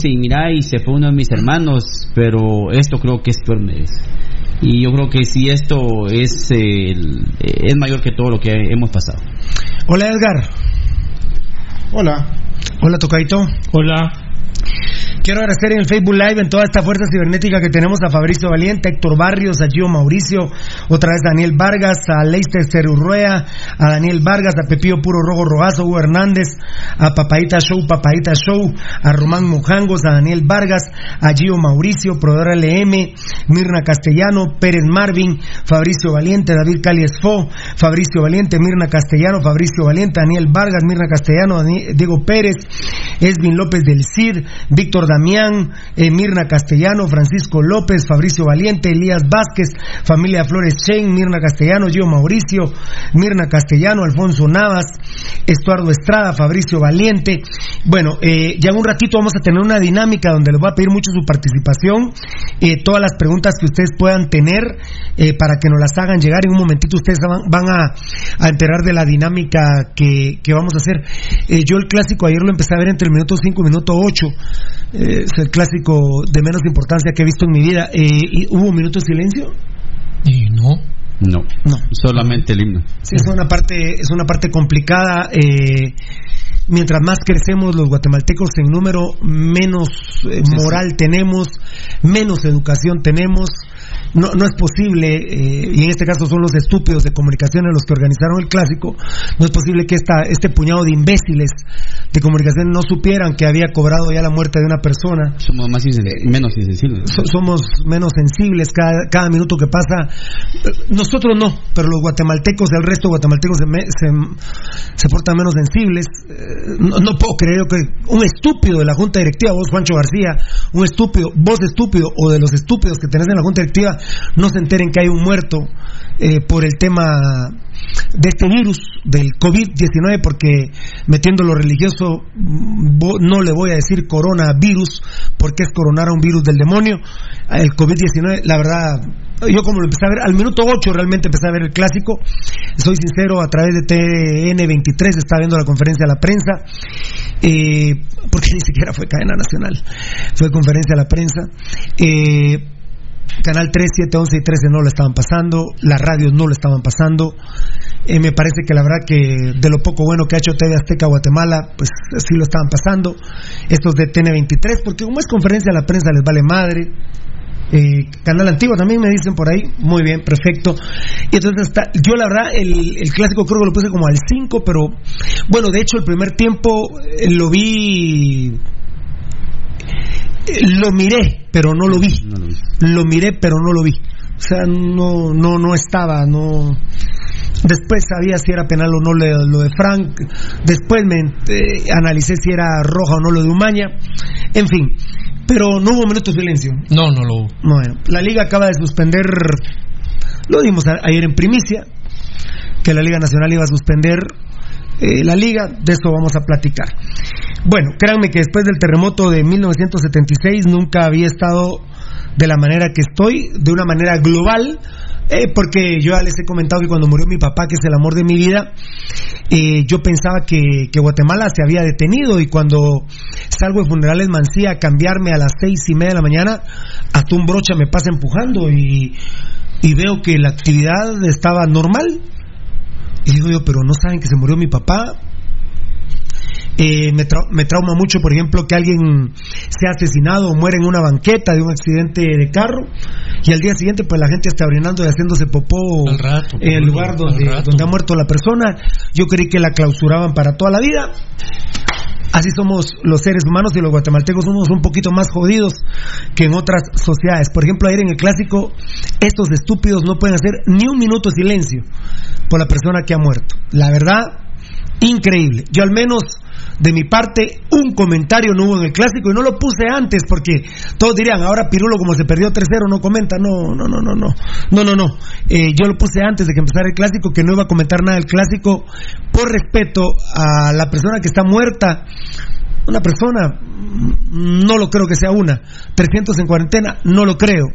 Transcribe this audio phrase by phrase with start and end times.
[0.00, 3.58] Sí, mira, y se fue uno de mis hermanos, pero esto creo que es peor
[4.62, 9.18] Y yo creo que si esto es, es mayor que todo lo que hemos pasado.
[9.88, 10.50] Hola Edgar.
[11.90, 12.26] Hola.
[12.80, 13.44] Hola Tocaito.
[13.72, 14.27] Hola.
[15.28, 18.48] Quiero agradecer en el Facebook Live en toda esta fuerza cibernética que tenemos a Fabricio
[18.48, 20.48] Valiente, a Héctor Barrios, a Gio Mauricio,
[20.88, 23.44] otra vez Daniel Vargas, a Leister Cerurruea,
[23.76, 26.56] a Daniel Vargas, a Pepío Puro Rojo Rogazo, Hugo Hernández,
[26.96, 28.72] a Papaita Show, Papaita Show,
[29.02, 30.84] a Román Mojangos, a Daniel Vargas,
[31.20, 33.12] a Gio Mauricio, Proveedor LM,
[33.48, 40.22] Mirna Castellano, Pérez Marvin, Fabricio Valiente, David Cali Esfo, Fabricio Valiente, Mirna Castellano, Fabricio Valiente,
[40.24, 42.56] Daniel Vargas, Mirna Castellano, Diego Pérez,
[43.20, 49.70] Esvin López del CID, Víctor Damián, eh, Mirna Castellano, Francisco López, Fabricio Valiente, Elías Vázquez,
[50.04, 52.72] familia Flores Chen, Mirna Castellano, Gio Mauricio,
[53.14, 54.86] Mirna Castellano, Alfonso Navas,
[55.46, 57.38] Estuardo Estrada, Fabricio Valiente.
[57.84, 60.74] Bueno, eh, ya en un ratito vamos a tener una dinámica donde les voy a
[60.74, 62.12] pedir mucho su participación,
[62.60, 64.78] eh, todas las preguntas que ustedes puedan tener
[65.36, 66.42] para que nos las hagan llegar.
[66.44, 67.18] En un momentito ustedes
[67.50, 71.02] van, a, enterar de la dinámica que, vamos a hacer.
[71.64, 73.94] yo el clásico ayer lo empecé a ver entre el minuto 5 y el minuto
[73.96, 74.28] 8
[75.08, 77.88] es el clásico de menos importancia que he visto en mi vida.
[77.92, 79.52] Eh, ¿Hubo un minuto de silencio?
[80.24, 80.76] Y no.
[81.20, 82.80] No, no, solamente el himno.
[83.02, 85.28] Sí, es una parte, es una parte complicada.
[85.32, 85.92] Eh,
[86.68, 89.88] mientras más crecemos los guatemaltecos en número, menos
[90.30, 91.48] eh, moral tenemos,
[92.02, 93.48] menos educación tenemos,
[94.14, 97.82] no, no es posible, eh, y en este caso son los estúpidos de comunicaciones los
[97.82, 98.96] que organizaron el clásico,
[99.38, 101.50] no es posible que esta, este puñado de imbéciles
[102.12, 105.34] de comunicación no supieran que había cobrado ya la muerte de una persona.
[105.38, 105.84] Somos más
[106.24, 107.10] menos insensibles.
[107.30, 110.08] somos menos sensibles cada, cada minuto que pasa.
[110.88, 114.08] Nosotros no, pero los guatemaltecos, el resto de guatemaltecos se,
[114.96, 116.06] se, portan menos sensibles.
[116.28, 117.76] Eh, no, no, puedo creer que
[118.08, 120.36] un estúpido de la Junta Directiva, vos Juancho García,
[120.72, 123.98] un estúpido, vos estúpido o de los estúpidos que tenés en la Junta Directiva,
[124.36, 125.68] no se enteren que hay un muerto
[126.18, 127.52] eh, por el tema
[128.12, 130.70] de este virus, del COVID-19, porque
[131.06, 135.02] metiendo lo religioso, mm, no le voy a decir coronavirus,
[135.38, 136.96] porque es coronar a un virus del demonio.
[137.50, 139.00] El COVID-19, la verdad,
[139.46, 142.18] yo como lo empecé a ver, al minuto 8 realmente empecé a ver el clásico.
[142.76, 146.52] Soy sincero, a través de TN23 estaba viendo la conferencia de la prensa,
[147.42, 147.94] eh,
[148.30, 149.74] porque ni siquiera fue cadena nacional,
[150.34, 151.40] fue conferencia de la prensa.
[151.98, 152.77] Eh,
[153.42, 156.82] Canal 3, 7, 11 y 13 no lo estaban pasando, las radios no lo estaban
[156.82, 157.34] pasando.
[158.06, 160.74] Eh, me parece que la verdad que de lo poco bueno que ha hecho TV
[160.74, 163.14] Azteca Guatemala, pues sí lo estaban pasando.
[163.68, 166.90] Estos de TN23, porque como es conferencia de la prensa les vale madre.
[167.70, 170.74] Eh, canal antiguo también me dicen por ahí, muy bien, perfecto.
[171.30, 174.16] Y entonces está, yo la verdad el, el clásico creo que lo puse como al
[174.26, 174.88] 5, pero
[175.50, 178.58] bueno, de hecho el primer tiempo eh, lo vi
[180.46, 182.14] lo miré, pero no lo vi.
[182.80, 183.92] lo, miré, pero no lo vi.
[183.92, 186.76] O sea, no, no, no estaba, no.
[187.64, 190.20] Después sabía si era penal o no lo de Frank.
[190.64, 193.86] Después me eh, analicé si era roja o no lo de Umaña.
[194.54, 194.96] En fin,
[195.46, 196.72] pero no hubo minuto de silencio.
[196.90, 197.48] No, no lo hubo.
[197.64, 199.24] Bueno, la liga acaba de suspender,
[200.48, 201.84] lo dimos ayer en primicia,
[202.84, 204.18] que la Liga Nacional iba a suspender
[205.00, 206.88] eh, la liga, de eso vamos a platicar.
[207.68, 211.80] Bueno, créanme que después del terremoto de 1976 nunca había estado
[212.34, 214.78] de la manera que estoy, de una manera global,
[215.28, 217.92] eh, porque yo ya les he comentado que cuando murió mi papá, que es el
[217.92, 218.72] amor de mi vida,
[219.50, 223.04] eh, yo pensaba que, Guatemala se había detenido y cuando
[223.50, 226.62] salgo de funerales Mancía a cambiarme a las seis y media de la mañana,
[227.12, 229.14] hasta un brocha me pasa empujando y,
[229.82, 232.06] y veo que la actividad estaba normal
[233.26, 235.27] y digo yo, pero no saben que se murió mi papá.
[236.80, 237.24] Eh, me,
[237.64, 241.72] trauma mucho, por ejemplo, que alguien sea asesinado o muere en una banqueta de un
[241.72, 242.86] accidente de carro
[243.42, 246.08] y al día siguiente pues la gente está orinando y haciéndose popó
[246.60, 248.76] en el lugar donde, donde ha muerto la persona.
[249.12, 251.10] Yo creí que la clausuraban para toda la vida.
[252.32, 255.74] Así somos los seres humanos y los guatemaltecos somos un poquito más jodidos
[256.36, 257.50] que en otras sociedades.
[257.50, 258.70] Por ejemplo, ayer en el clásico,
[259.18, 261.82] estos estúpidos no pueden hacer ni un minuto de silencio
[262.48, 263.56] por la persona que ha muerto.
[263.72, 264.46] La verdad,
[265.00, 265.64] increíble.
[265.72, 266.22] Yo al menos
[266.78, 270.22] de mi parte, un comentario no hubo en el clásico y no lo puse antes
[270.28, 270.62] porque
[270.96, 273.36] todos dirían, ahora Pirulo como se perdió 3-0 no comenta.
[273.38, 274.28] No, no, no, no, no.
[274.70, 275.16] No, no, no.
[275.48, 278.00] Eh, yo lo puse antes de que empezara el clásico que no iba a comentar
[278.02, 278.84] nada del clásico
[279.32, 282.04] por respeto a la persona que está muerta.
[282.86, 283.60] Una persona,
[284.30, 285.60] no lo creo que sea una.
[285.94, 287.66] 300 en cuarentena, no lo creo.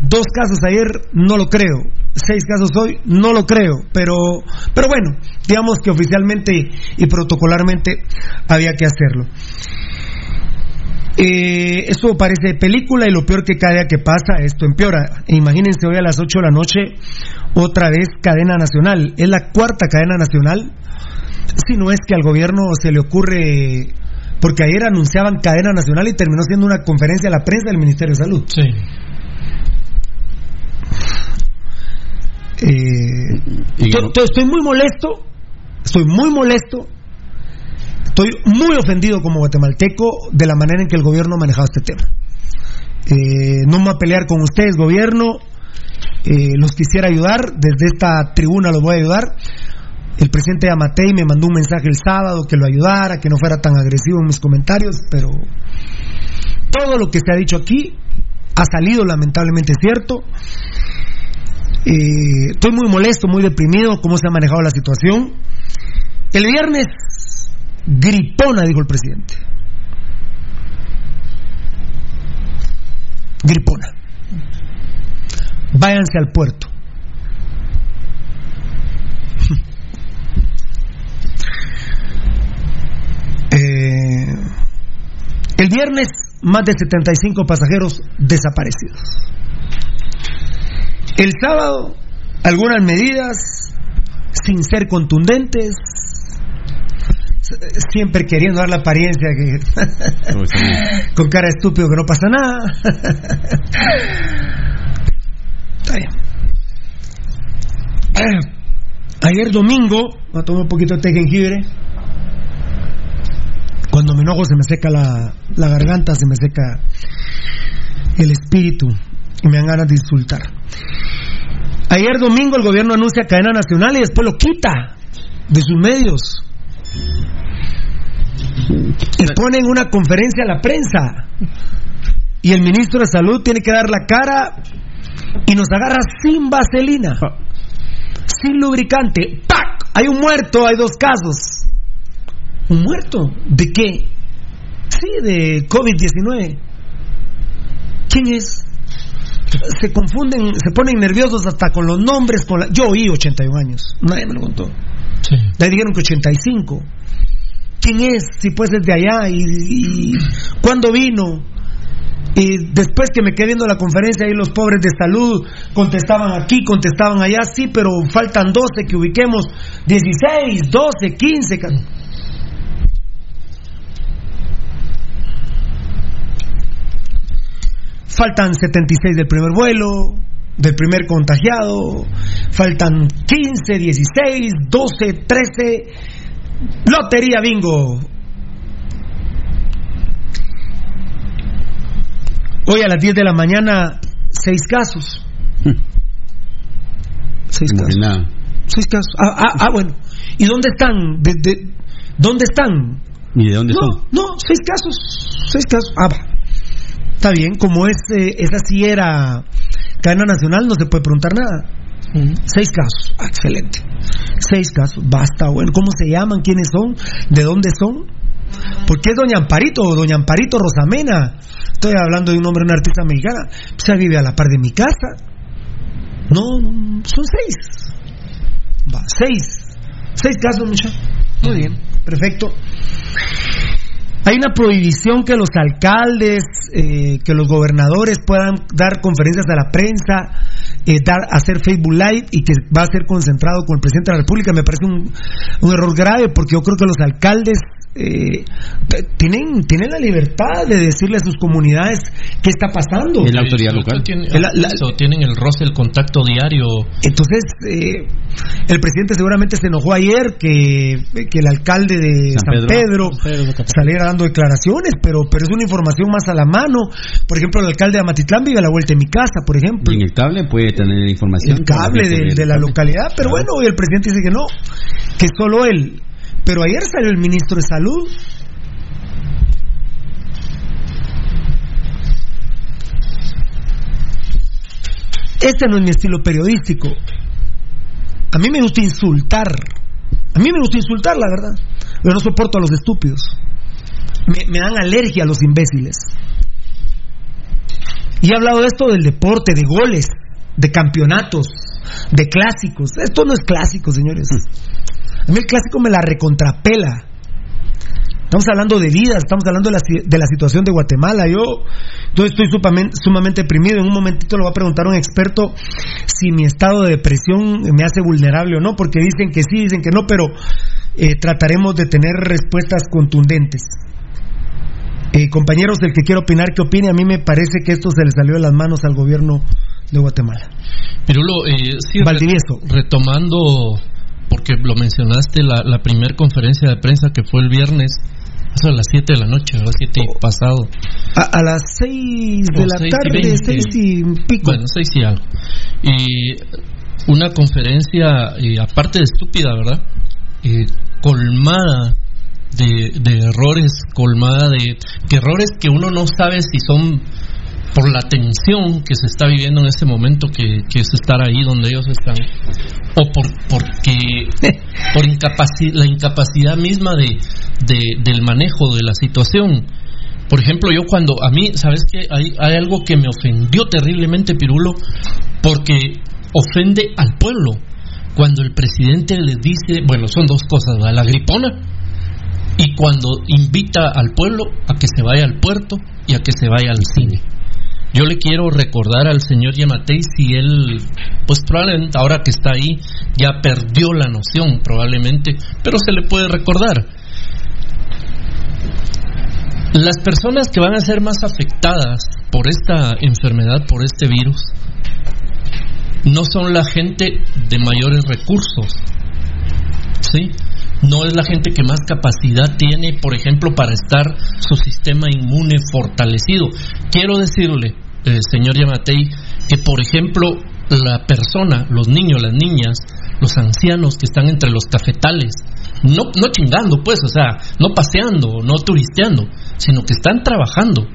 [0.00, 1.82] Dos casos ayer, no lo creo.
[2.14, 3.82] Seis casos hoy, no lo creo.
[3.92, 4.14] Pero,
[4.74, 8.04] pero bueno, digamos que oficialmente y protocolarmente
[8.48, 9.26] había que hacerlo.
[11.20, 15.24] Eh, esto parece película y lo peor que cada día que pasa, esto empeora.
[15.26, 16.80] Imagínense hoy a las 8 de la noche,
[17.54, 19.14] otra vez cadena nacional.
[19.16, 20.72] Es la cuarta cadena nacional.
[21.66, 23.88] Si no es que al gobierno se le ocurre,
[24.40, 28.14] porque ayer anunciaban cadena nacional y terminó siendo una conferencia a la prensa del Ministerio
[28.16, 28.44] de Salud.
[28.46, 28.62] Sí.
[32.60, 35.24] Eh, yo- estoy muy molesto,
[35.84, 36.88] estoy muy molesto,
[38.04, 41.92] estoy muy ofendido como guatemalteco de la manera en que el gobierno ha manejado este
[41.92, 42.02] tema.
[43.06, 45.38] Eh, no me voy a pelear con ustedes, gobierno,
[46.24, 49.36] eh, los quisiera ayudar, desde esta tribuna los voy a ayudar.
[50.18, 53.58] El presidente Amatei me mandó un mensaje el sábado que lo ayudara, que no fuera
[53.58, 55.28] tan agresivo en mis comentarios, pero
[56.72, 57.96] todo lo que se ha dicho aquí
[58.58, 60.24] ha salido lamentablemente cierto.
[61.84, 65.34] Eh, estoy muy molesto, muy deprimido cómo se ha manejado la situación.
[66.32, 66.86] El viernes,
[67.86, 69.34] gripona, dijo el presidente.
[73.44, 73.94] Gripona.
[75.72, 76.66] Váyanse al puerto.
[83.50, 84.26] Eh,
[85.56, 89.00] el viernes, más de 75 pasajeros desaparecidos.
[91.16, 91.96] El sábado,
[92.44, 93.74] algunas medidas
[94.44, 95.74] sin ser contundentes,
[97.90, 99.58] siempre queriendo dar la apariencia que
[101.14, 102.58] con cara estúpido que no pasa nada.
[105.82, 106.08] Está bien.
[109.22, 111.60] Ayer domingo, voy a tomar un poquito de té de jengibre.
[114.28, 116.80] Enojo se me seca la, la garganta, se me seca
[118.18, 118.86] el espíritu
[119.42, 120.42] y me dan ganas de insultar.
[121.88, 124.96] Ayer domingo el gobierno anuncia cadena nacional y después lo quita
[125.48, 126.44] de sus medios.
[129.18, 131.28] Y ponen una conferencia a la prensa.
[132.42, 134.62] Y el ministro de Salud tiene que dar la cara
[135.46, 137.18] y nos agarra sin vaselina,
[138.26, 139.40] sin lubricante.
[139.48, 139.88] ¡Pac!
[139.94, 141.64] Hay un muerto, hay dos casos.
[142.68, 143.20] ¿Un muerto?
[143.46, 144.17] ¿De qué?
[144.88, 146.58] Sí, de COVID-19.
[148.08, 148.64] ¿Quién es?
[149.80, 152.44] Se confunden, se ponen nerviosos hasta con los nombres.
[152.44, 152.68] Con la...
[152.70, 154.70] Yo oí 81 años, nadie me lo contó.
[155.22, 155.36] Sí.
[155.60, 156.82] Ahí dijeron que 85.
[157.80, 158.24] ¿Quién es?
[158.38, 160.12] Si pues es de allá y, y
[160.60, 161.42] cuándo vino.
[162.34, 165.44] Y después que me quedé viendo la conferencia ahí los pobres de salud
[165.74, 169.46] contestaban aquí, contestaban allá, sí, pero faltan 12 que ubiquemos,
[169.86, 171.58] 16, 12, 15.
[178.18, 180.14] Faltan 76 del primer vuelo,
[180.56, 182.04] del primer contagiado,
[182.50, 185.92] faltan 15, 16, 12, 13.
[186.90, 188.00] Lotería bingo.
[192.66, 194.00] Hoy a las 10 de la mañana,
[194.30, 195.24] 6 casos.
[197.50, 198.00] 6 Como que casos.
[198.00, 198.28] nada.
[198.66, 199.14] 6 casos.
[199.16, 199.94] Ah, ah, ah, bueno.
[200.38, 201.22] ¿Y dónde están?
[201.22, 201.72] ¿De, de-
[202.18, 203.00] dónde están?
[203.36, 204.02] ¿Y de dónde No, son?
[204.10, 204.96] no, 6 casos.
[205.52, 205.94] 6 casos.
[205.96, 206.37] Ah, va.
[207.18, 209.42] Está bien, como es, eh, esa sí era
[210.00, 211.66] cadena nacional, no se puede preguntar nada.
[212.44, 213.12] Seis casos.
[213.18, 213.80] Ah, excelente.
[214.38, 215.02] Seis casos.
[215.04, 215.72] Basta, bueno.
[215.74, 216.42] ¿Cómo se llaman?
[216.42, 216.94] ¿Quiénes son?
[217.28, 218.06] ¿De dónde son?
[218.86, 221.40] ¿Por qué es Doña Amparito o Doña Amparito Rosamena?
[221.72, 223.50] Estoy hablando de un hombre, una artista mexicana.
[223.76, 225.18] Se vive a la par de mi casa.
[226.30, 227.56] No, no, son seis.
[228.94, 229.42] Va, seis.
[230.14, 230.96] Seis casos, muchachos.
[231.42, 232.54] Muy bien, perfecto.
[234.28, 236.44] Hay una prohibición que los alcaldes,
[236.74, 240.44] eh, que los gobernadores puedan dar conferencias a la prensa,
[240.84, 244.18] eh, dar, hacer Facebook Live y que va a ser concentrado con el presidente de
[244.18, 244.52] la República.
[244.52, 245.10] Me parece un,
[245.62, 247.56] un error grave porque yo creo que los alcaldes
[247.98, 248.44] eh,
[249.16, 251.98] tienen, tienen la libertad de decirle a sus comunidades
[252.42, 253.24] qué está pasando.
[253.26, 254.02] Es la autoridad local.
[254.04, 256.64] Tiene- La- la- eso, tienen el roce, el contacto diario.
[257.02, 258.06] Entonces, eh,
[258.68, 263.52] el presidente seguramente se enojó ayer que, que el alcalde de San San, Pedro, Pedro.
[263.66, 266.88] saliera dando declaraciones, pero, pero es una información más a la mano.
[267.26, 269.92] Por ejemplo, el alcalde de Amatitlán vive a la vuelta de mi casa, por ejemplo.
[269.92, 271.58] Y en el cable puede tener información.
[271.58, 274.46] El cable de, de la localidad, pero bueno, hoy el presidente dice que no,
[275.18, 276.00] que solo él.
[276.48, 278.08] Pero ayer salió el ministro de Salud.
[285.42, 286.88] Este no es mi estilo periodístico.
[288.32, 289.46] A mí me gusta insultar.
[290.34, 291.54] A mí me gusta insultar, la verdad.
[292.02, 293.20] Yo no soporto a los estúpidos.
[294.26, 295.96] Me, dan alergia a los imbéciles.
[298.22, 300.06] Y he hablado de esto del deporte, de goles,
[300.56, 301.46] de campeonatos,
[302.10, 302.92] de clásicos.
[302.96, 304.28] Esto no es clásico, señores.
[305.26, 307.04] A mí el clásico me la recontrapela.
[308.28, 311.26] Estamos hablando de vidas, estamos hablando de la, de la situación de Guatemala.
[311.26, 311.64] Yo,
[312.14, 313.80] yo estoy sumamente, sumamente deprimido.
[313.80, 315.54] En un momentito le voy a preguntar un experto
[316.04, 319.80] si mi estado de depresión me hace vulnerable o no, porque dicen que sí, dicen
[319.80, 320.26] que no, pero
[320.96, 323.62] eh, trataremos de tener respuestas contundentes.
[325.12, 326.90] Eh, compañeros, del que quiero opinar, ¿qué opine?
[326.90, 329.40] A mí me parece que esto se le salió de las manos al gobierno
[329.90, 330.50] de Guatemala.
[331.06, 332.60] Pirulo, eh, sí, Valdivieso.
[332.68, 333.80] retomando,
[334.28, 337.92] porque lo mencionaste, la, la primera conferencia de prensa que fue el viernes,
[338.54, 340.18] eso a las 7 de la noche, a las 7 Oh.
[340.20, 340.56] pasado.
[341.16, 343.44] A, a las 6 de O la seis y tarde, veinte.
[343.44, 344.44] 6 y pico.
[344.44, 345.24] Bueno, 6 y algo.
[345.82, 349.82] Y una conferencia, eh, aparte de estúpida, ¿verdad?
[350.42, 350.66] Eh,
[351.00, 351.94] colmada
[352.56, 354.76] de, de errores, colmada de
[355.08, 357.00] que errores que uno no sabe si son
[357.74, 361.42] por la tensión que se está viviendo en ese momento, que, que es estar ahí
[361.44, 362.16] donde ellos están,
[362.96, 363.94] o por porque
[364.94, 367.18] por incapaci- la incapacidad misma de,
[367.66, 369.66] de- del manejo de la situación.
[370.28, 372.06] Por ejemplo, yo cuando a mí, ¿sabes qué?
[372.10, 374.74] Hay, hay algo que me ofendió terriblemente, Pirulo,
[375.42, 375.78] porque
[376.34, 377.52] ofende al pueblo.
[378.14, 380.94] Cuando el presidente les dice, bueno, son dos cosas, ¿verdad?
[380.96, 381.48] la gripona
[382.58, 385.76] y cuando invita al pueblo a que se vaya al puerto
[386.08, 387.22] y a que se vaya al cine.
[387.92, 390.78] Yo le quiero recordar al señor Yamatei si él,
[391.26, 392.78] pues probablemente ahora que está ahí,
[393.16, 396.86] ya perdió la noción, probablemente, pero se le puede recordar.
[399.72, 404.42] Las personas que van a ser más afectadas por esta enfermedad, por este virus,
[406.04, 408.72] no son la gente de mayores recursos,
[410.00, 410.30] ¿sí?
[410.82, 415.56] No es la gente que más capacidad tiene, por ejemplo, para estar su sistema inmune
[415.72, 416.48] fortalecido.
[416.90, 419.08] Quiero decirle, eh, señor Yamatei,
[419.48, 420.38] que por ejemplo
[420.70, 422.78] la persona, los niños, las niñas,
[423.20, 425.32] los ancianos que están entre los cafetales,
[425.82, 429.24] no, no chingando pues, o sea, no paseando, no turisteando,
[429.56, 430.86] sino que están trabajando.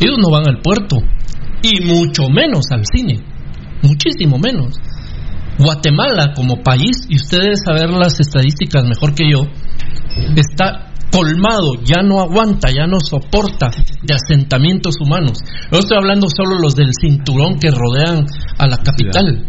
[0.00, 0.96] Ellos no van al puerto
[1.62, 3.20] y mucho menos al cine,
[3.82, 4.74] muchísimo menos.
[5.58, 9.42] Guatemala como país, y usted debe saber las estadísticas mejor que yo,
[10.36, 13.70] está colmado, ya no aguanta, ya no soporta
[14.02, 15.38] de asentamientos humanos.
[15.70, 18.26] No estoy hablando solo los del cinturón que rodean
[18.58, 19.46] a la capital.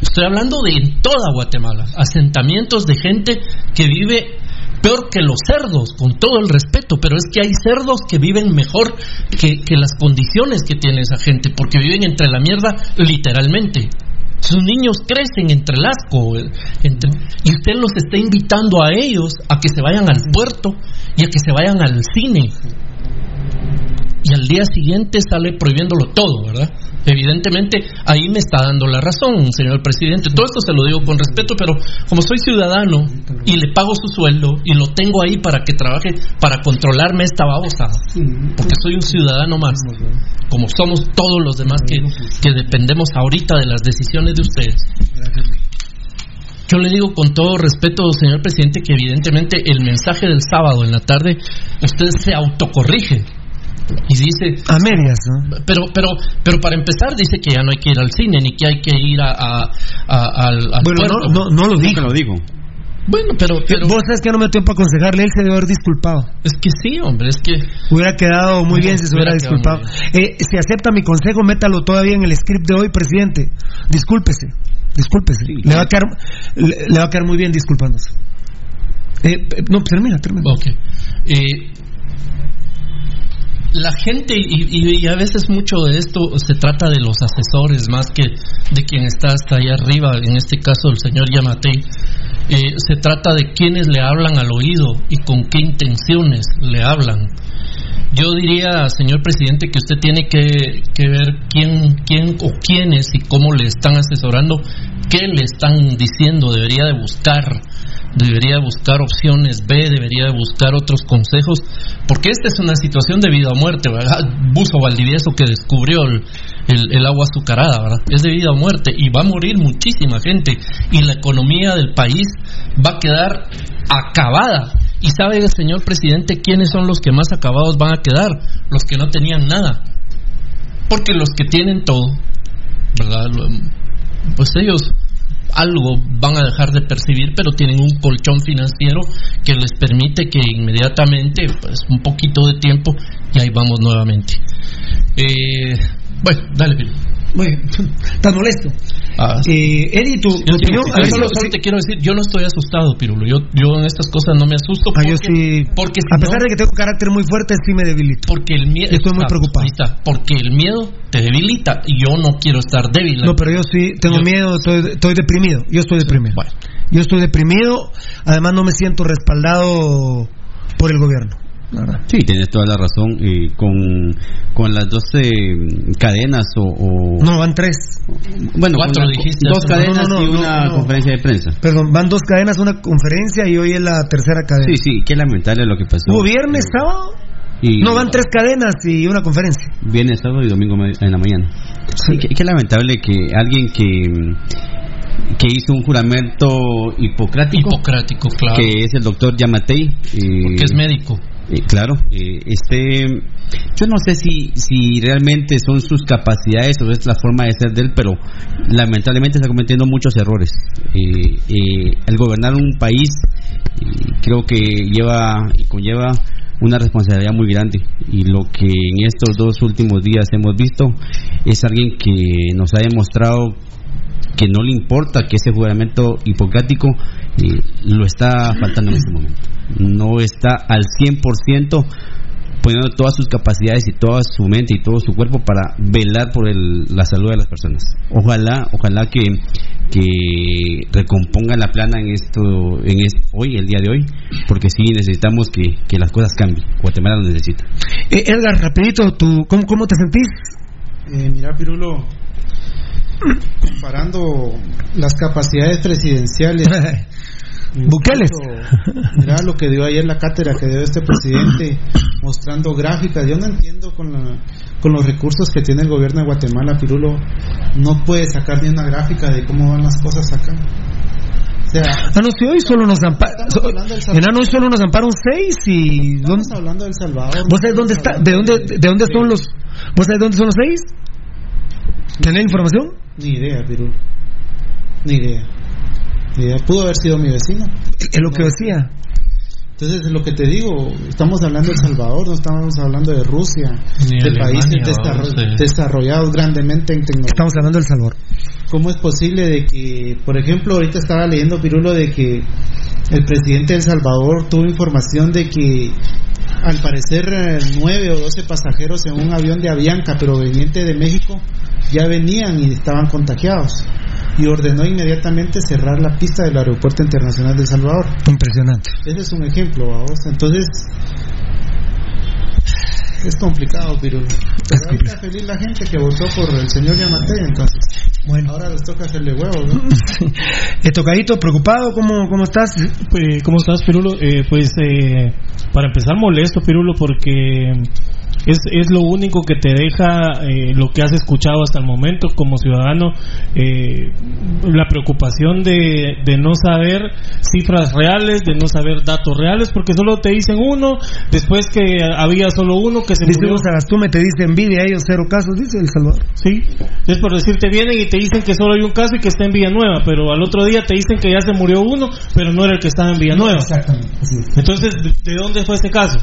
[0.00, 3.40] Estoy hablando de toda Guatemala, asentamientos de gente
[3.74, 4.38] que vive
[4.80, 8.54] peor que los cerdos, con todo el respeto, pero es que hay cerdos que viven
[8.54, 8.94] mejor
[9.38, 13.90] que las condiciones que tiene esa gente, porque viven entre la mierda literalmente.
[14.42, 19.68] Sus niños crecen entre el asco y usted los está invitando a ellos a que
[19.72, 20.74] se vayan al puerto
[21.16, 22.50] y a que se vayan al cine.
[24.24, 26.70] Y al día siguiente sale prohibiéndolo todo, ¿verdad?
[27.04, 30.30] Evidentemente ahí me está dando la razón, señor presidente.
[30.30, 31.74] Todo esto se lo digo con respeto, pero
[32.08, 33.06] como soy ciudadano
[33.44, 36.10] y le pago su sueldo y lo tengo ahí para que trabaje,
[36.40, 37.90] para controlarme esta babosa,
[38.56, 39.74] porque soy un ciudadano más,
[40.48, 41.96] como somos todos los demás que,
[42.40, 44.76] que dependemos ahorita de las decisiones de ustedes.
[46.68, 50.92] Yo le digo con todo respeto, señor presidente, que evidentemente el mensaje del sábado en
[50.92, 51.36] la tarde,
[51.82, 53.24] usted se autocorrige
[54.08, 55.56] y dice, A medias, ¿no?
[55.66, 56.08] pero, pero,
[56.42, 58.80] pero para empezar dice que ya no hay que ir al cine ni que hay
[58.80, 59.70] que ir a, a-
[60.08, 61.28] a- al, al Bueno, puerto.
[61.28, 62.00] no, no, no lo Nunca dijo.
[62.02, 62.34] lo digo.
[63.08, 65.56] Bueno, pero, pero Vos sabes que no me dio tiempo a aconsejarle, él se debe
[65.56, 66.22] haber disculpado.
[66.44, 67.54] es que sí, hombre, es que
[67.90, 69.80] Hubiera quedado muy bien si se hubiera disculpado.
[70.14, 73.50] Eh, si acepta mi consejo, métalo todavía en el script de hoy, presidente.
[73.90, 74.46] Discúlpese,
[74.94, 75.44] discúlpese.
[75.46, 75.54] Sí.
[75.64, 76.04] le, va a quedar,
[76.54, 78.10] le, le va a quedar muy bien disculpándose.
[79.24, 80.44] Eh, eh, no, termina, termina.
[80.54, 80.66] Ok.
[81.26, 81.72] Eh,
[83.74, 88.06] la gente, y, y- a veces mucho de esto se trata de los asesores más
[88.10, 88.24] que
[88.70, 91.80] de quien está hasta ahí arriba, en este caso el señor Yamatei.
[92.48, 97.28] Eh, se trata de quienes le hablan al oído y con qué intenciones le hablan.
[98.14, 103.20] Yo diría, señor presidente, que usted tiene que, que ver quién, quién o quiénes y
[103.20, 104.60] cómo le están asesorando,
[105.08, 107.62] qué le están diciendo, debería de buscar,
[108.16, 111.60] debería de buscar opciones B, debería de buscar otros consejos,
[112.06, 113.88] porque esta es una situación de vida o muerte.
[114.52, 116.22] Buzo Valdivieso que descubrió el,
[116.68, 117.98] el- el agua azucarada, ¿verdad?
[118.10, 120.58] Es de vida o muerte y va a morir muchísima gente
[120.90, 122.26] y la economía del país
[122.84, 123.48] va a quedar
[123.88, 124.72] acabada.
[125.00, 128.30] ¿Y sabe, señor presidente, quiénes son los que más acabados van a quedar?
[128.70, 129.82] Los que no tenían nada.
[130.88, 132.14] Porque los que tienen todo,
[132.98, 133.26] ¿verdad?
[134.36, 134.92] Pues ellos
[135.54, 139.00] algo van a dejar de percibir, pero tienen un colchón financiero
[139.44, 142.94] que les permite que inmediatamente, pues un poquito de tiempo,
[143.34, 144.34] y ahí vamos nuevamente.
[145.16, 145.74] Eh,
[146.22, 146.92] bueno, dale, Pilo.
[147.34, 148.68] Bueno, estás molesto.
[149.16, 150.84] Ah, Eh, Eddie, tu, tu opinión.
[150.92, 153.24] A ver, solo, te quiero decir, yo no estoy asustado, Pirulo.
[153.26, 154.90] Yo, yo en estas cosas no me asusto.
[154.90, 155.64] Ah, Porque, yo sí.
[155.74, 158.28] porque si a pesar no- de que tengo carácter muy fuerte, sí me debilito.
[158.28, 158.92] porque el miedo.
[158.92, 159.64] Estoy muy Ah, preocupado.
[159.66, 163.20] está, porque el miedo te debilita y yo no quiero estar débil.
[163.24, 165.64] No, pero yo sí tengo Yo- miedo, estoy, estoy deprimido.
[165.70, 166.34] Yo estoy deprimido.
[166.36, 166.50] Bueno.
[166.90, 167.90] Yo estoy deprimido.
[168.26, 170.28] Además, no me siento respaldado
[170.78, 171.36] por el gobierno.
[171.80, 172.00] Verdad.
[172.06, 173.16] Sí, tienes toda la razón.
[173.20, 174.14] eh, con,
[174.54, 175.20] con las 12
[175.98, 176.62] cadenas o.
[176.64, 177.76] o- No, van tres.
[178.56, 180.74] bueno, Cuatro dijiste dos cadenas No, no, no, y una no.
[180.76, 181.50] conferencia de prensa.
[181.60, 184.66] Perdón, van dos cadenas, una conferencia y hoy es la tercera cadena.
[184.74, 186.04] Sí, sí, qué lamentable lo que pasó.
[186.12, 187.14] ¿Hubo viernes, sábado?
[187.62, 189.64] Y- No, van tres cadenas y una conferencia.
[189.82, 191.48] Viernes, sábado y domingo en la mañana.
[191.94, 196.48] Sí, qué, qué lamentable que alguien que, mm, que hizo un juramento
[196.98, 198.56] hipocrático, Hipocrático, claro.
[198.56, 201.18] que es el doctor Yamatei, eh, que es médico.
[201.50, 203.06] Eh, claro, eh, este,
[203.76, 207.72] yo no sé si, si realmente son sus capacidades o es la forma de ser
[207.72, 208.12] de él, pero
[208.68, 210.50] lamentablemente está cometiendo muchos errores.
[210.94, 213.10] Eh, eh, al gobernar un país,
[213.80, 213.86] eh,
[214.22, 216.12] creo que lleva y conlleva
[216.60, 220.94] una responsabilidad muy grande y lo que en estos dos últimos días hemos visto
[221.44, 223.56] es alguien que nos ha demostrado
[224.36, 226.88] que no le importa que ese juramento hipocrático
[227.42, 229.40] eh, lo está faltando en este momento.
[229.78, 231.84] No está al 100%
[232.62, 236.48] poniendo todas sus capacidades y toda su mente y todo su cuerpo para velar por
[236.48, 237.82] el- la salud de las personas.
[238.10, 239.20] Ojalá, ojalá que,
[239.90, 242.40] que recomponga la plana en esto,
[242.84, 244.06] en es- hoy, el día de hoy,
[244.46, 246.64] porque sí necesitamos que, que las cosas cambien.
[246.80, 247.64] Guatemala lo necesita.
[248.10, 250.28] Eh, Edgar, rapidito, ¿tú, cómo, ¿cómo te sentís?
[251.12, 252.04] Eh, mira, Pirulo,
[253.60, 254.52] comparando
[254.96, 256.68] las capacidades presidenciales.
[257.74, 257.94] Incluso,
[259.18, 261.78] Mira lo que dio ayer la cátedra que dio este presidente
[262.22, 263.26] mostrando gráficas.
[263.26, 264.36] Yo no entiendo con, la-
[264.80, 267.16] con los recursos que tiene el gobierno de Guatemala, Pirulo,
[267.76, 270.52] no puede sacar ni una gráfica de cómo van las cosas acá.
[271.66, 271.82] O sea,
[272.14, 273.46] Ah, no, si hoy solo nos amparan.
[273.48, 274.22] Estamos hablando del Salvador.
[274.22, 276.16] Enano, hoy solo nos amparan seis y.
[276.16, 277.48] ¿dónde- estamos hablando de El Salvador.
[277.48, 278.18] ¿Vos sabés dónde está?
[278.18, 279.40] ¿De dónde, de dónde son los.?
[279.96, 280.80] ¿Vos sabés dónde son los seis?
[282.20, 282.92] ¿Tenés información?
[283.18, 283.94] Ni idea, Pirulo.
[285.04, 285.42] Ni idea.
[286.36, 286.56] Ni idea.
[286.66, 287.64] Pudo haber sido mi vecino.
[287.98, 288.90] Es lo que decía.
[289.72, 293.72] Entonces, lo que te digo, estamos hablando de El Salvador, no estamos hablando de Rusia,
[294.08, 294.96] Ni de Alemania, países
[295.34, 295.56] sí.
[295.58, 297.32] desarrollados grandemente en tecnología.
[297.32, 298.16] Estamos hablando del Salvador.
[298.70, 302.44] ¿Cómo es posible de que, por ejemplo, ahorita estaba leyendo, Pirulo, de que
[303.10, 305.90] el presidente de El Salvador tuvo información de que
[306.62, 307.26] al parecer
[307.80, 311.40] nueve o doce pasajeros en un avión de Avianca proveniente de México
[311.92, 313.84] ya venían y estaban contagiados
[314.38, 318.06] y ordenó inmediatamente cerrar la pista del aeropuerto internacional de El Salvador.
[318.26, 318.90] Impresionante.
[319.04, 320.18] Ese es un ejemplo, vamos.
[320.26, 320.66] Entonces,
[323.26, 324.26] es complicado, Pirulo.
[324.68, 327.80] Pero ahí está feliz la gente que votó por el señor Yamate, entonces.
[328.26, 328.52] Bueno.
[328.52, 329.82] Ahora les toca hacerle huevos, ¿no?
[330.84, 332.74] Eh, tocadito, preocupado, ¿cómo, cómo estás?
[333.10, 334.14] Pues, ¿Cómo estás, Pirulo?
[334.20, 335.32] Eh, pues, eh,
[335.72, 337.72] para empezar, molesto, Pirulo, porque
[338.46, 342.28] es, es lo único que te deja eh, lo que has escuchado hasta el momento
[342.34, 343.12] como ciudadano,
[343.54, 344.10] eh,
[344.64, 347.02] la preocupación de, de no saber
[347.40, 350.98] cifras reales, de no saber datos reales, porque solo te dicen uno,
[351.30, 353.58] después que había solo uno que se Dice murió.
[353.58, 356.24] Sagastume, te dice envidia, ellos cero casos, dice El Salvador.
[356.34, 356.62] Sí,
[357.06, 359.44] es por decirte vienen y te dicen que solo hay un caso y que está
[359.44, 362.64] en Villanueva, pero al otro día te dicen que ya se murió uno, pero no
[362.64, 363.58] era el que estaba en Villanueva.
[363.58, 364.58] Exactamente, así es.
[364.58, 366.18] Entonces, ¿de, de dónde fue este caso?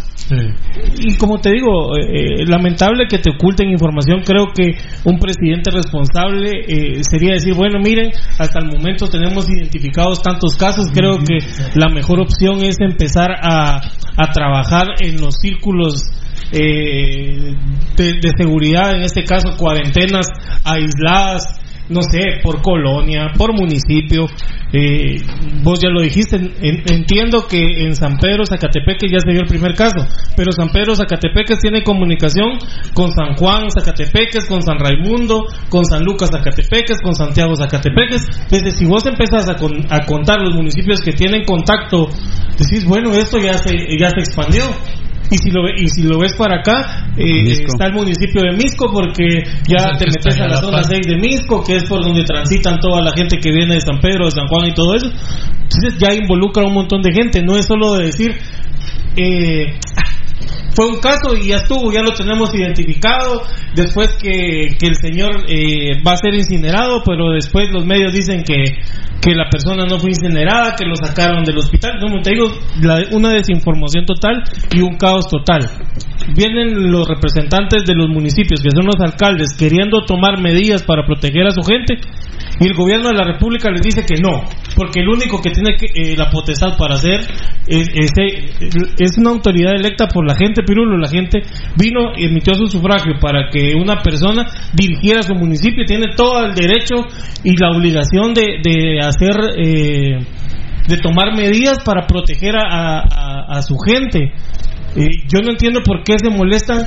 [1.00, 4.22] Y como te digo, eh, lamentable que te oculten información.
[4.26, 10.22] Creo que un presidente responsable eh, sería decir, bueno, miren, hasta el momento tenemos identificados
[10.22, 10.88] tantos casos.
[10.94, 11.38] Creo que
[11.76, 13.82] la mejor opción es empezar a,
[14.18, 16.04] a trabajar en los círculos
[16.52, 17.54] eh,
[17.96, 20.28] de, de seguridad, en este caso cuarentenas
[20.64, 24.26] aisladas no sé, por colonia, por municipio.
[24.72, 25.22] Eh,
[25.64, 29.48] vos ya lo dijiste, en- entiendo que en San Pedro, Zacatepeques ya se dio el
[29.48, 30.06] primer caso,
[30.38, 32.60] pero San Pedro, Zacatepeques tiene comunicación
[32.94, 38.28] con San Juan, Zacatepeques, con San Raimundo, con San Lucas, Zacatepeques, con Santiago, Zacatepeques.
[38.52, 42.08] Desde si vos empezás a, con- a contar los municipios que tienen contacto,
[42.58, 44.64] decís, bueno, esto ya se, ya se expandió.
[45.32, 48.52] Y si lo, ve- y si lo ves para acá, eh, está el municipio de
[48.58, 50.88] Misco, porque ya te metes a la La zona Paz.
[50.88, 54.00] 6 de Misco, que es por donde transitan toda la gente que viene de San
[54.00, 55.08] Pedro, de San Juan y todo eso.
[55.08, 58.36] Entonces ya involucra a un montón de gente, no es solo de decir,
[59.16, 59.74] eh,
[60.76, 63.42] fue un caso y ya estuvo, ya lo tenemos identificado,
[63.76, 68.44] después que, que el señor eh, va a ser incinerado, pero después los medios dicen
[68.44, 68.64] que,
[69.22, 71.94] que la persona no fue incinerada, que lo sacaron del hospital.
[72.00, 75.60] Como te digo, la- una desinformación total y un caos total.
[76.36, 81.48] Vienen los representantes de los municipios, que son los alcaldes, queriendo tomar medidas para proteger
[81.48, 81.98] a su gente,
[82.60, 84.44] y el gobierno de la República les dice que no,
[84.76, 87.22] porque el único que tiene que, eh, la potestad para hacer
[87.68, 87.90] es,
[89.00, 90.98] es, una autoridad electa por la gente, Pirulo.
[90.98, 91.42] La gente
[91.78, 96.54] vino y emitió su sufragio para que una persona dirigiera su municipio, tiene todo el
[96.54, 96.96] derecho
[97.44, 99.36] y la obligación de, de hacer.
[99.58, 100.18] Eh,
[100.88, 104.34] de tomar medidas para proteger a su gente.
[104.96, 106.86] Eh, yo no entiendo por qué se molestan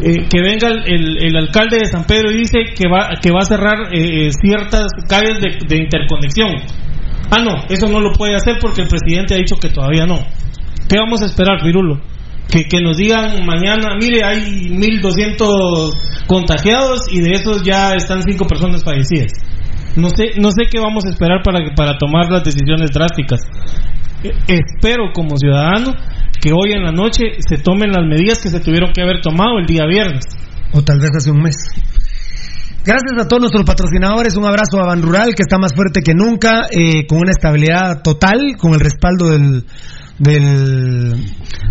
[0.00, 3.40] eh, que venga el, el, alcalde de San Pedro y dice que va, que va
[3.40, 6.56] a cerrar eh, ciertas calles de, interconexión.
[7.30, 10.18] Ah, no, eso no lo puede hacer porque el presidente ha dicho que todavía no.
[10.88, 12.00] ¿Qué vamos a esperar, Virulo?
[12.50, 18.46] Que, que nos digan mañana, mire, hay 1.200 contagiados y de esos ya están cinco
[18.46, 19.32] personas fallecidas.
[19.96, 23.40] No sé, no sé qué vamos a esperar para, para tomar las decisiones drásticas.
[24.46, 25.94] Espero como ciudadano
[26.42, 29.60] que hoy en la noche se tomen las medidas que se tuvieron que haber tomado
[29.60, 30.24] el día viernes.
[30.72, 31.54] O tal vez hace un mes.
[32.84, 36.14] Gracias a todos nuestros patrocinadores, un abrazo a Ban Rural que está más fuerte que
[36.14, 39.64] nunca, eh, con una estabilidad total, con el respaldo del,
[40.22, 41.12] del,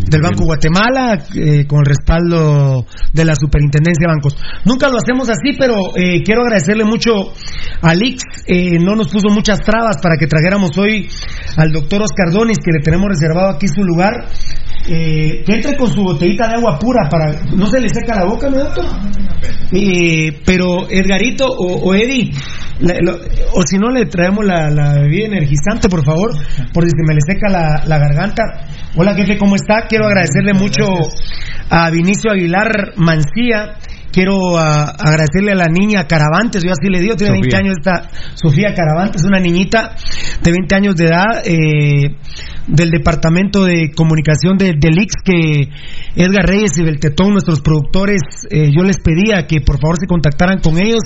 [0.10, 4.36] del Banco Guatemala eh, con el respaldo de la Superintendencia de Bancos.
[4.66, 7.34] Nunca lo hacemos así, pero eh, quiero agradecerle mucho
[7.82, 8.24] a Lix.
[8.46, 11.08] Eh, no nos puso muchas trabas para que trajéramos hoy
[11.56, 14.28] al doctor Oscar Donis, que le tenemos reservado aquí su lugar.
[14.86, 18.50] que entre con su botellita de agua pura para no se le seca la boca,
[18.50, 18.86] ¿no, doctor?
[20.46, 22.32] pero Edgarito o, o Eddie,
[22.82, 23.16] lo,
[23.54, 26.32] o si no le traemos la, la, bebida energizante, por favor,
[26.74, 28.44] porque si me le seca la, la garganta.
[28.96, 29.88] Hola, jefe, ¿cómo está?
[29.88, 30.84] Quiero agradecerle mucho
[31.70, 33.76] a Vinicio Aguilar Mancía.
[34.12, 37.58] Quiero a, agradecerle a la niña Caravantes, yo así le digo, tiene Sofía.
[37.58, 39.96] 20 años esta Sofía Caravantes, una niñita
[40.44, 42.18] de 20 años de edad, eh,
[42.68, 45.70] del departamento de comunicación de, del IX que
[46.16, 50.60] Edgar Reyes y Beltetón, nuestros productores, eh, yo les pedía que por favor se contactaran
[50.60, 51.02] con ellos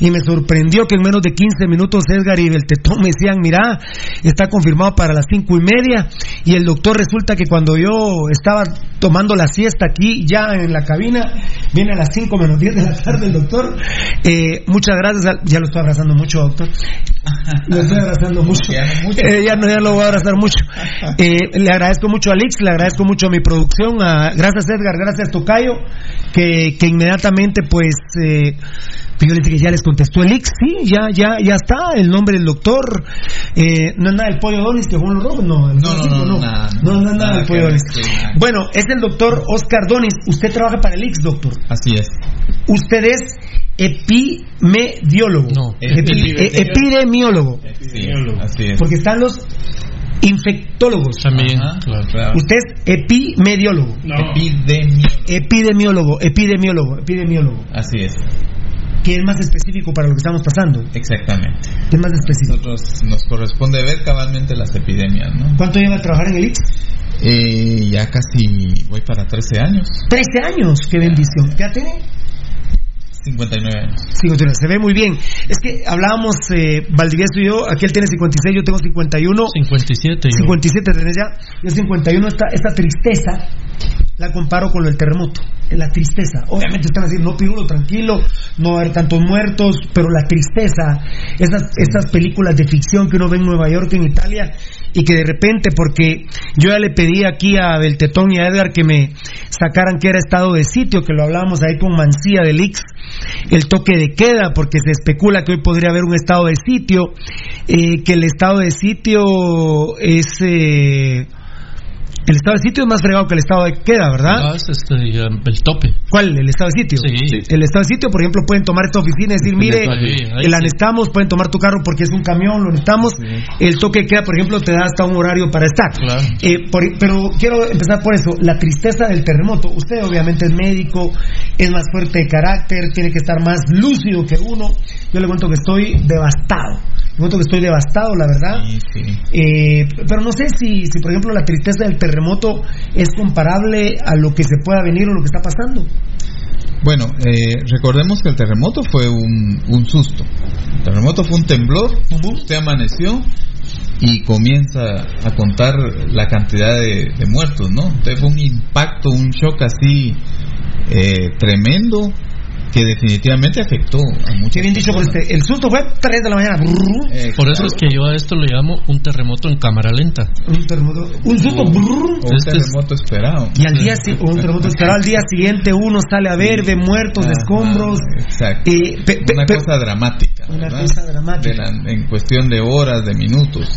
[0.00, 3.78] y me sorprendió que en menos de 15 minutos Edgar y Beltetón me decían, mira,
[4.22, 6.08] está confirmado para las cinco y media
[6.44, 8.64] y el doctor resulta que cuando yo estaba
[8.98, 11.22] tomando la siesta aquí ya en la cabina,
[11.72, 13.76] viene a las 5 menos 10 de la tarde el doctor.
[14.24, 16.68] Eh, muchas gracias, ya lo estoy abrazando mucho, doctor.
[17.68, 18.72] Lo estoy abrazando mucho.
[18.72, 20.64] Eh, ya, no, ya lo voy a abrazar mucho.
[21.18, 24.96] Eh, le agradezco mucho a Alix, le agradezco mucho a mi producción, a, gracias Edgar,
[24.98, 25.74] gracias Tocayo,
[26.32, 27.94] que, que inmediatamente pues...
[28.24, 28.56] Eh,
[29.26, 33.04] dije, ya les contestó el Ix, sí, ya, ya, ya está, el nombre del doctor.
[33.56, 36.24] Eh, no es nada del pollo Donis que Juan lo roba, no, no, no, no,
[36.24, 37.82] no, nada, no, no es nada del pollo Donis.
[38.38, 40.14] Bueno, es el doctor Oscar Donis.
[40.26, 41.52] Usted trabaja para el Ix, doctor.
[41.68, 42.08] Así es.
[42.68, 43.36] Usted es
[43.76, 45.48] epimediólogo.
[45.54, 47.60] No, Epi, epidemiólogo.
[47.64, 48.42] epidemiólogo.
[48.42, 48.78] Así es.
[48.78, 49.40] Porque están los
[50.22, 51.16] infectólogos.
[51.22, 52.06] También, claro.
[52.10, 52.36] claro.
[52.36, 53.96] Usted es epimediólogo.
[54.04, 54.14] No.
[54.30, 55.18] Epidemiólogo.
[55.28, 57.64] Epidemiólogo, epidemiólogo, epidemiólogo.
[57.72, 58.14] Así es.
[59.04, 60.82] Que es más específico para lo que estamos pasando.
[60.92, 61.70] Exactamente.
[61.90, 62.56] Que es más específico.
[62.56, 65.56] Nosotros nos corresponde ver cabalmente las epidemias, ¿no?
[65.56, 66.58] ¿Cuánto lleva a trabajar en el Ix?
[67.20, 69.88] Eh, ya casi voy para 13 años.
[70.08, 71.50] 13 años, qué bendición.
[71.56, 72.00] ¿Qué tiene?
[73.28, 74.00] 59 años.
[74.12, 75.18] 59, se ve muy bien.
[75.48, 79.46] Es que hablábamos, eh, Valdivieso y yo, aquí él tiene 56, yo tengo 51.
[79.54, 80.28] 57.
[80.28, 80.36] yo.
[80.38, 83.48] 57 tenés ya, yo 51, esta, esta tristeza
[84.18, 86.44] la comparo con lo del terremoto, la tristeza.
[86.48, 88.18] Obviamente están así, no pirulo, tranquilo,
[88.58, 90.98] no va a haber tantos muertos, pero la tristeza,
[91.38, 94.50] esas, estas películas de ficción que uno ve en Nueva York, en Italia,
[94.92, 98.72] y que de repente, porque yo ya le pedí aquí a Beltetón y a Edgar
[98.72, 99.12] que me
[99.50, 102.82] sacaran que era estado de sitio, que lo hablábamos ahí con Mancía del Ix,
[103.50, 107.14] el toque de queda, porque se especula que hoy podría haber un estado de sitio,
[107.66, 110.26] eh, que el estado de sitio es...
[110.40, 111.26] Eh,
[112.28, 114.52] el estado de sitio es más fregado que el estado de queda, ¿verdad?
[114.52, 115.94] Ah, es este, ya, el tope.
[116.10, 116.36] ¿Cuál?
[116.38, 116.98] ¿El estado de sitio?
[117.00, 117.40] Sí.
[117.48, 120.58] El estado de sitio, por ejemplo, pueden tomar esta oficina y decir, mire, ahí la
[120.58, 120.64] sí.
[120.64, 123.12] necesitamos, pueden tomar tu carro porque es un camión, lo necesitamos.
[123.60, 125.90] El toque de queda, por ejemplo, te da hasta un horario para estar.
[125.92, 126.20] Claro.
[126.42, 129.70] Eh, por- pero quiero empezar por eso, la tristeza del terremoto.
[129.70, 131.10] Usted obviamente es médico,
[131.56, 134.68] es más fuerte de carácter, tiene que estar más lúcido que uno.
[135.12, 136.78] Yo le cuento que estoy devastado.
[137.18, 138.62] Le cuento que estoy devastado, la verdad.
[138.64, 139.18] Sí, sí.
[139.32, 142.62] Eh, pero no sé si, si, por ejemplo, la tristeza del terremoto
[142.94, 145.84] es comparable a lo que se pueda venir o lo que está pasando.
[146.84, 150.22] Bueno, eh, recordemos que el terremoto fue un, un susto.
[150.76, 151.90] El terremoto fue un temblor.
[152.24, 153.20] Usted amaneció
[154.00, 155.74] y comienza a contar
[156.12, 157.88] la cantidad de, de muertos, ¿no?
[157.88, 160.14] Entonces fue un impacto, un shock así
[160.88, 162.12] eh, tremendo
[162.78, 164.52] que definitivamente afectó a muchos.
[164.54, 165.34] Qué bien dicho por este.
[165.34, 166.56] El susto fue 3 de la mañana.
[166.58, 167.34] Brrr.
[167.36, 170.28] Por eso es que yo a esto le llamo un terremoto en cámara lenta.
[170.46, 171.08] Un terremoto.
[171.24, 171.64] Un susto.
[171.64, 171.80] brrr.
[172.22, 173.48] O un Este es- terremoto esperado.
[173.58, 176.76] Y al día o un terremoto esperado al día siguiente uno sale a ver, ve
[176.76, 177.98] muertos, de escombros.
[178.20, 178.70] Exacto.
[178.70, 180.44] Eh, pe- pe- una pe- cosa dramática.
[180.48, 180.80] Una ¿verdad?
[180.82, 181.48] cosa dramática.
[181.50, 183.68] De la- en cuestión de horas, de minutos.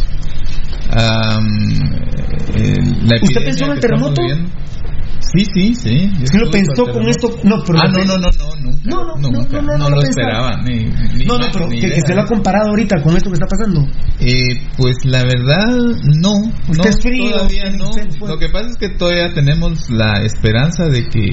[2.56, 4.22] Eh, la ¿Usted pensó en el terremoto?
[5.34, 6.10] Sí, sí, sí.
[6.26, 7.30] ¿Sí lo pensó con esto?
[7.44, 8.80] No, pero ah, no, no, no, no, nunca.
[8.84, 9.62] No, no, no, nunca.
[9.62, 10.58] no, no, no lo esperaba.
[10.63, 10.86] Ni,
[11.17, 13.36] ni No, no, pero ni que, que se lo ha comparado ahorita con esto que
[13.36, 13.88] está pasando.
[14.20, 15.67] Eh, pues la verdad,
[16.22, 16.34] no.
[16.67, 17.89] Usted no, es frío, Todavía usted- no.
[17.89, 21.30] usted Lo que pasa es que todavía tenemos la esperanza de que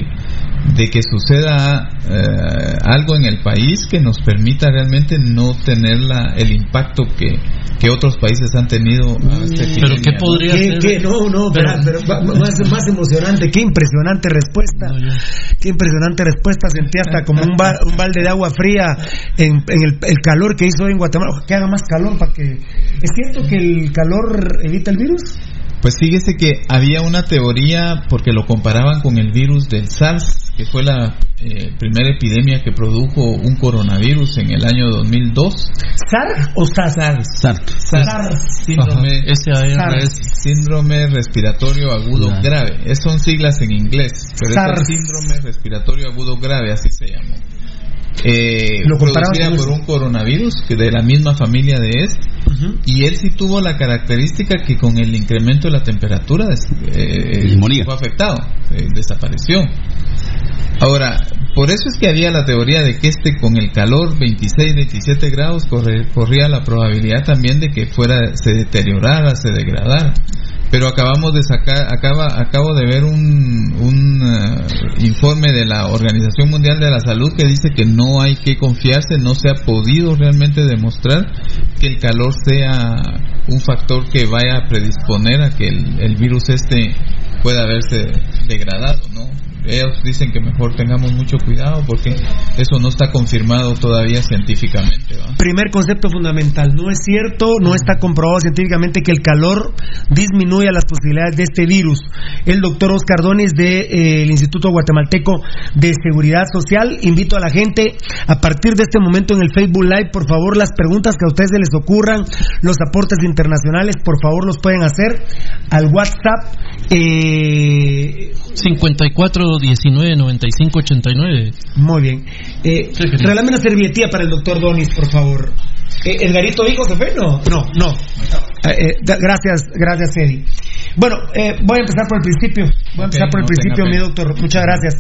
[0.75, 6.35] de que suceda eh, algo en el país que nos permita realmente no tener la,
[6.37, 7.39] el impacto que,
[7.79, 10.79] que otros países han tenido a esta Pero epidemia, ¿qué podría ¿Qué, ser?
[10.81, 10.99] qué?
[11.01, 14.89] No, no, Pero- pero, pero más, más emocionante, qué impresionante respuesta.
[14.89, 15.13] No,
[15.61, 18.97] Qué impresionante respuesta, sentí hasta como un, ba- un balde de agua fría
[19.37, 21.43] en, en el, el calor que hizo hoy en Guatemala.
[21.47, 22.43] Que haga más calor para que...
[22.53, 25.23] ¿Es cierto que el calor evita el virus?
[25.81, 30.65] Pues fíjese que había una teoría porque lo comparaban con el virus del SARS, que
[30.67, 35.55] fue la eh, primera epidemia que produjo un coronavirus en el año 2002.
[36.11, 37.27] ¿SARS o SARS?
[37.41, 37.61] SARS.
[37.79, 38.65] SARS.
[38.65, 39.23] Síndrome,
[41.03, 41.15] SARS.
[41.15, 42.43] Respiratorio agudo Claro.
[42.43, 42.81] grave.
[42.87, 44.81] Es, son siglas en inglés, pero SARS.
[44.83, 47.37] es el síndrome respiratorio agudo grave, así se llamó.
[48.25, 52.79] Eh, Lo producida por un coronavirus que de la misma familia de este Ujú.
[52.85, 56.47] y él sí tuvo la característica que con el incremento de la temperatura
[56.93, 58.37] eh, fue afectado,
[58.75, 59.61] eh, desapareció.
[60.81, 61.17] Ahora,
[61.55, 65.31] por eso es que había la teoría de que este con el calor 26, 27
[65.31, 70.15] grados corre- corría la probabilidad también de que fuera se deteriorara, se degradara.
[70.71, 76.51] Pero acabamos de sacar, acaba, acabo de ver un, un eh, informe de la Organización
[76.51, 80.15] Mundial de la Salud que dice que no hay que confiarse, no se ha podido
[80.15, 81.25] realmente demostrar
[81.81, 82.97] que el calor sea
[83.49, 86.95] un factor que vaya a predisponer a que el, el virus este
[87.43, 88.13] pueda verse
[88.47, 89.48] degradado, ¿no?
[89.69, 95.35] Ellos dicen que mejor tengamos mucho cuidado porque eso no está confirmado todavía científicamente, ¿va?
[95.37, 99.75] Primer concepto fundamental, no es cierto, no está comprobado científicamente que el calor
[100.11, 102.01] disminuya las posibilidades de este virus.
[102.47, 105.43] El doctor Oscar Donis del Instituto Guatemalteco
[105.75, 109.85] de Seguridad Social, invito a la gente a partir de este momento en el Facebook
[109.85, 112.25] Live, por favor, las preguntas que a ustedes se les ocurran,
[112.63, 115.25] los aportes internacionales, por favor, los pueden hacer
[115.71, 116.57] al WhatsApp.
[116.91, 121.51] Eh, 54 19 95 89.
[121.77, 122.25] muy bien.
[122.65, 123.19] Eh, Sí, querido.
[123.19, 125.53] regálame una servietilla para el doctor Donis, por favor.
[126.05, 127.13] Eh, ¿Edgarito Hijo se fue?
[127.17, 127.91] No, no, no.
[128.71, 130.45] Eh, eh, gracias, gracias, Eddie.
[130.97, 132.65] Bueno, eh, voy a empezar por el principio.
[132.95, 134.41] Voy a empezar por el no principio, mi doctor.
[134.41, 134.95] Muchas gracias.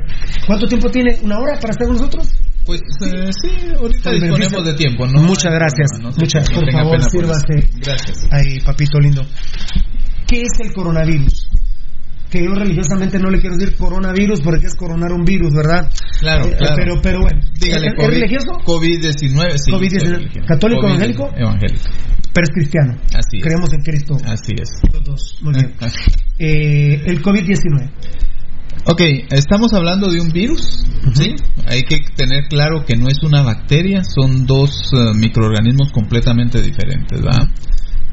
[0.46, 1.18] ¿Cuánto tiempo tiene?
[1.22, 2.28] ¿Una hora para estar con nosotros?
[2.66, 4.62] Pues eh, sí, ahorita disponemos beneficio.
[4.62, 5.22] de tiempo, ¿no?
[5.22, 5.88] Muchas gracias.
[6.00, 7.68] No, no se- Muchas, por favor, sírvase.
[7.80, 8.26] Gracias.
[8.30, 9.24] Ay, papito lindo.
[10.26, 11.48] ¿Qué es el coronavirus?
[12.30, 15.90] Que yo religiosamente no le quiero decir coronavirus porque es coronar un virus, ¿verdad?
[16.20, 16.74] Claro, Eh, claro.
[16.76, 17.40] Pero, pero bueno.
[17.58, 18.50] Dígale, ¿Es, COVID, religioso?
[18.64, 19.70] COVID-19, sí.
[19.72, 20.00] COVID-19.
[20.00, 20.46] soy religioso.
[20.46, 21.30] ¿Católico, COVID, evangélico?
[21.36, 21.82] Evangélico,
[22.34, 22.92] Pero es cristiano.
[23.14, 23.42] así es.
[23.44, 24.16] Creemos en Cristo.
[24.26, 24.70] Así es.
[24.92, 25.38] Los dos.
[25.42, 25.72] Muy bien.
[26.38, 27.90] Eh, el COVID-19.
[28.84, 29.00] Ok,
[29.32, 31.34] estamos hablando de un virus, ¿sí?
[31.66, 37.20] Hay que tener claro que no es una bacteria, son dos eh, microorganismos completamente diferentes,
[37.20, 37.36] ¿va?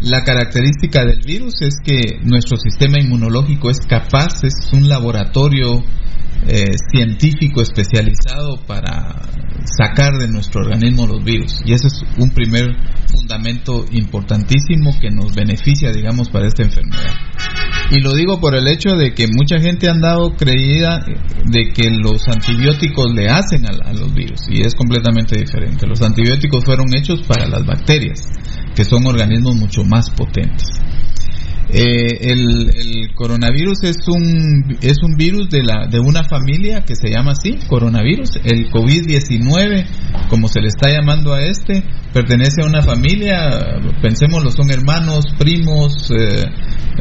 [0.02, 5.84] La característica del virus es que nuestro sistema inmunológico es capaz, es un laboratorio
[6.48, 9.16] eh, científico especializado para
[9.66, 11.62] sacar de nuestro organismo los virus.
[11.66, 12.68] Y ese es un primer
[13.08, 17.14] fundamento importantísimo que nos beneficia, digamos, para esta enfermedad.
[17.92, 21.00] Y lo digo por el hecho de que mucha gente ha andado creída
[21.46, 25.86] de que los antibióticos le hacen a los virus y es completamente diferente.
[25.86, 28.28] Los antibióticos fueron hechos para las bacterias,
[28.76, 30.68] que son organismos mucho más potentes.
[31.68, 37.10] Eh, el, coronavirus es un es un virus de la de una familia que se
[37.10, 38.38] llama así coronavirus.
[38.44, 39.86] El covid 19
[40.30, 41.84] como se le está llamando a este
[42.14, 46.46] pertenece a una familia pensémoslo son hermanos primos eh,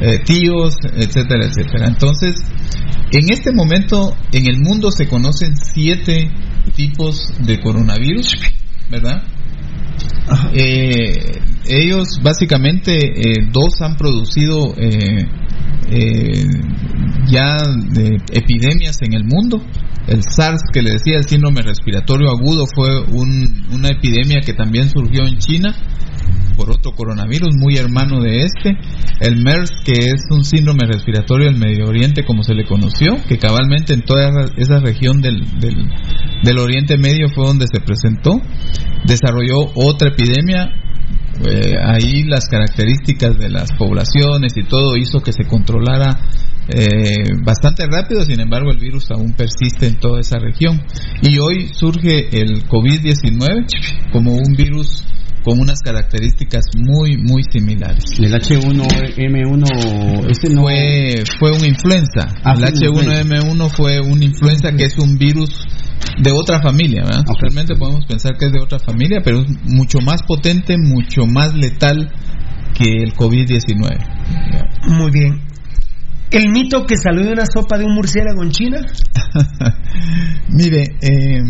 [0.01, 1.87] eh, tíos etcétera etcétera.
[1.89, 2.37] Entonces
[3.13, 6.31] en este momento en el mundo se conocen siete
[6.75, 8.35] tipos de coronavirus
[8.91, 9.25] verdad
[10.55, 16.45] eh, ellos básicamente eh, dos han producido eh,
[17.27, 17.57] ya
[17.91, 19.63] de epidemias en el mundo.
[20.07, 24.91] El SARS que le decía, el síndrome respiratorio agudo, fue un- una epidemia que también
[24.91, 25.75] surgió en China
[26.57, 28.77] por otro coronavirus muy hermano de este.
[29.21, 33.39] El MERS, que es un síndrome respiratorio del Medio Oriente, como se le conoció, que
[33.39, 35.75] cabalmente en toda esa región del, del,
[36.43, 38.41] del Oriente Medio fue donde se presentó.
[39.07, 40.71] Desarrolló otra epidemia.
[41.45, 46.17] eh, ahí las características de las poblaciones y todo hizo que se controlara
[46.69, 50.81] eh, bastante rápido, sin embargo el virus aún persiste en toda esa región.
[51.23, 53.67] Y hoy surge el COVID-19
[54.13, 55.05] como un virus
[55.45, 58.05] con unas características muy, muy similares.
[58.19, 62.29] El H1N1, este no Fue, fue una influenza.
[62.43, 65.51] Ah, el fue una H1N1 fue una influenza que es un virus
[66.19, 67.25] de otra familia, ¿verdad?
[67.29, 67.43] Ok.
[67.43, 71.55] Realmente podemos pensar que es de otra familia, pero es mucho más potente, mucho más
[71.55, 72.11] letal
[72.75, 73.99] que el COVID-19.
[74.89, 75.43] Muy bien.
[76.31, 78.79] El mito que salió de una sopa de un murciélago en China.
[80.49, 81.43] Mire, eh,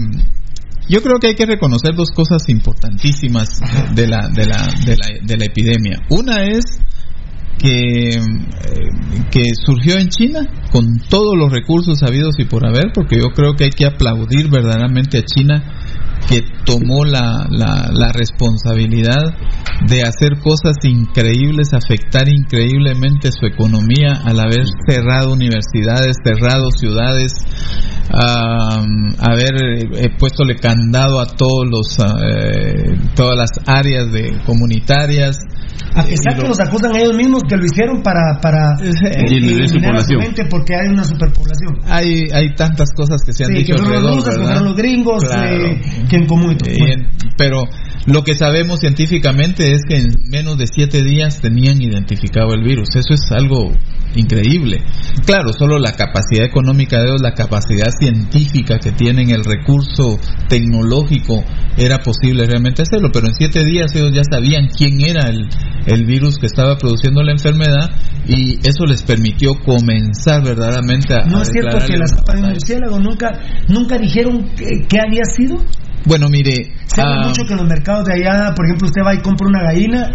[0.88, 3.60] yo creo que hay que reconocer dos cosas importantísimas
[3.94, 5.98] de la, de la, de la, de la epidemia.
[6.10, 6.64] Una es
[7.58, 8.20] que, eh,
[9.30, 13.54] que surgió en China con todos los recursos habidos y por haber, porque yo creo
[13.54, 15.62] que hay que aplaudir verdaderamente a China
[16.28, 19.34] que tomó la, la, la responsabilidad
[19.86, 27.32] de hacer cosas increíbles, afectar increíblemente su economía al haber cerrado universidades, cerrado ciudades,
[28.10, 29.54] am, haber
[29.94, 35.38] eh, puestole candado a todos los ah, eh, todas las áreas de comunitarias.
[35.96, 38.92] A pesar Y lo- que los acusan ellos mismos que lo hicieron para, para eh,
[38.92, 40.20] su eliminar a su población.
[40.50, 41.78] porque hay una superpoblación.
[41.86, 44.76] hay hay tantas cosas que se han Sí, dicho que fueron los alrededor, rusos, los
[44.76, 45.66] gringos, Claro.
[45.66, 46.70] eh, que en común y todo.
[46.70, 47.64] Eh, Bueno, pero
[48.06, 52.94] lo que sabemos científicamente es que en menos de siete días tenían identificado el virus.
[52.96, 53.72] Eso es algo
[54.14, 54.82] increíble.
[55.26, 61.44] Claro, solo la capacidad económica de ellos, la capacidad científica que tienen, el recurso tecnológico,
[61.76, 63.10] era posible realmente hacerlo.
[63.12, 65.48] Pero en siete días ellos ya sabían quién era el,
[65.86, 67.90] el virus que estaba produciendo la enfermedad
[68.26, 71.24] y eso les permitió comenzar verdaderamente a...
[71.24, 73.32] no a es cierto que la una sopa de murciélago nunca,
[73.68, 75.56] nunca dijeron qué había sido.
[76.04, 76.72] Bueno, mire...
[76.86, 79.18] Se habla ah, mucho que en los mercados de allá, por ejemplo, usted va y
[79.18, 80.10] compra una gallina,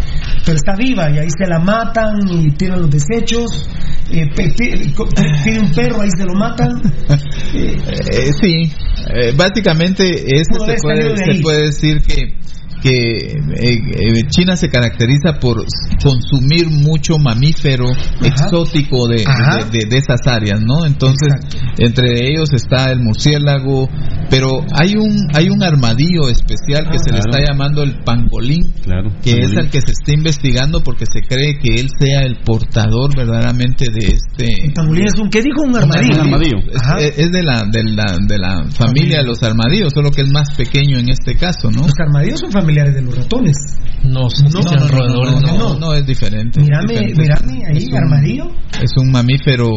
[0.46, 3.68] pero está viva y ahí se la matan y tiran los desechos.
[4.12, 6.82] eh, pide un perro, ahí se lo matan.
[7.52, 8.72] Eh, sí,
[9.12, 12.36] eh, básicamente eso se puede decir que
[12.82, 15.64] que eh, eh, China se caracteriza por
[16.04, 17.86] consumir mucho mamífero
[18.22, 19.66] exótico de, Ajá.
[19.66, 20.86] de, de- de esas áreas, ¿no?
[20.86, 21.58] Entonces, Exacto.
[21.80, 23.90] entre ellos está el murciélago,
[24.30, 28.72] pero hay un hay un armadillo especial que Ah, se le está llamando el pangolín,
[28.84, 29.12] Claro.
[29.24, 33.16] que es el que se está investigando porque se cree que él sea el portador
[33.16, 35.62] verdaderamente de este el pangolín es un, ¿qué dijo?
[35.64, 36.14] Un armadillo.
[36.16, 36.58] Un armadillo.
[37.00, 40.50] es, de la de la de la familia de los armadillos, solo que es más
[40.56, 41.82] pequeño en este caso, ¿no?
[41.84, 43.56] Los armadillos son familiares de los ratones.
[44.04, 45.58] No, son No, no, no, no, no, no.
[45.58, 46.62] no, no, es diferente.
[46.62, 47.46] Mírame, Es diferente.
[47.48, 48.44] mírame ahí, Es un- armadillo.
[48.82, 49.72] Es un mamífero.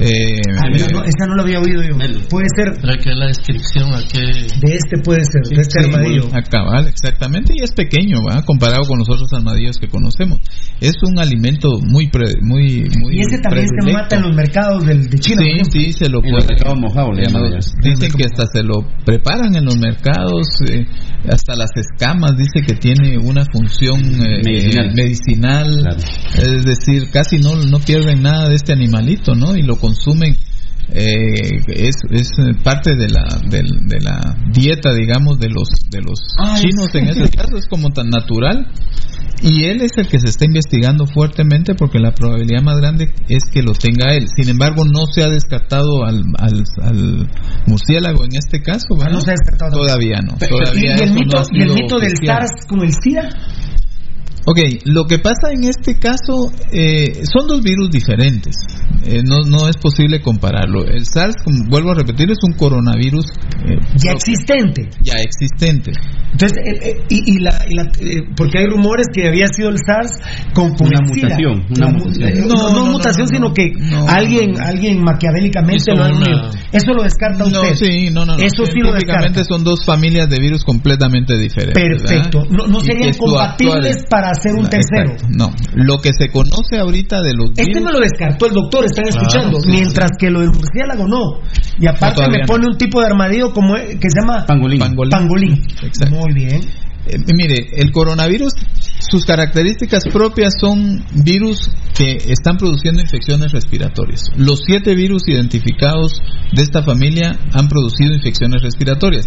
[0.00, 1.96] Eh, Ah, no, no, esa no la había oído yo.
[2.28, 6.28] Puede ser, que la descripción a qué de este puede ser, de este Sí, armadillo.
[6.32, 8.42] a cabal, exactamente, y es pequeño, ¿va?
[8.42, 10.40] comparado con los otros armadillos que conocemos.
[10.80, 14.84] Es un alimento muy, pre- muy, muy Y ese también se mata en los mercados
[14.86, 15.42] del, de China.
[15.70, 16.46] Sí, sí, se lo puede.
[16.48, 17.58] mercado mojado le llaman allá.
[17.82, 20.84] Dicen que hasta se lo preparan en los mercados, eh,
[21.28, 24.86] hasta las escamas, dice que tiene una función eh, Medicinal.
[24.86, 25.80] eh, medicinal.
[25.82, 25.98] Claro.
[26.56, 29.56] es decir, casi no, no pierden nada de este animalito, ¿no?
[29.56, 30.36] Y lo consumen.
[30.92, 32.28] eh, es, es
[32.62, 36.98] parte de la, del- de, la dieta, digamos, de los, de los Ay, chinos sí.
[36.98, 38.66] en ese caso, es como tan natural.
[39.42, 43.42] Y él es el que se está investigando fuertemente porque la probabilidad más grande es
[43.52, 44.26] que lo tenga él.
[44.36, 47.28] Sin embargo, no se ha descartado al, al, al
[47.66, 48.86] murciélago en este caso.
[48.92, 49.12] Ah, ¿verdad?
[49.12, 50.36] no se ha descartado Todavía no.
[50.36, 52.12] Todavía y, el no mito, y el mito del.
[52.24, 53.28] SARS con el SIDA.
[54.46, 58.56] Ok, lo que pasa en este caso eh, son dos virus diferentes.
[59.06, 60.84] Eh, no, no es posible compararlo.
[60.84, 63.26] El SARS, como vuelvo a repetir, es un coronavirus
[63.66, 64.88] eh, Ya existente.
[65.02, 65.92] ya existente.
[66.32, 69.68] Entonces, eh, eh, y, y la, y la- eh, porque hay rumores que había sido
[69.70, 70.18] el SARS
[70.52, 72.40] con, con Una mutación, una mutación.
[72.40, 73.54] No, No, no, no, no, mutación, no, sino no.
[73.54, 74.64] que No, alguien, no, no.
[74.66, 76.50] alguien maquiavélicamente lo ha una-.
[76.72, 77.76] Eso lo descarta No, usted.
[77.76, 78.42] sí, no, no, no.
[78.42, 79.44] Eso sí lo Científicamente descarta.
[79.44, 81.74] son dos familias de virus completamente diferentes.
[81.82, 82.40] Perfecto.
[82.40, 82.56] ¿verdad?
[82.56, 85.12] No, no serían compatibles actual- para hacer un No, tercero.
[85.12, 88.54] exacto, No, lo que se conoce ahorita de los Este virus me lo descartó el
[88.54, 89.60] doctor, están Claro, escuchando.
[89.60, 91.40] sí, mientras que lo del murciélago no.
[91.78, 92.46] Y aparte me no.
[92.46, 94.78] pone un tipo de armadillo como eh, que se llama Pangolín.
[94.80, 95.10] Pangolín.
[95.10, 95.62] pangolín.
[95.82, 96.14] Exacto.
[96.16, 96.60] Muy bien.
[97.06, 98.52] Eh, mire, el coronavirus,
[99.10, 104.22] sus características propias son virus que están produciendo infecciones respiratorias.
[104.36, 106.20] Los siete virus identificados
[106.52, 109.26] de esta familia han producido infecciones respiratorias.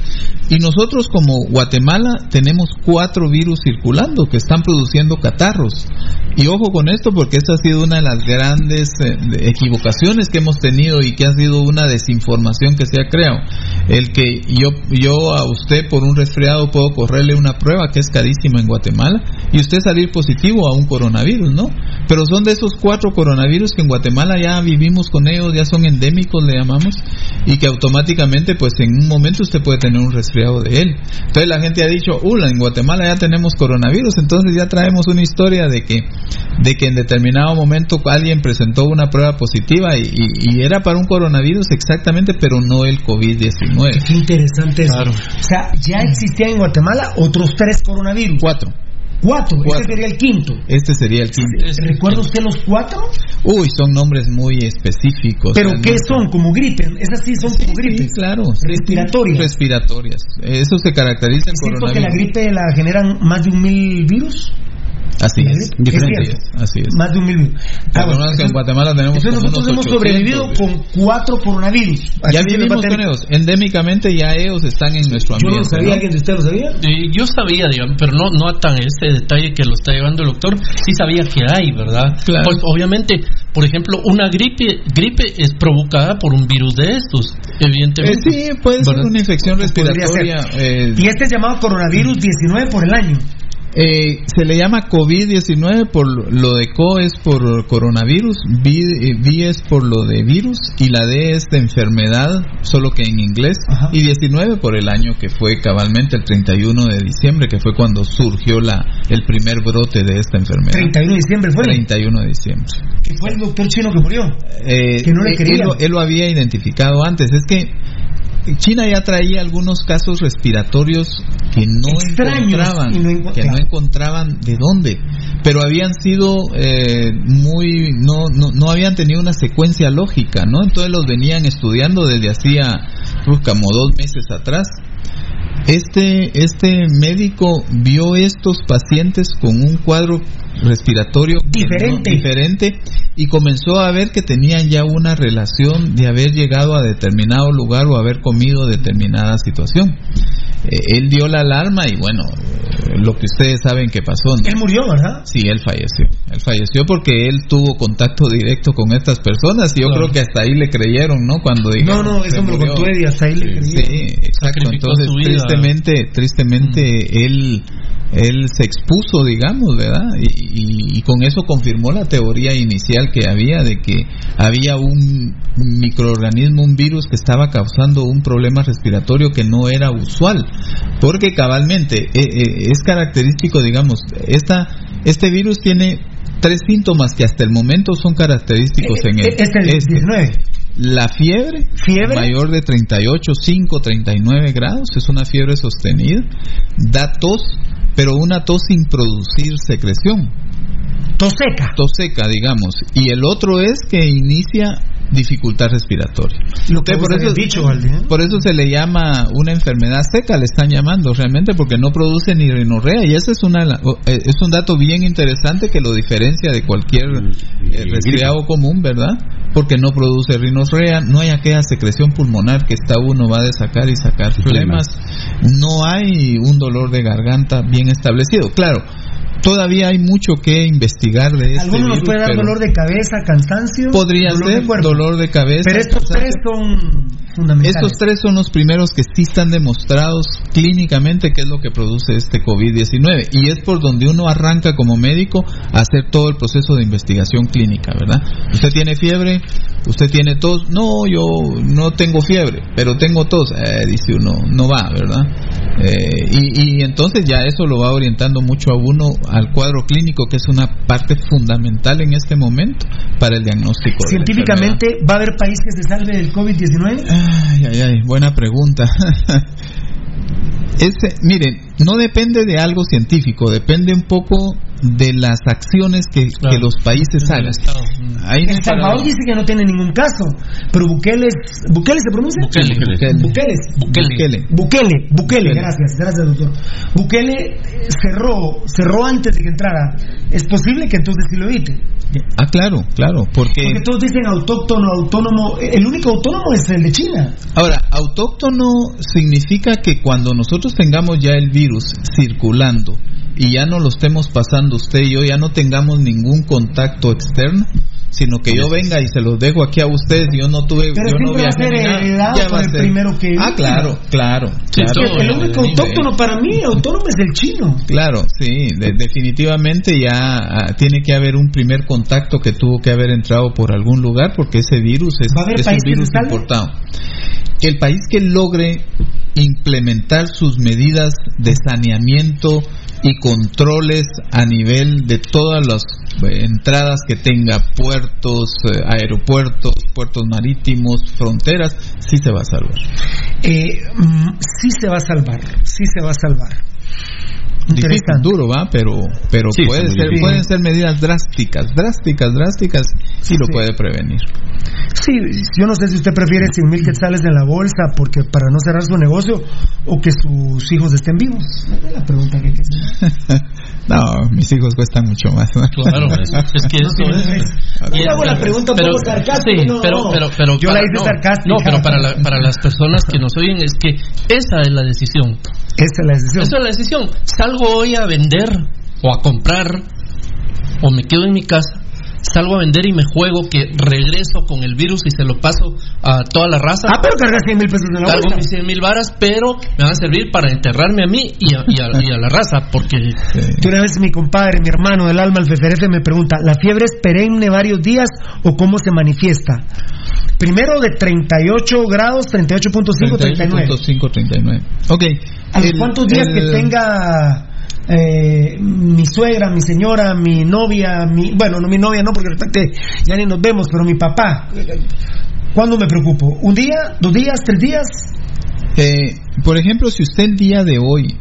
[0.50, 5.88] Y nosotros como Guatemala tenemos cuatro virus circulando que están produciendo catarros.
[6.36, 10.38] Y ojo con esto porque esta ha sido una de las grandes eh, equivocaciones que
[10.38, 13.40] hemos tenido y que ha sido una desinformación que se ha creado.
[13.88, 17.58] El que yo, yo a usted por un resfriado puedo correrle una
[17.92, 21.70] que es carísima en Guatemala y usted salir positivo a un coronavirus, ¿no?
[22.08, 25.86] Pero son de esos cuatro coronavirus que en Guatemala ya vivimos con ellos, ya son
[25.86, 26.96] endémicos, le llamamos,
[27.46, 30.96] y que automáticamente, pues en un momento usted puede tener un resfriado de él.
[31.28, 35.22] Entonces la gente ha dicho, hola, en Guatemala ya tenemos coronavirus, entonces ya traemos una
[35.22, 36.00] historia de que,
[36.64, 41.06] de que en determinado momento alguien presentó una prueba positiva y, y, era para un
[41.06, 44.04] coronavirus exactamente, pero no el COVID-19.
[44.06, 45.02] Qué interesante eso.
[45.02, 48.38] O sea, ya existían en Guatemala otros tres coronavirus.
[48.40, 48.72] Cuatro.
[49.22, 49.58] Cuatro.
[49.66, 50.54] Este sería el quinto.
[50.68, 51.66] Este sería el quinto.
[51.82, 53.00] ¿Recuerda usted los cuatro?
[53.44, 55.54] Uy, son nombres muy específicos.
[55.56, 56.30] ¿Pero qué son?
[56.30, 56.86] ¿Como gripe?
[57.00, 58.04] Esas sí son como gripe.
[58.04, 58.44] Sí, claro.
[58.62, 59.40] Respiratorias.
[59.40, 60.22] Respiratorias.
[60.44, 61.94] Eso se caracteriza en coronavirus.
[61.94, 64.54] que la gripe la generan más de un mil virus?
[65.22, 66.38] Así es, diferente.
[66.56, 66.94] Así es.
[66.96, 67.56] Más de un mil.
[67.96, 68.06] Ah,
[68.38, 72.02] que en Guatemala tenemos Entonces nosotros hemos sobrevivido con cuatro coronavirus.
[72.32, 73.26] Ya vivimos con ellos.
[73.30, 75.58] Endémicamente ya ellos están en nuestro ambiente.
[75.58, 76.70] Yo no sabía, ¿alguien de ustedes lo sabía?
[76.70, 80.24] Eh, yo sabía, digamos, pero no, no a tan este detalle que lo está llevando
[80.24, 80.58] el doctor.
[80.58, 82.18] Sí sabía que hay, ¿verdad?
[82.26, 82.44] Claro.
[82.46, 83.22] Pues obviamente,
[83.54, 88.30] por ejemplo, una gripe gripe es provocada por un virus de estos, evidentemente.
[88.30, 90.36] Eh, sí, puede ser una infección respiratoria.
[90.58, 93.18] Eh, y este es llamado coronavirus 19 por el año.
[93.80, 99.84] Eh, se le llama COVID-19 por lo de CO es por coronavirus, V, es por
[99.84, 103.60] lo de virus y la D es de enfermedad, solo que en inglés,
[103.92, 108.04] y 19 por el año que fue cabalmente el 31 de diciembre, que fue cuando
[108.04, 110.72] surgió la el primer brote de esta enfermedad.
[110.72, 111.64] 31 de diciembre fue.
[111.66, 112.66] 31 de diciembre.
[113.04, 114.24] Que fue el doctor chino que murió.
[114.66, 115.66] Eh, que no le quería.
[115.80, 117.32] él lo había identificado antes.
[117.32, 117.70] Es que
[118.56, 121.08] China ya traía algunos casos respiratorios
[121.54, 122.92] que no encontraban,
[123.34, 124.98] que no encontraban de dónde,
[125.44, 130.64] pero habían sido eh, muy, no, no, no, habían tenido una secuencia lógica, ¿no?
[130.64, 132.76] Entonces los venían estudiando desde hacía
[133.26, 134.68] pues, como dos meses atrás.
[135.68, 140.22] Este, este médico vio estos pacientes con un cuadro
[140.64, 142.10] respiratorio diferente.
[142.10, 142.80] diferente
[143.18, 147.86] y comenzó a ver que tenían ya una relación de haber llegado a determinado lugar
[147.88, 149.98] o haber comido determinada situación.
[150.72, 154.36] Eh, él dio la alarma y bueno, eh, lo que ustedes saben que pasó.
[154.46, 155.24] Él murió, ¿verdad?
[155.26, 156.08] Sí, él falleció.
[156.32, 160.42] Él falleció porque él tuvo contacto directo con estas personas y yo creo que hasta
[160.42, 161.40] ahí le creyeron, ¿no?
[161.42, 163.86] Cuando No, no, eso me lo contó y hasta ahí le creyeron.
[163.86, 164.70] Sí, exacto.
[164.72, 167.18] Entonces, tristemente, tristemente mm.
[167.18, 167.64] él
[168.12, 170.08] él se expuso, digamos, ¿verdad?
[170.20, 174.06] Y, y, con eso confirmó la teoría inicial que había de que
[174.38, 180.46] había un, microorganismo, un virus que estaba causando un problema respiratorio que no era usual,
[181.02, 184.68] porque cabalmente eh, eh, es característico, digamos, esta,
[185.04, 186.00] este virus tiene
[186.40, 189.28] tres síntomas que hasta el momento son característicos en él.
[189.30, 190.32] Este es el 19.
[190.78, 196.22] La fiebre, fiebre mayor de 38, 5, 39 grados, es una fiebre sostenida,
[196.78, 197.42] da tos,
[197.96, 200.32] pero una tos sin producir secreción.
[201.18, 201.74] Tos seca.
[201.76, 202.76] Tos seca, digamos.
[202.94, 204.76] Y el otro es que inicia
[205.12, 206.40] dificultad respiratoria.
[206.70, 207.64] Lo que por eso, dicho,
[208.08, 212.36] por eso se le llama una enfermedad seca, le están llamando realmente porque no produce
[212.36, 213.64] ni rinorrea y ese es una
[214.06, 217.06] eh, es un dato bien interesante que lo diferencia de cualquier
[217.72, 219.18] eh, resfriado común, ¿verdad?
[219.54, 223.90] Porque no produce rinorrea, no hay aquella secreción pulmonar que está uno va a sacar
[223.90, 224.88] y sacar flemas,
[225.42, 228.52] no hay un dolor de garganta bien establecido.
[228.52, 228.84] Claro,
[229.42, 233.92] todavía hay mucho que investigar de este ¿Alguno nos puede dar dolor de cabeza, cansancio?
[233.92, 235.64] Podría ser dolor de cabeza.
[235.66, 237.76] Pero estos tres son fundamentales.
[237.76, 242.16] Estos tres son los primeros que sí están demostrados clínicamente qué es lo que produce
[242.16, 246.76] este COVID-19 y es por donde uno arranca como médico a hacer todo el proceso
[246.76, 248.22] de investigación clínica, ¿verdad?
[248.52, 249.42] Usted tiene fiebre,
[249.88, 251.22] usted tiene tos, no, yo
[251.64, 255.26] no tengo fiebre, pero tengo tos, eh, dice uno, no va, ¿verdad?
[255.80, 260.26] Eh, y, y entonces ya eso lo va orientando mucho a uno al cuadro clínico,
[260.30, 262.86] que es una parte fundamental en este momento
[263.20, 264.08] para el diagnóstico.
[264.08, 267.06] ¿Científicamente va a haber país que se salve del COVID-19?
[267.10, 268.86] Ay, ay, ay, buena pregunta.
[270.80, 276.28] Este, miren, no depende de algo científico, depende un poco de las acciones que,
[276.60, 277.48] los países hagan.
[277.48, 280.26] el Salvador dice que no tiene ningún caso,
[280.72, 281.28] pero Bukele,
[281.74, 282.42] ¿Bukele se pronuncia?
[282.46, 283.56] Bukele.
[283.80, 284.46] Bukele.
[284.52, 285.08] Bukele.
[285.12, 285.54] Bukele.
[285.56, 286.52] Gracias, gracias doctor.
[286.94, 287.58] Bukele
[287.90, 289.96] cerró, cerró antes de que entrara.
[290.30, 291.76] ¿Es posible que entonces sí lo evite?
[292.38, 293.64] Ah, claro, claro, porque...
[293.64, 295.58] Porque todos dicen autóctono, autónomo.
[295.60, 297.36] El único autónomo es el de China.
[297.56, 302.96] Ahora, autóctono significa que cuando nosotros tengamos ya el virus circulando
[303.36, 307.66] y ya no lo estemos pasando usted y yo, ya no tengamos ningún contacto externo,
[308.18, 311.10] sino que yo venga y se los dejo aquí a ustedes, yo no tuve, Pero
[311.12, 312.80] yo no va a ser heredado ya va el ser.
[312.82, 314.94] primero que Ah, claro, claro, Sí, claro.
[315.12, 317.76] todo, el único autóctono para mí, autónomo es el chino.
[317.86, 322.92] Claro, sí, de- definitivamente ya ah, tiene que haber un primer contacto que tuvo que
[322.92, 325.90] haber entrado por algún lugar porque ese virus es, ¿Va a haber es un que
[325.90, 326.72] virus importado.
[327.62, 328.82] El país que logre
[329.36, 332.62] implementar sus medidas de saneamiento
[333.04, 335.84] y controles a nivel de todas las
[336.24, 342.76] entradas que tenga, puertos, eh, aeropuertos, puertos marítimos, fronteras, sí se va a salvar.
[343.44, 346.54] Eh, mm, sí se va a salvar, sí se va a salvar.
[347.68, 348.24] Difícil, Interesante.
[348.24, 348.94] duro, va, pero
[349.30, 352.88] pero Sí, puede ser, pueden ser medidas drásticas, drásticas, drásticas,
[353.30, 353.52] y lo Sí.
[353.52, 354.22] puede prevenir.
[354.94, 355.12] Sí,
[355.60, 358.58] yo no sé si usted prefiere 100 mil quetzales en la bolsa porque para no
[358.64, 359.42] cerrar su negocio
[359.86, 361.44] o que sus hijos estén vivos.
[361.86, 363.42] Es la pregunta que hay que hacer.
[363.88, 365.48] No, mis hijos cuestan mucho más.
[365.56, 365.62] ¿no?
[365.84, 367.44] Claro, es, es que eso es.
[367.94, 370.86] Yo hago la pregunta un poco sarcástica, Sí, no, pero, pero, pero Yo la para-
[370.86, 371.50] hice no, sarcástica.
[371.50, 373.90] No, pero para, la- para las personas que nos oyen es que
[374.28, 375.38] esa es la decisión.
[375.78, 376.44] Esa es la decisión.
[376.44, 377.10] Esa es la decisión.
[377.24, 378.50] Salgo hoy a vender
[379.04, 379.68] o a comprar
[380.82, 381.82] o me quedo en mi casa.
[382.34, 385.76] Salgo a vender y me juego que regreso con el virus y se lo paso
[386.04, 386.88] a toda la raza.
[386.92, 389.84] Ah, pero cargas 100 mil pesos en la Cargo mis 100 mil varas, pero me
[389.84, 392.70] van a servir para enterrarme a mí y a, y a- y a la raza,
[392.72, 392.98] porque
[393.66, 397.00] una vez mi compadre, mi hermano del alma, el FFRF, me pregunta, ¿la fiebre es
[397.02, 398.08] perenne varios días
[398.44, 399.64] o cómo se manifiesta?
[400.38, 403.68] Primero de 38 grados, 38.5, 39.
[403.68, 404.62] 38.5, 39.
[404.90, 405.04] Ok.
[405.54, 407.47] ¿A el- cuántos días el- que tenga
[407.90, 412.36] eh, mi suegra, mi señora, mi novia, mi, bueno, no mi novia, no, porque de
[412.36, 412.72] repente
[413.06, 414.50] ya ni nos vemos, pero mi papá,
[415.54, 416.38] ¿cuándo me preocupo?
[416.42, 417.88] ¿Un día, dos días, tres días?
[418.76, 421.18] Eh, por ejemplo, si usted el día de hoy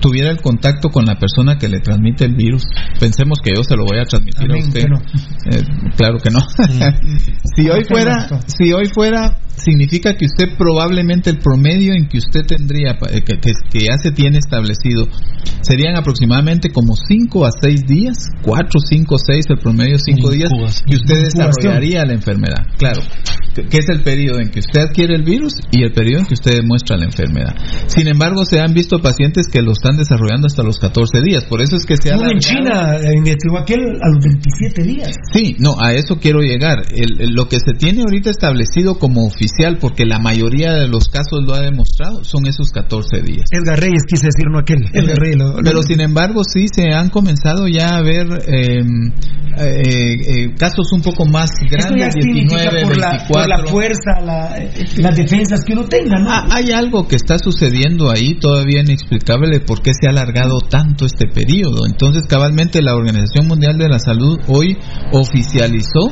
[0.00, 2.62] tuviera el contacto con la persona que le transmite el virus,
[3.00, 4.80] pensemos que yo se lo voy a transmitir Amén, a usted.
[4.80, 4.98] que no.
[5.50, 5.62] Eh,
[5.96, 6.40] claro que no.
[7.56, 12.42] si hoy fuera, si hoy fuera, significa que usted probablemente el promedio en que usted
[12.46, 15.06] tendría, eh, que, que- que ya se tiene establecido,
[15.62, 20.50] serían aproximadamente como 5 a 6 días, 4, 5, 6, el promedio 5 días,
[20.86, 22.66] que usted desarrollaría la enfermedad.
[22.78, 23.00] Claro,
[23.54, 26.26] que que es el periodo en que usted adquiere el virus y el periodo en
[26.26, 27.54] que usted demuestra la enfermedad.
[27.86, 31.60] Sin embargo, se han visto pacientes que lo están desarrollando hasta los 14 días, por
[31.62, 35.10] eso es que se ha en China eh, investigó aquel a los 27 días.
[35.32, 36.78] Sí, no, a eso quiero llegar.
[36.94, 41.08] El- el- lo que se tiene ahorita establecido como oficial, porque la mayoría de los
[41.08, 43.44] casos lo ha demostrado, son esos 14 días.
[43.50, 44.78] Edgar Reyes quise decir, no aquel.
[44.92, 45.36] Edgar Reyes.
[45.38, 48.80] lo- lo- Pero sin embargo, sí se han comenzado ya a ver eh,
[49.58, 53.28] eh, eh, casos un poco más grandes, significa 19, por la, 24.
[53.28, 56.30] por la fuerza, la- eh, las defensas que uno tenga, ¿no?
[56.30, 61.04] Ah, hay algo que está sucediendo ahí todavía inexplicable por qué se ha alargado tanto
[61.04, 61.86] este periodo.
[61.86, 64.76] Entonces, cabalmente la Organización Mundial de la Salud hoy
[65.12, 66.10] oficializó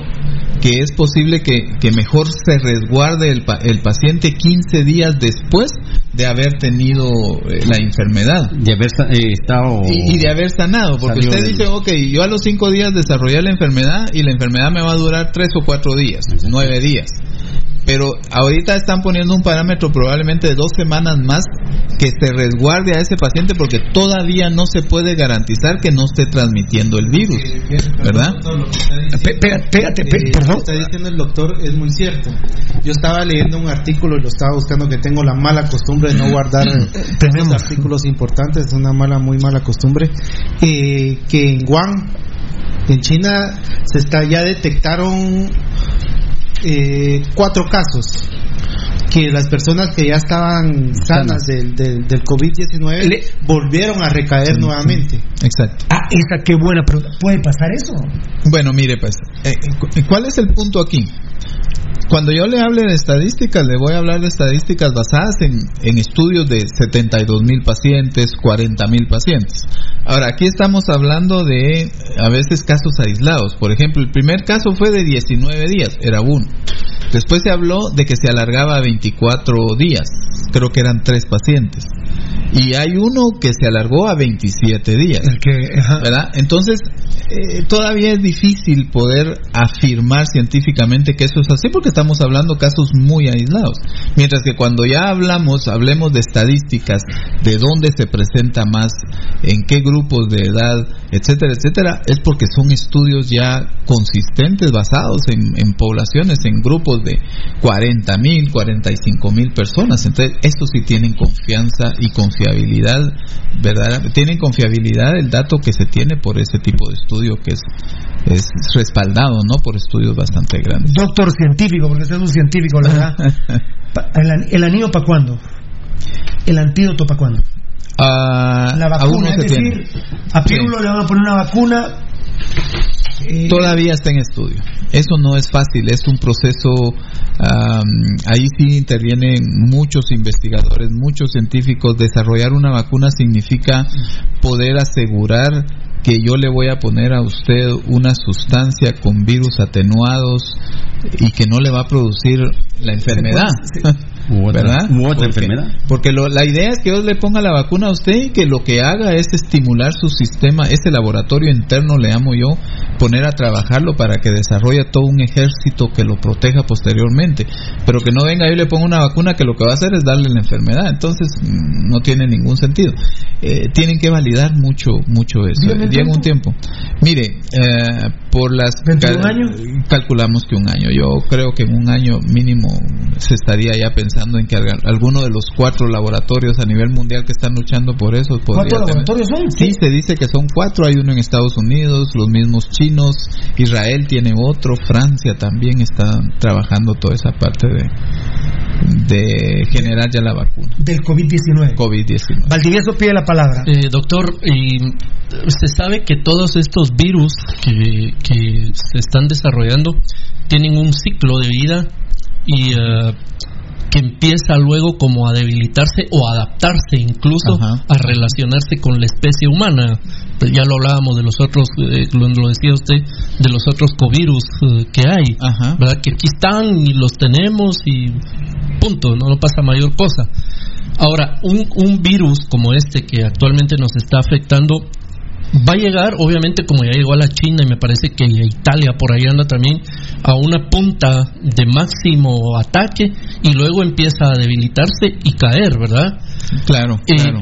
[0.60, 5.72] que es posible que, que mejor se resguarde el, pa- el paciente 15 días después
[6.12, 7.08] de haber tenido
[7.48, 8.50] eh, la enfermedad.
[8.50, 9.82] De haber eh, estado.
[9.88, 12.92] Y, y de haber sanado, porque usted del- dice, ok, yo a los cinco días
[12.92, 16.80] desarrollé la enfermedad y la enfermedad me va a durar tres o cuatro días, nueve
[16.80, 17.06] días.
[17.86, 21.40] Pero ahorita están poniendo un parámetro probablemente de dos semanas más
[21.98, 26.26] que se resguarde a ese paciente porque todavía no se puede garantizar que no esté
[26.26, 27.40] transmitiendo el virus,
[28.04, 28.34] ¿verdad?
[30.02, 32.30] Eh, por lo que está diciendo el doctor es muy cierto.
[32.84, 36.14] Yo estaba leyendo un artículo y lo estaba buscando que tengo la mala costumbre de
[36.14, 36.64] no guardar
[37.18, 37.52] Tenemos.
[37.52, 40.10] los artículos importantes, es una mala, muy mala costumbre.
[40.60, 42.10] Eh, que en Wuhan,
[42.88, 45.50] en China, se está ya detectaron
[46.64, 48.28] eh, cuatro casos
[49.10, 54.58] que las personas que ya estaban sanas del, del, del COVID-19 Le- volvieron a recaer
[54.58, 55.16] nuevamente.
[55.42, 55.84] Exacto.
[55.90, 57.10] Ah, esa qué buena pregunta.
[57.20, 57.92] ¿Puede pasar eso?
[58.50, 61.04] Bueno, mire, pues, eh, cu- ¿cuál es el punto aquí?
[62.08, 65.98] Cuando yo le hable de estadísticas, le voy a hablar de estadísticas basadas en, en
[65.98, 69.62] estudios de 72 mil pacientes, 40 mil pacientes.
[70.06, 71.88] Ahora, aquí estamos hablando de
[72.18, 73.54] a veces casos aislados.
[73.60, 76.46] Por ejemplo, el primer caso fue de 19 días, era uno.
[77.12, 80.08] Después se habló de que se alargaba a 24 días,
[80.52, 81.84] creo que eran tres pacientes.
[82.52, 85.22] Y hay uno que se alargó a 27 días.
[85.26, 85.98] El que, ajá.
[85.98, 86.30] ¿verdad?
[86.34, 86.80] Entonces,
[87.30, 92.90] eh, todavía es difícil poder afirmar científicamente que eso es así porque estamos hablando casos
[92.92, 93.78] muy aislados.
[94.16, 97.02] Mientras que cuando ya hablamos, hablemos de estadísticas,
[97.44, 98.92] de dónde se presenta más,
[99.42, 105.56] en qué grupos de edad, etcétera, etcétera, es porque son estudios ya consistentes basados en,
[105.56, 107.18] en poblaciones, en grupos de
[107.60, 110.04] 40 mil, 45 mil personas.
[110.04, 113.00] Entonces, estos sí tienen confianza y confiabilidad,
[113.62, 114.02] ¿verdad?
[114.12, 117.60] Tienen confiabilidad el dato que se tiene por ese tipo de estudio que es,
[118.26, 119.56] es respaldado, ¿no?
[119.62, 120.92] Por estudios bastante grandes.
[120.92, 123.16] Doctor científico, porque usted es un científico, la verdad.
[124.14, 125.38] ¿El, an- el anillo para cuándo?
[126.46, 127.42] ¿El antídoto para cuándo?
[127.98, 129.84] Ah, La vacuna, es decir, tiene.
[130.32, 131.88] a Pirulo le van a poner una vacuna.
[133.48, 134.56] Todavía está en estudio.
[134.92, 136.70] Eso no es fácil, es un proceso,
[137.38, 137.82] am,
[138.26, 141.96] ahí sí intervienen muchos investigadores, muchos científicos.
[141.96, 143.86] Desarrollar una vacuna significa
[144.40, 145.66] poder asegurar
[146.02, 150.56] que yo le voy a poner a usted una sustancia con virus atenuados
[151.18, 152.40] y que no le va a producir
[152.80, 153.48] la enfermedad.
[154.30, 154.90] U otra- ¿Verdad?
[154.90, 155.68] u otra Porque- enfermedad.
[155.88, 158.46] Porque lo- la idea es que yo le ponga la vacuna a usted y que
[158.46, 162.56] lo que haga es estimular su sistema, ese laboratorio interno, le amo yo,
[162.98, 167.46] poner a trabajarlo para que desarrolle todo un ejército que lo proteja posteriormente.
[167.86, 169.74] Pero que no venga yo y le ponga una vacuna que lo que va a
[169.74, 170.88] hacer es darle la enfermedad.
[170.90, 172.92] Entonces mm, no tiene ningún sentido.
[173.42, 175.74] Eh, tienen que validar mucho, mucho eso.
[175.90, 176.54] Llega un tiempo.
[177.02, 178.70] Mire, eh, por las...
[178.84, 179.50] ¿21 cal- años?
[179.88, 180.88] Calculamos que un año.
[180.90, 182.68] Yo creo que en un año mínimo
[183.18, 187.32] se estaría ya pensando en que alguno de los cuatro laboratorios a nivel mundial que
[187.32, 189.50] están luchando por eso podría ¿Cuántos tener- laboratorios son?
[189.50, 190.86] Sí, se dice que son cuatro.
[190.86, 193.16] Hay uno en Estados Unidos, los mismos chinos,
[193.56, 197.84] Israel tiene otro, Francia también está trabajando toda esa parte de,
[199.10, 200.68] de generar ya la vacuna.
[200.78, 201.74] Del COVID-19.
[201.74, 202.48] COVID-19.
[202.48, 203.64] Valdivieso pide la palabra.
[203.66, 204.78] Eh, doctor, y
[205.48, 207.32] se sabe que todos estos virus
[207.62, 209.92] que, que se están desarrollando
[210.48, 211.86] tienen un ciclo de vida
[212.46, 213.14] y eh,
[213.90, 217.84] que empieza luego como a debilitarse o adaptarse incluso Ajá.
[217.88, 219.98] a relacionarse con la especie humana.
[220.38, 222.96] Pues ya lo hablábamos de los otros, eh, lo, lo decía usted,
[223.38, 225.36] de los otros covirus eh, que hay.
[225.38, 225.76] Ajá.
[225.78, 226.00] ¿verdad?
[226.02, 228.06] Que aquí están y los tenemos y
[228.80, 230.24] punto, no, no pasa mayor cosa.
[230.98, 234.86] Ahora, un, un virus como este que actualmente nos está afectando
[235.54, 238.28] va a llegar, obviamente, como ya llegó a la China y me parece que a
[238.28, 239.80] Italia por ahí anda también,
[240.22, 246.18] a una punta de máximo ataque y luego empieza a debilitarse y caer, ¿verdad?
[246.66, 247.40] Claro, Eh, claro.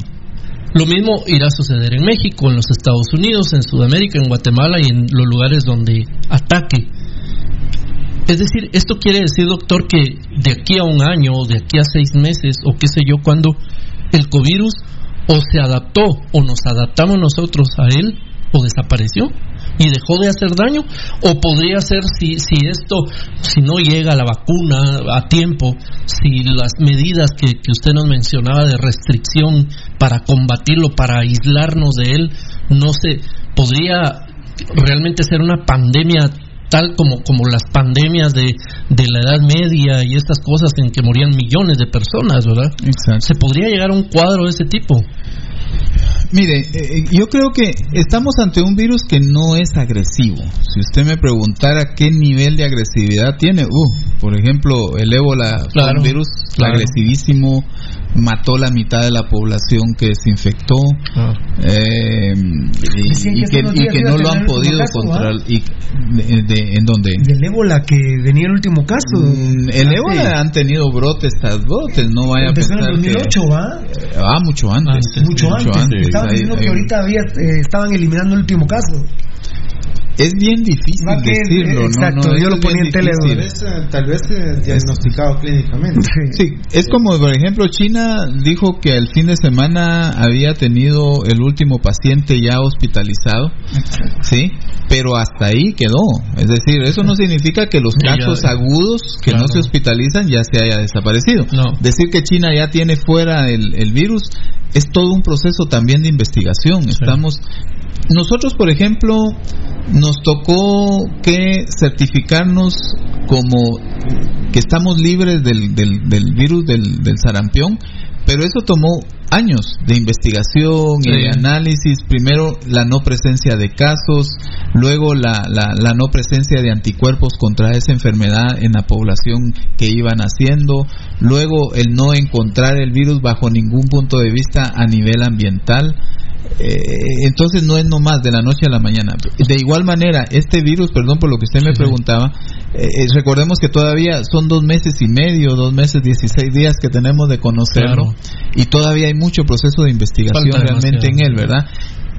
[0.74, 4.78] Lo mismo irá a suceder en México, en los Estados Unidos, en Sudamérica, en Guatemala
[4.78, 6.86] y en los lugares donde ataque.
[8.28, 10.04] Es decir, esto quiere decir, doctor, que
[10.36, 13.16] de aquí a un año, o de aquí a seis meses, o qué sé yo,
[13.22, 13.56] cuando
[14.12, 14.74] el covirus
[15.28, 16.02] o se adaptó
[16.32, 18.18] o nos adaptamos nosotros a él
[18.52, 19.28] o desapareció
[19.78, 20.80] y dejó de hacer daño
[21.22, 23.04] o podría ser si, si esto
[23.40, 25.76] si no llega la vacuna a tiempo
[26.06, 29.68] si las medidas que, que usted nos mencionaba de restricción
[29.98, 32.30] para combatirlo para aislarnos de él
[32.70, 33.20] no se
[33.54, 34.26] podría
[34.74, 36.30] realmente ser una pandemia
[36.68, 38.54] tal como, como las pandemias de,
[38.90, 42.72] de la Edad Media y estas cosas en que morían millones de personas, ¿verdad?
[42.84, 43.26] Exacto.
[43.26, 44.96] ¿Se podría llegar a un cuadro de ese tipo?
[46.30, 50.36] Mire, eh, yo creo que estamos ante un virus que no es agresivo.
[50.60, 55.90] Si usted me preguntara qué nivel de agresividad tiene, uh, por ejemplo, el ébola fue
[55.96, 56.74] un virus claro.
[56.74, 57.64] agresivísimo,
[58.16, 60.76] mató la mitad de la población que se infectó
[61.62, 65.34] eh, y, y que que, y que a no lo han el podido caso, controlar.
[65.46, 67.12] y- de- de- ¿En dónde?
[67.22, 69.16] Del ébola que venía el último caso.
[69.18, 70.32] Mm, El Ah, ébola sí.
[70.36, 73.10] han tenido brotes tras brotes, no vaya a Empezó en pensar el que...
[73.12, 73.80] 2008, ¿va?
[74.16, 75.04] Ah, mucho antes.
[75.24, 76.02] Mucho antes.
[76.06, 79.04] Estaban Ahí- diciendo que ahorita había, eh, estaban eliminando el último caso.
[80.18, 81.86] Es bien difícil decirlo, ¿no?
[81.86, 82.90] exacto, no, yo lo ponía en.
[82.90, 83.06] Tal
[83.36, 84.20] vez, eh, tal vez
[84.64, 86.00] diagnosticado clínicamente.
[86.32, 91.40] Sí, es como, por ejemplo, China dijo que el fin de semana había tenido el
[91.40, 93.50] último paciente ya hospitalizado,
[94.22, 94.50] ¿sí?
[94.88, 96.02] Pero hasta ahí quedó.
[96.36, 98.50] Es decir, eso no significa que los casos ya.
[98.50, 99.46] agudos que Claro.
[99.46, 101.46] no se hospitalizan ya se haya desaparecido.
[101.52, 101.78] No.
[101.80, 104.30] Decir que China ya tiene fuera el, el virus
[104.74, 106.88] es todo un proceso también de investigación.
[106.88, 107.40] Estamos,
[108.10, 109.16] nosotros, por ejemplo,
[109.92, 112.74] nos tocó que certificarnos
[113.26, 113.78] como
[114.52, 117.78] que estamos libres del, del, del virus del, del sarampión,
[118.26, 119.00] pero eso tomó
[119.30, 121.98] años de investigación y de análisis.
[122.06, 124.28] Primero, la no presencia de casos,
[124.74, 129.86] luego la, la, la, no presencia de anticuerpos contra esa enfermedad en la población que
[129.86, 130.86] iban haciendo,
[131.20, 135.94] luego el no encontrar el virus bajo ningún punto de vista a nivel ambiental.
[136.60, 139.14] Eh, entonces no es nomás de la noche a la mañana.
[139.36, 142.32] De igual manera, este virus, perdón por lo que usted me preguntaba,
[142.74, 146.88] eh, eh, recordemos que todavía son dos meses y medio, dos meses, 16 días que
[146.88, 148.14] tenemos de conocerlo
[148.56, 151.66] y todavía hay mucho proceso de investigación realmente en él, ¿verdad?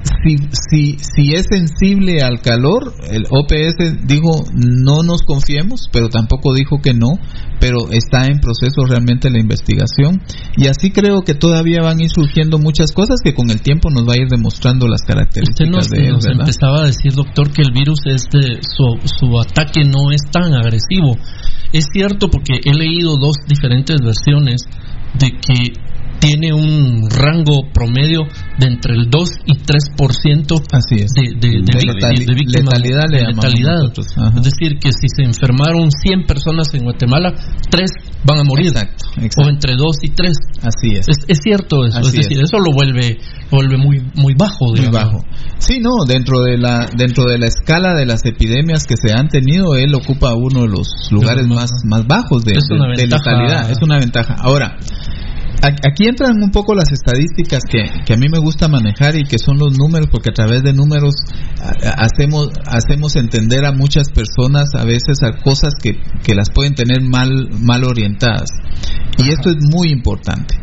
[0.02, 6.54] Si, si, si es sensible al calor, el OPS dijo no nos confiemos, pero tampoco
[6.54, 7.18] dijo que no,
[7.60, 10.22] pero está en proceso realmente la investigación
[10.56, 13.90] y así creo que todavía van a ir surgiendo muchas cosas que con el tiempo
[13.90, 16.12] nos va a ir demostrando las características Usted de él.
[16.12, 20.22] nos empezaba a decir, doctor, que el virus es de, su, su ataque no es
[20.30, 21.16] tan agresivo.
[21.72, 24.62] Es cierto porque he leído dos diferentes versiones
[25.18, 25.72] de que
[26.20, 28.24] tiene un rango promedio
[28.58, 31.10] de entre el 2 y 3% Así es.
[31.12, 34.36] de, de, de, Letali- de víctimas letalidad le.
[34.36, 37.32] Es decir, que si se enfermaron 100 personas en Guatemala,
[37.70, 37.90] 3
[38.24, 38.68] van a morir.
[38.68, 39.04] Exacto,
[39.38, 40.36] O entre 2 y 3.
[40.62, 41.06] Así es.
[41.08, 41.98] Es, es cierto eso.
[41.98, 42.44] Así es decir, es.
[42.44, 43.18] eso lo vuelve,
[43.50, 44.66] lo vuelve muy, muy bajo.
[44.68, 45.22] muy digamos.
[45.22, 45.24] bajo.
[45.58, 49.28] Sí, no, dentro de la dentro de la escala de las epidemias que se han
[49.28, 53.70] tenido, él ocupa uno de los lugares más más bajos de, Es una de- letalidad.
[53.70, 54.34] Es una ventaja.
[54.38, 54.76] Ahora,
[55.62, 59.38] aquí entran un poco las estadísticas que, que a mí me gusta manejar y que
[59.38, 61.14] son los números, porque a través de números
[61.96, 67.02] hacemos hacemos entender a muchas personas a veces a cosas que, que las pueden tener
[67.02, 68.48] mal mal orientadas.
[69.18, 70.54] Y esto es muy importante.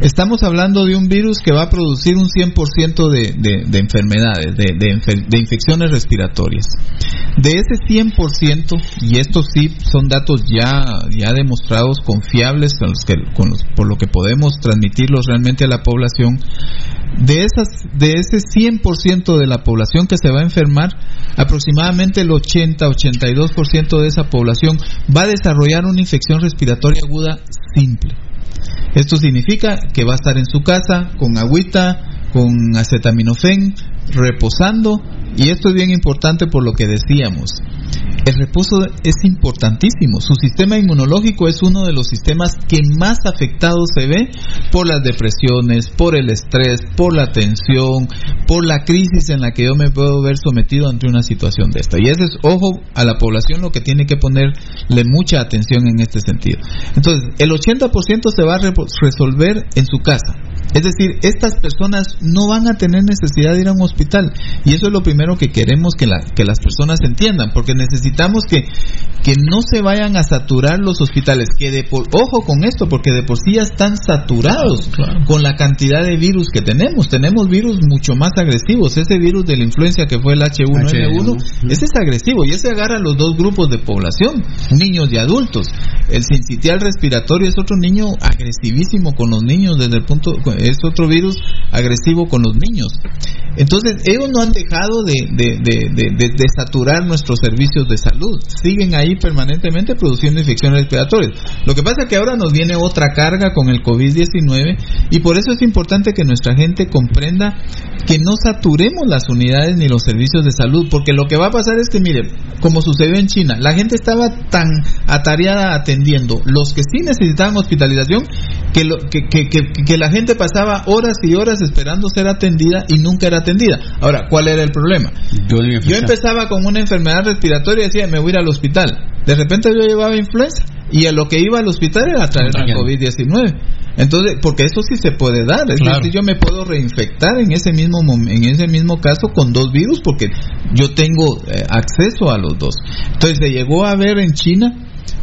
[0.00, 4.54] Estamos hablando de un virus que va a producir un 100% de, de, de enfermedades,
[4.54, 6.66] de, de infecciones respiratorias.
[7.38, 10.84] De ese 100%, y estos sí son datos ya,
[11.18, 15.68] ya demostrados, confiables, con los que, con los- por lo que podemos transmitirlos realmente a
[15.68, 16.38] la población,
[17.18, 20.90] de, esas, de ese 100% de la población que se va a enfermar,
[21.36, 24.78] aproximadamente el 80-82% de esa población
[25.14, 27.38] va a desarrollar una infección respiratoria aguda
[27.74, 28.14] simple.
[28.94, 33.74] Esto significa que va a estar en su casa con agüita, con acetaminofén,
[34.12, 35.02] reposando,
[35.36, 37.50] y esto es bien importante por lo que decíamos.
[38.26, 40.20] El reposo es importantísimo.
[40.20, 44.30] Su sistema inmunológico es uno de los sistemas que más afectado se ve
[44.72, 48.08] por las depresiones, por el estrés, por la tensión,
[48.48, 51.80] por la crisis en la que yo me puedo ver sometido ante una situación de
[51.80, 51.98] esta.
[52.00, 56.00] Y ese es, ojo, a la población lo que tiene que ponerle mucha atención en
[56.00, 56.58] este sentido.
[56.96, 60.34] Entonces, el 80% se va a resolver en su casa.
[60.74, 64.32] Es decir, estas personas no van a tener necesidad de ir a un hospital.
[64.64, 68.44] Y eso es lo primero que queremos que, la- que las personas entiendan, porque necesitamos
[68.48, 68.64] que,
[69.22, 71.48] que no se vayan a saturar los hospitales.
[71.58, 75.24] Que de por, ojo con esto, porque de por sí ya están saturados Claro.
[75.26, 77.08] con la cantidad de virus que tenemos.
[77.08, 78.96] Tenemos virus mucho más agresivos.
[78.96, 81.70] Ese virus de la influencia que fue el H1N1, H1N1.
[81.70, 84.42] ese es agresivo y ese agarra a los dos grupos de población,
[84.78, 85.68] niños y adultos.
[86.10, 91.08] El sincitial respiratorio es otro niño agresivísimo con los niños desde el punto es otro
[91.08, 91.36] virus
[91.72, 92.98] agresivo con los niños.
[93.56, 95.14] Entonces, ellos no han dejado de,
[96.56, 98.38] saturar nuestros servicios de salud.
[98.62, 101.32] Siguen ahí permanentemente produciendo infecciones respiratorias.
[101.64, 104.76] Lo que pasa es que ahora nos viene otra carga con el COVID-19
[105.10, 107.54] y por eso es importante que nuestra gente comprenda
[108.06, 111.50] que no saturemos las unidades ni los servicios de salud, porque lo que va a
[111.50, 112.22] pasar es que, mire,
[112.60, 114.68] como sucedió en China, la gente estaba tan
[115.06, 118.24] atareada atendiendo los que sí necesitaban hospitalización
[118.72, 122.84] que, lo- que, que, que, que la gente pasaba horas y horas esperando ser atendida
[122.88, 123.45] y nunca era.
[124.00, 125.12] Ahora, ¿cuál era el problema?
[125.48, 128.86] Yo, Yo empezaba con una enfermedad respiratoria y decía, me voy a ir al hospital.
[129.26, 132.52] De repente yo llevaba influenza y a lo que iba al hospital era a traer
[132.52, 132.82] Contagiado.
[132.82, 133.54] COVID-19.
[133.98, 135.98] Entonces, porque eso sí se puede dar, es Claro.
[135.98, 140.00] decir, yo me puedo reinfectar en ese mismo en ese mismo caso con dos virus
[140.00, 140.26] porque
[140.74, 142.74] yo tengo eh, acceso a los dos.
[143.14, 144.74] Entonces se llegó a ver en China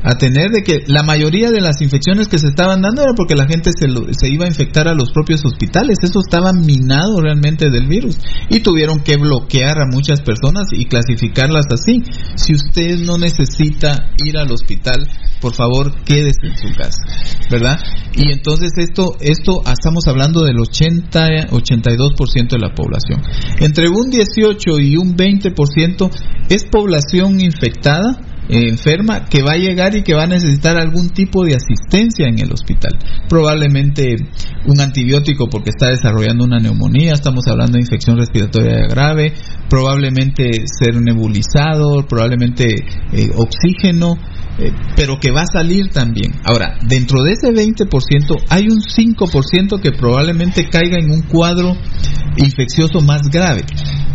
[0.03, 3.35] a tener de que la mayoría de las infecciones que se estaban dando era porque
[3.35, 5.97] la gente se, lo- se iba a infectar a los propios hospitales.
[6.03, 8.17] Eso estaba minado realmente del virus.
[8.49, 12.03] Y tuvieron que bloquear a muchas personas y clasificarlas así.
[12.35, 15.07] Si usted no necesita ir al hospital,
[15.39, 17.01] por favor, quédese en su casa.
[17.49, 17.77] ¿Verdad?
[18.15, 23.21] Y entonces esto, esto ah, estamos hablando del 80, 82% de la población.
[23.59, 26.09] Entre un 18 y un 20%
[26.49, 28.19] es población infectada
[28.53, 32.39] enferma que va a llegar y que va a necesitar algún tipo de asistencia en
[32.39, 32.97] el hospital.
[33.27, 34.15] Probablemente
[34.65, 39.33] un antibiótico porque está desarrollando una neumonía, estamos hablando de infección respiratoria grave,
[39.69, 44.15] probablemente ser nebulizado, probablemente eh, oxígeno,
[44.59, 46.33] eh, pero que va a salir también.
[46.43, 51.75] Ahora, dentro de ese 20% hay un 5% que probablemente caiga en un cuadro
[52.37, 53.63] infeccioso más grave.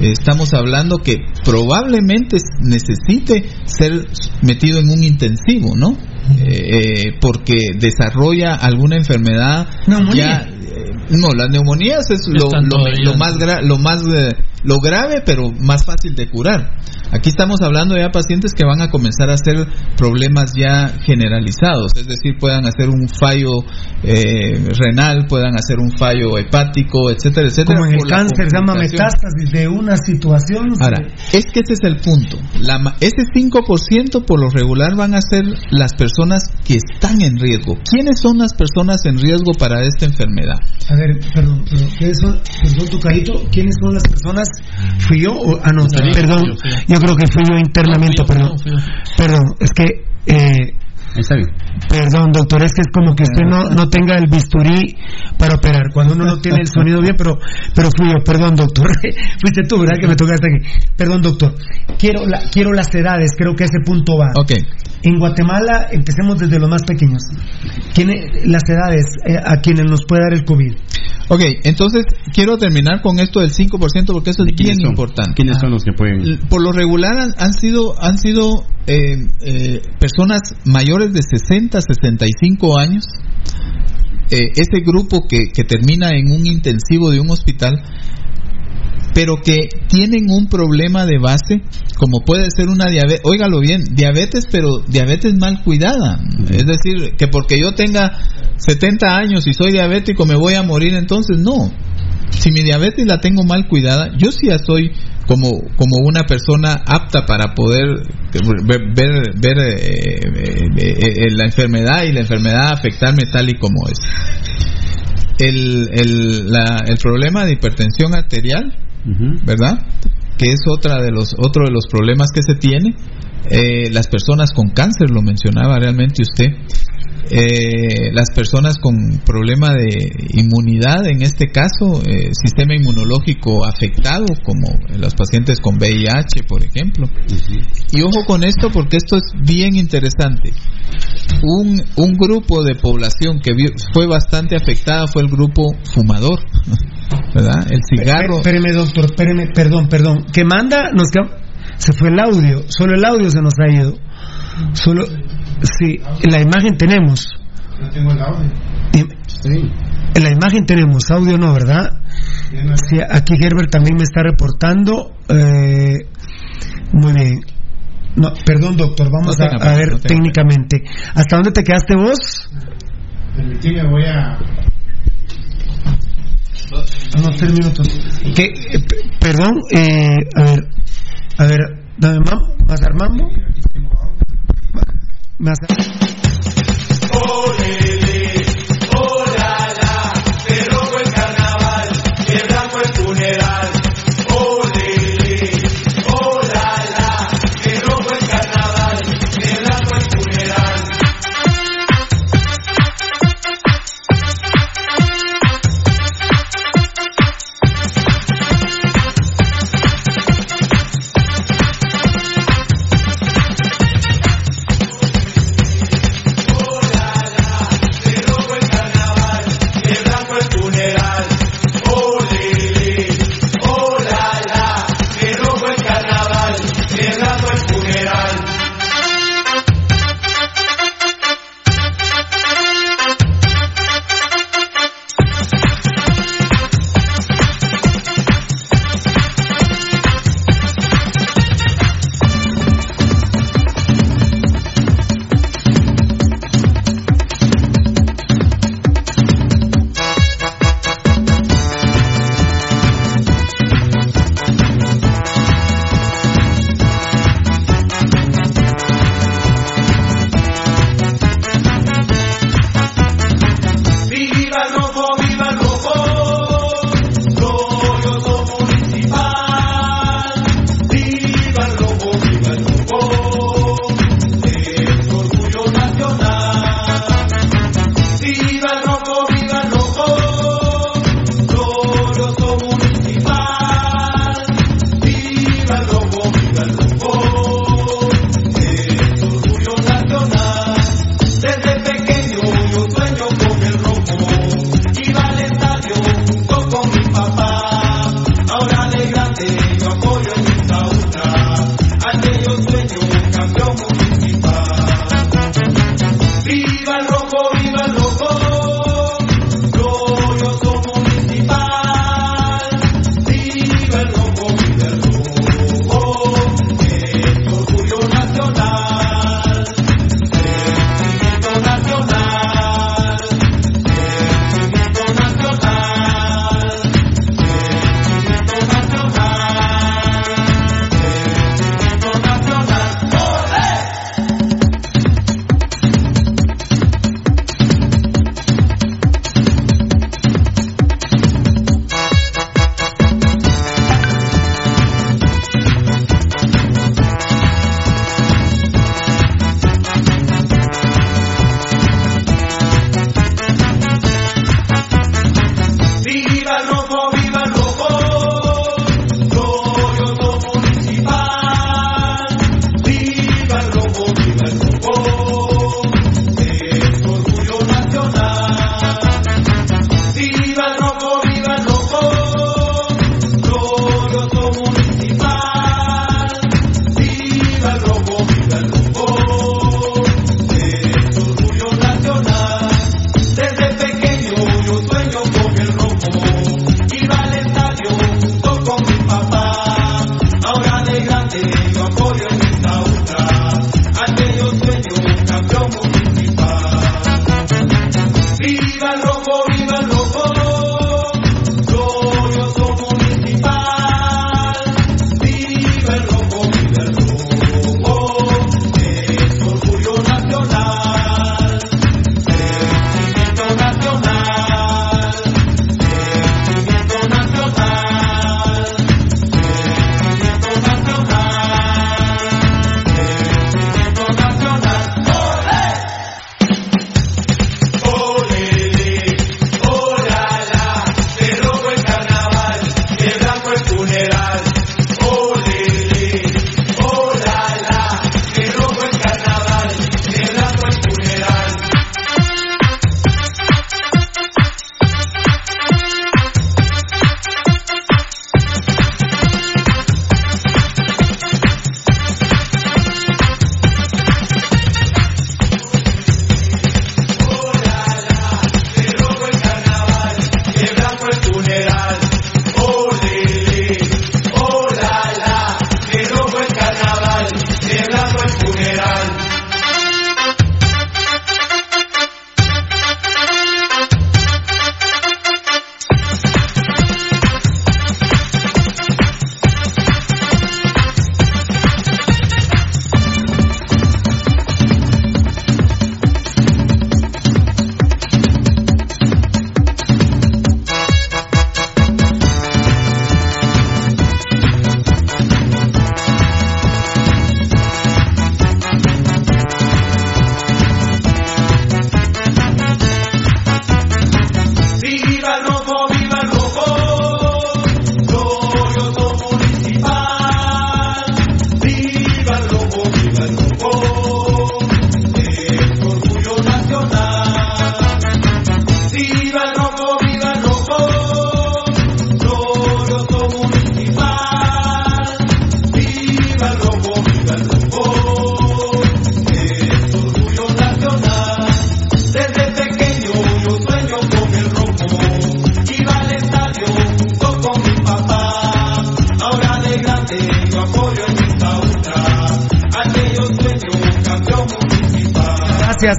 [0.00, 4.06] estamos hablando que probablemente necesite ser
[4.42, 5.96] metido en un intensivo, ¿no?
[6.36, 9.66] Eh, porque desarrolla alguna enfermedad
[10.14, 10.46] ya
[11.10, 12.50] no las neumonías es lo,
[13.02, 14.02] lo, más lo más
[14.62, 16.76] lo grave pero más fácil de curar
[17.10, 21.92] Aquí estamos hablando ya de pacientes que van a comenzar a hacer problemas ya generalizados,
[21.96, 23.64] es decir, puedan hacer un fallo
[24.02, 27.78] eh, renal, puedan hacer un fallo hepático, etcétera, etcétera.
[27.78, 30.68] Como en el cáncer, llama metástasis de una situación.
[30.80, 30.98] Ahora,
[31.32, 32.38] es que ese es el punto.
[32.60, 37.74] La, ese 5% por lo regular van a ser las personas que están en riesgo.
[37.88, 40.56] ¿Quiénes son las personas en riesgo para esta enfermedad?
[40.88, 42.40] A ver, perdón, perdón, ¿quiénes son,
[43.00, 44.48] perdón, ¿quiénes son las personas?
[45.06, 45.32] ¿Fui yo?
[45.32, 46.56] O, ah, no, perdón.
[46.86, 48.56] Yo, creo que fui yo internamente, perdón.
[49.16, 49.84] Perdón, es que...
[50.26, 50.74] Eh,
[51.16, 51.48] Está bien.
[51.88, 54.96] Perdón, doctor, es que es como que usted no, no tenga el bisturí
[55.38, 55.92] para operar.
[55.92, 57.38] Cuando uno no tiene el sonido bien, pero,
[57.74, 58.24] pero fui yo.
[58.24, 58.88] Perdón, doctor.
[59.40, 59.96] Fuiste tú, ¿verdad?
[60.00, 60.90] Que me tocaste aquí.
[60.96, 61.54] Perdón, doctor.
[61.98, 64.32] Quiero, la, quiero las edades, creo que ese punto va.
[64.40, 64.52] Ok.
[65.02, 67.22] En Guatemala, empecemos desde los más pequeños.
[68.44, 70.74] las edades eh, a quienes nos puede dar el COVID?
[71.30, 75.34] Ok, entonces quiero terminar con esto del 5% porque eso es bien importante.
[75.34, 76.40] ¿Quiénes son los que pueden?
[76.48, 83.04] Por lo regular han, sido, han sido eh, eh, personas mayores de 60, 65 años.
[84.30, 87.82] Eh, ese grupo que, que termina en un intensivo de un hospital
[89.18, 91.60] pero que tienen un problema de base,
[91.98, 96.20] como puede ser una diabetes, óigalo bien, diabetes, pero diabetes mal cuidada.
[96.50, 98.16] Es decir, que porque yo tenga
[98.58, 101.72] 70 años y soy diabético me voy a morir, entonces no.
[102.30, 104.92] Si mi diabetes la tengo mal cuidada, yo sí ya soy
[105.28, 108.02] como, como una persona apta para poder
[108.64, 113.98] ver, ver, eh, eh, eh, la enfermedad y la enfermedad afectarme tal y como es.
[115.38, 116.50] El, el,
[116.86, 118.74] el problema de hipertensión arterial
[119.44, 119.78] ¿verdad?
[120.36, 122.94] Que es otra de los, otro de los problemas que se tiene.
[123.50, 126.52] Eh, las personas con cáncer, lo mencionaba realmente usted.
[127.30, 134.68] Eh, las personas con problema de inmunidad, en este caso, eh, sistema inmunológico afectado, como
[134.96, 137.06] los pacientes con VIH, por ejemplo.
[137.92, 140.52] Y ojo con esto porque esto es bien interesante.
[141.42, 143.52] Un, un grupo de población que
[143.92, 146.38] fue bastante afectada fue el grupo fumador.
[147.34, 147.66] ¿verdad?
[147.70, 148.38] El cigarro.
[148.38, 150.26] Espéreme, doctor, espéreme, perdón, perdón.
[150.32, 151.08] Que manda, nos
[151.78, 153.94] se fue el audio, solo el audio se nos ha ido.
[154.72, 157.28] Solo, sí, la imagen tenemos.
[157.80, 158.50] No tengo el audio.
[159.26, 159.70] Sí.
[160.14, 162.00] En la imagen tenemos audio, no, ¿verdad?
[162.88, 165.12] Sí, aquí Herbert también me está reportando.
[165.28, 165.98] Eh,
[166.92, 167.40] muy bien.
[168.16, 170.82] No, perdón, doctor, vamos a, ver técnicamente.
[171.14, 172.50] ¿Hasta dónde te quedaste vos?
[173.36, 174.38] Permitime, voy a
[177.16, 177.88] unos tres minutos.
[178.34, 178.84] Que, eh,
[179.20, 180.68] perdón, eh, a ver,
[181.38, 181.60] a ver,
[181.96, 182.18] dame
[182.66, 183.32] más armamos.
[185.38, 185.58] Más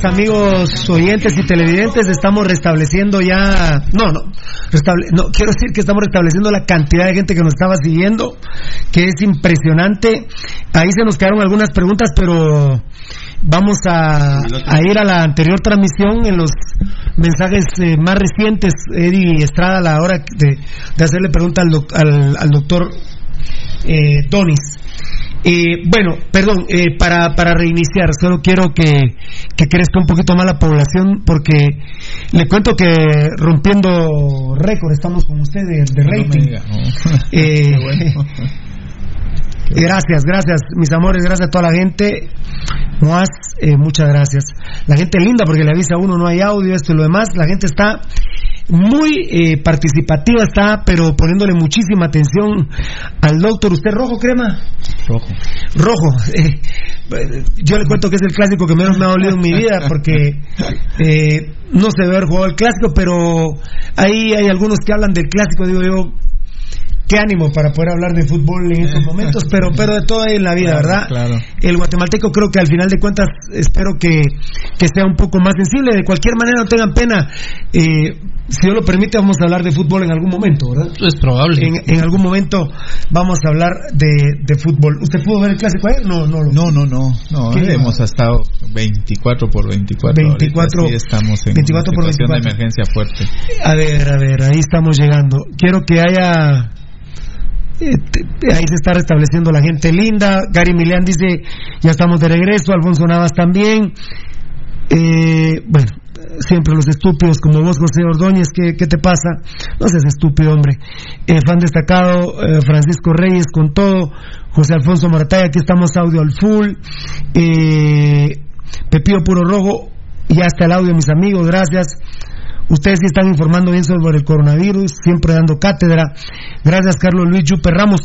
[0.04, 6.52] Amigos oyentes y televidentes, estamos restableciendo ya, no, no, no, quiero decir que estamos restableciendo
[6.52, 8.38] la cantidad de gente que nos estaba siguiendo,
[8.92, 10.28] que es impresionante.
[10.74, 12.82] Ahí se nos quedaron algunas preguntas, pero
[13.42, 14.40] vamos a,
[14.88, 16.52] ir a la anterior transmisión en los
[17.18, 18.74] mensajes eh, más recientes.
[18.96, 20.60] Eddie Estrada a la hora de,
[21.04, 22.90] hacerle pregunta al, al, doctor
[23.86, 24.80] eh, Donis.
[25.44, 29.16] Eh, bueno, perdón, eh, para, para reiniciar, solo quiero que,
[29.60, 31.68] que crezca un poquito más la población porque
[32.32, 36.56] le cuento que rompiendo récord estamos con ustedes de, rating.
[37.32, 37.72] Eh,
[39.70, 42.30] gracias, gracias, mis amores, gracias a toda la gente.
[43.02, 43.28] Más,
[43.78, 44.46] muchas gracias.
[44.88, 47.28] La gente linda porque le avisa a uno no hay audio, esto y lo demás.
[47.36, 48.00] La gente está
[48.70, 52.70] muy eh, participativa está, pero poniéndole muchísima atención
[53.22, 53.74] al doctor.
[53.74, 54.60] ¿Usted rojo, crema?
[55.08, 55.28] Rojo.
[55.76, 56.10] Rojo.
[56.32, 56.62] Eh,
[57.64, 59.80] yo le cuento que es el clásico que menos me ha dolido en mi vida
[59.88, 60.40] porque
[61.00, 63.46] eh, no sé haber jugado el clásico, pero
[63.96, 66.14] ahí hay algunos que hablan del clásico, digo yo,
[67.10, 70.44] qué ánimo para poder hablar de fútbol en estos momentos, pero pero de todo en
[70.44, 71.08] la vida, ¿verdad?
[71.08, 71.40] Claro.
[71.60, 74.22] El guatemalteco creo que al final de cuentas espero que,
[74.78, 75.96] que sea un poco más sensible.
[75.96, 77.28] De cualquier manera, no tengan pena.
[77.74, 78.14] Eh,
[78.50, 80.92] si Dios lo permite, vamos a hablar de fútbol en algún momento, ¿verdad?
[81.02, 81.82] Es probable.
[81.86, 82.68] En, algún momento
[83.12, 84.98] vamos a hablar de, de, fútbol.
[85.02, 86.06] ¿Usted pudo ver el clásico ayer?
[86.06, 86.44] No, no.
[86.52, 87.12] No, no, no.
[87.32, 88.42] no hemos estado
[88.74, 90.14] 24 por 24.
[90.16, 90.88] 24.
[90.88, 93.26] Sí estamos en 24 una situación de emergencia fuerte.
[93.64, 95.46] A ver, a ver, ahí estamos llegando.
[95.58, 96.72] Quiero que haya
[97.86, 100.42] ahí se está restableciendo la gente linda.
[100.52, 101.44] Gary Milian dice,
[101.82, 102.74] ya estamos de regreso.
[102.74, 103.94] Alfonso Navas también.
[104.90, 105.88] Eh, bueno,
[106.40, 109.42] siempre los estúpidos como vos, José Ordóñez, ¿qué, te pasa?
[109.80, 110.78] No seas estúpido, hombre.
[111.28, 112.34] Eh, fan destacado,
[112.66, 114.12] Francisco Reyes con todo.
[114.52, 116.74] José Alfonso Marataya, aquí estamos audio al full.
[118.90, 119.90] Pepío Puro Rojo,
[120.28, 121.98] ya está el audio, mis amigos, gracias.
[122.70, 126.14] Ustedes sí están informando bien sobre el coronavirus, siempre dando cátedra.
[126.64, 128.02] Gracias, Carlos Luis Yupe Ramos.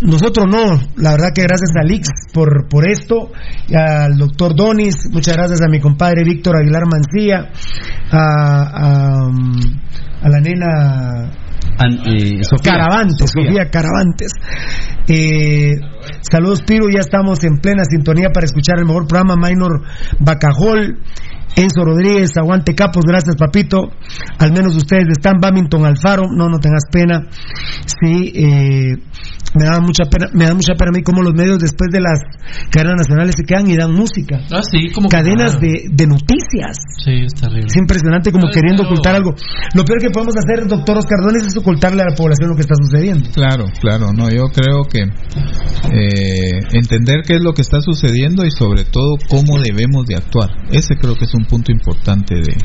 [0.00, 3.30] Nosotros no, la verdad que gracias a Lix por, por esto,
[3.74, 7.50] al doctor Donis, muchas gracias a mi compadre Víctor Aguilar Mancía,
[8.10, 9.28] a,
[10.20, 11.30] a, la nena
[12.06, 14.32] eh, Caravantes, Sofía, Caravantes.
[15.08, 15.76] Eh,
[16.20, 16.86] saludos, Piro.
[16.92, 19.82] Ya estamos en plena sintonía para escuchar el mejor programa Minor
[20.18, 20.98] Bacajol.
[21.54, 23.92] Enzo Rodríguez, aguante capos, gracias papito.
[24.38, 27.22] Al menos ustedes están, Bamington Alfaro, no, no tengas pena.
[27.86, 28.96] Sí, eh,
[29.56, 32.00] me da mucha pena, me da mucha pena a mí como los medios después de
[32.00, 32.20] las
[32.70, 34.40] cadenas nacionales se quedan y dan música.
[34.52, 36.76] Ah, sí, como cadenas de, de, noticias.
[37.04, 37.66] Sí, es terrible.
[37.66, 39.34] Es impresionante como queriendo ocultar algo.
[39.74, 42.62] Lo peor que podemos hacer, doctor Oscar Dones, es ocultarle a la población lo que
[42.62, 43.30] está sucediendo.
[43.32, 48.50] Claro, claro, no, yo creo que eh, entender qué es lo que está sucediendo y
[48.50, 50.50] sobre todo cómo debemos de actuar.
[50.70, 52.56] Ese creo que es un punto importante de,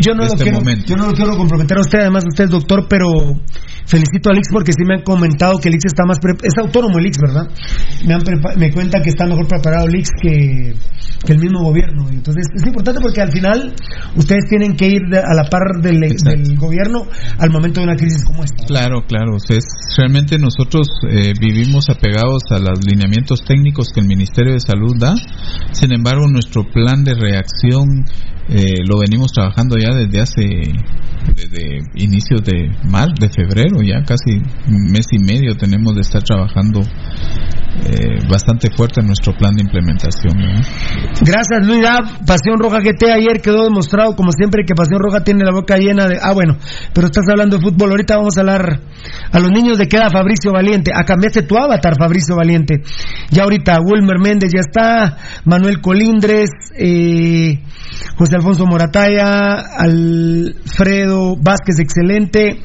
[0.00, 0.86] yo, no este momento.
[0.86, 3.08] Yo no lo quiero comprometer a usted, además usted es doctor, pero
[3.90, 7.04] felicito a Lix porque sí me han comentado que Lix está más es autónomo el
[7.04, 7.50] Lix, ¿verdad?
[8.06, 8.22] Me, han
[8.56, 10.74] me cuenta que está mejor preparado Lix que,
[11.28, 12.08] el mismo gobierno.
[12.08, 13.74] Entonces es importante porque al final
[14.16, 16.00] ustedes tienen que ir a la par del,
[16.56, 17.06] gobierno
[17.38, 18.64] al momento de una crisis como esta.
[18.66, 19.36] Claro, claro.
[19.98, 25.14] realmente nosotros eh, vivimos apegados a los lineamientos técnicos que el Ministerio de Salud da.
[25.72, 28.04] Sin embargo, nuestro plan de reacción
[28.52, 30.42] eh, lo venimos trabajando ya desde hace
[31.34, 36.22] desde inicios de marzo, de febrero, ya casi un mes y medio tenemos de estar
[36.22, 40.34] trabajando eh, bastante fuerte en nuestro plan de implementación.
[41.20, 41.80] Gracias, Luis
[42.26, 46.08] Pasión Roja GT ayer quedó demostrado, como siempre, que Pasión Roja tiene la boca llena
[46.08, 46.18] de.
[46.20, 46.56] Ah, bueno,
[46.92, 47.90] pero estás hablando de fútbol.
[47.90, 48.80] Ahorita vamos a hablar
[49.32, 50.90] a los niños de queda Fabricio Valiente.
[50.94, 52.82] A cambiaste tu avatar, Fabricio Valiente.
[53.30, 57.60] Ya ahorita Wilmer Méndez ya está, Manuel Colindres, eh,
[58.16, 62.60] José Alfonso Morataya, Alfredo Vázquez, excelente.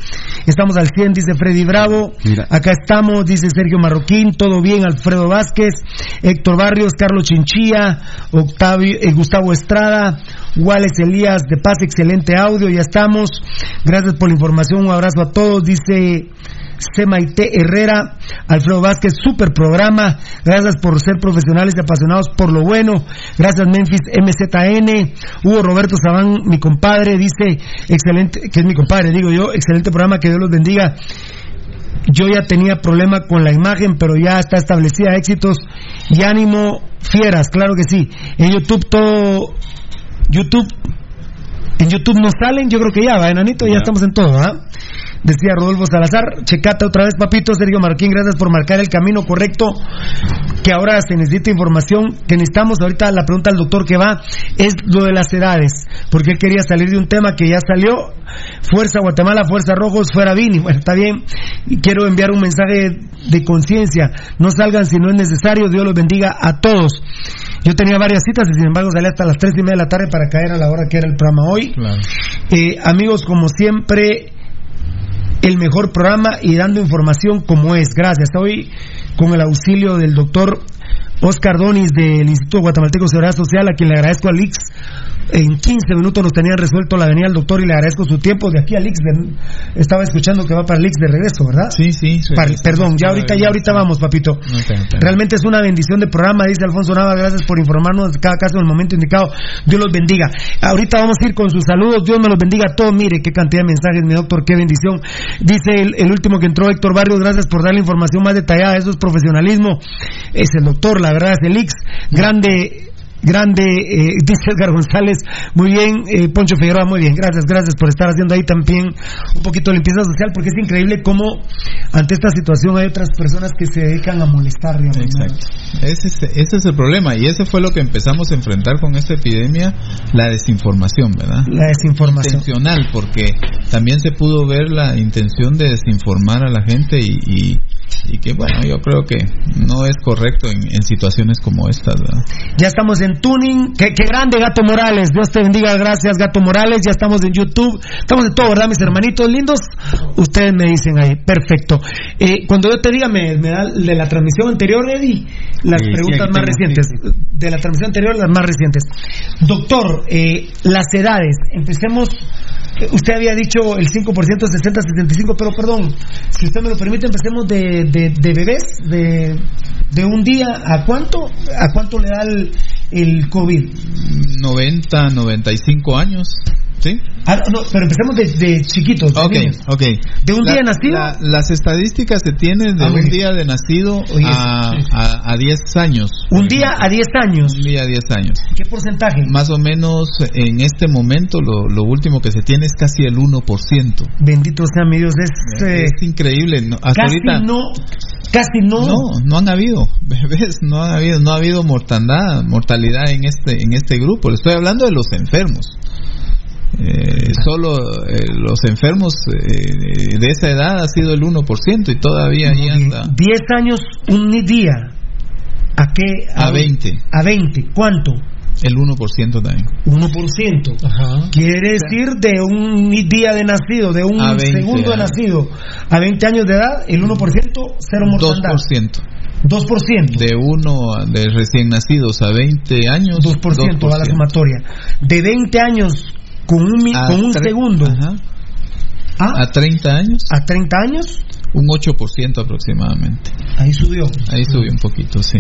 [0.46, 2.12] Estamos al 100, dice Freddy Bravo.
[2.50, 5.74] Acá estamos, dice Sergio Marroquín, todo bien, Alfredo Vázquez,
[6.22, 8.02] Héctor Barrios, Carlos Chinchilla,
[8.32, 10.18] Octavio, eh, Gustavo Estrada,
[10.58, 13.30] Wales Elías de Paz, excelente audio, ya estamos.
[13.84, 16.30] Gracias por la información, un abrazo a todos, dice
[16.78, 18.18] Semaite Herrera,
[18.48, 20.18] Alfredo Vázquez, super programa.
[20.44, 22.94] Gracias por ser profesionales y apasionados por lo bueno.
[23.38, 25.14] Gracias Memphis MZN.
[25.44, 27.58] Hugo Roberto Sabán, mi compadre, dice,
[27.88, 30.96] excelente, que es mi compadre, digo yo, excelente programa, que Dios los bendiga.
[32.12, 35.58] Yo ya tenía problema con la imagen, pero ya está establecida éxitos
[36.10, 38.10] y ánimo fieras, claro que sí.
[38.38, 39.56] En YouTube todo,
[40.30, 40.68] YouTube,
[41.80, 44.66] en YouTube nos salen, yo creo que ya va, enanito, ya, estamos en todo, ¿ah?
[45.26, 46.46] Decía Rodolfo Salazar.
[46.46, 47.54] Checate otra vez, papito.
[47.54, 49.74] Sergio Marquín, gracias por marcar el camino correcto.
[50.64, 52.80] Que ahora se necesita información que necesitamos.
[52.80, 54.22] Ahorita la pregunta al doctor que va
[54.58, 55.88] es lo de las edades.
[56.12, 58.14] Porque él quería salir de un tema que ya salió.
[58.62, 60.60] Fuerza Guatemala, Fuerza Rojos, fuera Vini.
[60.60, 61.24] Bueno, está bien.
[61.66, 62.98] Y quiero enviar un mensaje
[63.30, 64.12] de conciencia.
[64.40, 65.70] No salgan si no es necesario.
[65.70, 67.02] Dios los bendiga a todos.
[67.64, 69.90] Yo tenía varias citas y sin embargo salí hasta las tres y media de la
[69.90, 71.74] tarde para caer a la hora que era el programa hoy.
[72.52, 74.35] Eh, amigos, como siempre,
[75.42, 77.90] el mejor programa y dando información como es.
[77.96, 78.30] Gracias.
[78.40, 78.72] Hoy
[79.18, 80.60] con el auxilio del doctor
[81.22, 84.58] Oscar Donis del Instituto Guatemalteco de Seguridad Social, a quien le agradezco a Lix
[85.32, 88.52] en 15 minutos nos tenían resuelto la venida al doctor y le agradezco su tiempo.
[88.52, 89.00] De aquí a Lix,
[89.76, 91.70] estaba escuchando que va para Lix de regreso, ¿verdad?
[91.70, 92.22] Sí, sí.
[92.64, 94.38] perdón, ya ahorita, ya ahorita vamos, papito.
[95.00, 97.16] Realmente es una bendición de programa, dice Alfonso Nava.
[97.16, 99.32] Gracias por informarnos de cada caso en el momento indicado.
[99.66, 100.30] Dios los bendiga.
[100.62, 102.04] Ahorita vamos a ir con sus saludos.
[102.06, 102.94] Dios me los bendiga a todos.
[102.94, 105.02] Mire qué cantidad de mensajes, mi doctor, qué bendición.
[105.42, 107.20] Dice el, último que entró, Héctor Barrios.
[107.20, 108.78] Gracias por dar la información más detallada.
[108.78, 109.80] Eso es profesionalismo.
[110.34, 111.74] Es el doctor, la verdad, es el Lix.
[112.12, 112.86] Grande
[113.26, 115.18] grande, eh, dice Edgar González,
[115.56, 118.86] muy bien, eh, Poncho Figueroa, muy bien, gracias, gracias por estar haciendo ahí también
[119.36, 121.42] un poquito de limpieza social, porque es increíble cómo
[121.92, 124.80] ante esta situación hay otras personas que se dedican a molestar.
[124.86, 125.48] Exacto.
[125.82, 128.96] Ese es, ese es el problema, y ese fue lo que empezamos a enfrentar con
[128.96, 129.74] esta epidemia,
[130.14, 131.44] la desinformación, ¿verdad?
[131.48, 132.36] La desinformación.
[132.46, 133.34] Intencional, porque
[133.72, 137.60] también se pudo ver la intención de desinformar a la gente y y
[138.22, 139.18] que bueno, yo creo que
[139.56, 141.96] no es correcto en, situaciones como estas.
[142.58, 146.92] Ya estamos en tuning, qué, grande Gato Morales, Dios te bendiga, gracias Gato Morales, ya
[146.92, 149.60] estamos en YouTube, estamos en todo, ¿verdad mis hermanitos lindos?
[150.16, 151.80] Ustedes me dicen ahí, perfecto.
[152.20, 155.26] Eh, cuando yo te diga, me, da de la transmisión anterior, Eddie,
[155.64, 156.88] las preguntas más recientes,
[157.32, 158.84] de la transmisión anterior, las más recientes.
[159.42, 162.10] Doctor, eh, las edades, empecemos
[162.92, 165.96] Usted había dicho el 5%, 60, 75, pero perdón,
[166.30, 169.40] si usted me lo permite, empecemos de, de, bebés, de,
[169.92, 172.52] de, un día a cuánto, a cuánto le da el,
[172.92, 173.70] el COVID.
[174.42, 176.28] 90, 95 años.
[176.80, 177.00] ¿Sí?
[177.26, 179.12] Ah, no, pero empecemos de, chiquitos.
[179.12, 179.34] De ok,
[179.70, 179.82] ok.
[180.24, 181.00] ¿De un día nacido?
[181.22, 186.12] las estadísticas se tienen de ah, un día de nacido a, a, 10 años.
[186.30, 187.54] ¿Un día a 10 años?
[187.56, 188.38] Un día a 10 años.
[188.56, 189.24] ¿Qué porcentaje?
[189.32, 193.16] Más o menos en este momento lo, lo último que se tiene es casi el
[193.16, 193.44] 1%.
[194.20, 195.14] Bendito sea mi Dios.
[195.18, 196.58] Es, es eh, increíble.
[196.84, 197.62] hasta casi ahorita, no.
[198.36, 198.82] Casi no.
[198.86, 203.64] No, no han habido bebés, no han habido, no ha habido mortandad, mortalidad en este,
[203.64, 204.30] en este grupo.
[204.30, 205.78] Le estoy hablando de los enfermos.
[206.78, 212.50] Eh, solo eh, los enfermos eh, de esa edad ha sido el 1% y todavía
[212.50, 213.08] ahí anda.
[213.16, 213.80] 10 años,
[214.10, 214.74] un día.
[215.78, 216.28] ¿A qué?
[216.36, 216.98] A, 20.
[217.14, 217.70] A 20.
[217.74, 218.12] ¿Cuánto?
[218.64, 219.66] El 1% también.
[219.86, 220.86] 1%.
[220.86, 221.30] Ajá.
[221.32, 225.50] Quiere decir de un día de nacido, de un segundo de nacido
[225.90, 228.52] a 20 años de edad, el 1%, cero mortandad.
[228.52, 229.02] 2%.
[229.44, 230.18] 2%.
[230.18, 233.20] De uno de recién nacidos a 20 años.
[233.20, 233.94] 2%, 2%.
[233.94, 234.58] a la sumatoria.
[235.02, 236.06] De 20 años
[236.46, 237.86] con un, con un segundo.
[239.20, 239.44] ¿Ah?
[239.44, 240.24] ¿A 30 años?
[240.32, 241.26] ¿A 30 años?
[241.56, 243.32] Un 8% aproximadamente.
[243.58, 244.06] Ahí subió.
[244.30, 245.40] Ahí subió un poquito, sí.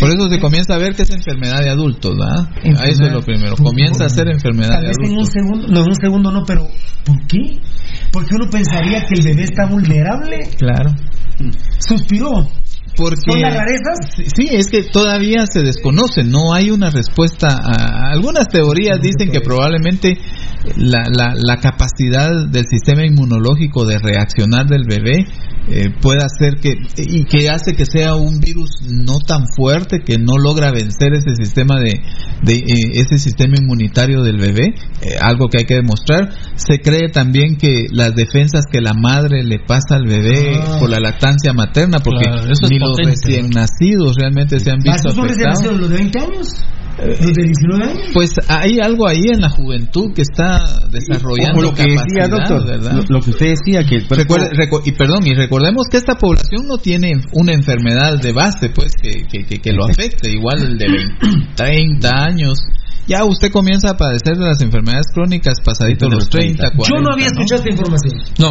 [0.00, 2.50] Por eso se comienza a ver que es enfermedad de adultos, ¿verdad?
[2.64, 3.54] Eso es lo primero.
[3.56, 5.08] Comienza a ser enfermedad de adultos.
[5.08, 6.66] En un segundo, no, en un segundo no, pero
[7.04, 7.60] ¿por qué?
[8.10, 10.40] Porque uno pensaría que el bebé está vulnerable.
[10.58, 10.90] Claro.
[11.78, 12.48] Suspiró.
[12.96, 14.32] Porque, ¿Son las rarezas?
[14.34, 17.48] Sí, es que todavía se desconoce, no hay una respuesta.
[17.48, 20.18] A, algunas teorías dicen que probablemente
[20.76, 25.26] la, la, la capacidad del sistema inmunológico de reaccionar del bebé
[25.68, 30.18] eh, puede hacer que y que hace que sea un virus no tan fuerte que
[30.18, 32.00] no logra vencer ese sistema de,
[32.42, 37.10] de eh, ese sistema inmunitario del bebé eh, algo que hay que demostrar se cree
[37.10, 40.78] también que las defensas que la madre le pasa al bebé ah.
[40.80, 42.28] por la lactancia materna porque
[42.68, 46.48] ni los recién nacidos realmente se han visto afectados los de 20 años
[46.98, 48.10] ¿Los de 19 años?
[48.12, 53.20] Pues hay algo ahí en la juventud que está desarrollando lo que decía, doctor, Lo,
[53.20, 58.20] que usted decía que y perdón, y recordemos que esta población no tiene una enfermedad
[58.20, 62.58] de base, pues que, que, que, lo afecte, igual el de 20, 30 años.
[63.08, 66.88] Ya usted comienza a padecer de las enfermedades crónicas pasaditos los 30, 40.
[66.88, 68.14] Yo no había escuchado esta información.
[68.38, 68.50] No,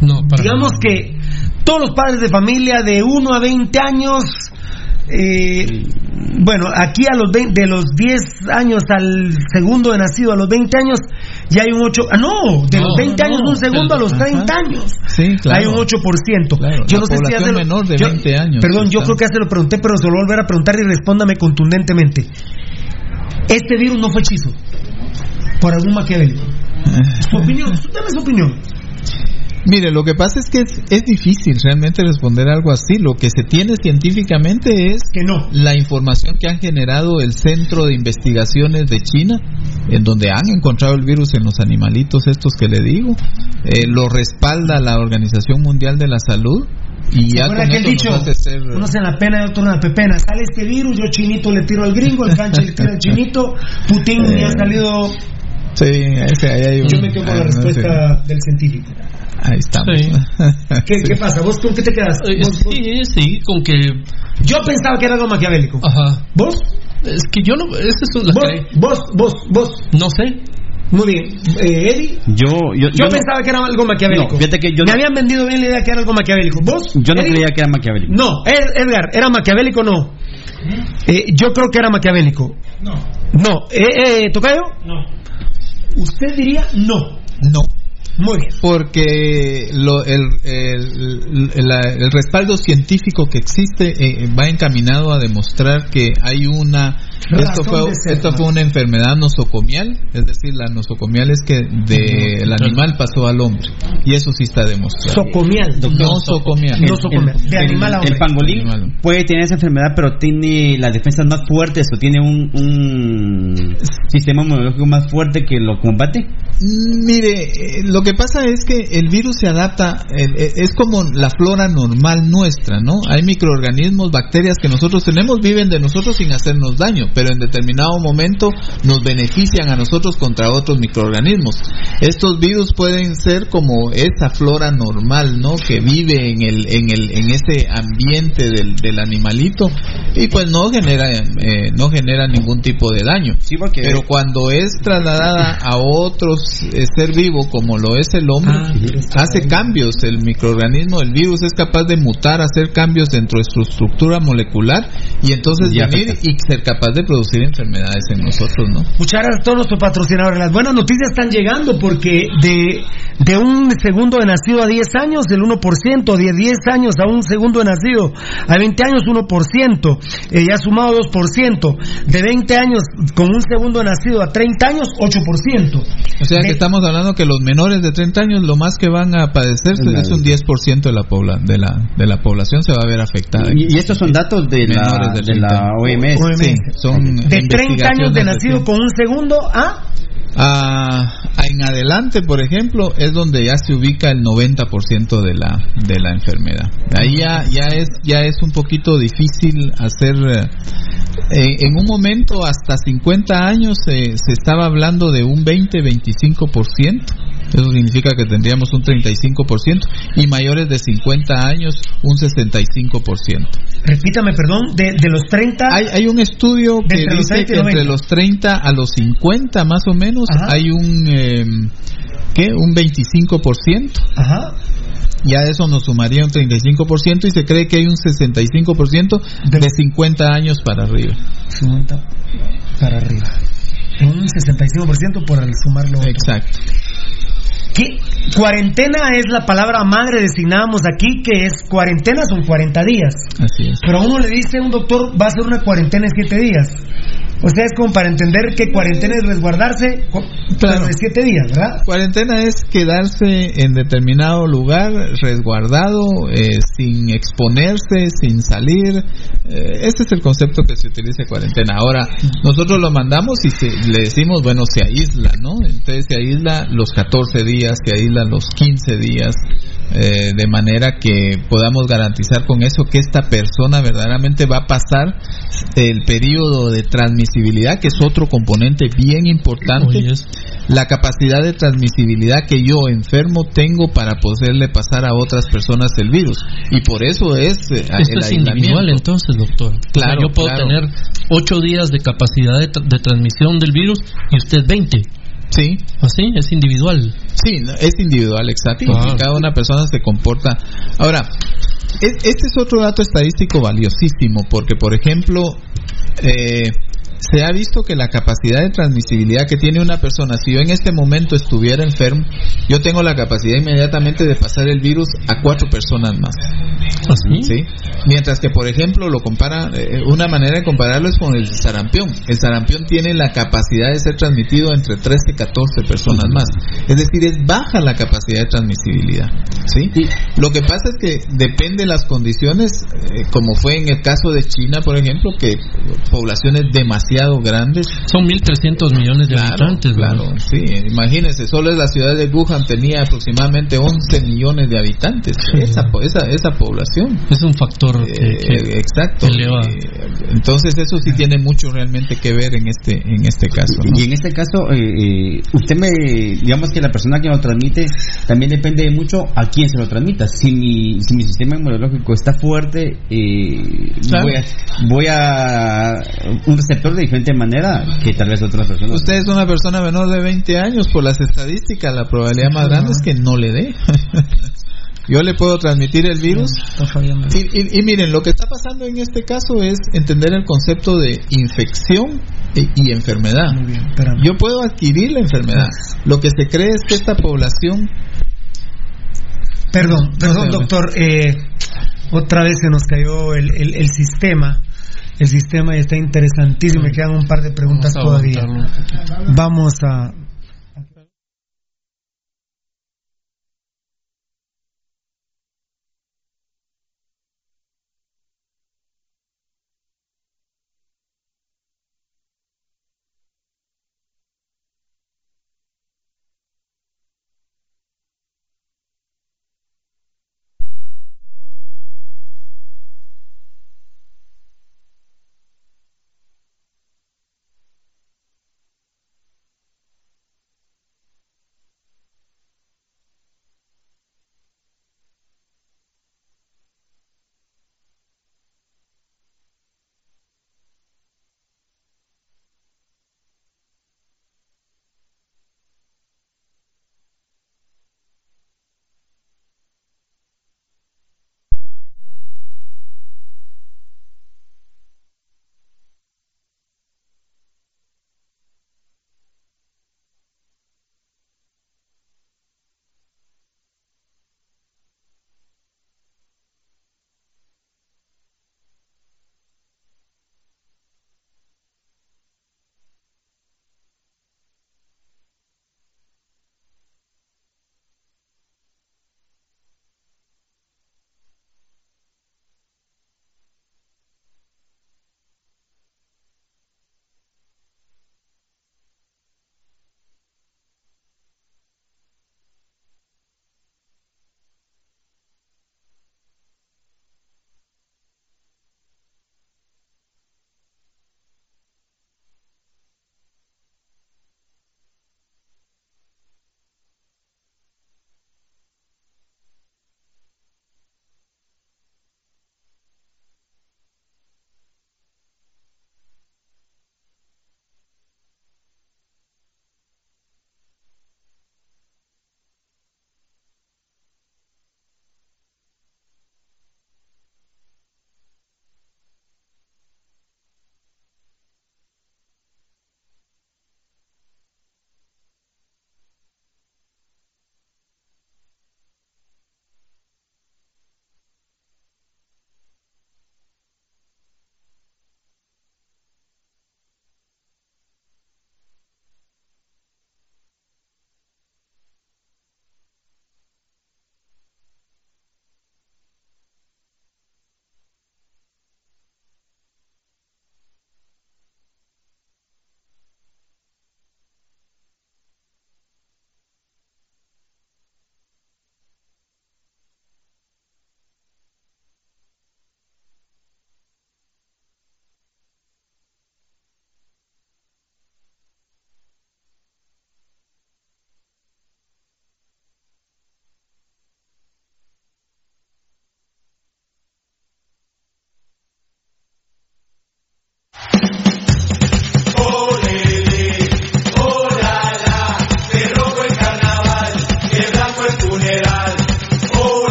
[0.00, 0.20] no.
[0.36, 1.18] Digamos que
[1.64, 4.24] todos los padres de familia de 1 a 20 años
[5.08, 5.66] eh,
[6.44, 10.78] bueno, aquí a los de los 10 años al segundo de nacido, a los 20
[10.78, 10.98] años,
[11.50, 14.54] ya hay un 8, ah, no, de los 20 años un segundo a los 30
[14.54, 16.86] años, sí, claro, hay un 8%.
[16.86, 18.62] yo no sé si hace menor de 20 años.
[18.62, 20.88] Perdón, yo creo que ya se lo pregunté, pero se lo volver a preguntar y
[20.88, 22.26] respóndame contundentemente.
[23.48, 24.50] Este virus no fue hechizo
[25.60, 26.42] por algún maquiavélico.
[27.30, 28.54] Su opinión, dame su opinión.
[29.66, 32.98] Mire, lo que pasa es que es, es difícil realmente responder algo así.
[32.98, 35.48] Lo que se tiene científicamente es Que no.
[35.52, 39.40] la información que han generado el Centro de Investigaciones de China,
[39.88, 43.14] en donde han encontrado el virus en los animalitos estos que le digo,
[43.64, 46.66] eh, lo respalda la Organización Mundial de la Salud
[47.12, 48.34] y ya ¿Recuerda con aquel eso dicho?
[48.34, 48.62] ser...
[48.62, 50.18] Unos en la pena y otros en la pepena.
[50.18, 53.54] Sale este virus, yo chinito le tiro al gringo, el cancha le tira al chinito,
[53.88, 55.10] Putin me ha salido...
[55.74, 57.62] Sí, ese, ahí hay un- Yo me quedo con ah, la no sé.
[57.62, 58.92] respuesta del científico.
[59.42, 60.00] Ahí estamos.
[60.00, 60.12] Sí.
[60.86, 61.40] ¿Qué, qué pasa?
[61.42, 62.18] ¿Vos con qué te quedas?
[62.28, 63.72] Eh, ¿Vos- vos- Sí, sí, con que.
[64.44, 65.80] Yo pensaba que era algo maquiavélico.
[65.82, 66.24] Ajá.
[66.34, 66.56] ¿Vos?
[67.04, 67.64] Es que yo no.
[67.74, 68.44] Esa es la ¿Vos?
[68.44, 69.00] que- ¿Vos?
[69.16, 69.34] ¿Vos?
[69.50, 69.70] ¿Vos?
[69.98, 70.40] No sé.
[70.92, 71.24] Muy bien.
[71.58, 74.32] Eh, Eddie, Yo, yo, yo, no- pensaba que era algo maquiavélico.
[74.34, 76.60] No, fíjate que yo Me no- habían vendido bien la idea que era algo maquiavélico.
[76.62, 76.82] ¿Vos?
[76.96, 77.32] yo no Eddie?
[77.32, 78.12] creía que era maquiavélico.
[78.12, 80.14] No, Ed- Edgar, ¿era maquiavélico o no?
[81.06, 82.54] Eh, yo creo que era maquiavélico.
[82.82, 82.92] No,
[83.32, 83.66] No.
[83.70, 84.60] Eh, eh, ¿Tocayo?
[84.86, 84.96] no.
[85.96, 87.20] Usted diría no.
[87.42, 87.60] No.
[88.18, 88.50] Muy bien.
[88.60, 96.12] porque lo- el, el- el- respaldo científico que existe eh, va encaminado a demostrar que
[96.20, 96.98] hay una
[97.30, 102.52] esto fue, ser, esto fue una enfermedad nosocomial es decir la nosocomial es que del
[102.52, 103.68] animal pasó al hombre
[104.04, 105.68] y eso sí está demostrado Socomial.
[105.80, 107.36] nosocomial No socomial.
[107.48, 108.12] De animal a hombre.
[108.12, 108.98] el pangolín Animal.
[109.02, 113.76] puede tener esa enfermedad, pero tiene las defensas más fuertes o tiene un, un
[114.08, 116.20] sistema inmunológico más fuerte que lo combate.
[116.60, 120.74] Mm, Mire, eh, lo que pasa es que el virus se adapta, eh, eh, es
[120.74, 123.00] como la flora normal nuestra, ¿no?
[123.08, 127.98] Hay microorganismos, bacterias que nosotros tenemos, viven de nosotros sin hacernos daño, pero en determinado
[127.98, 128.50] momento
[128.84, 131.56] nos benefician a nosotros contra otros microorganismos.
[132.00, 135.56] Estos virus pueden ser como esa flora normal, ¿no?
[135.56, 139.70] Que vive en el, en el, en ese ambiente del, del animalito
[140.14, 143.34] y pues no genera, eh, no genera ningún tipo de daño.
[143.40, 148.28] Sí, porque Pero cuando es trasladada a otro eh, ser vivo como lo es el
[148.30, 148.72] hombre, Ah,
[149.16, 149.96] hace cambios.
[150.02, 154.88] El microorganismo, el virus es capaz de mutar, hacer cambios dentro de su estructura molecular
[155.22, 156.30] y entonces venir afecta.
[156.30, 158.80] y ser capaz de producir enfermedades en nosotros, ¿no?
[158.98, 160.38] Muchas gracias a todos nuestros patrocinadores.
[160.38, 162.84] Las buenas noticias están llegando porque de,
[163.18, 167.22] de un segundo de nacido a 10 años, el 1%, de 10 años a un
[167.22, 168.12] segundo de nacido
[168.48, 169.98] a 20 años, 1%,
[170.30, 172.82] eh, ya sumado 2%, de 20 años
[173.14, 175.82] con un segundo de nacido a 30 años, 8%.
[176.20, 179.18] O sea que estamos hablando que los menores de 30 años lo más que van
[179.18, 182.82] a padecer es un 10% de la, pobla, de, la, de la población se va
[182.82, 183.50] a ver afectada.
[183.54, 185.72] y, y estos son datos de la, Menores de de la 30.
[185.78, 186.20] OMS.
[186.20, 186.38] OMS.
[186.38, 189.84] Sí, son De 30 años de nacido con un segundo a...
[190.34, 196.00] Ah, en adelante, por ejemplo, es donde ya se ubica el 90% de la de
[196.00, 196.70] la enfermedad.
[196.98, 200.48] Ahí ya ya es ya es un poquito difícil hacer eh,
[201.30, 207.04] eh, en un momento hasta 50 años eh, se estaba hablando de un 20-25%.
[207.52, 209.80] Eso significa que tendríamos un 35%
[210.16, 213.48] y mayores de 50 años un 65%.
[213.84, 215.66] Repítame, perdón, de, de los 30...
[215.70, 217.84] Hay, hay un estudio que dice 30 y que entre 90.
[217.84, 220.48] los 30 a los 50 más o menos Ajá.
[220.52, 221.44] hay un eh,
[222.34, 222.48] ¿qué?
[222.54, 223.90] un 25%.
[224.16, 224.54] Ajá.
[225.24, 229.20] Ya eso nos sumaría un 35% y se cree que hay un 65%
[229.50, 231.14] De- de 50 años para arriba.
[231.48, 232.02] 50
[232.80, 233.28] para arriba.
[234.00, 235.98] Un 65% por el sumarlo.
[236.00, 236.10] otro.
[237.74, 238.21] Exacto.
[238.36, 243.14] Cuarentena es la palabra madre, designábamos aquí, que es cuarentena son 40 días.
[243.38, 243.78] Así es.
[243.84, 246.68] Pero uno le dice a un doctor, va a hacer una cuarentena en 7 días.
[247.44, 250.22] O sea, es como para entender que cuarentena es resguardarse cu-
[250.60, 250.86] Claro.
[250.86, 251.82] de 7 días, ¿verdad?
[251.84, 258.94] Cuarentena es quedarse en determinado lugar, resguardado, eh, sin exponerse, sin salir.
[259.48, 261.78] Eh, ese es el concepto que se utiliza en cuarentena.
[261.78, 262.06] Ahora,
[262.44, 265.56] nosotros lo mandamos y se- le decimos, bueno, se aísla, ¿no?
[265.66, 269.34] Entonces se aísla los 14 días, se aísla los 15 días,
[269.94, 275.14] eh, de manera que podamos garantizar con eso que esta persona verdaderamente va a pasar
[275.76, 279.98] el periodo de transmisibilidad, que es otro componente bien importante
[280.68, 286.10] la capacidad de transmisibilidad que yo enfermo tengo para poderle pasar a otras personas el
[286.10, 286.38] virus
[286.70, 289.72] y por eso es eh, Esto el es individual entonces, doctor.
[289.72, 290.66] O sea, Claro, yo puedo claro.
[290.66, 290.84] tener
[291.30, 293.98] 8 días de capacidad de, tra- de transmisión del virus
[294.30, 295.02] y usted 20.
[295.54, 297.14] Sí, Así, es individual.
[297.44, 298.86] sí, es individual, exacto.
[299.18, 300.56] Cada una persona se comporta.
[300.98, 301.28] Ahora,
[302.00, 305.42] es- este es otro dato estadístico valiosísimo porque, por ejemplo,
[306.22, 306.70] eh,
[307.30, 310.70] se ha visto que la capacidad de transmisibilidad que tiene una persona, si yo en
[310.70, 312.24] este momento estuviera enfermo,
[312.68, 316.34] yo tengo la capacidad inmediatamente de pasar el virus a cuatro personas más.
[317.46, 317.64] ¿sí?
[318.06, 322.10] Mientras que, por ejemplo, lo compara, eh, una manera de compararlo es con el sarampión.
[322.26, 326.44] El sarampión tiene la capacidad de ser transmitido entre 13 y 14 personas más.
[326.88, 329.28] Es decir, es baja la capacidad de transmisibilidad,
[329.66, 329.90] ¿sí?
[330.36, 332.72] Lo que pasa es que depende de las condiciones,
[333.14, 335.54] eh, como fue en el caso de China, por ejemplo, que
[336.10, 337.11] poblaciones demasiado
[337.42, 337.86] grandes.
[338.10, 340.62] Son 1.300 millones de habitantes, Claro, sí.
[340.90, 345.36] Imagínense, solo la ciudad de Wuhan tenía aproximadamente 11 millones de habitantes.
[345.54, 347.18] Esa, esa, esa población.
[347.30, 349.26] Es un factor que, Eh, que exacto.
[349.26, 349.60] eleva.
[349.62, 349.78] Eh,
[350.30, 353.82] entonces eso sí tiene mucho realmente que ver en este en este caso.
[353.84, 353.90] ¿no?
[353.98, 355.88] Y en este caso, eh, eh, usted me,
[356.40, 357.86] digamos que la persona que lo transmite
[358.26, 360.26] también depende mucho a quién se lo transmita.
[360.26, 364.24] Si mi, si mi sistema inmunológico está fuerte, eh, Claro.
[364.24, 364.44] voy, a,
[364.88, 365.94] voy a
[366.46, 368.96] un receptor de diferente manera que tal vez otras personas.
[368.96, 372.92] Usted es una persona menor de 20 años, por las estadísticas, la probabilidad más grande
[372.92, 373.74] es que no le dé.
[375.08, 376.52] Yo le puedo transmitir el virus.
[377.34, 380.96] Y, y- y miren, lo que está pasando en este caso es entender el concepto
[380.96, 382.20] de infección
[382.54, 383.52] y, y enfermedad.
[383.52, 384.22] Muy bien, espérame.
[384.24, 385.66] Yo puedo adquirir la enfermedad.
[386.04, 387.88] Lo que se cree es que esta población
[389.72, 390.92] Perdón, perdón, doctor.
[390.96, 391.34] eh,
[392.12, 394.62] otra vez se nos cayó el, el, el sistema.
[395.18, 396.84] El sistema está interesantísimo.
[396.84, 398.42] Me quedan un par de preguntas Vamos todavía.
[399.36, 400.12] Vamos a,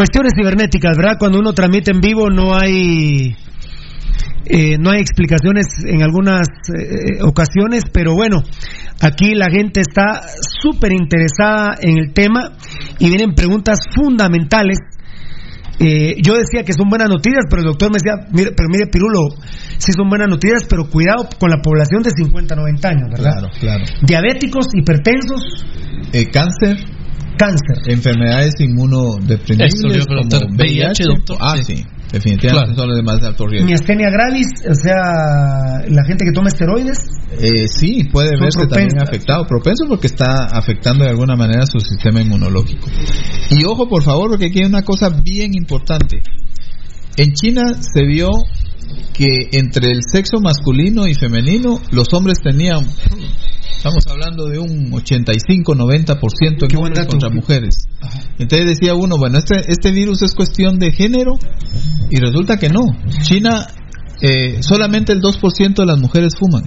[0.00, 1.16] cuestiones cibernéticas, ¿verdad?
[1.18, 3.36] Cuando uno transmite en vivo no hay
[4.46, 8.38] eh, no hay explicaciones en algunas eh, ocasiones, pero bueno,
[9.02, 10.22] aquí la gente está
[10.62, 12.52] súper interesada en el tema
[12.98, 14.78] y vienen preguntas fundamentales.
[15.78, 18.86] Eh, yo decía que son buenas noticias, pero el doctor me decía, mire, pero mire,
[18.90, 19.36] Pirulo,
[19.76, 23.32] sí son buenas noticias, pero cuidado con la población de 50 a 90 años, ¿verdad?
[23.32, 23.84] Claro, claro.
[24.00, 25.66] Diabéticos, hipertensos,
[26.12, 26.76] Eh, cáncer,
[27.40, 27.76] cáncer.
[27.88, 30.40] enfermedades inmunodeprimibles Eso le iba a preguntar.
[30.42, 31.36] como VIH, doctor.
[31.40, 31.64] Ah, Sí.
[31.64, 32.76] sí, definitivamente Claro.
[32.76, 33.66] son los de más alto riesgo.
[33.68, 35.00] Miastenia gravis, o sea,
[35.88, 36.98] la gente que toma esteroides,
[37.40, 42.20] Eh, sí, puede verse también afectado, propenso porque está afectando de alguna manera su sistema
[42.20, 42.88] inmunológico.
[43.50, 46.20] Y ojo, por favor, porque aquí hay una cosa bien importante.
[47.16, 48.28] En China se vio
[49.14, 52.84] que entre el sexo masculino y femenino, los hombres tenían,
[53.80, 57.88] estamos hablando de un 85-90% Qué en hombres contra mujeres.
[58.38, 61.38] Entonces decía uno, bueno, este, este virus es cuestión de género
[62.10, 62.80] y resulta que no.
[63.22, 63.66] China,
[64.20, 66.64] eh, solamente el 2% de las mujeres fuman,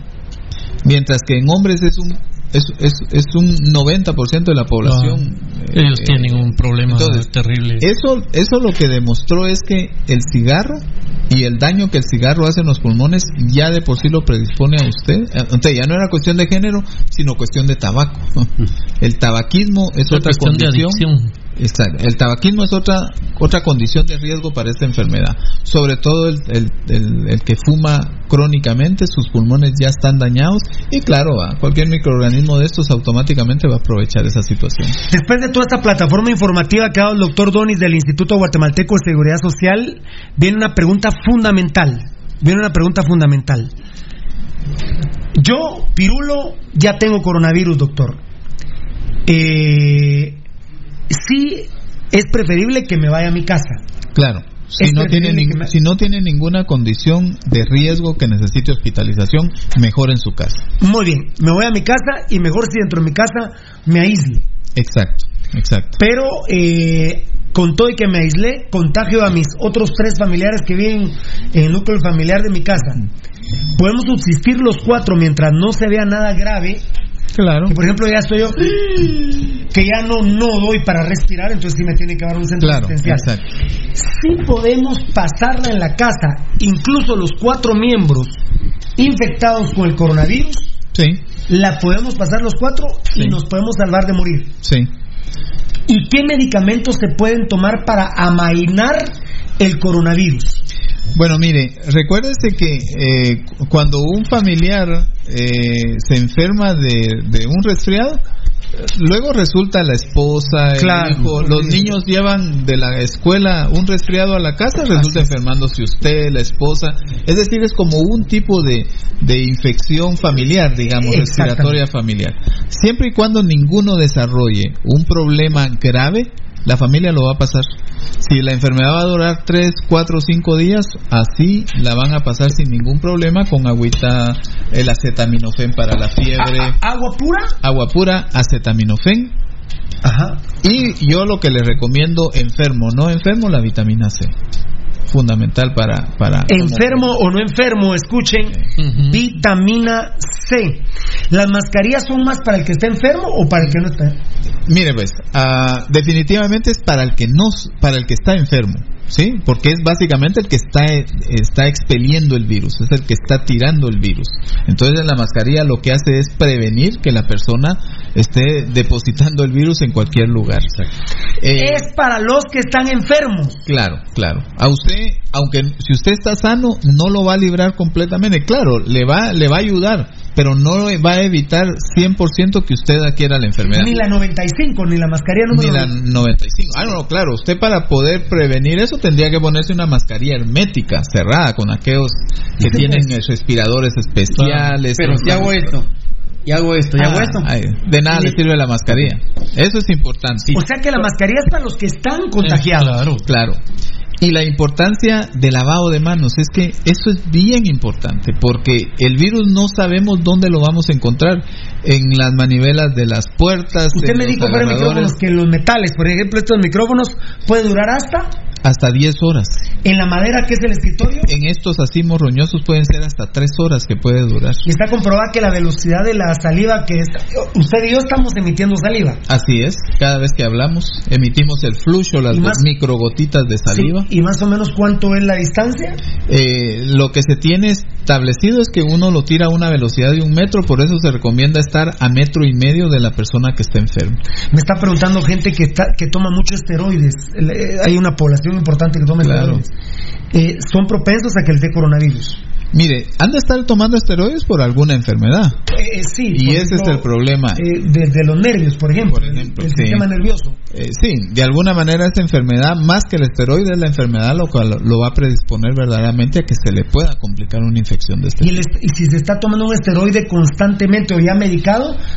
[0.85, 2.17] mientras que en hombres es un,
[2.53, 5.35] es, es, es un 90% de la población.
[5.73, 7.77] eh, Ellos eh, tienen un problema entonces, terrible.
[7.81, 10.75] Eso, eso lo que demostró es que el cigarro
[11.29, 14.21] y el daño que el cigarro hace en los pulmones ya de por sí lo
[14.21, 15.23] predispone a usted.
[15.33, 18.19] Entonces ya no era cuestión de género, sino cuestión de tabaco.
[19.01, 21.13] El tabaquismo es otra cuestión de condición.
[21.13, 21.42] adicción.
[21.57, 23.09] El tabaquismo es otra
[23.39, 25.35] otra condición de riesgo para esta enfermedad.
[25.63, 30.61] Sobre todo el, el, el- el que fuma crónicamente, sus pulmones ya están dañados
[30.91, 34.87] y claro, va, cualquier microorganismo de estos automáticamente va a aprovechar esa situación.
[35.11, 38.95] Después de toda esta plataforma informativa que ha dado el doctor Donis del Instituto Guatemalteco
[38.95, 40.01] de Seguridad Social,
[40.37, 41.99] viene una pregunta fundamental.
[42.41, 43.69] Viene una pregunta fundamental.
[45.41, 48.17] Yo, Pirulo, ya tengo coronavirus, doctor.
[49.27, 50.39] Eh,
[51.09, 51.65] sí
[52.11, 53.69] es preferible que me vaya a mi casa.
[54.13, 54.41] Claro.
[54.67, 60.09] Si no, tiene me- si no tiene ninguna condición de riesgo que necesite hospitalización, mejor
[60.09, 60.55] en su casa.
[60.81, 63.51] Muy bien, me voy a mi casa y mejor si dentro de mi casa
[63.85, 64.39] me aíslo.
[64.75, 65.97] Exacto, exacto.
[65.99, 70.75] Pero eh, con todo y que me aislé, contagio a mis otros tres familiares que
[70.75, 71.11] viven
[71.53, 72.95] en el núcleo familiar de mi casa.
[73.77, 76.77] Podemos subsistir los cuatro mientras no se vea nada grave.
[77.35, 77.67] Claro.
[77.67, 78.49] Que por ejemplo ya estoy yo
[79.73, 82.69] que ya no no doy para respirar, entonces sí me tiene que dar un centro
[82.69, 83.17] Claro, asistencial.
[83.17, 83.55] exacto.
[84.21, 88.27] Sí podemos pasarla en la casa, incluso los cuatro miembros
[88.97, 90.55] infectados con el coronavirus,
[90.93, 91.05] Sí,
[91.49, 92.85] la podemos pasar los cuatro
[93.15, 94.45] y nos podemos salvar de morir.
[94.61, 94.77] sí.
[95.87, 99.03] ¿Y qué medicamentos se pueden tomar para amainar
[99.59, 100.63] el coronavirus?
[101.15, 107.63] Bueno, mire, recuérdese que eh, cu- cuando un familiar eh, se enferma de, de un
[107.63, 108.19] resfriado,
[108.99, 110.79] luego resulta la esposa, el
[111.11, 116.31] hijo, los niños llevan de la escuela un resfriado a la casa, resulta enfermándose usted,
[116.31, 116.87] la esposa.
[117.27, 118.85] Es decir, es como un tipo de,
[119.21, 122.33] de infección familiar, digamos, respiratoria familiar.
[122.69, 126.31] Siempre y cuando ninguno desarrolle un problema grave,
[126.65, 127.63] la familia lo va a pasar.
[128.19, 132.51] Si la enfermedad va a durar 3, 4, 5 días, así la van a pasar
[132.51, 134.33] sin ningún problema con agüita,
[134.71, 137.45] el acetaminofén para la fiebre, ¿Agua pura?
[137.61, 139.31] agua pura, acetaminofén.
[140.03, 140.37] Ajá.
[140.63, 144.25] Y yo lo que les recomiendo, enfermo, no enfermo, la vitamina C.
[145.05, 146.15] Fundamental para...
[146.17, 148.51] para Enfermo o no enfermo, escuchen,
[149.11, 150.81] vitamina C.
[151.29, 154.11] ¿Las mascarillas son más para el que está enfermo o para el que no está?
[154.67, 157.49] Mire pues, ah, definitivamente es para el que no,
[157.79, 158.73] para el que está enfermo,
[159.07, 159.35] ¿sí?
[159.45, 160.85] Porque es básicamente el que está,
[161.29, 164.27] está expeliendo el virus, es el que está tirando el virus.
[164.67, 167.77] Entonces la mascarilla lo que hace es prevenir que la persona
[168.15, 170.61] esté depositando el virus en cualquier lugar.
[171.41, 173.57] Eh, Es para los que están enfermos.
[173.65, 174.43] Claro, claro.
[174.57, 178.43] A usted, aunque si usted está sano, no lo va a librar completamente.
[178.45, 182.97] Claro, le va, le va a ayudar, pero no va a evitar 100% que usted
[183.05, 183.83] adquiera la enfermedad.
[183.85, 186.71] Ni la 95, ni la mascarilla Ni número la 95.
[186.75, 187.33] Ah, no, claro.
[187.35, 192.11] Usted para poder prevenir eso tendría que ponerse una mascarilla hermética, cerrada, con aquellos
[192.59, 194.95] que tienen eh, respiradores especiales.
[194.97, 195.83] Pero si hago esto,
[196.45, 197.39] y hago esto, y hago Ah, esto.
[197.45, 199.17] ay, de nada le sirve la mascarilla.
[199.55, 200.53] Eso es importante.
[200.55, 202.89] O sea que la mascarilla es para los que están contagiados.
[202.89, 203.15] Claro.
[203.25, 203.53] Claro.
[204.23, 209.17] Y la importancia del lavado de manos es que eso es bien importante porque el
[209.17, 211.43] virus no sabemos dónde lo vamos a encontrar
[211.85, 213.87] en las manivelas de las puertas.
[213.95, 217.15] Usted me dijo fuera micrófonos que los metales, por ejemplo, estos micrófonos
[217.47, 218.29] puede durar hasta
[218.63, 219.47] hasta 10 horas.
[219.83, 221.19] en la madera que es el escritorio.
[221.27, 224.55] En estos así morroñosos pueden ser hasta 3 horas que puede durar.
[224.65, 227.07] Y está comprobado que la velocidad de la saliva que es,
[227.55, 229.17] usted y yo estamos emitiendo saliva.
[229.27, 234.03] Así es, cada vez que hablamos emitimos el flujo, las más- microgotitas de saliva.
[234.07, 235.97] Sí, y más o menos cuánto es la distancia.
[236.29, 240.21] Eh, lo que se tiene establecido es que uno lo tira a una velocidad de
[240.21, 243.63] un metro, por eso se recomienda estar a metro y medio de la persona que
[243.63, 244.17] está enferma.
[244.51, 247.13] Me está preguntando gente que está, que toma mucho esteroides.
[247.35, 249.57] Eh, Hay una población importante que toma Claro.
[249.57, 249.69] esteroides.
[250.33, 252.37] Eh, son propensos a que les dé coronavirus.
[252.75, 255.45] Mire, han de estar tomando esteroides por alguna enfermedad.
[255.77, 256.33] Eh, eh, sí.
[256.35, 257.49] Y ese ejemplo, es el problema.
[257.53, 259.13] eh, de, los nervios, por ejemplo.
[259.13, 259.75] Por ejemplo, el sí.
[259.77, 260.55] sistema nervioso.
[260.73, 264.47] Eh, sí, de alguna manera esta enfermedad, más que el esteroide, es la enfermedad lo
[264.47, 268.29] cual lo va a predisponer verdaderamente a que se le pueda complicar una infección de
[268.29, 271.35] este Y, el y si se está tomando un esteroide constantemente o ya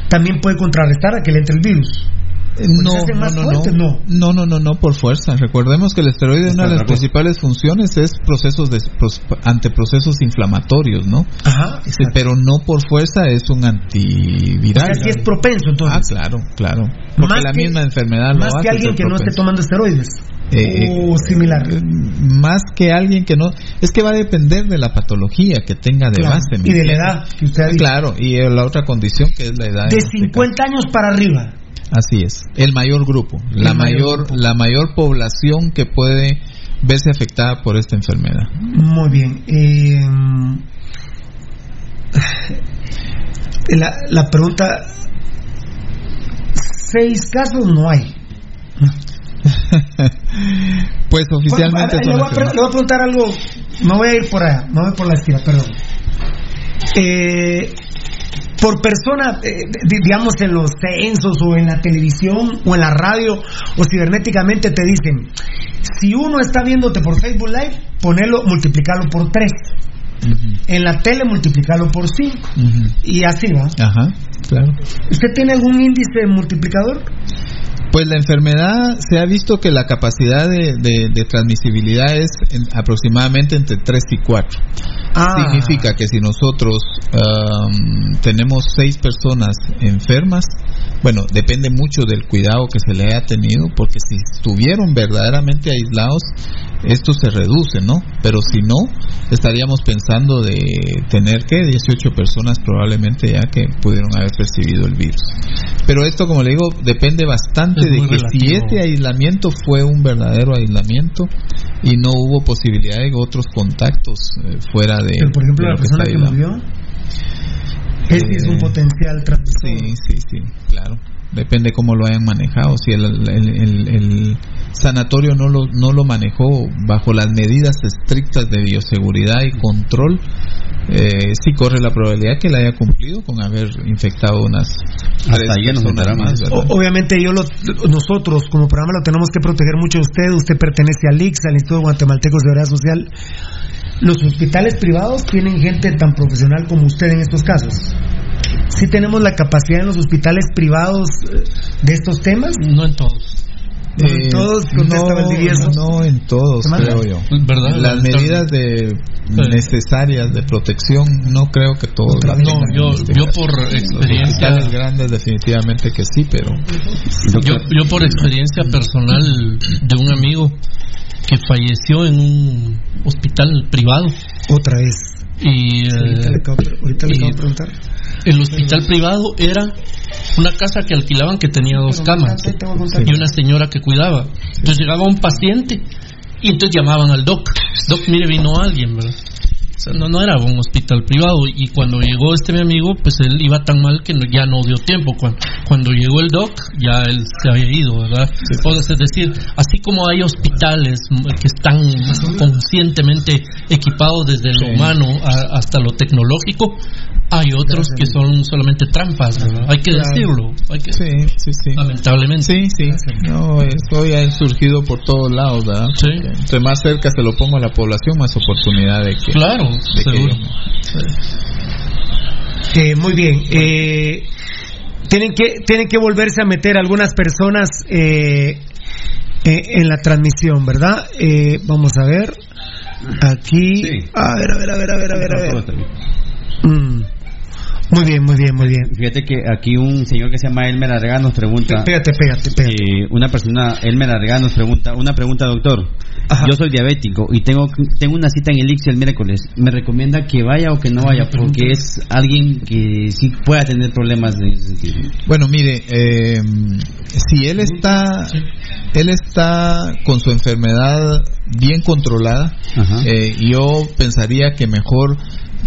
[0.09, 2.10] también puede contrarrestar a que le entre el virus.
[2.59, 5.36] No, no, más no, fuertes, no, no, no, no, no, por fuerza.
[5.36, 10.16] Recordemos que el esteroide, una de las principales funciones es procesos de, pros- ante procesos
[10.23, 11.27] inflamatorios, ¿no?
[11.44, 11.82] Ajá.
[11.85, 14.86] Sí, pero no por fuerza es un O antiviral.
[14.86, 16.09] sea, sí es propenso, Ah, entonces.
[16.09, 16.82] claro, claro.
[17.16, 20.09] Porque Más la que- misma enfermedad lo más que alguien que no esté tomando esteroides.
[20.52, 21.62] Eh, o similar.
[21.73, 21.81] eh,
[22.40, 23.51] Más que alguien que no.
[23.81, 26.62] Es que va a depender de la patología que tenga de Claro, base.
[26.62, 27.78] ¿me y de la edad que usted ha dicho.
[27.78, 29.89] Claro, y la otra condición que es la edad.
[29.89, 31.52] De en este 50 años para arriba.
[31.90, 32.43] Así es.
[32.56, 33.39] El mayor grupo.
[33.52, 34.35] La mayor mayor, grupo.
[34.36, 36.40] la mayor población que puede
[36.82, 38.48] verse afectada por esta enfermedad.
[38.60, 39.43] Muy bien.
[39.47, 40.01] eh,
[43.68, 44.86] la, la pregunta:
[46.55, 48.14] seis casos no hay.
[51.10, 52.55] pues oficialmente Bueno, le, voy a, pre- enfermedades.
[52.55, 53.24] le voy a preguntar algo.
[53.85, 54.66] Me voy a ir por allá.
[54.73, 55.66] Me voy por la esquina, perdón.
[56.97, 57.74] Eh,
[58.60, 62.90] por persona, eh, di- digamos en los censos o en la televisión o en la
[62.90, 65.28] radio o cibernéticamente te dicen,
[66.01, 69.51] si uno está viéndote por Facebook Live, ponelo, multiplicarlo por 3.
[70.27, 70.32] Ujú,
[70.66, 72.36] En la tele, multiplicarlo por 5.
[72.56, 72.89] ujú.
[73.05, 73.68] Y así va.
[73.78, 74.09] Ajá,
[74.48, 74.73] claro.
[75.10, 77.02] ¿Usted tiene algún índice multiplicador?
[77.93, 82.67] Pues la enfermedad se ha visto que la capacidad de, de- de transmisibilidad es en-
[82.75, 84.61] aproximadamente entre 3 y 4.
[85.15, 86.77] Ah, Significa que si nosotros
[88.21, 90.45] tenemos 6 personas enfermas,
[91.03, 96.23] bueno, depende mucho del cuidado que se le haya tenido, porque si estuvieron verdaderamente aislados,
[96.85, 98.03] esto se reduce, ¿no?
[98.23, 98.77] Pero si no,
[99.31, 100.59] estaríamos pensando de
[101.09, 105.23] tener que 18 personas probablemente ya que pudieron haber percibido el virus.
[105.87, 108.66] Pero esto, como le digo, depende bastante Es de que si relativo.
[108.66, 111.24] ese aislamiento fue un verdadero aislamiento
[111.82, 115.77] y no hubo posibilidad de otros contactos eh, fuera de, pero, por ejemplo, de la
[115.77, 116.48] persona que murió,
[118.09, 119.78] ese es un Eh, potencial transmisor.
[119.78, 120.39] Sí, sí, sí,
[120.69, 120.97] claro.
[121.32, 122.77] Depende cómo lo hayan manejado.
[122.82, 124.36] Si el, el- el- el
[124.73, 130.20] sanatorio no lo, no lo manejó bajo las medidas estrictas de bioseguridad y control,
[130.89, 134.69] eh, sí corre la probabilidad que la haya cumplido con haber infectado unas
[135.39, 135.65] tres ahí
[136.69, 137.43] obviamente yo lo-
[137.89, 140.31] nosotros como programa lo tenemos que proteger mucho de usted.
[140.32, 143.11] Usted pertenece al IX, al Instituto Guatemaltecos de Seguridad Social.
[144.01, 147.94] Los hospitales privados tienen gente tan profesional como usted en estos casos.
[148.69, 151.45] Sí tenemos la capacidad en los hospitales privados eh,
[151.83, 152.53] de estos temas.
[152.59, 153.43] No en todos.
[153.99, 155.71] No en todos, contesta Valdivieso.
[155.71, 157.19] Eh, no en todos, creo yo.
[157.47, 157.77] ¿Verdad?
[157.77, 158.93] Las medidas de
[159.31, 163.41] necesarias de protección no creo que todos las No, tengan en yo, este yo caso.
[163.41, 166.51] por Los experiencia, hospitales grandes definitivamente que sí, pero
[167.43, 170.53] yo, yo por experiencia personal de un amigo
[171.27, 174.07] que falleció en un hospital privado
[174.51, 174.95] Otra vez.
[175.41, 177.69] y ahorita eh, le acabo, ahorita le y- acabo de preguntar.
[178.27, 179.65] El hospital privado era
[180.39, 182.43] una casa que alquilaban que tenía dos camas
[183.07, 184.27] y una señora que cuidaba.
[184.59, 185.81] Entonces llegaba un paciente
[186.43, 187.48] y entonces llamaban al doc.
[187.89, 189.15] Doc, mire, vino alguien, ¿verdad?
[189.77, 193.16] O sea, no, no era un hospital privado y cuando llegó este mi amigo, pues
[193.20, 195.12] él iba tan mal que no- ya no dio tiempo.
[195.19, 195.39] Cuando,
[195.69, 196.51] cuando llegó el doc,
[196.81, 198.28] ya él se había ido, ¿verdad?
[198.65, 200.98] O sea, es decir, así como hay hospitales
[201.40, 201.78] que están
[202.39, 206.77] conscientemente equipados desde lo humano a- hasta lo tecnológico,
[207.31, 209.66] hay otros que son solamente trampas, ¿verdad?
[209.69, 211.74] Hay que decirlo, hay que, sí, sí, sí.
[211.74, 212.43] lamentablemente.
[212.43, 212.90] Sí, sí.
[213.28, 215.89] No, eso ya ha surgido por todos lados, ¿verdad?
[215.94, 216.07] Sí.
[216.15, 219.32] Porque Entre más cerca se lo pongo a la población, más oportunidad de que.
[219.32, 220.35] Claro, de que seguro.
[222.74, 223.43] Eh, muy bien.
[223.51, 224.23] Eh,
[225.09, 228.61] tienen que tienen que volverse a meter algunas personas eh,
[229.44, 231.07] eh, en la transmisión, ¿verdad?
[231.19, 232.35] Eh, vamos a ver.
[233.20, 233.82] Aquí.
[233.82, 234.11] Sí.
[234.15, 235.57] A ver, a ver, a ver, a ver, a ver.
[235.57, 235.86] A ver.
[236.62, 237.16] Mm.
[237.91, 238.95] Muy bien, muy bien, muy bien.
[238.95, 241.85] Fíjate que aquí un señor que se llama Elmer Arga nos pregunta.
[241.85, 242.75] Pégate, pégate, pégate.
[242.83, 245.89] eh, una persona, Elmer Arga nos pregunta, una pregunta doctor.
[246.29, 246.47] Ajá.
[246.51, 247.69] Yo soy diabético y tengo
[248.01, 249.43] tengo una cita en el ICSI el miércoles.
[249.57, 251.29] ¿Me recomienda que vaya o que no vaya?
[251.31, 255.09] Porque es alguien que sí pueda tener problemas en ese sentido.
[255.27, 256.43] Bueno, mire, eh,
[257.05, 258.27] si él está,
[258.95, 261.23] él está con su enfermedad
[261.61, 262.53] bien controlada,
[263.07, 265.17] eh, yo pensaría que mejor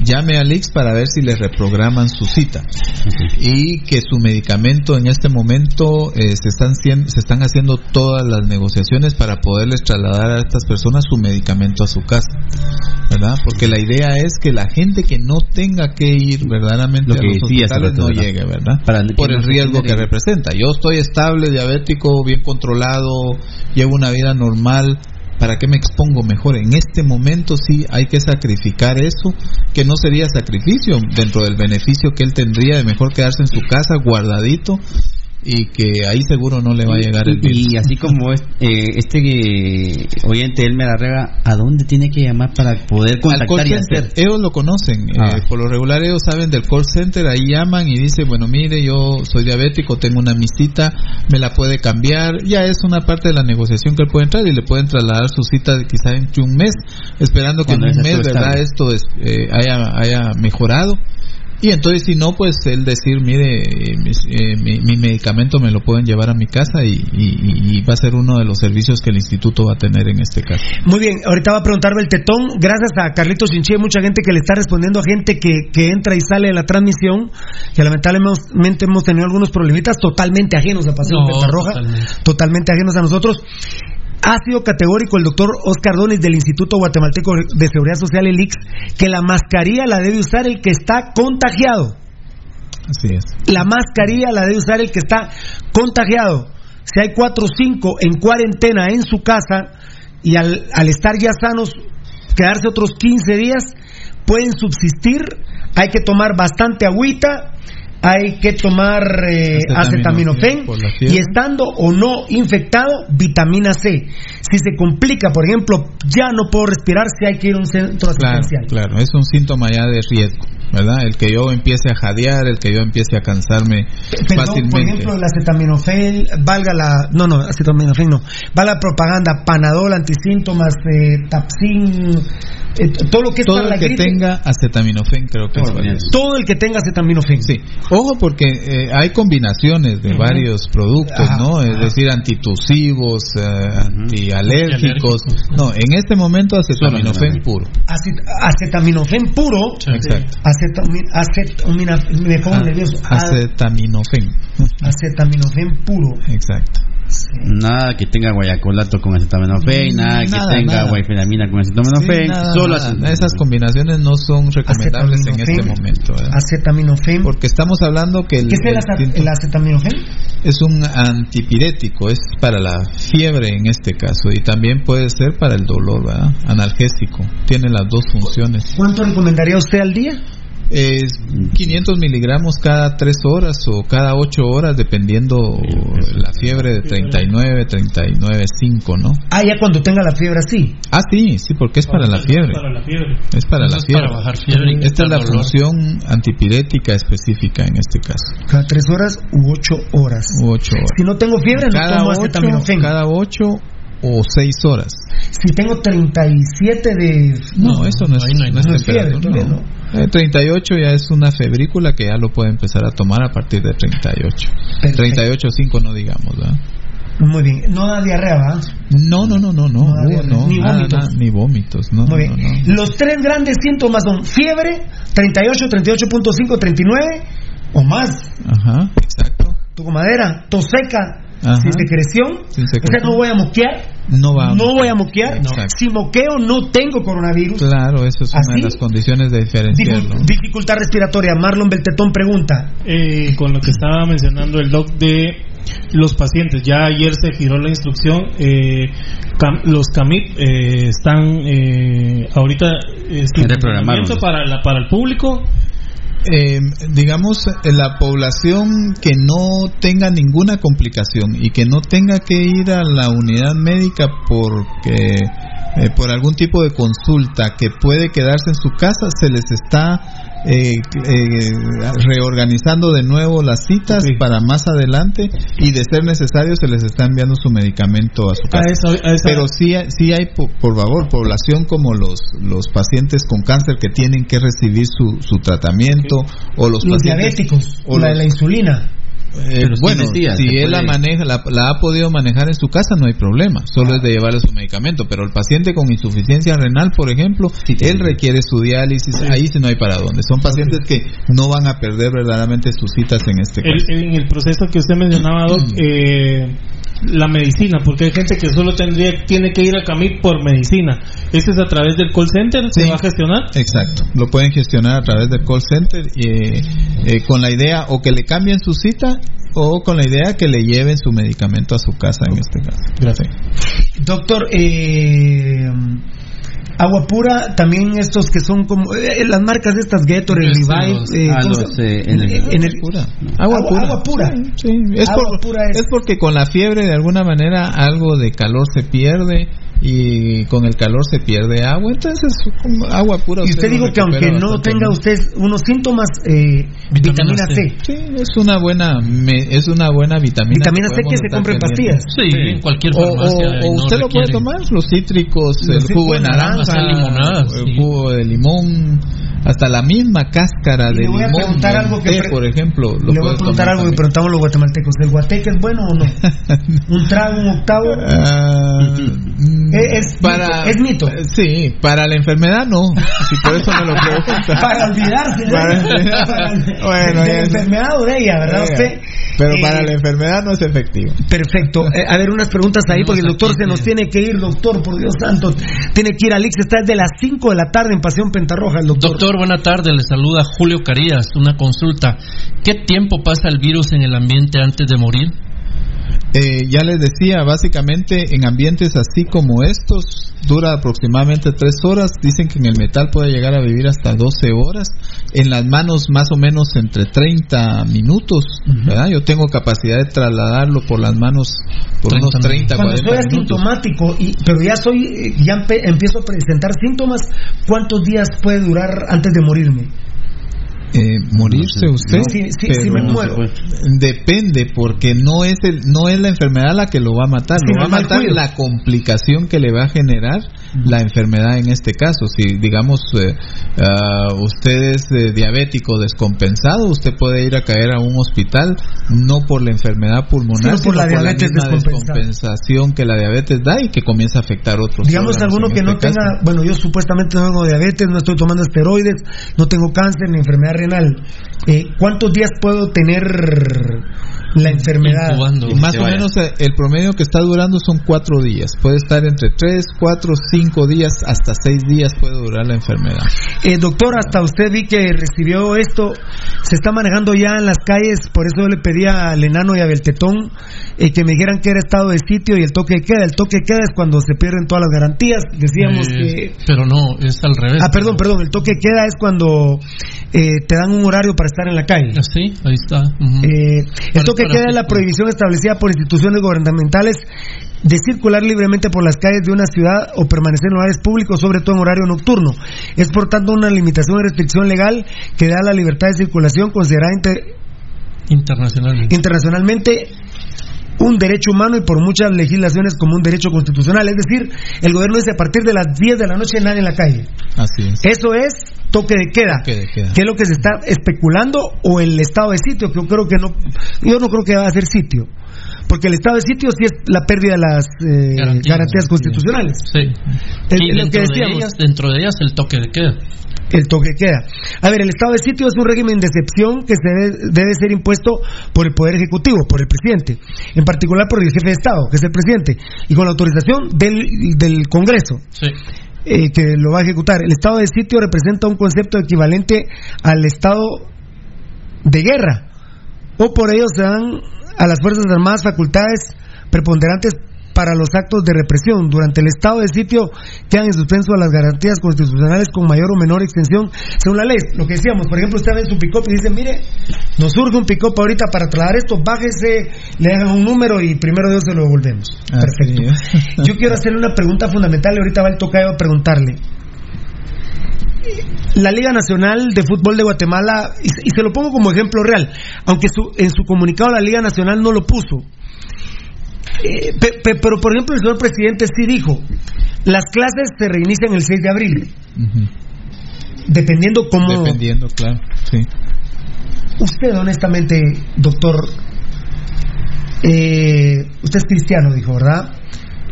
[0.04, 2.64] llame al IX para ver si le reprograman su cita
[3.40, 8.48] y que su medicamento en este momento eh, se están se están haciendo todas las
[8.48, 12.40] negociaciones para poderles trasladar a estas personas su medicamento a su casa,
[13.10, 13.38] ¿verdad?
[13.44, 17.18] Porque la idea es que la gente que no tenga que ir verdaderamente Lo a
[17.18, 18.22] que los decía hace hospitales no ¿verdad?
[18.22, 18.86] llegue, ¿verdad?
[18.86, 20.52] Para Por el riesgo que representa.
[20.54, 23.38] Yo estoy estable, diabético, bien controlado,
[23.76, 25.00] llevo una vida normal.
[25.40, 26.58] ¿Para qué me expongo mejor?
[26.58, 29.34] En este momento sí hay que sacrificar eso,
[29.74, 33.62] que no sería sacrificio dentro del beneficio que él tendría de mejor quedarse en su
[33.62, 34.80] casa guardadito
[35.44, 37.68] y que ahí seguro no le va a llegar el virus.
[37.74, 42.54] Y así como es- eh, este eh, oyente Elmer Arrega, ¿a dónde tiene que llamar
[42.54, 44.14] para poder Al call contactar y center, hacer?
[44.18, 45.38] ellos lo conocen, Ah.
[45.38, 48.84] eh, por lo regular ellos saben del call center, ahí llaman y dicen, bueno mire,
[48.84, 50.92] yo soy diabético, tengo una misita,
[51.32, 54.46] me la puede cambiar, ya es una parte de la negociación que él puede entrar
[54.46, 56.74] y le pueden trasladar su cita de quizá entre un mes,
[57.20, 58.58] esperando que Cuando en un mes, ¿verdad?
[58.58, 60.94] Esto es, eh, haya, haya mejorado.
[61.62, 65.72] Y entonces si no, pues él decir, mire, eh, mis- eh, mi, mi medicamento me
[65.72, 68.60] lo pueden llevar a mi casa y, y- y va a ser uno de los
[68.60, 70.64] servicios que el instituto va a tener en este caso.
[70.86, 72.48] Muy bien, ahorita va a preguntarme el tetón.
[72.60, 75.90] Gracias a Carlitos Chinchi, hay mucha gente que le está respondiendo a gente que, que
[75.90, 77.30] entra y sale de la transmisión,
[77.76, 82.08] que lamentablemente hemos tenido algunos problemitas totalmente ajenos a Pasión No, Roja, totalmente.
[82.24, 83.44] totalmente ajenos a nosotros.
[84.22, 88.54] Ha sido categórico el doctor Oscar Donis del Instituto Guatemalteco de Seguridad Social, el IX,
[88.98, 91.96] que la mascarilla la debe usar el que está contagiado.
[92.88, 93.24] Así es.
[93.48, 95.30] La mascarilla la debe usar el que está
[95.72, 96.48] contagiado.
[96.84, 99.72] Si hay cuatro o cinco en cuarentena en su casa
[100.24, 101.72] y al, al estar ya sanos,
[102.36, 103.64] quedarse otros 15 días,
[104.26, 105.22] pueden subsistir.
[105.76, 107.54] Hay que tomar bastante agüita,
[108.02, 114.08] hay que tomar eh, Acetaminofén acetaminofén y estando o no infectado, vitamina C.
[114.42, 117.66] Si se complica, por ejemplo, ya no puedo respirar, si hay que ir a un
[117.66, 118.66] centro Claro, asistencial.
[118.68, 121.04] claro, es un síntoma ya de riesgo, ¿verdad?
[121.06, 123.86] El que yo empiece a jadear, el que yo empiece a cansarme
[124.28, 124.70] Perdón, fácilmente.
[124.72, 128.22] por ejemplo, el acetaminofén, valga la, no, no, acetaminofén no,
[128.56, 132.20] valga la propaganda, panadol, antisíntomas, eh, tapsin,
[132.80, 135.60] eh, todo lo que es Todo para la el que gripe, tenga acetaminofén creo que
[135.60, 135.76] es bien.
[135.86, 136.06] valioso.
[136.12, 137.42] todo el que tenga acetaminofén.
[137.42, 137.56] Sí,
[137.90, 141.62] ojo porque eh, hay combinaciones de varios productos, ¿no?
[141.62, 143.42] Es decir, antitusivos, eh,
[144.24, 145.22] antialérgicos.
[145.58, 147.66] No, en este momento acetaminofén puro.
[147.88, 150.38] Acet- acetaminofén puro, Exacto.
[150.60, 154.30] Acetami- acetamina- me pongo Ah, nervioso, A- acetaminofén.
[154.82, 156.16] acetaminofén puro.
[156.28, 156.82] Exacto.
[157.44, 160.90] Nada que tenga guayacolato con acetaminofén, nada que tenga nada.
[160.90, 162.78] guayfenamina con acetaminofén, Sí, nada, solo nada.
[162.78, 163.14] acetaminofén.
[163.14, 165.76] Esas combinaciones no son recomendables en este Acetaminofén.
[165.76, 166.14] momento.
[166.14, 166.30] ¿verdad?
[166.36, 167.24] Acetaminofén.
[167.24, 169.92] Porque estamos hablando que el, ¿Qué es el, el ace- tinto- el acetaminofén?
[170.44, 175.56] es un antipirético, es para la fiebre en este caso y también puede ser para
[175.56, 176.30] el dolor, ¿verdad?
[176.46, 177.26] Analgésico.
[177.48, 178.76] Tiene las dos funciones.
[178.78, 180.12] ¿Cuánto recomendaría usted al día?
[180.72, 181.14] Es
[181.54, 185.60] 500 miligramos cada 3 horas o cada 8 horas, dependiendo
[186.16, 189.12] la fiebre de 39, 39, 5, ¿no?
[189.32, 190.76] Ah, ya cuando tenga la fiebre así.
[190.92, 192.54] Ah, sí, sí, porque es para la fiebre.
[192.54, 193.18] Para la fiebre.
[193.36, 194.06] Es para la es fiebre.
[194.08, 195.34] para bajar fiebre Esta es la dolor.
[195.34, 198.46] función antipirética específica en este caso.
[198.48, 200.26] Cada tres horas u ocho horas.
[200.44, 200.90] 8 horas.
[200.98, 202.82] Si no tengo fiebre, no Cada tomo 8, acetaminofén.
[202.82, 203.44] cada 8
[204.02, 204.94] o 6 horas.
[205.32, 207.42] Si tengo 37 de...
[207.58, 209.79] No, eso no es, no hay no es no es fiebre, no.
[209.94, 213.62] Eh, 38 ya es una febrícula que ya lo puede empezar a tomar a partir
[213.62, 214.48] de 38.
[214.82, 215.04] Perfecto.
[215.04, 216.56] 38.5 no digamos, ¿verdad?
[217.20, 217.64] Muy bien.
[217.70, 218.60] No da diarrea, ¿va?
[218.92, 221.00] No, no, no, no, no, No, no, ni nada, vómitos.
[221.00, 222.64] nada, ni vómitos, no, Muy no, bien.
[222.66, 222.76] no.
[222.76, 224.84] Los tres grandes síntomas son fiebre,
[225.14, 227.24] 38, 38.5, 39
[227.74, 228.32] o más.
[228.48, 229.54] Ajá, exacto.
[229.76, 231.58] Toco madera, tos seca, Ajá.
[231.62, 232.28] sin secreción.
[232.50, 233.10] Sin O sea, secreción.
[233.12, 233.82] no voy a moquear.
[234.10, 234.56] No va.
[234.56, 235.38] No voy a moquear.
[235.38, 235.76] Exacto.
[235.78, 237.60] Si moqueo, no tengo coronavirus.
[237.60, 238.54] Claro, eso es una ¿Así?
[238.56, 240.16] de las condiciones de diferenciarlo.
[240.16, 241.36] Dificu- dificultad respiratoria.
[241.36, 242.72] Marlon Beltetón pregunta.
[242.86, 245.46] Eh, con lo que estaba mencionando el doc de
[245.94, 246.64] los pacientes.
[246.64, 248.24] Ya ayer se giró la instrucción.
[248.40, 248.88] eh,
[249.38, 252.68] cam- los CAMIP eh, están eh, ahorita
[253.10, 255.44] eh, funcionamiento para, la, para el público.
[256.26, 256.60] Eh,
[256.90, 262.84] digamos, la población que no tenga ninguna complicación y que no tenga que ir a
[262.84, 265.16] la unidad médica porque
[265.78, 270.02] eh, por algún tipo de consulta que puede quedarse en su casa, se les está
[270.46, 271.52] eh, eh,
[272.08, 274.18] reorganizando de nuevo las citas Ok.
[274.20, 278.44] para más adelante y de ser necesario se les está enviando su medicamento a su
[278.48, 278.70] A casa.
[278.72, 282.68] esa- a esa- Pero sí, hay- sí hay, po- por favor, población como los, los
[282.74, 286.18] pacientes con cáncer que tienen que recibir su, su tratamiento
[286.58, 287.84] o los, Los pacientes diabéticos.
[287.88, 288.92] o la, los- la insulina.
[289.36, 290.04] Eh, Pero sí bueno,
[290.38, 293.62] si él la maneja, la, la ha podido manejar en su casa, no hay problema.
[293.66, 295.06] Solo es de llevarle su medicamento.
[295.10, 299.16] Pero el paciente con insuficiencia renal, por ejemplo, él requiere su diálisis.
[299.30, 300.22] Ahí sí no hay para dónde.
[300.28, 303.86] Son pacientes que no van a perder verdaderamente sus citas en este el- caso.
[303.90, 306.56] en el proceso que usted mencionaba, Doc, eh,
[307.04, 311.00] la medicina, porque hay gente que solo tendría tiene que ir a CAMIP por medicina.
[311.32, 312.66] ¿Ese es a través del call center?
[312.72, 312.90] ¿Se Sí.
[312.90, 313.44] va a gestionar?
[313.56, 316.62] Exacto, lo pueden gestionar a través del call center eh,
[317.06, 319.20] eh, con la idea o que le cambien su cita
[319.56, 322.84] o con la idea que le lleven su medicamento a su casa en este caso.
[323.00, 323.28] Gracias.
[324.06, 325.70] Doctor, eh,
[326.80, 331.28] agua pura, también estos que son como eh, las marcas de estas Gatorade, Revive, eh,
[331.28, 332.08] eh.
[333.38, 333.82] Agua- Agua pura.
[333.84, 334.32] agua pura.
[334.36, 334.72] Sí, sí.
[334.96, 338.32] Es, Agua por- pura es- es porque con la fiebre de alguna manera algo de
[338.32, 339.48] calor se pierde
[339.82, 341.92] y con el calor se pierde agua.
[341.94, 342.34] Entonces,
[342.92, 343.44] agua pura.
[343.46, 347.56] Y usted lo dijo que aunque no tenga usted unos síntomas, eh, vitamina, Vitamina C.
[347.56, 347.76] C.
[347.84, 350.56] Sí, es una buena, me- es una buena vitamina.
[350.60, 352.04] Vitamina C podemos que se compra en pastillas.
[352.16, 353.48] Sí, en cualquier O, o- farmacia.
[353.48, 356.74] o no usted lo puede tomar, los cítricos, Los el jugo de naranja,
[357.42, 357.76] el sí.
[357.78, 359.00] jugo de limón,
[359.46, 362.46] hasta la misma cáscara Y de le voy a limón, preguntar algo que té, por
[362.46, 362.98] ejemplo.
[363.00, 363.96] Lo Le voy a preguntar algo que también.
[363.96, 364.94] preguntamos los guatemaltecos.
[365.02, 366.06] ¿El guateque es bueno o no?
[366.96, 367.86] ¿Un trago, un octavo?
[368.08, 371.08] Ah, mm, Es- es mito, es mito.
[371.36, 372.82] Sí, para la enfermedad no.
[373.30, 374.62] Si por eso me lo pregunta.
[374.62, 375.52] Para olvidarse ¿no?
[375.52, 376.50] Para- Para-
[376.86, 379.02] Bueno, de la enfermedad o de ella, ¿verdad Oiga, usted?
[379.38, 381.14] Pero Eh, para la enfermedad no es efectivo.
[381.30, 381.86] Perfecto.
[381.94, 384.82] Eh, a ver, unas preguntas ahí, porque el doctor se nos tiene que ir, doctor,
[384.84, 385.54] por Dios santo.
[385.94, 388.80] Tiene que ir a Lix, está desde las 5 de la tarde en Pasión Pentarroja,
[388.80, 389.12] el doctor.
[389.12, 389.92] Doctor, buena tarde.
[389.92, 391.28] Le saluda Julio Carías.
[391.36, 392.18] Una consulta.
[392.64, 395.32] ¿Qué tiempo pasa el virus en el ambiente antes de morir?
[396.34, 402.12] Eh, ya les decía, básicamente en ambientes así como estos dura aproximadamente tres horas.
[402.22, 404.90] Dicen que en el metal puede llegar a vivir hasta 12 horas.
[405.34, 408.46] En las manos más o menos entre 30 minutos.
[408.86, 409.10] ¿verdad?
[409.10, 411.56] Yo tengo capacidad de trasladarlo por las manos
[412.02, 413.60] por 30 unos 30, Cuando 40 estoy minutos.
[413.60, 417.22] asintomático, y, pero ya soy, eh, ya empiezo a presentar síntomas,
[417.68, 419.88] ¿cuántos días puede durar antes de morirme?
[420.94, 422.18] Eh, morirse No, usted.
[422.18, 422.24] no.
[422.32, 423.36] Sí, sí, pero sí me muero.
[424.00, 427.60] Depende, porque no es el, no es la enfermedad la que lo va a matar,
[427.66, 430.42] lo va a matar la complicación que le va a generar
[430.86, 432.28] la enfermedad en este caso.
[432.28, 433.36] Si digamos eh,
[433.82, 438.76] ah, usted es eh, diabético descompensado, usted puede ir a caer a un hospital
[439.10, 443.90] no por la enfermedad pulmonar, Sino por la diabetes descompensación que la diabetes da y
[443.90, 445.08] que comienza a afectar otros.
[445.08, 446.16] Digamos alguno que no este caso.
[446.20, 449.24] tenga, bueno, yo supuestamente no tengo diabetes, no estoy tomando esteroides,
[449.58, 451.26] no tengo cáncer ni enfermedad renal.
[451.68, 453.24] Eh, ¿Cuántos días puedo tener
[454.56, 455.32] la enfermedad.
[455.32, 455.68] Incubando.
[455.70, 456.16] Y más o vaya.
[456.16, 458.72] menos eh, el promedio que está durando son cuatro días.
[458.82, 463.22] Puede estar entre tres, cuatro, cinco días, hasta seis días puede durar la enfermedad.
[463.64, 466.14] Eh, doctor, hasta usted vi que recibió esto,
[466.64, 469.80] se está manejando ya en las calles, por eso yo le pedía al enano y
[469.82, 470.52] a Beltetón
[470.98, 473.24] eh, que me dijeran que era estado de sitio y el toque de queda.
[473.24, 475.44] El toque de queda es cuando se pierden todas las garantías.
[475.58, 476.56] Decíamos Eh, que...
[476.66, 477.82] Pero no, es al revés.
[477.84, 479.80] Ah, perdón, perdón, el toque de queda es cuando
[480.34, 482.12] eh, te dan un horario para estar en la calle.
[482.22, 483.04] Sí, ahí está.
[483.44, 487.18] Eh, el toque para queda la prohibición establecida por instituciones gubernamentales
[487.84, 491.62] de circular libremente por las calles de una ciudad o permanecer en lugares públicos, sobre
[491.62, 492.52] todo en horario nocturno.
[492.98, 495.06] Es por tanto una limitación y restricción legal
[495.38, 497.56] que da la libertad de circulación considerada inter-
[498.32, 499.16] Internacionalmente.
[499.16, 500.08] internacionalmente
[501.00, 504.08] un derecho humano y por muchas legislaciones como un derecho constitucional.
[504.08, 504.52] Es decir,
[504.82, 507.26] el gobierno dice a partir de las 10 de la noche nadie en la calle.
[507.56, 508.00] Así es.
[508.04, 508.54] Eso es
[508.92, 509.60] toque de queda.
[509.60, 510.14] Toque de queda.
[510.14, 511.72] ¿Qué es lo que se está especulando?
[511.84, 513.56] O el estado de sitio, que yo creo que no,
[514.02, 515.28] yo no creo que va a ser sitio.
[515.90, 519.74] Porque el estado de sitio sí es la pérdida de las eh, garantías, constitucionales.
[519.92, 520.06] Sí.
[520.06, 523.18] Y dentro, que de ellas, dentro de ellas el toque de queda.
[523.74, 524.46] El toque de queda.
[524.82, 527.74] A ver, el estado de sitio es un régimen de excepción que se debe, debe
[527.74, 528.38] ser impuesto
[528.72, 530.38] por el Poder Ejecutivo, por el presidente,
[530.76, 532.78] en particular por el jefe de Estado, que es el presidente,
[533.10, 535.42] y con la autorización del, del Congreso.
[535.50, 535.74] Sí.
[536.26, 537.42] eh, que lo va a ejecutar.
[537.44, 539.86] El estado de sitio representa un concepto equivalente
[540.22, 541.08] al estado
[542.04, 542.70] de guerra,
[543.38, 544.42] o por ello se dan
[544.80, 546.34] a las Fuerzas Armadas facultades
[546.72, 547.34] preponderantes
[547.80, 549.10] para los actos de represión.
[549.10, 550.32] Durante el estado de sitio
[550.70, 554.58] quedan en suspenso las garantías constitucionales con mayor o menor extensión según la ley.
[554.76, 556.82] Lo que decíamos, por ejemplo, usted ve su pick y dice, mire,
[557.38, 561.50] nos surge un pick ahorita para trasladar esto, bájese, le hagan un número y primero
[561.50, 562.28] Dios se lo devolvemos.
[562.52, 563.64] Perfecto.
[563.64, 566.56] Yo quiero hacerle una pregunta fundamental y ahorita va el tocayo a preguntarle.
[568.76, 572.52] La Liga Nacional de Fútbol de Guatemala, y, y se lo pongo como ejemplo real,
[572.86, 575.38] aunque su- en su comunicado la Liga Nacional no lo puso.
[576.84, 579.40] Eh, pe- pe- pero por ejemplo el señor presidente sí dijo,
[580.06, 582.14] las clases se reinician el 6 de abril,
[583.68, 584.64] dependiendo cómo...
[584.64, 585.40] Dependiendo, claro.
[585.70, 585.78] Sí.
[587.00, 588.00] Usted honestamente,
[588.38, 588.76] doctor,
[590.44, 592.74] eh, usted es cristiano, dijo, ¿verdad?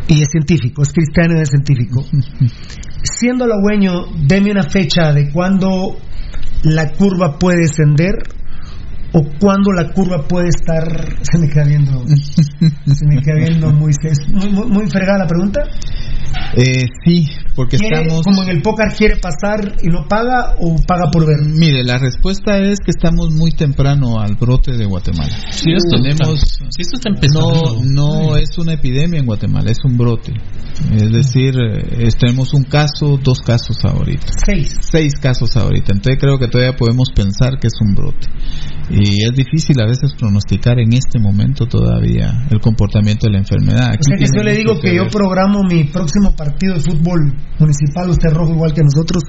[0.08, 2.06] Y es científico, es cristiano y es científico.
[3.04, 5.98] Siendo halagüeño, deme una fecha de cuándo
[6.64, 8.16] la curva puede descender
[9.20, 10.84] o cuándo la curva puede estar...
[11.24, 13.92] Se me queda viendo, se me queda viendo muy,
[14.32, 15.62] muy, muy, muy fregada la pregunta.
[16.56, 17.26] Eh, sí,
[17.56, 18.24] porque ¿Quiere, estamos...
[18.24, 21.38] como en el póker, quiere pasar y no paga o paga por ver?
[21.48, 25.34] Mire, la respuesta es que estamos muy temprano al brote de Guatemala.
[25.50, 26.44] Sí, esto Tenemos...
[26.44, 27.84] está, sí, esto está empezando.
[27.84, 30.34] No, no es una epidemia en Guatemala, es un brote.
[30.96, 34.28] Es decir, eh, es- tenemos un caso, dos casos ahorita.
[34.46, 34.76] Seis.
[34.80, 35.94] Seis casos ahorita.
[35.94, 38.28] Entonces creo que todavía podemos pensar que es un brote.
[38.90, 43.96] Y es difícil a veces pronosticar en este momento todavía el comportamiento de la enfermedad.
[44.00, 48.10] O sea que yo le digo que yo programo mi próximo partido de fútbol municipal,
[48.10, 49.24] usted rojo igual que nosotros,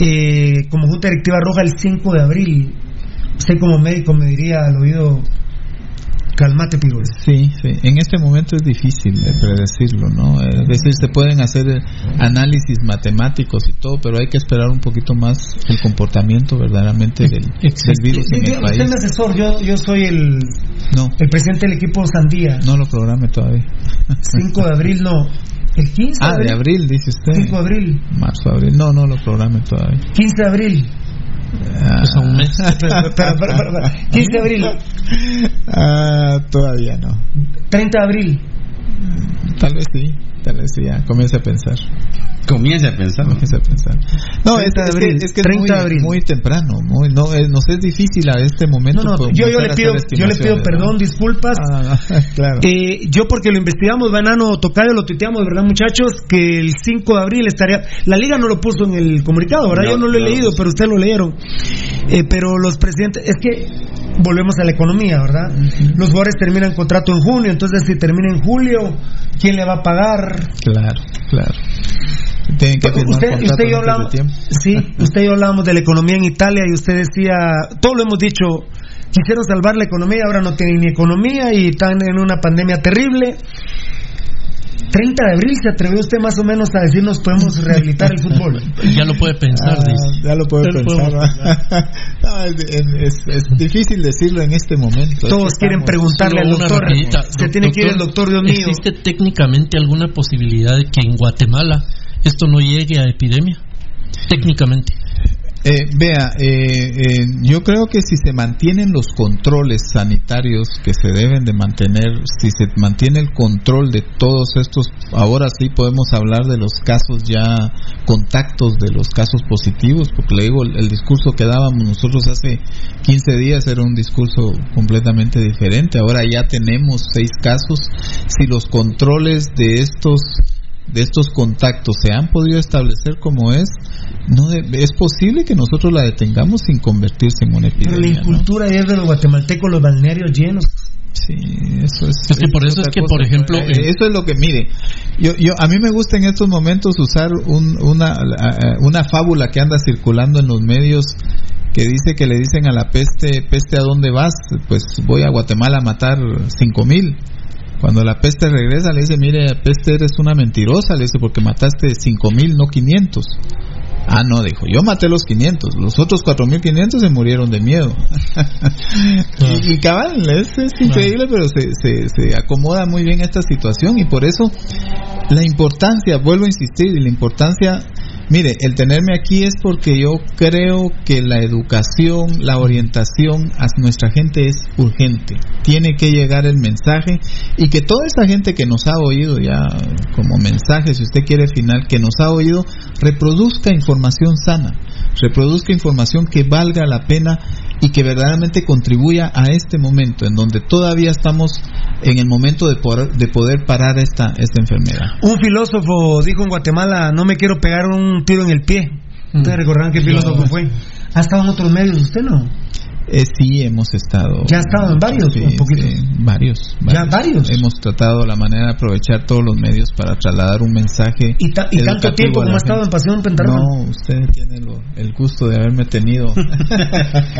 [0.00, 2.74] eh, como Junta Directiva Roja el 5 de abril.
[3.38, 5.22] Usted como médico me diría al oído,
[6.38, 7.04] calmate Pirulo.
[7.24, 7.68] Sí, sí.
[7.82, 10.40] En este momento es difícil de predecirlo, ¿no?
[10.40, 11.80] Es decir, se pueden hacer eh,
[12.18, 15.36] análisis matemáticos y todo, pero hay que esperar un poquito más
[15.68, 18.80] el comportamiento verdaderamente del, del virus en el Usted país.
[18.80, 20.38] es mi asesor, yo, yo soy el,
[20.96, 22.60] No, el presidente del equipo Sandía.
[22.64, 23.64] no lo programe todavía.
[24.22, 25.26] 5 de abril no,
[25.76, 27.32] el 15 Ah, de abril, dice usted.
[27.34, 28.76] 5 de abril, Marzo, abril.
[28.76, 30.00] No, no lo programe todavía.
[30.14, 30.86] 15 de abril.
[31.54, 31.96] Ah.
[31.98, 32.50] Pues a un mes.
[32.80, 34.64] Pero, pero, pero, pero, 15 de abril,
[35.68, 37.08] Ah, todavía no.
[37.70, 38.40] 30 de abril.
[39.58, 41.04] Tal vez sí, tal vez sí, ya.
[41.04, 41.76] Comience a pensar.
[42.46, 43.26] Comience a pensar.
[43.26, 43.94] Comience a pensar.
[44.44, 46.02] No, es, 30 de es abril, que, es, que 30 es de muy, abril.
[46.02, 46.78] muy temprano.
[46.82, 49.02] Muy, no, es, nos es difícil a este momento.
[49.02, 50.98] No, no, yo, yo le pido, yo le pido perdón, ¿no?
[50.98, 51.58] disculpas.
[51.72, 51.98] Ah,
[52.34, 52.60] claro.
[52.62, 56.22] Eh, yo porque lo investigamos, Banano Tocayo, lo tuiteamos, ¿verdad muchachos?
[56.28, 57.82] Que el 5 de abril estaría...
[58.06, 59.84] La liga no lo puso en el comunicado, ¿verdad?
[59.84, 61.34] No, yo no lo he leído, pero ustedes lo leyeron.
[62.08, 63.24] Eh, pero los presidentes...
[63.28, 63.66] Es que
[64.22, 65.52] volvemos a la economía, ¿verdad?
[65.96, 68.87] Los jugadores terminan contrato en junio, entonces si termina en julio,
[69.40, 70.48] ¿quién le va a pagar?
[70.62, 71.00] Claro,
[71.30, 71.54] claro.
[72.56, 74.12] Tienen que firmar Usted, y yo hablamos,
[74.60, 77.34] sí, usted y yo hablábamos de la economía en Italia y usted decía,
[77.80, 78.46] todo lo hemos dicho,
[79.10, 83.36] quisieron salvar la economía, ahora no tienen ni economía y están en una pandemia terrible.
[84.90, 88.60] 30 de abril se atrevió usted más o menos a decirnos podemos rehabilitar el fútbol.
[88.96, 90.22] ya lo puede pensar, Ah, dice.
[90.24, 91.88] ya lo Ya lo pensar.
[92.58, 95.26] es, es- es difícil decirlo en este momento.
[95.26, 96.80] Es Todos que quieren preguntarle al doctor.
[96.82, 97.22] rapidita.
[97.22, 98.52] Se tiene que ir el doctor, Dios mío.
[98.68, 101.84] ¿Existe técnicamente alguna posibilidad de que en Guatemala
[102.24, 103.58] esto no llegue a epidemia?
[104.28, 104.92] Técnicamente.
[105.64, 111.08] Eh, vea, eh, eh, yo creo que si se mantienen los controles sanitarios que se
[111.08, 116.44] deben de mantener, si se mantiene el control de todos estos, ahora sí podemos hablar
[116.46, 117.72] de los casos ya,
[118.06, 122.60] contactos de los casos positivos, porque le digo, el, el discurso que dábamos nosotros hace
[123.02, 127.80] 15 días era un discurso completamente diferente, ahora ya tenemos seis casos,
[128.28, 130.20] si los controles de estos
[130.92, 133.68] de estos contactos se han podido establecer como es,
[134.28, 138.10] no de- es posible que nosotros la detengamos sin convertirse en una Pero la epidemia.
[138.12, 138.18] ¿no?
[138.18, 140.64] incultura es de los guatemaltecos, los balnearios llenos.
[141.12, 141.34] Sí,
[141.82, 142.16] eso es.
[142.30, 144.68] Es que por eso es que, por ejemplo, Eh, eh, eso es lo que mire.
[145.18, 148.16] Yo, yo, a mí me gusta en estos momentos usar un- una,
[148.80, 151.04] una fábula que anda circulando en los medios
[151.74, 154.32] que dice que le dicen a la peste, peste a dónde vas,
[154.68, 157.16] pues voy a Guatemala a matar cinco mil.
[157.80, 161.94] Cuando la peste regresa le dice, mire, peste eres una mentirosa, le dice, porque mataste
[161.98, 163.24] cinco mil, no 500.
[164.10, 167.94] Ah, no, dijo, yo maté los 500, los otros 4500 se murieron de miedo.
[169.62, 173.98] y, y cabal, es, es increíble, pero se, se, se acomoda muy bien esta situación
[173.98, 174.50] y por eso
[175.28, 177.80] la importancia, vuelvo a insistir, y la importancia,
[178.30, 184.10] mire, el tenerme aquí es porque yo creo que la educación, la orientación a nuestra
[184.10, 185.36] gente es urgente.
[185.62, 187.20] Tiene que llegar el mensaje
[187.56, 189.66] y que toda esa gente que nos ha oído ya
[190.14, 192.64] como mensaje, si usted quiere final, que nos ha oído,
[193.00, 194.72] reproduzca información sana,
[195.20, 197.38] reproduzca información que valga la pena
[197.80, 201.62] y que verdaderamente contribuya a este momento en donde todavía estamos
[202.02, 205.18] en el momento de poder, de poder parar esta, esta enfermedad.
[205.22, 208.90] Un filósofo dijo en Guatemala, no me quiero pegar un tiro en el pie.
[209.32, 210.70] ¿Ustedes recordarán qué filósofo fue?
[211.14, 212.46] ¿Ha estado en otros medios usted, no?
[213.10, 214.42] Eh, sí, hemos estado.
[214.46, 215.32] ¿Ya ha estado en varios?
[215.32, 215.82] Sí, un poquito.
[215.82, 217.50] sí, varios, ¿Ya varios?
[217.50, 221.34] Hemos tratado la manera de aprovechar todos los medios para trasladar un mensaje.
[221.38, 222.90] ¿Y, ta- y tanto tiempo como ha estado en.
[222.90, 223.56] Pasión Pentarrón?
[223.56, 226.26] No, usted tiene lo- el gusto de haberme tenido.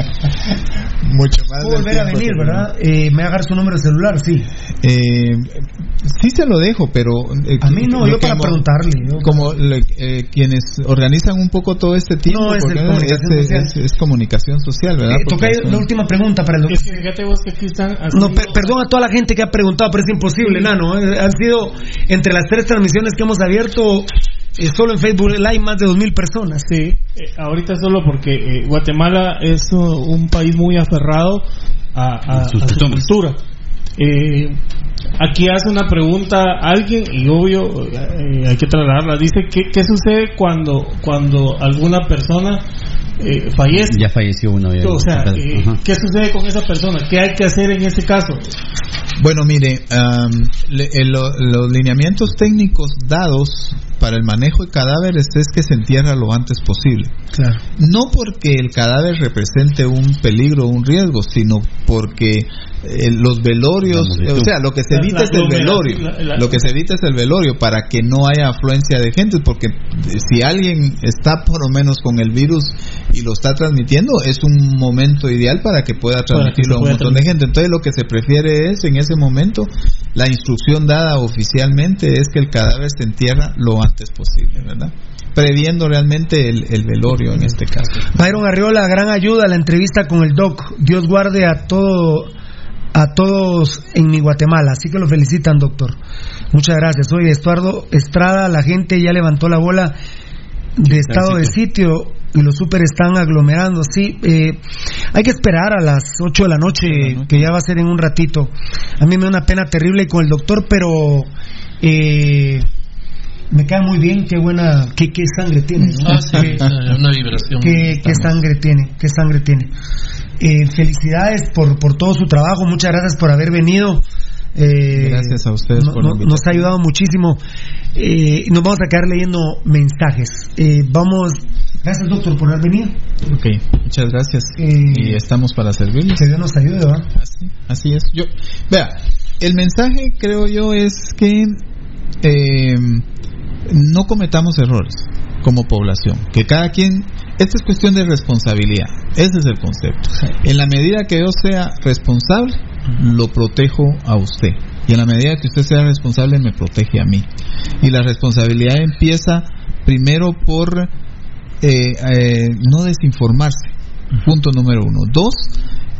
[1.12, 1.64] Mucho más.
[1.64, 2.76] Puedo volver a venir, ¿verdad?
[2.80, 4.42] Eh, me va a dar su número de celular, sí.
[4.82, 5.36] Eh,
[6.20, 7.10] sí se lo dejo, pero...
[7.46, 8.92] eh, A mí no, yo para como- preguntarle.
[9.10, 12.86] yo- Como le- eh, quienes organizan un poco todo este tiempo, No, es el porque
[12.86, 13.64] comunicación es, social.
[13.64, 15.16] es- es comunicación social, ¿verdad?
[15.20, 16.78] Eh, Porque la última pregunta para el doctor.
[16.78, 19.34] Es que fíjate vos que aquí están haciendo- No, per- perdón a toda la gente
[19.34, 20.98] que ha preguntado, pero es imposible, nano.
[20.98, 21.72] Eh, Han sido,
[22.08, 24.04] entre las tres transmisiones que hemos abierto,
[24.58, 26.62] eh, solo en Facebook Live, más de dos mil personas.
[26.68, 26.94] Sí, eh,
[27.36, 31.42] ahorita solo porque eh, Guatemala es uh, un país muy aferrado
[31.94, 32.58] a, a- a su
[32.90, 33.34] cultura.
[33.98, 34.48] Eh,
[35.20, 39.16] aquí hace una pregunta alguien y obvio eh, hay que trasladarla.
[39.16, 42.58] Dice ¿qué, qué sucede cuando cuando alguna persona
[43.20, 43.98] eh, fallece.
[43.98, 44.74] Ya falleció uno.
[44.74, 44.88] ya.
[44.88, 45.62] O sea, eh.
[45.84, 47.06] ¿qué sucede con esa persona?
[47.10, 48.34] ¿Qué hay que hacer en ese caso?
[49.22, 50.30] Bueno, mire, am,
[50.68, 55.74] le- eh, lo- los lineamientos técnicos dados para el manejo de cadáveres es que se
[55.74, 57.10] entierra lo antes posible.
[57.32, 57.56] Claro.
[57.78, 62.46] No porque el cadáver represente un peligro o un riesgo, sino porque
[62.84, 65.98] eh, los velorios, o sea, lo que se evita la es el velorio.
[65.98, 69.10] la- la- Lo que se evita es el velorio para que no haya afluencia de
[69.12, 72.64] gente, porque eh, si alguien está por lo menos con el virus
[73.12, 76.88] y lo está transmitiendo, es un momento ideal para que pueda que transmitirlo a un
[76.90, 77.44] montón de gente.
[77.46, 79.64] Entonces lo que se prefiere es, en ese momento,
[80.14, 84.92] la instrucción dada oficialmente es que el cadáver se entierra lo antes posible, ¿verdad?
[85.34, 88.00] Previendo realmente el, el velorio en este caso.
[88.14, 90.74] Byron Arriola, gran ayuda la entrevista con el doc.
[90.78, 92.26] Dios guarde a todo
[92.94, 95.94] a todos en mi Guatemala, así que lo felicitan, doctor.
[96.52, 97.12] Muchas gracias.
[97.12, 99.94] Oye, Estuardo Estrada, la gente ya levantó la bola
[100.76, 103.82] de estado de sitio y los super están aglomerando.
[103.82, 104.58] Sí, eh,
[105.12, 106.86] hay que esperar a las 8 de la noche,
[107.28, 108.48] que ya va a ser en un ratito.
[109.00, 111.22] A mí me da una pena terrible con el doctor, pero
[111.82, 112.60] eh,
[113.50, 114.24] me cae muy bien.
[114.24, 115.86] Qué buena, qué, qué sangre tiene.
[115.86, 116.10] ¿no?
[116.10, 116.68] Ah, sí, sea,
[116.98, 117.60] una vibración.
[117.62, 119.68] qué, qué sangre tiene, qué sangre tiene.
[120.40, 124.02] Eh, felicidades por, por todo su trabajo, muchas gracias por haber venido.
[124.54, 127.36] Eh, Gracias a ustedes no- por nos ha ayudado muchísimo.
[127.94, 130.28] Eh, nos vamos a quedar leyendo mensajes.
[130.56, 131.32] Eh, vamos,
[131.84, 132.88] gracias doctor por haber venido.
[133.34, 133.46] Ok,
[133.84, 134.44] muchas gracias.
[134.58, 136.18] Eh, y estamos para servirles.
[136.18, 137.04] Que Dios nos ayude, ¿verdad?
[137.20, 138.02] Así, así es.
[138.12, 138.24] Yo,
[138.70, 138.88] vea,
[139.40, 141.44] el mensaje creo yo es que
[142.22, 142.74] eh,
[143.72, 144.94] no cometamos errores
[145.42, 147.04] como población, que cada quien,
[147.38, 148.86] esta es cuestión de responsabilidad,
[149.16, 150.10] ese es el concepto.
[150.44, 152.54] En la medida que yo sea responsable,
[153.02, 154.50] lo protejo a usted.
[154.86, 157.22] Y en la medida que usted sea responsable, me protege a mí.
[157.82, 159.44] Y la responsabilidad empieza
[159.84, 160.88] primero por eh,
[161.62, 163.68] eh, no desinformarse.
[164.24, 165.00] Punto número uno.
[165.12, 165.34] Dos,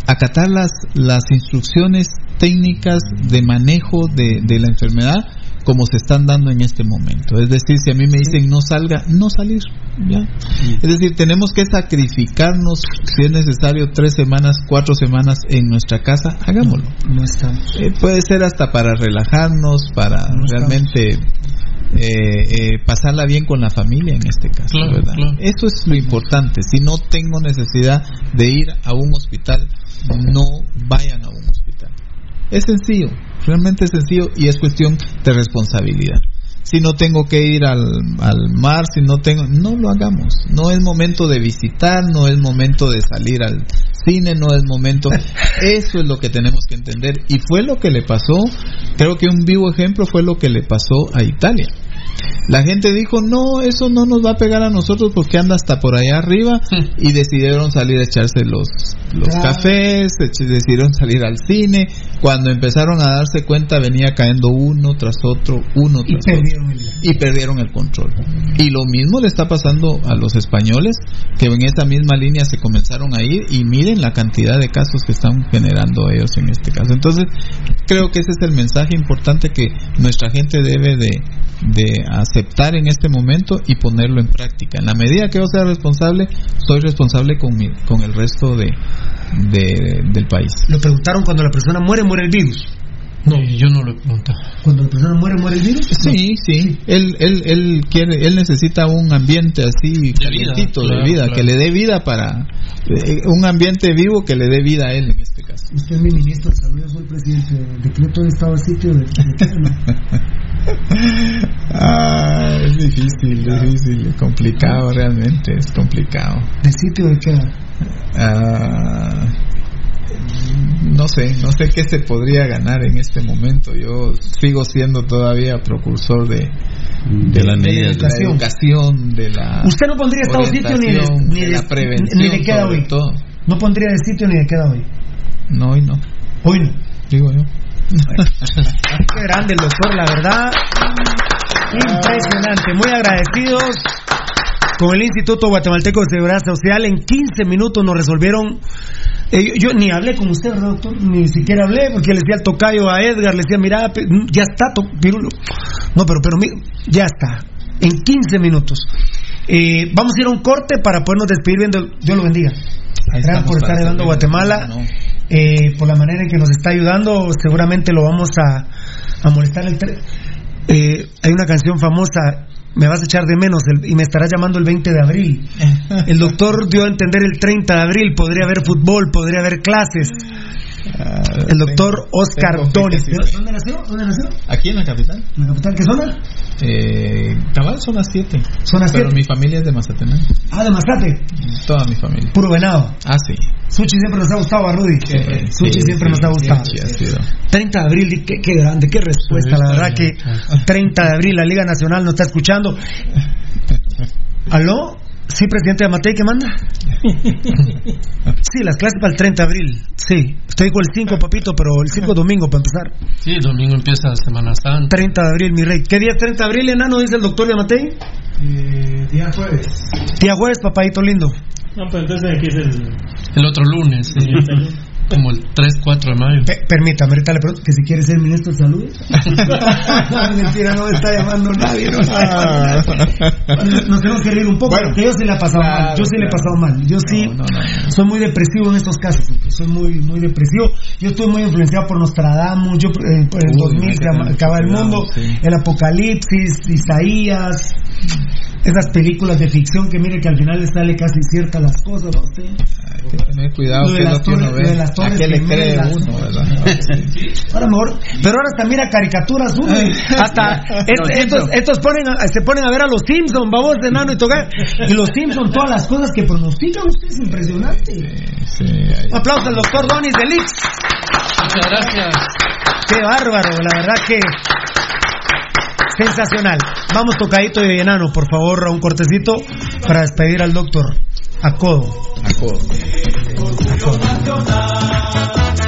[0.06, 2.08] acatar las, las instrucciones
[2.38, 5.26] técnicas de manejo de, de la enfermedad
[5.68, 7.38] como se están dando en este momento.
[7.38, 9.60] Es decir, si a mí me dicen no salga, no salir.
[10.08, 10.20] ¿ya?
[10.80, 16.38] Es decir, tenemos que sacrificarnos, si es necesario, tres semanas, cuatro semanas en nuestra casa,
[16.46, 16.88] hagámoslo.
[17.06, 17.76] No estamos.
[17.78, 23.68] Eh, puede ser hasta para relajarnos, para No realmente eh, eh, pasarla bien con la
[23.68, 25.12] familia en este caso, Claro, ¿verdad?
[25.16, 25.36] claro.
[25.38, 26.62] Eso es lo importante.
[26.62, 29.68] Si no tengo necesidad de ir a un hospital,
[30.32, 30.44] no
[30.88, 31.90] vayan a un hospital.
[32.50, 33.10] Es sencillo,
[33.48, 36.18] realmente es sencillo y es cuestión de responsabilidad.
[36.62, 37.80] Si no tengo que ir al,
[38.20, 40.34] al mar, si no tengo, no lo hagamos.
[40.50, 43.64] No es momento de visitar, no es momento de salir al
[44.04, 45.08] cine, no es momento.
[45.62, 47.14] Eso es lo que tenemos que entender.
[47.28, 48.44] Y fue lo que le pasó,
[48.98, 51.68] creo que un vivo ejemplo fue lo que le pasó a Italia.
[52.48, 55.80] La gente dijo, no, eso no nos va a pegar a nosotros porque anda hasta
[55.80, 56.60] por allá arriba
[56.98, 58.68] y decidieron salir a echarse los,
[59.14, 59.42] los Claro.
[59.54, 61.86] cafés, decidieron salir al cine.
[62.20, 66.78] Cuando empezaron a darse cuenta venía cayendo uno tras otro, uno Y tras otro el
[67.02, 68.12] y perdieron el control.
[68.56, 70.96] Y lo mismo le está pasando a los españoles,
[71.38, 75.02] que en esa misma línea se comenzaron a ir y miren la cantidad de casos
[75.06, 76.92] que están generando ellos en este caso.
[76.92, 77.24] Entonces,
[77.86, 79.68] creo que ese es el mensaje importante que
[79.98, 81.10] nuestra gente debe de,
[81.72, 84.78] de aceptar en este momento y ponerlo en práctica.
[84.80, 86.28] En la medida que yo sea responsable,
[86.66, 88.70] soy responsable con, mi, con el resto de,
[89.50, 90.52] de- del país.
[90.68, 92.64] Lo preguntaron cuando la persona muere, muere el virus.
[93.24, 94.38] No, yo no lo he preguntado.
[94.62, 95.86] Cuando la persona muere, muere el virus.
[96.00, 96.78] Sí, sí.
[96.86, 101.34] Él, él, él quiere, él necesita un ambiente así vida, calientito de claro, vida, claro.
[101.36, 102.46] que le dé vida para
[102.86, 105.66] eh, un ambiente vivo que le dé vida a él en este caso.
[105.74, 108.94] Usted es mi ministro de salud, yo soy presidente del decreto de estado de sitio
[108.94, 109.04] de,
[111.74, 116.36] ah, es difícil, difícil, complicado realmente, es complicado.
[116.62, 117.32] de sitio de qué
[118.18, 119.26] Ah,
[120.82, 123.72] no sé, no sé qué se podría ganar en este momento.
[123.74, 126.50] Yo sigo siendo todavía precursor de,
[127.08, 127.96] de las de medidas.
[127.96, 129.10] de la educación.
[129.14, 132.18] de la Usted no pondría estado de sitio ni de, ni de de, la prevención,
[132.18, 132.86] ni de queda hoy.
[132.88, 133.12] todo.
[133.46, 134.84] No pondría de sitio ni de queda hoy.
[135.50, 135.94] No, y no,
[136.44, 136.70] Hoy no.
[137.08, 137.42] digo yo.
[139.14, 140.52] Qué grande el doctor, la verdad.
[141.72, 142.74] Impresionante.
[142.74, 143.76] Muy agradecidos
[144.78, 146.84] con el Instituto Guatemalteco de Seguridad Social.
[146.84, 148.60] En 15 minutos nos resolvieron.
[149.32, 151.00] eh, yo, yo ni hablé con usted, ¿verdad, doctor?
[151.02, 154.42] Ni siquiera hablé porque le decía al tocayo a Edgar, le decía, mira, pe- ya
[154.42, 155.28] está, to- Pirulo.
[155.94, 156.36] No, pero, pero,
[156.86, 157.38] ya está.
[157.80, 158.78] En 15 minutos.
[159.46, 161.96] Eh, vamos a ir a un corte para podernos despedir viendo.
[162.00, 162.52] Dios lo bendiga.
[163.12, 164.06] Gracias por estar ayudando a.
[164.06, 164.66] Guatemala.
[164.68, 164.76] No.
[165.30, 167.28] eh, por la manera en que nos está ayudando.
[167.40, 168.66] Seguramente lo vamos a,
[169.22, 169.66] a molestar.
[169.66, 169.78] El
[170.68, 174.30] eh, hay una canción famosa, Me vas a echar de menos, el- y me estarás
[174.30, 175.48] llamando el 20 de abril.
[176.06, 180.08] El doctor dio a entender el 30 de abril, podría haber fútbol, podría haber clases.
[180.98, 183.12] Ah, El doctor tengo- Oscar tengo sí.
[183.36, 183.82] ¿Dónde nació?
[183.88, 184.28] ¿Dónde nació?
[184.48, 185.22] Aquí en la capital.
[185.36, 185.74] ¿En la capital?
[185.74, 186.16] ¿Qué zona?
[186.60, 188.40] Eh, cabal son las 7.
[188.64, 189.14] Zona Pero 7.
[189.14, 190.18] mi familia es de Mazatenán.
[190.50, 191.24] Ah, de Mazate.
[191.66, 192.30] Toda mi familia.
[192.32, 192.94] Puro venado.
[193.04, 193.34] Ah, sí.
[193.68, 194.98] Sushi siempre nos ha gustado, a Rudy.
[195.00, 196.64] Sushi Sí, siempre sí, nos ha gustado.
[196.64, 197.18] sí, ha sido.
[197.50, 199.56] 30 de abril, qué, qué grande, qué respuesta.
[199.56, 200.64] Sí, la verdad que bien.
[200.64, 202.76] 30 de abril, la Liga Nacional nos está escuchando.
[204.50, 204.96] ¿Aló?
[205.34, 206.48] Sí, presidente de Amatei, ¿qué manda?
[208.50, 209.82] Sí, las clases para el 30 de abril.
[209.94, 213.12] Sí, estoy con el 5, papito, pero el 5 es domingo para empezar.
[213.16, 214.96] Sí, el domingo empieza Semana Santa.
[214.96, 215.82] 30 de abril, mi rey.
[215.86, 216.98] ¿Qué día es 30 de abril, enano?
[216.98, 217.88] Dice el doctor de Amatei.
[219.10, 219.66] día jueves.
[220.20, 221.28] Día jueves, papadito lindo.
[221.76, 222.96] No, pero entonces aquí es el.
[223.36, 224.26] El otro lunes, sí.
[225.08, 226.44] Como el 3, 4 de mayo.
[226.44, 228.84] Pe- permítame, ahorita le pregunto que si quiere ser ministro de salud.
[230.36, 231.90] mentira, no me está llamando nadie.
[231.90, 231.98] No,
[233.88, 234.88] Nos tenemos que reír un poco, Bueno.
[234.88, 235.96] porque yo sí le he pasado Claro, mal.
[235.98, 236.86] Yo sí le he pasado mal.
[236.86, 237.90] Yo sí No, no, no.
[237.90, 239.24] soy muy depresivo en estos casos.
[239.48, 240.70] Soy muy muy depresivo.
[241.00, 242.78] Yo estoy muy influenciado por Nostradamus.
[242.78, 245.36] Yo eh, por el Uy, 2000 hay que se acaba el mundo, sí.
[245.42, 247.72] el Apocalipsis, Isaías.
[248.68, 252.10] Esas películas de ficción que mire que al final le sale casi ciertas las cosas.
[252.14, 252.22] ¿no?
[252.36, 252.42] Sí.
[252.44, 254.74] Hay que tener cuidado Lo de que las torres- lo de ve.
[254.76, 255.96] las ¿A torres qué le cree gemelas.
[255.96, 256.44] uno, verdad?
[257.54, 257.88] Ahora mejor,
[258.22, 259.72] pero ahora hasta mira caricaturas uno
[260.20, 263.88] hasta est- estos, estos ponen a- se ponen a ver a los Simpsons, vamos de
[263.88, 264.48] enano y tocar
[264.86, 267.92] y los Simpsons todas las cosas que pronostican ustedes es impresionante.
[268.58, 270.52] Sí, hay- Un aplauso al doctor Donis de Lix.
[271.42, 272.14] Muchas gracias.
[272.88, 274.18] Qué bárbaro, la verdad que
[275.96, 276.58] sensacional.
[276.94, 279.34] Vamos tocadito y enano, por favor, a un cortecito
[279.86, 280.94] para despedir al doctor.
[281.42, 281.86] A codo.
[282.24, 282.58] Acuerdo.
[284.28, 285.67] Viva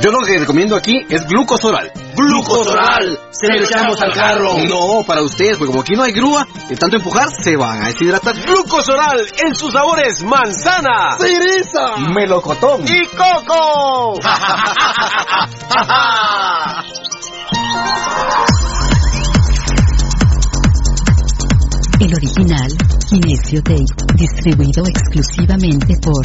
[0.00, 1.90] Yo lo que recomiendo aquí es glucosoral.
[2.14, 3.18] ¡Glucosoral!
[3.30, 4.56] ¡Se lo echamos al carro!
[4.68, 7.88] No, para ustedes, porque como aquí no hay grúa, de tanto empujar se van a
[7.88, 8.34] deshidratar.
[8.44, 11.96] Glucosoral en sus sabores manzana, ¡Cereza!
[12.14, 14.14] melocotón y coco.
[22.00, 22.70] El original,
[23.08, 23.84] Kinesio Tape,
[24.14, 26.24] distribuido exclusivamente por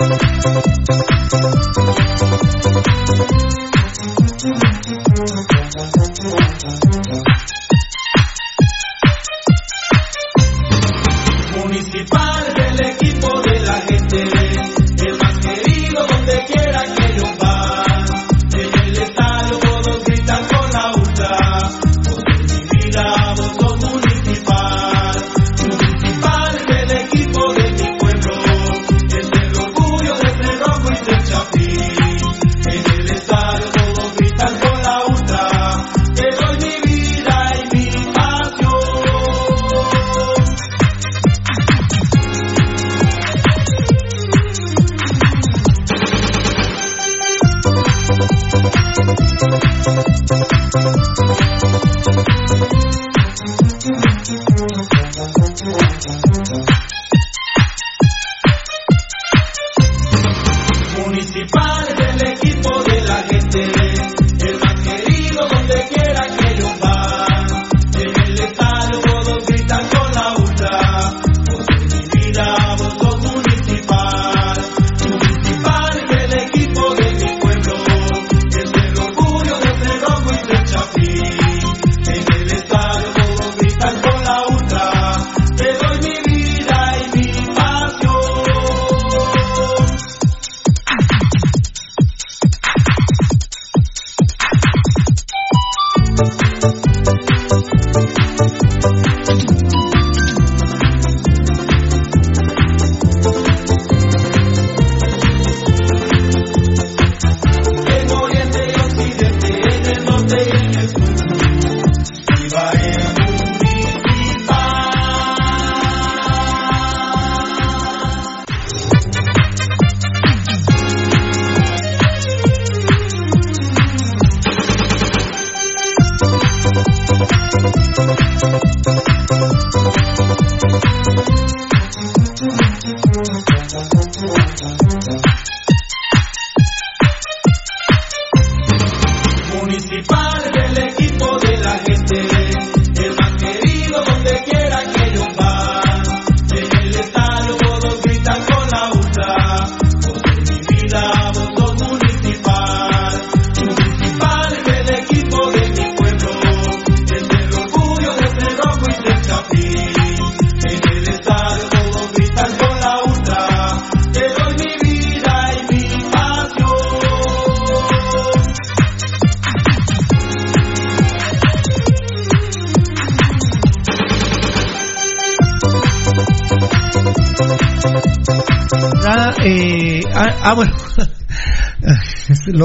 [0.00, 0.40] Municipal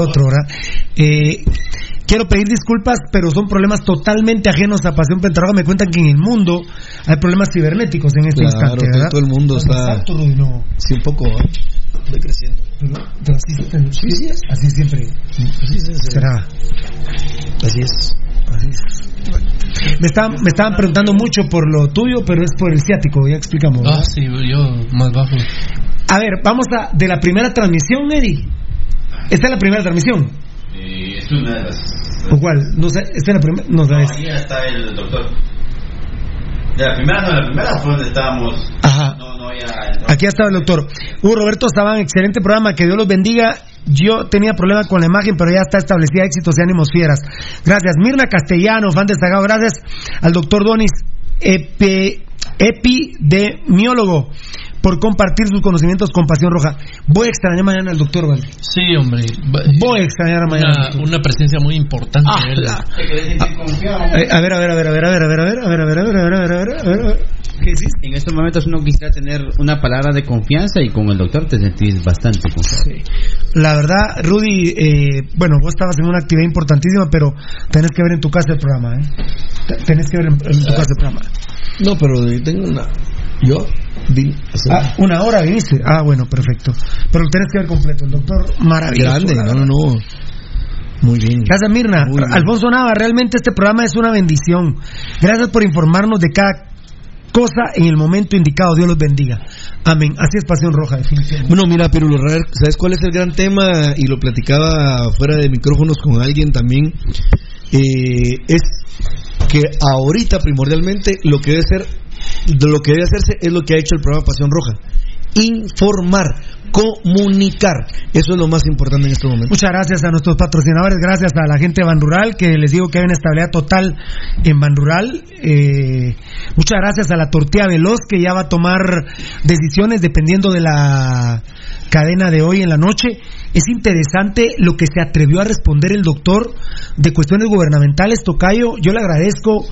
[0.02, 0.56] es el otro, ¿verdad?
[0.96, 1.44] Eh,
[2.06, 5.52] quiero pedir disculpas, pero son problemas totalmente ajenos a Pasión Pentarroja.
[5.56, 6.62] Me cuentan que en el mundo
[7.06, 9.10] hay problemas cibernéticos en este Claro, instante, todo- ¿verdad?
[9.10, 10.04] todo el mundo está-
[10.36, 10.64] no.
[10.78, 11.26] Sí, un poco.
[11.26, 11.50] ¿eh?
[12.06, 12.62] Estoy creciendo.
[12.78, 15.00] Pero- pero así, sí, sí, así siempre
[16.10, 16.46] será.
[17.64, 18.14] Así es.
[18.48, 19.98] Así es.
[20.00, 23.36] Me estaban, me estaban preguntando mucho por lo tuyo, pero es por el ciático, ya
[23.36, 23.82] explicamos.
[23.82, 23.98] ¿verdad?
[24.00, 25.34] Ah, sí, yo más bajo.
[26.08, 28.46] A ver, vamos a de la primera transmisión, Eddie.
[29.30, 30.30] Esta es la primera transmisión.
[30.74, 32.28] Eh, es una de las.
[32.30, 32.58] ¿O cuál?
[32.76, 33.66] No sé, esta es la primera.
[33.68, 34.10] No, sabes.
[34.16, 35.30] Ahí está el doctor.
[36.76, 38.72] De la primera, no, la primera fue donde estábamos.
[38.82, 39.14] Ajá.
[39.18, 39.66] No, no, ya.
[40.12, 40.86] Aquí está el doctor.
[41.22, 43.56] Hugo Roberto Sabán, excelente programa, que Dios los bendiga.
[43.86, 47.20] Yo tenía problema con la imagen, pero ya está establecida éxitos y ánimos fieras.
[47.64, 47.94] Gracias.
[47.98, 49.42] Mirna Castellano, fan destacado.
[49.44, 49.74] Gracias
[50.20, 50.90] al doctor Donis,
[51.40, 52.22] epi-
[52.58, 54.30] epidemiólogo,
[54.86, 56.78] por compartir sus conocimientos con Pasión Roja.
[57.08, 58.42] Voy a extrañar mañana al doctor, ¿vale?
[58.60, 59.24] Sí, hombre.
[59.80, 60.90] Voy a extrañar a mañana.
[60.94, 62.30] Una, una presencia muy importante.
[62.30, 62.84] Ah.
[62.96, 65.60] Eh, A ver, a ver, a ver, a ver, a ver, a ver, a ver,
[65.60, 67.06] a ver, a ver, a ver, a ver, a ver, a ver, a ver, a
[67.08, 67.26] ver.
[67.58, 67.90] ¿Qué decís?
[68.02, 71.58] En estos momentos uno quisiera tener una palabra de confianza y con el doctor te
[71.58, 73.02] sentís bastante confiado.
[73.54, 77.34] La verdad, Rudy, eh, bueno, vos estabas en una actividad importantísima, pero
[77.72, 79.76] tenés que ver en tu casa el programa, ¿eh?
[79.84, 81.20] Tenés que ver en, en tu casa el programa.
[81.80, 82.86] No, pero tengo una.
[83.42, 83.66] Yo
[84.70, 85.80] Ah, una hora viniste.
[85.84, 86.72] Ah, bueno, perfecto.
[87.10, 88.04] Pero lo tenés que ver completo.
[88.04, 89.10] El doctor maravilloso.
[89.10, 89.98] grande, no, no, no.
[91.02, 91.40] Muy bien.
[91.44, 92.04] Gracias, Mirna.
[92.06, 92.32] Muy bien.
[92.32, 94.76] Alfonso Nava, realmente este programa es una bendición.
[95.20, 96.70] Gracias por informarnos de cada
[97.32, 98.74] cosa en el momento indicado.
[98.74, 99.40] Dios los bendiga.
[99.84, 100.14] Amén.
[100.18, 101.48] Así es Pasión Roja, definitivamente.
[101.48, 102.08] Bueno, mira, pero
[102.52, 103.94] ¿sabes cuál es el gran tema?
[103.96, 106.94] Y lo platicaba fuera de micrófonos con alguien también.
[107.72, 108.62] Eh, es
[109.48, 111.86] que ahorita primordialmente lo que debe ser,
[112.46, 114.78] lo que debe hacerse es lo que ha hecho el programa Pasión Roja.
[115.34, 116.34] Informar,
[116.72, 117.86] comunicar.
[118.12, 119.48] Eso es lo más importante en este momento.
[119.50, 122.88] Muchas gracias a nuestros patrocinadores, gracias a la gente de Ban Rural, que les digo
[122.88, 123.96] que hay una estabilidad total
[124.44, 125.24] en Ban Rural.
[125.42, 126.16] Eh,
[126.56, 128.80] muchas gracias a la Tortilla Veloz, que ya va a tomar
[129.44, 131.42] decisiones dependiendo de la
[131.90, 133.20] cadena de hoy en la noche.
[133.54, 136.54] Es interesante lo que se atrevió a responder el doctor
[136.96, 138.74] de cuestiones gubernamentales, Tocayo.
[138.80, 139.64] Yo le agradezco.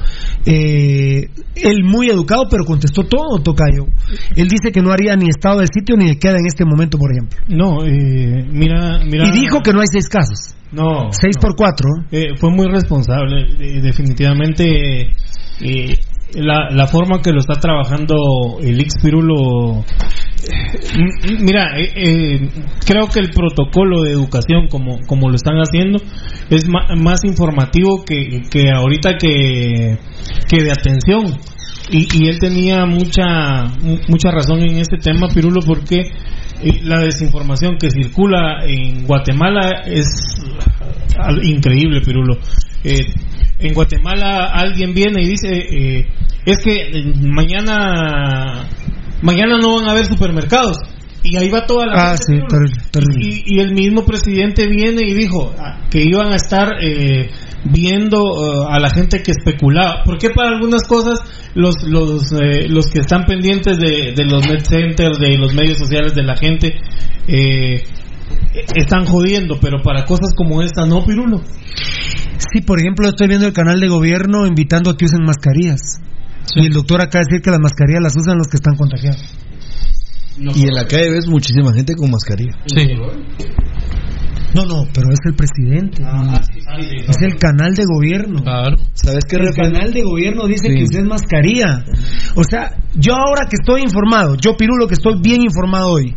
[0.45, 3.87] Eh, él muy educado, pero contestó todo, Tocayo.
[4.37, 6.99] Él dice que no haría ni estado de sitio ni de queda en este momento,
[6.99, 7.39] por ejemplo.
[7.49, 9.29] No, eh, mira, mira.
[9.29, 10.55] Y dijo que no hay seis casos.
[10.73, 11.09] No.
[11.13, 11.89] Seis por cuatro.
[12.11, 13.47] Eh, fue muy responsable.
[13.81, 15.13] definitivamente,
[15.61, 15.99] eh,
[16.35, 19.85] la, la forma que lo está trabajando el Ix Pirulo.
[21.41, 22.49] Mira, eh, eh,
[22.87, 25.99] creo que el protocolo de educación, como, como lo están haciendo,
[26.51, 29.99] es más informativo que, que ahorita que,
[30.49, 31.39] que de atención.
[31.91, 37.01] Y, y él tenía mucha mu- mucha razón en este tema, Pirulo, porque eh, la
[37.01, 40.07] desinformación que circula en Guatemala es
[41.43, 42.39] increíble, Pirulo.
[43.59, 46.07] En Guatemala alguien viene y dice,
[46.45, 48.67] es que mañana
[49.25, 50.77] mañana no van a haber supermercados.
[51.27, 53.25] Y ahí va toda la Ah, gente, sí, terrible, terrible.
[53.25, 57.31] Y, y el mismo presidente viene y dijo ah, que iban a estar eh,
[57.65, 60.03] viendo eh, a la gente que especulaba.
[60.05, 61.21] Porque para algunas cosas
[61.55, 65.79] los los eh, los que están pendientes de, de los net centers, de los medios
[65.79, 66.75] sociales de la gente,
[67.27, 67.83] eh,
[68.77, 71.41] están jodiendo, pero para cosas como esta no, Pirulo.
[72.53, 76.01] Sí, por ejemplo, estoy viendo el canal de gobierno invitando a que usen mascarillas.
[76.57, 79.23] Y el doctor acaba de decir que las mascarillas las usan los que están contagiados.
[80.39, 82.53] Y en la calle ves muchísima gente con mascarilla.
[82.67, 82.87] Sí.
[84.55, 86.03] No, no, pero es el presidente.
[87.09, 88.41] es el canal de gobierno.
[88.43, 88.77] Claro.
[88.95, 90.75] ¿Sabes qué El canal de gobierno dice Sí.
[90.77, 91.85] que usted es mascarilla.
[92.37, 96.15] O sea, yo ahora que estoy informado, yo Pirulo que estoy bien informado hoy,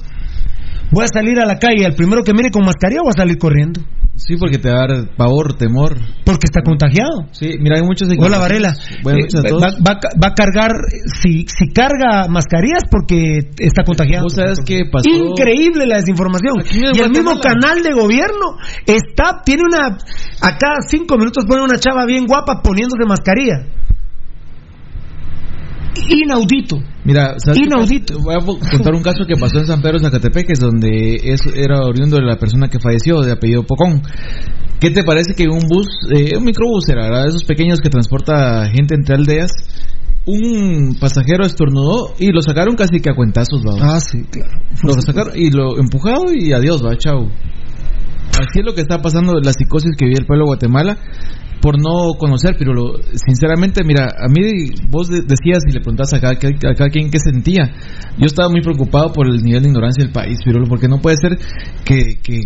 [0.92, 3.38] voy a salir a la calle, al primero que mire con mascarilla voy a salir
[3.40, 3.82] corriendo.
[4.18, 5.96] Sí, porque te va a dar pavor, temor.
[6.26, 7.28] Porque está contagiado.
[7.32, 8.74] Sí, mira, hay muchos Hola Varela.
[9.04, 9.62] Buenas Eh, noches a todos.
[9.64, 10.72] va, va- va a cargar,
[11.22, 14.24] si, si carga mascarillas porque está contagiado.
[14.24, 15.08] ¿Vos sabes qué pasó?
[15.08, 16.56] Increíble la desinformación.
[16.74, 19.98] Y el mismo canal de gobierno está, tiene una,
[20.42, 23.68] a cada cinco minutos pone una chava bien guapa poniéndose mascarilla.
[26.10, 26.78] Inaudito.
[27.04, 28.20] Mira, ¿sabes Inaudito.
[28.20, 32.18] Voy a contar un caso que pasó en San Pedro Zacatepeques, donde es, era oriundo
[32.18, 34.02] de la persona que falleció, de apellido Pocón.
[34.80, 37.28] ¿Qué te parece que un bus, eh, un microbús era, ¿verdad?
[37.28, 39.52] esos pequeños que transporta gente entre aldeas,
[40.28, 43.96] un pasajero estornudó y lo sacaron casi que a cuentazos, ¿va?
[43.96, 44.60] Ah, sí, claro.
[44.84, 47.28] Lo sacaron y lo empujado y adiós, va, chao.
[48.32, 50.98] Así es lo que está pasando, la psicosis que vive el pueblo de Guatemala
[51.62, 52.94] por no conocer, pero lo-
[53.26, 57.10] sinceramente, mira, a mí vos de- decías y le preguntas a cada, a cada quien
[57.10, 57.64] qué sentía.
[58.20, 61.16] Yo estaba muy preocupado por el nivel de ignorancia del país, pero porque no puede
[61.18, 61.38] ser
[61.84, 62.42] que, que,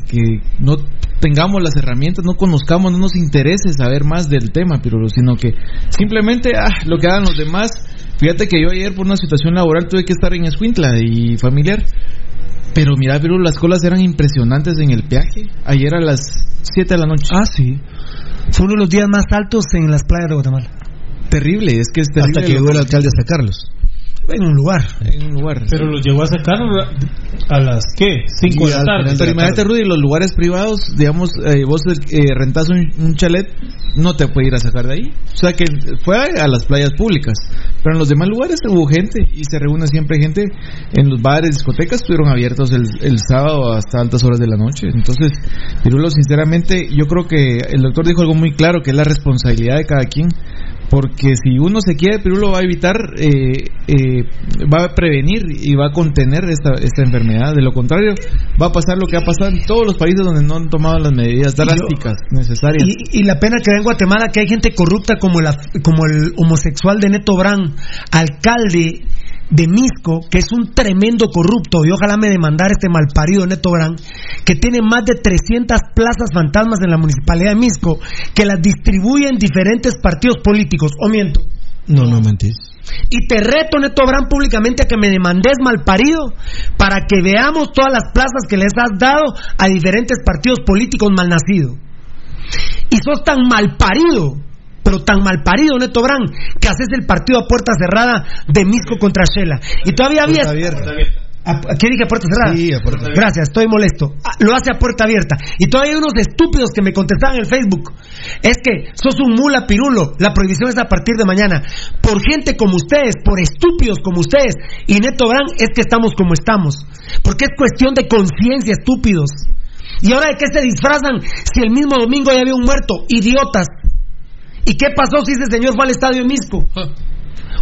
[0.59, 0.77] no
[1.19, 5.53] tengamos las herramientas, no conozcamos, no nos interese saber más del tema, pero sino que
[5.89, 7.71] simplemente ah, lo que hagan los demás.
[8.17, 11.83] Fíjate que yo ayer por una situación laboral tuve que estar en Escuintla y familiar.
[12.73, 15.43] Pero mira, pero las colas eran impresionantes en el peaje.
[15.65, 16.21] Ayer a las
[16.61, 17.27] 7 de la noche.
[17.33, 17.79] Ah, sí.
[18.51, 20.69] Fue uno de los días más altos en las playas de Guatemala.
[21.29, 22.39] Terrible, es que es terrible.
[22.39, 23.71] Hasta que llegó el alcalde a sacarlos.
[24.33, 24.81] En un lugar.
[25.01, 25.63] En un lugar.
[25.69, 26.57] Pero los llegó a sacar
[27.49, 28.23] a las ¿qué?
[28.27, 29.15] 5 de la tarde.
[29.17, 33.47] Pero imagínate, Rudy, los lugares privados, digamos, eh, vos eh, rentás un, un chalet,
[33.95, 35.13] no te puede ir a sacar de ahí.
[35.33, 35.65] O sea que
[36.03, 37.33] fue a, a las playas públicas.
[37.83, 40.45] Pero en los demás lugares hubo gente y se reúne siempre gente.
[40.93, 44.87] En los bares, discotecas estuvieron abiertos el, el sábado hasta altas horas de la noche.
[44.93, 45.31] Entonces,
[45.83, 49.77] Pirulo, sinceramente, yo creo que el doctor dijo algo muy claro, que es la responsabilidad
[49.77, 50.29] de cada quien.
[50.91, 54.23] Porque si uno se quiere, Pirulo va a evitar, eh, eh,
[54.67, 57.55] va a prevenir y va a contener esta, esta enfermedad.
[57.55, 58.13] De lo contrario,
[58.61, 60.99] va a pasar lo que ha pasado en todos los países donde no han tomado
[60.99, 62.83] las medidas drásticas necesarias.
[62.85, 66.05] Y, y la pena que da en Guatemala que hay gente corrupta como, la, como
[66.05, 67.73] el homosexual de Neto Brand,
[68.11, 69.05] alcalde
[69.51, 73.99] de Misco, que es un tremendo corrupto, y ojalá me demandara este malparido Neto Brand,
[74.45, 77.99] que tiene más de 300 plazas fantasmas en la municipalidad de Misco,
[78.33, 81.41] que las distribuye en diferentes partidos políticos, o miento.
[81.87, 82.55] No, no mentís.
[83.09, 86.33] Y te reto, Neto Brand, públicamente a que me demandes malparido
[86.77, 91.77] para que veamos todas las plazas que les has dado a diferentes partidos políticos malnacidos.
[92.89, 94.37] Y sos tan malparido,
[94.83, 96.29] pero tan malparido, Neto Brand,
[96.59, 99.59] que haces el partido a puerta cerrada de Misco contra Shela.
[99.85, 100.49] Y todavía había.
[100.49, 100.91] Abierta.
[101.43, 102.55] ¿A, qué dije a puerta cerrada?
[102.55, 103.21] Sí, a puerta abierta.
[103.21, 104.13] Gracias, estoy molesto.
[104.23, 105.37] Ah, lo hace a puerta abierta.
[105.57, 107.93] Y todavía hay unos estúpidos que me contestaban en el Facebook.
[108.43, 110.13] Es que sos un mula pirulo.
[110.19, 111.63] La prohibición es a partir de mañana.
[111.99, 114.53] Por gente como ustedes, por estúpidos como ustedes.
[114.85, 116.85] Y Neto Brand es que estamos como estamos.
[117.23, 119.31] Porque es cuestión de conciencia, estúpidos.
[120.01, 123.05] ¿Y ahora de qué se disfrazan si el mismo domingo ya había un muerto?
[123.09, 123.67] Idiotas.
[124.65, 126.65] ¿Y qué pasó si ese señor fue al estadio de Misco?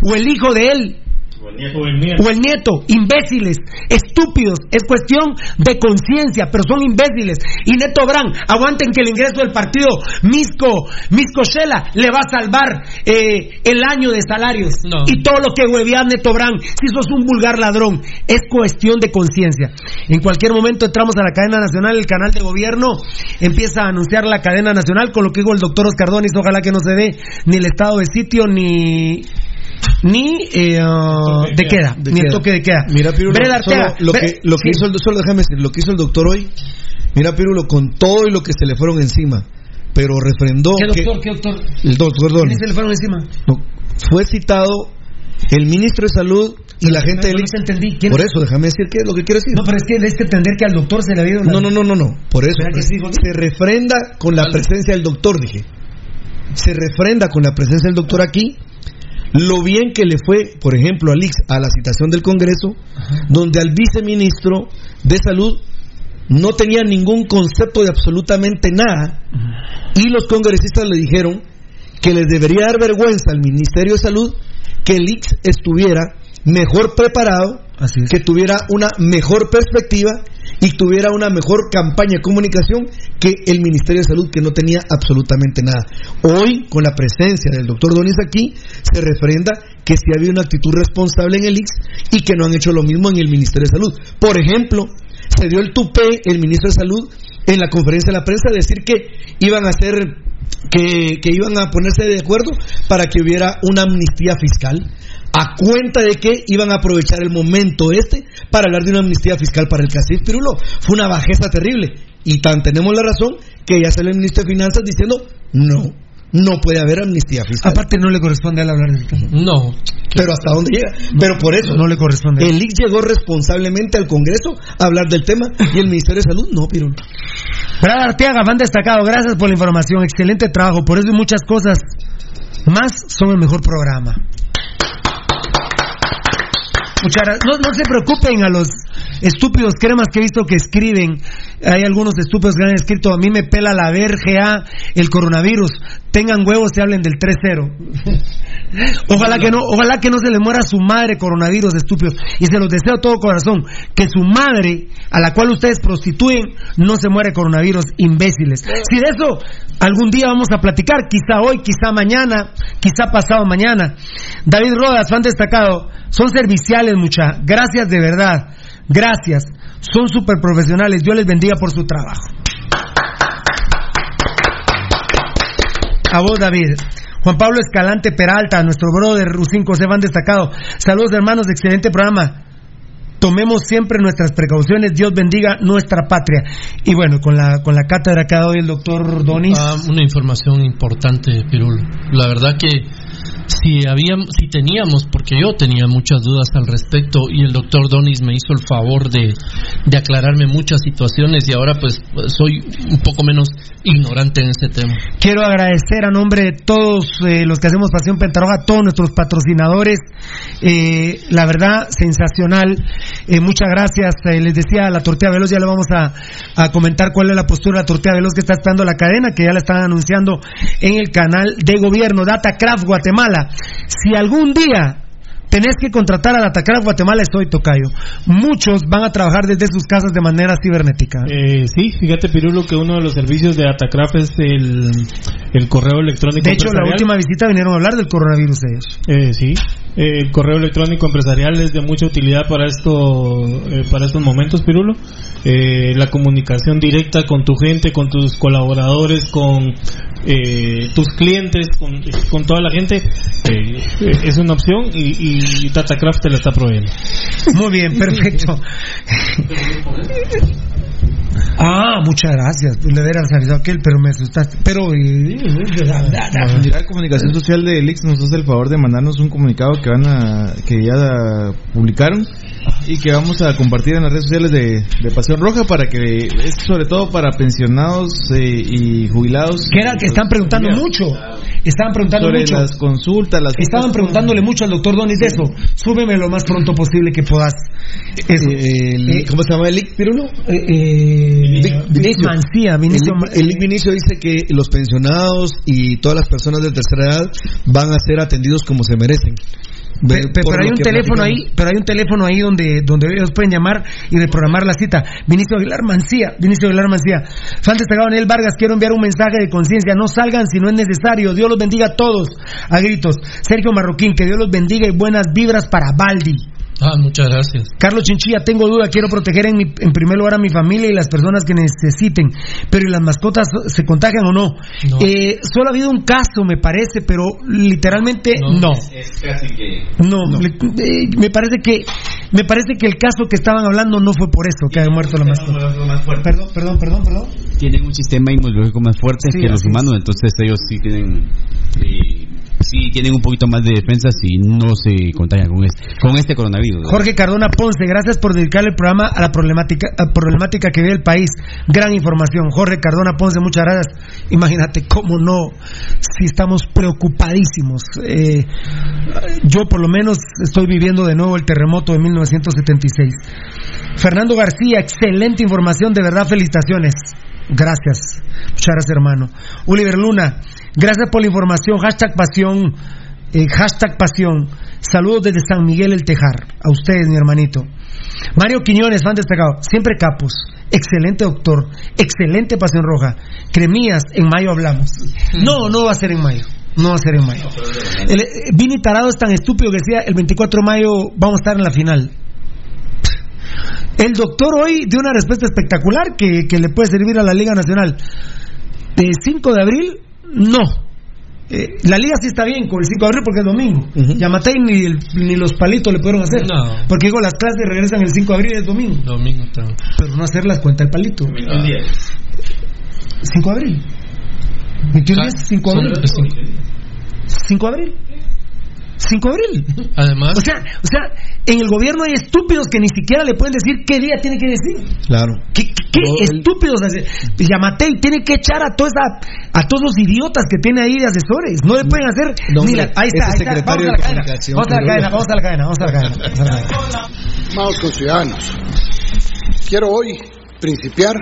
[0.06, 1.04] O el hijo de él.
[1.42, 2.24] O el nieto.
[2.24, 3.58] O el nieto, imbéciles,
[3.88, 7.38] estúpidos, es cuestión de conciencia, pero son imbéciles.
[7.66, 9.88] Y Neto Brand, aguanten que el ingreso del partido
[10.24, 14.84] Misco, Misco Shela, le va a salvar eh, el año de salarios.
[14.84, 15.06] No.
[15.08, 19.10] Y todo lo que huevea Neto Brand, si sos un vulgar ladrón, es cuestión de
[19.10, 19.72] conciencia.
[20.10, 23.00] En cualquier momento entramos a la cadena nacional, el canal de gobierno
[23.40, 26.60] empieza a anunciar la cadena nacional, con lo que dijo el doctor Oscar Donis, ojalá
[26.60, 29.22] que no se dé ni el estado de sitio ni
[30.04, 32.38] ni eh, uh, de queda, De ni el queda.
[32.38, 32.86] toque de queda.
[32.90, 34.78] Mira, Pirulo, solo lo que, lo que sí.
[34.78, 36.48] hizo el, solo déjame decir, lo que hizo el doctor hoy,
[37.16, 39.46] mira, Pirulo, con todo y lo que se le fueron encima,
[39.94, 41.22] pero refrendó ¿Qué que doctor?
[41.24, 41.56] ¿Qué doctor?
[41.84, 43.18] el doctor Donis ¿Quién se le fueron encima?
[43.48, 43.56] no,
[44.10, 44.92] fue citado
[45.52, 47.98] el ministro de salud y la gente No, entendí.
[47.98, 48.12] ¿Quién?
[48.12, 49.54] Por eso, déjame decir qué es lo que quiero decir.
[49.56, 51.52] No, pero es que debes que entender que al doctor se le había ido la-
[51.52, 52.16] No, no, no, no, no.
[52.30, 55.66] Por eso ¿Verdad que sí, se refrenda con la presencia del doctor, dije.
[56.54, 58.58] Se refrenda con la presencia del doctor aquí
[59.34, 62.76] lo bien que le fue, por ejemplo, al IX a la citación del Congreso,
[63.30, 64.70] donde al viceministro
[65.04, 65.60] de Salud
[66.30, 69.24] no tenía ningún concepto de absolutamente nada
[69.96, 71.42] y los congresistas le dijeron
[72.02, 74.34] que les debería dar vergüenza al Ministerio de Salud
[74.86, 78.10] que el IX estuviera mejor preparado, Así es.
[78.10, 80.12] que tuviera una mejor perspectiva
[80.62, 82.86] y tuviera una mejor campaña de comunicación
[83.20, 85.86] que el Ministerio de Salud, que no tenía absolutamente nada.
[86.24, 89.54] Hoy, con la presencia del doctor Donis aquí, se refrenda
[89.86, 91.72] que sí había una actitud responsable en el IX
[92.12, 93.94] y que no han hecho lo mismo en el Ministerio de Salud.
[94.20, 94.86] Por ejemplo,
[95.38, 97.10] se dio el tupé el ministro de Salud
[97.48, 98.96] en la conferencia de la prensa de decir que
[99.40, 99.96] iban a hacer
[100.70, 102.52] que, que iban a ponerse de acuerdo
[102.88, 104.78] para que hubiera una amnistía fiscal
[105.34, 109.38] a cuenta de que iban a aprovechar el momento este para hablar de una amnistía
[109.38, 110.58] fiscal para el Castillo Pirulo.
[110.82, 111.94] Fue una bajeza terrible.
[112.24, 115.94] Y tan tenemos la razón que ya sale el ministro de Finanzas diciendo no.
[116.32, 117.72] No puede haber amnistía fiscal.
[117.72, 119.28] Aparte no le corresponde a él hablar del tema.
[119.32, 119.74] No.
[120.16, 120.92] Pero hasta dónde llega.
[121.20, 121.74] Pero por eso.
[121.76, 122.48] No le corresponde.
[122.48, 126.50] El IC llegó responsablemente al Congreso a hablar del tema y el Ministerio de Salud
[126.52, 126.96] no, Pirulo.
[127.82, 129.04] Brad Arteaga, van destacado.
[129.04, 130.04] Gracias por la información.
[130.04, 130.86] Excelente trabajo.
[130.86, 131.80] Por eso y muchas cosas
[132.68, 134.16] más son el mejor programa.
[137.46, 138.68] No, no se preocupen a los
[139.22, 141.22] estúpidos cremas que he visto que escriben.
[141.66, 144.64] Hay algunos estúpidos que han escrito, a mí me pela la verga
[144.96, 145.72] el coronavirus.
[146.12, 148.20] Tengan huevos y hablen del 3-0.
[149.10, 152.16] Ojalá que no, ojalá que no se le muera su madre coronavirus, estúpidos.
[152.40, 153.64] Y se los deseo de todo corazón.
[153.96, 158.62] Que su madre, a la cual ustedes prostituyen, no se muere coronavirus, imbéciles.
[158.62, 159.40] Si de eso
[159.80, 163.96] algún día vamos a platicar, quizá hoy, quizá mañana, quizá pasado mañana.
[164.46, 167.40] David Rodas, fan destacado, son serviciales, mucha.
[167.44, 168.56] Gracias de verdad.
[168.88, 169.44] Gracias.
[169.82, 171.04] Son súper profesionales.
[171.04, 172.22] Dios les bendiga por su trabajo.
[176.12, 176.76] A vos, David.
[177.24, 180.52] Juan Pablo Escalante Peralta, nuestro brother Rucinco se van destacado.
[180.78, 182.46] Saludos, hermanos, excelente programa.
[183.20, 184.94] Tomemos siempre nuestras precauciones.
[184.94, 186.44] Dios bendiga nuestra patria.
[186.86, 189.60] Y bueno, con la, con la cátedra que ha dado el doctor Donis.
[189.60, 191.82] Ah, una información importante, Pirul.
[192.14, 192.88] La verdad que
[193.50, 198.54] si teníamos, porque yo tenía muchas dudas al respecto y el doctor Donis me hizo
[198.54, 199.34] el favor de,
[199.86, 203.50] de aclararme muchas situaciones y ahora pues soy un poco menos
[203.84, 204.94] ignorante en ese tema.
[205.20, 209.12] Quiero agradecer a nombre de todos eh, los que hacemos Pasión Pentarroja, a todos nuestros
[209.12, 210.00] patrocinadores.
[210.62, 212.76] Eh, la verdad, sensacional.
[213.28, 214.16] Eh, muchas gracias.
[214.24, 216.14] Les decía la tortilla veloz, ya le vamos a,
[216.56, 219.32] a comentar cuál es la postura de la tortilla veloz que está estando la cadena,
[219.36, 220.40] que ya la están anunciando
[220.82, 223.39] en el canal de gobierno, Datacraft Guatemala.
[223.88, 225.04] Si algún día
[225.50, 227.90] tenés que contratar a Datacraft Guatemala, estoy tocayo.
[228.28, 231.26] Muchos van a trabajar desde sus casas de manera cibernética.
[231.28, 234.92] Eh, sí, fíjate Pirulo que uno de los servicios de Atacraft es el,
[235.54, 239.00] el correo electrónico De hecho, la última visita vinieron a hablar del coronavirus ellos.
[239.08, 239.54] Eh, sí,
[239.96, 244.62] Eh, el correo electrónico empresarial es de mucha utilidad para esto, eh, para estos momentos,
[244.62, 244.94] Pirulo.
[245.44, 249.74] Eh, la comunicación directa con tu gente, con tus colaboradores, con
[250.26, 253.84] eh, tus clientes, con, con toda la gente, eh,
[254.24, 256.92] es una opción y, y Datacraft te la está proveyendo.
[257.56, 258.60] Muy bien, perfecto.
[261.58, 262.78] Ah, muchas gracias.
[262.86, 264.58] Le hubieras avisado a aquel, pero me asustaste.
[264.64, 264.94] Pero.
[264.94, 265.38] eh,
[266.34, 269.74] La unidad de comunicación social de Elix nos hace el favor de mandarnos un comunicado
[269.82, 272.26] que van a que ya publicaron
[272.88, 276.00] y que vamos a compartir en las redes sociales de, de Pasión Roja para que
[276.28, 281.06] es sobre todo para pensionados eh, y jubilados que era que están preguntando mucho.
[281.64, 282.56] Estaban preguntando sobre mucho.
[282.56, 285.44] las consultas, las Estaban preguntándole mucho al doctor Donis de eso.
[285.76, 287.54] Súbeme lo más pronto posible que puedas.
[288.16, 288.50] Eso.
[288.50, 290.26] El- ¿Cómo se llama el IC, Pirulo?
[290.26, 292.24] Eh, eh, Vic- Vinicio.
[292.30, 296.72] Mancía, Vinicio El, el IC Vinicio dice que los pensionados y todas las personas de
[296.72, 297.32] tercera edad
[297.66, 299.36] van a ser atendidos como se merecen.
[300.08, 303.52] Pe- pero hay un teléfono ahí, pero hay un teléfono ahí donde donde ellos pueden
[303.52, 305.04] llamar y reprogramar la cita.
[305.28, 307.22] Vinicio Aguilar Mancía, Vinicio Aguilar Mancía.
[307.62, 310.76] Fan destacado Daniel Vargas, quiero enviar un mensaje de conciencia, no salgan si no es
[310.76, 311.34] necesario.
[311.34, 312.30] Dios los bendiga a todos.
[312.70, 313.16] A gritos.
[313.42, 316.36] Sergio Marroquín, que Dios los bendiga y buenas vibras para Baldi.
[316.82, 317.68] Ah, muchas gracias.
[317.78, 320.94] Carlos Chinchilla, tengo duda, quiero proteger en, mi- en primer lugar a mi familia y
[320.94, 322.30] las personas que necesiten,
[322.70, 324.56] pero ¿y las mascotas se contagian o no?
[324.90, 324.98] No.
[325.02, 328.72] Eh, solo ha habido un caso, me parece, pero literalmente no.
[328.94, 329.84] Es casi que.
[330.08, 331.84] No, le- eh, me parece que
[332.32, 335.18] me parece que el caso que estaban hablando no fue por eso que haya muerto
[335.18, 335.60] la mascota.
[336.24, 337.28] Perdón, perdón, perdón, perdón.
[337.58, 339.68] Tienen un sistema inmunológico más fuerte Sí, que los es.
[339.68, 341.28] humanos, entonces ellos sí tienen
[341.84, 342.28] eh,
[342.70, 346.36] sí tienen un poquito más de defensas y no se contagian con este, con este
[346.36, 346.88] coronavirus.
[346.90, 351.04] Jorge Cardona Ponce, gracias por dedicarle el programa a la problemática, problemática que vive el
[351.04, 351.30] país.
[351.68, 352.50] Gran información.
[352.52, 353.88] Jorge Cardona Ponce, muchas gracias.
[354.30, 355.50] Imagínate cómo no,
[356.00, 357.84] si estamos preocupadísimos.
[358.04, 358.46] Eh,
[359.44, 363.14] yo por lo menos estoy viviendo de nuevo el terremoto de 1976.
[363.98, 366.94] Fernando García, excelente información, de verdad felicitaciones.
[367.50, 368.22] Gracias.
[368.52, 369.30] Muchas gracias, hermano.
[369.66, 370.40] Oliver Luna,
[370.76, 371.78] gracias por la información.
[371.80, 372.74] Hashtag pasión.
[373.34, 374.50] eh, hashtag pasión.
[374.80, 376.48] Saludos desde San Miguel el Tejar.
[376.64, 377.64] A ustedes, mi hermanito.
[378.36, 379.62] Mario Quiñones, fan destacado.
[379.62, 380.34] Siempre capos.
[380.72, 381.68] Excelente doctor.
[381.98, 383.16] Excelente pasión roja.
[383.52, 384.90] Cremías, en mayo hablamos.
[385.34, 386.46] No, no va a ser en mayo.
[386.78, 387.50] No va a ser en mayo.
[388.08, 391.58] Eh, Vini Tarado es tan estúpido que decía el 24 de mayo vamos a estar
[391.58, 392.12] en la final.
[393.98, 397.54] El doctor hoy dio una respuesta espectacular que, que le puede servir a la Liga
[397.54, 397.98] Nacional.
[398.96, 400.00] De 5 de abril,
[400.34, 400.60] no.
[401.50, 403.88] eh, la liga sí está bien con el 5 de abril porque es domingo.
[404.20, 406.44] Yamatei ni, el- ni los palitos le pudieron hacer.
[406.48, 406.86] No.
[406.88, 408.96] Porque digo, las clases regresan el 5 de abril y es domingo.
[409.04, 409.76] Domingo también.
[409.98, 411.26] Pero no hacer las cuentas del palito.
[411.50, 411.64] Ah.
[413.22, 413.82] 5 de abril.
[414.94, 415.94] 21 días, 5 de abril.
[416.04, 416.36] es cinco.
[417.48, 417.96] 5 de abril.
[419.00, 419.92] 5 de abril.
[419.96, 421.02] Además, O sea, o sea,
[421.46, 424.48] en el gobierno hay estúpidos que ni siquiera le pueden decir qué día tiene que
[424.52, 424.76] decir.
[425.08, 425.34] Claro.
[425.54, 426.82] ¿Qué, qué- qué estúpidos?
[426.84, 427.06] hace-
[427.40, 429.20] Yamatei tiene que echar a, toda esa-
[429.54, 431.64] a todos los idiotas que tiene ahí de asesores.
[431.64, 432.92] No le pueden hacer No, ni la.
[432.96, 433.62] Ahí está, ahí está.
[433.66, 434.22] Vamos a la de cadena.
[434.54, 436.16] Vamos a la cadena, vamos a la cadena, vamos a la cadena.
[436.20, 437.08] vamos a la cadena.
[437.44, 438.58] Estimados conciudadanos,
[439.70, 440.12] quiero hoy
[440.60, 441.16] principiar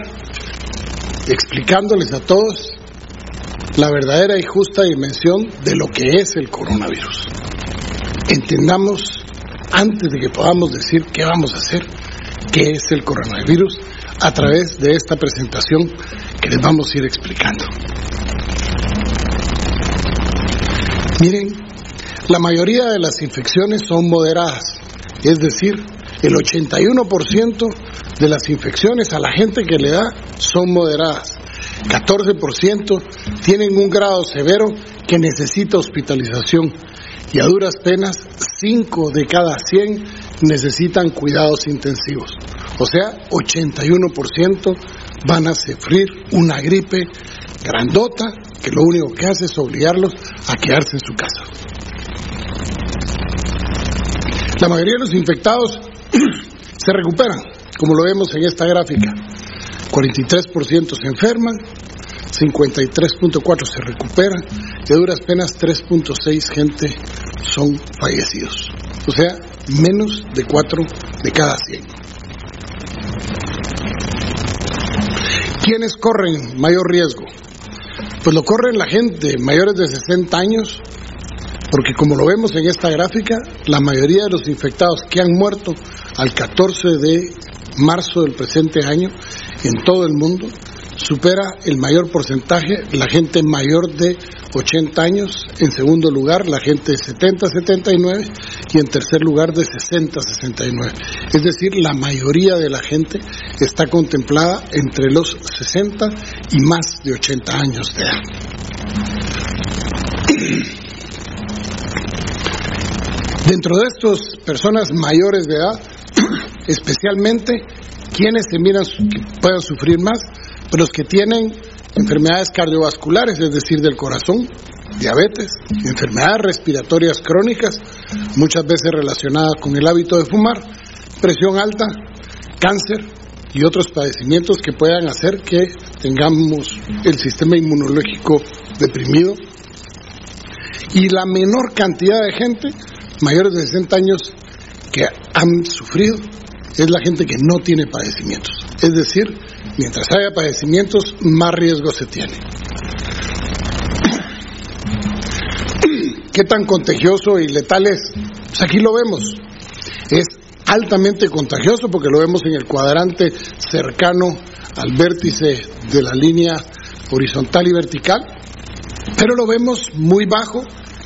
[1.27, 2.73] explicándoles a todos
[3.77, 7.27] la verdadera y justa dimensión de lo que es el coronavirus.
[8.29, 9.23] Entendamos,
[9.71, 11.87] antes de que podamos decir qué vamos a hacer,
[12.51, 13.79] qué es el coronavirus,
[14.19, 15.89] a través de esta presentación
[16.41, 17.65] que les vamos a ir explicando.
[21.21, 21.53] Miren,
[22.27, 24.77] la mayoría de las infecciones son moderadas,
[25.23, 25.75] es decir,
[26.21, 27.75] el 81%
[28.19, 30.03] de las infecciones a la gente que le da
[30.37, 31.37] son moderadas.
[31.85, 33.01] 14%
[33.43, 34.65] tienen un grado severo
[35.07, 36.73] que necesita hospitalización
[37.33, 38.17] y a duras penas
[38.59, 40.03] 5 de cada 100
[40.43, 42.31] necesitan cuidados intensivos.
[42.79, 44.75] O sea, 81%
[45.27, 47.03] van a sufrir una gripe
[47.63, 48.25] grandota
[48.61, 50.13] que lo único que hace es obligarlos
[50.47, 51.43] a quedarse en su casa.
[54.59, 55.79] La mayoría de los infectados
[56.11, 57.39] se recuperan,
[57.77, 59.13] como lo vemos en esta gráfica.
[59.91, 61.57] 43% se enferman,
[62.31, 64.41] 53.4 se recuperan
[64.93, 66.95] a duras penas 3.6 gente
[67.53, 68.69] son fallecidos.
[69.07, 69.37] O sea,
[69.81, 70.83] menos de 4
[71.23, 71.83] de cada 100.
[75.63, 77.25] ¿Quiénes corren mayor riesgo?
[78.23, 80.81] Pues lo corren la gente mayores de 60 años,
[81.69, 85.73] porque como lo vemos en esta gráfica, la mayoría de los infectados que han muerto
[86.15, 87.33] al 14 de
[87.79, 89.09] marzo del presente año
[89.63, 90.47] en todo el mundo
[90.97, 94.17] supera el mayor porcentaje la gente mayor de
[94.53, 98.25] 80 años, en segundo lugar la gente de 70 79
[98.73, 100.93] y en tercer lugar de 60 69.
[101.33, 103.19] Es decir, la mayoría de la gente
[103.59, 106.09] está contemplada entre los 60
[106.51, 108.21] y más de 80 años de edad.
[113.47, 115.79] Dentro de estas personas mayores de edad,
[116.67, 117.63] especialmente
[118.13, 120.19] quienes se miran que puedan sufrir más,
[120.73, 121.53] los que tienen
[121.95, 124.47] enfermedades cardiovasculares, es decir, del corazón,
[124.99, 125.51] diabetes,
[125.85, 127.79] enfermedades respiratorias crónicas,
[128.35, 130.59] muchas veces relacionadas con el hábito de fumar,
[131.21, 131.85] presión alta,
[132.59, 133.05] cáncer
[133.53, 135.71] y otros padecimientos que puedan hacer que
[136.01, 138.41] tengamos el sistema inmunológico
[138.79, 139.35] deprimido.
[140.93, 142.69] Y la menor cantidad de gente
[143.21, 144.31] mayores de 60 años
[144.91, 146.17] que han sufrido
[146.77, 148.51] es la gente que no tiene padecimientos.
[148.81, 149.35] Es decir,
[149.77, 152.33] mientras haya padecimientos, más riesgo se tiene.
[156.33, 158.11] ¿Qué tan contagioso y letal es?
[158.13, 159.35] Pues aquí lo vemos.
[160.11, 160.25] Es
[160.67, 164.37] altamente contagioso porque lo vemos en el cuadrante cercano
[164.75, 166.55] al vértice de la línea
[167.11, 168.19] horizontal y vertical,
[169.17, 170.61] pero lo vemos muy bajo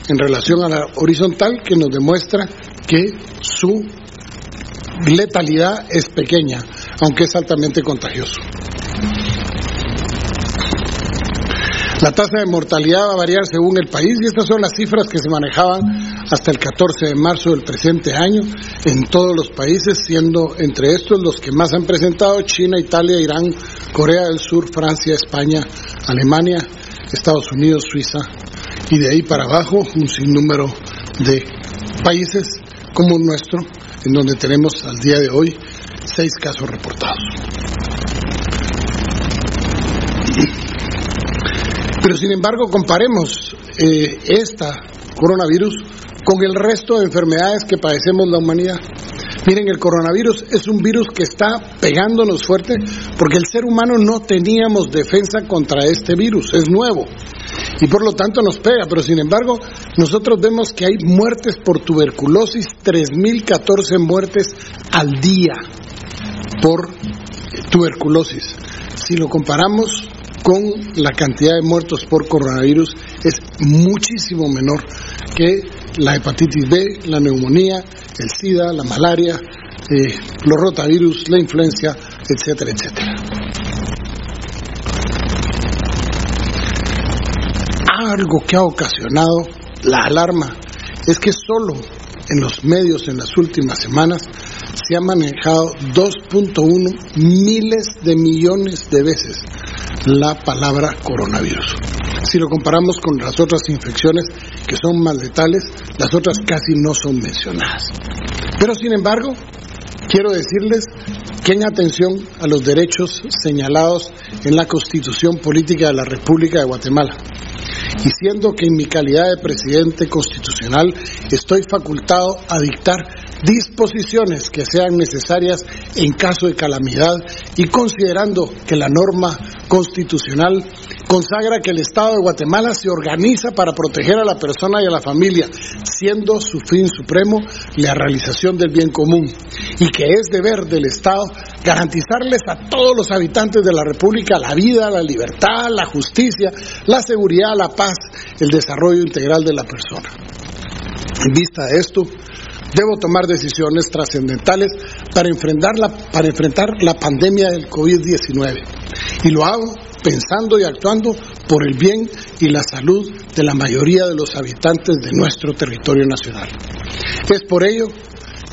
[0.09, 2.48] en relación a la horizontal que nos demuestra
[2.88, 3.85] que su
[5.06, 6.59] letalidad es pequeña,
[7.02, 8.40] aunque es altamente contagioso.
[12.02, 15.08] La tasa de mortalidad va a variar según el país y estas son las cifras
[15.08, 15.84] que se manejaban
[16.32, 18.42] hasta el 14 de marzo del presente año
[18.86, 23.54] en todos los países, siendo entre estos los que más han presentado China, Italia, Irán,
[23.94, 25.62] Corea del Sur, Francia, España,
[26.08, 26.58] Alemania,
[27.14, 28.20] Estados Unidos, Suiza
[28.90, 30.74] y de ahí para abajo un sinnúmero
[31.20, 31.44] de
[32.04, 32.48] países
[32.96, 33.60] como nuestro,
[34.06, 35.56] en donde tenemos al día de hoy
[36.06, 37.20] seis casos reportados.
[42.02, 44.76] Pero sin embargo, comparemos eh, esta
[45.16, 45.76] coronavirus
[46.24, 48.80] con el resto de enfermedades que padecemos la humanidad.
[49.46, 52.76] Miren, el coronavirus es un virus que está pegándonos fuerte
[53.18, 57.06] porque el ser humano no teníamos defensa contra este virus, es nuevo
[57.80, 59.58] y por lo tanto nos pega, pero sin embargo
[59.98, 64.48] nosotros vemos que hay muertes por tuberculosis, 3.014 muertes
[64.92, 65.54] al día
[66.62, 66.90] por
[67.70, 68.56] tuberculosis.
[68.96, 70.10] Si lo comparamos
[70.44, 70.64] con
[70.96, 74.84] la cantidad de muertos por coronavirus es muchísimo menor
[75.36, 75.62] que
[75.98, 77.84] la hepatitis B, la neumonía,
[78.18, 79.40] el SIDA, la malaria,
[79.90, 80.16] eh,
[80.46, 81.96] los rotavirus, la influencia,
[82.28, 83.16] etcétera, etcétera.
[88.00, 89.48] Algo que ha ocasionado
[89.84, 90.56] la alarma
[91.08, 91.74] es que solo
[92.30, 94.22] en los medios en las últimas semanas
[94.74, 99.38] se ha manejado 2.1 miles de millones de veces
[100.06, 101.75] la palabra coronavirus.
[102.24, 104.25] Si lo comparamos con las otras infecciones
[104.67, 105.64] que son más letales,
[105.98, 107.83] las otras casi no son mencionadas.
[108.59, 109.33] Pero sin embargo,
[110.08, 110.85] quiero decirles
[111.43, 114.11] que en atención a los derechos señalados
[114.43, 117.17] en la Constitución Política de la República de Guatemala,
[118.03, 120.93] y siendo que en mi calidad de presidente constitucional
[121.30, 122.98] estoy facultado a dictar
[123.44, 127.18] disposiciones que sean necesarias en caso de calamidad
[127.56, 129.38] y considerando que la norma
[129.68, 130.64] constitucional
[131.08, 134.92] consagra que el Estado de Guatemala se organiza para proteger a la persona y a
[134.92, 135.50] la familia,
[135.84, 137.40] siendo su fin supremo
[137.78, 139.26] la realización del bien común,
[139.80, 141.24] y que es deber del Estado
[141.64, 146.52] garantizarles a todos los habitantes de la República la vida, la libertad, la justicia,
[146.86, 147.95] la seguridad, la paz,
[148.40, 150.10] el desarrollo integral de la persona.
[151.26, 152.03] En vista de esto,
[152.75, 154.72] debo tomar decisiones trascendentales
[155.14, 158.64] para enfrentar la, para enfrentar la pandemia del COVID-19.
[159.24, 161.16] Y lo hago pensando y actuando
[161.48, 162.09] por el bien
[162.40, 166.50] y la salud de la mayoría de los habitantes de nuestro territorio nacional.
[167.30, 167.88] Es por ello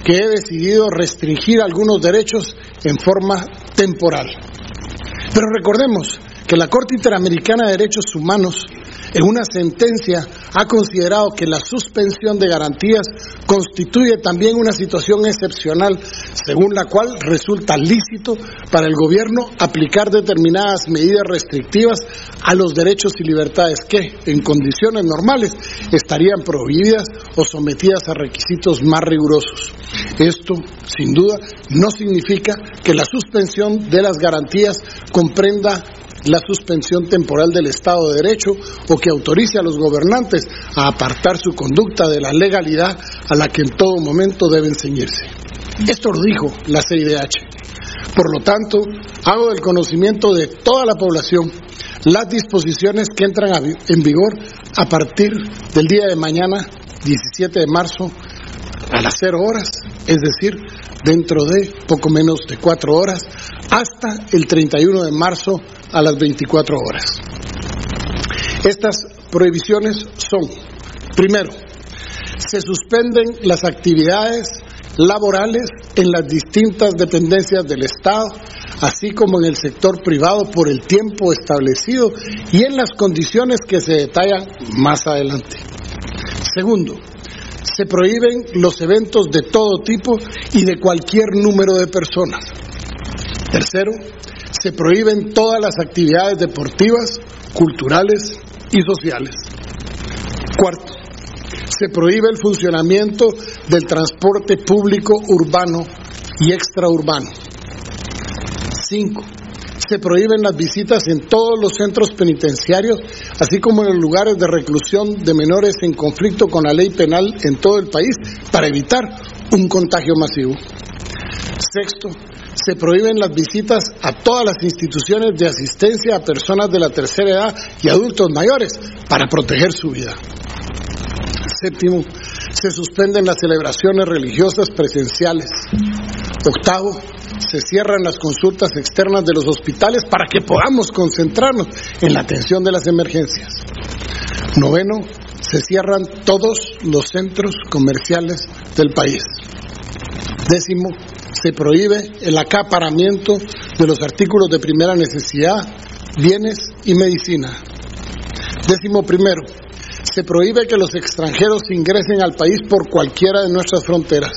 [0.04, 4.26] que he decidido restringir algunos derechos en forma temporal.
[5.34, 8.64] Pero recordemos que la Corte Interamericana de Derechos Humanos
[9.14, 13.06] en una sentencia ha considerado que la suspensión de garantías
[13.46, 15.98] constituye también una situación excepcional,
[16.44, 18.36] según la cual resulta lícito
[18.70, 22.00] para el gobierno aplicar determinadas medidas restrictivas
[22.42, 25.52] a los derechos y libertades que, en condiciones normales,
[25.92, 27.04] estarían prohibidas
[27.36, 29.72] o sometidas a requisitos más rigurosos.
[30.18, 30.54] Esto,
[30.96, 31.38] sin duda,
[31.70, 34.78] no significa que la suspensión de las garantías
[35.12, 35.82] comprenda
[36.24, 38.52] la suspensión temporal del Estado de Derecho
[38.88, 42.98] o que autorice a los gobernantes a apartar su conducta de la legalidad
[43.28, 45.26] a la que en todo momento deben ceñirse.
[45.86, 48.14] Esto lo dijo la CIDH.
[48.14, 48.78] Por lo tanto,
[49.24, 51.52] hago del conocimiento de toda la población
[52.04, 54.38] las disposiciones que entran en vigor
[54.76, 55.32] a partir
[55.74, 56.66] del día de mañana,
[57.04, 58.10] 17 de marzo,
[58.90, 59.70] a las cero horas,
[60.06, 60.56] es decir,
[61.04, 63.20] dentro de poco menos de cuatro horas,
[63.70, 65.60] hasta el 31 de marzo
[65.92, 67.20] a las 24 horas.
[68.64, 68.96] Estas
[69.30, 70.48] prohibiciones son,
[71.16, 71.50] primero,
[72.38, 74.48] se suspenden las actividades
[74.96, 78.28] laborales en las distintas dependencias del Estado,
[78.80, 82.12] así como en el sector privado por el tiempo establecido
[82.52, 85.56] y en las condiciones que se detallan más adelante.
[86.54, 86.96] Segundo,
[87.62, 90.16] se prohíben los eventos de todo tipo
[90.52, 92.44] y de cualquier número de personas.
[93.50, 93.92] Tercero,
[94.50, 97.20] se prohíben todas las actividades deportivas,
[97.54, 98.38] culturales
[98.72, 99.34] y sociales.
[100.58, 100.92] Cuarto,
[101.78, 103.28] se prohíbe el funcionamiento
[103.68, 105.84] del transporte público urbano
[106.40, 107.30] y extraurbano.
[108.88, 109.22] Cinco,
[109.88, 113.00] se prohíben las visitas en todos los centros penitenciarios,
[113.40, 117.34] así como en los lugares de reclusión de menores en conflicto con la ley penal
[117.42, 118.16] en todo el país,
[118.52, 119.04] para evitar
[119.52, 120.54] un contagio masivo.
[121.72, 122.10] Sexto,
[122.54, 127.30] se prohíben las visitas a todas las instituciones de asistencia a personas de la tercera
[127.30, 130.14] edad y adultos mayores para proteger su vida.
[131.60, 132.02] Séptimo,
[132.52, 135.48] se suspenden las celebraciones religiosas presenciales.
[136.46, 137.00] Octavo,
[137.50, 141.68] se cierran las consultas externas de los hospitales para que podamos concentrarnos
[142.00, 143.48] en la atención de las emergencias.
[144.56, 145.00] Noveno,
[145.40, 149.22] se cierran todos los centros comerciales del país.
[150.48, 150.90] Décimo,
[151.32, 153.38] se prohíbe el acaparamiento
[153.78, 155.66] de los artículos de primera necesidad,
[156.16, 157.52] bienes y medicina.
[158.66, 159.42] Décimo primero,
[160.02, 164.32] se prohíbe que los extranjeros ingresen al país por cualquiera de nuestras fronteras.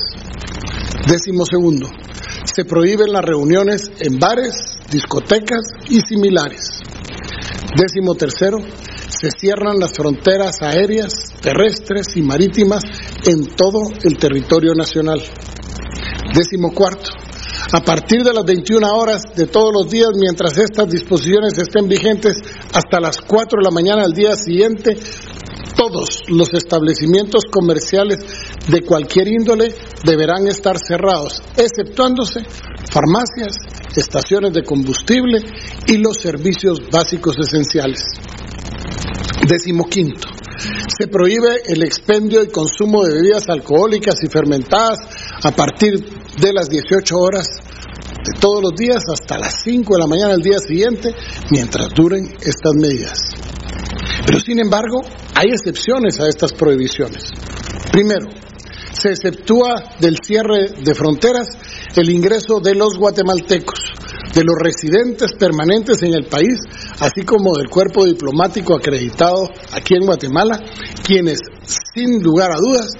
[1.06, 1.88] Décimo segundo,
[2.44, 6.80] se prohíben las reuniones en bares, discotecas y similares.
[7.76, 8.58] Décimo tercero,
[9.08, 12.82] se cierran las fronteras aéreas, terrestres y marítimas
[13.26, 15.20] en todo el territorio nacional.
[16.34, 17.10] Décimo cuarto,
[17.72, 22.36] a partir de las 21 horas de todos los días, mientras estas disposiciones estén vigentes
[22.72, 24.96] hasta las 4 de la mañana del día siguiente,
[25.76, 28.18] todos los establecimientos comerciales
[28.68, 29.74] de cualquier índole
[30.04, 32.40] deberán estar cerrados, exceptuándose
[32.90, 33.56] farmacias,
[33.96, 35.40] estaciones de combustible
[35.86, 38.02] y los servicios básicos esenciales.
[39.48, 40.28] Décimo quinto,
[40.98, 44.98] se prohíbe el expendio y consumo de bebidas alcohólicas y fermentadas
[45.42, 45.94] a partir
[46.38, 47.46] de las 18 horas
[48.24, 51.14] de todos los días hasta las 5 de la mañana del día siguiente,
[51.50, 53.18] mientras duren estas medidas.
[54.26, 55.02] Pero sin embargo,
[55.34, 57.24] hay excepciones a estas prohibiciones.
[57.90, 58.28] Primero,
[58.92, 61.48] se exceptúa del cierre de fronteras
[61.96, 63.80] el ingreso de los guatemaltecos,
[64.34, 66.58] de los residentes permanentes en el país,
[67.00, 70.60] así como del cuerpo diplomático acreditado aquí en Guatemala,
[71.04, 71.40] quienes,
[71.94, 72.92] sin lugar a dudas,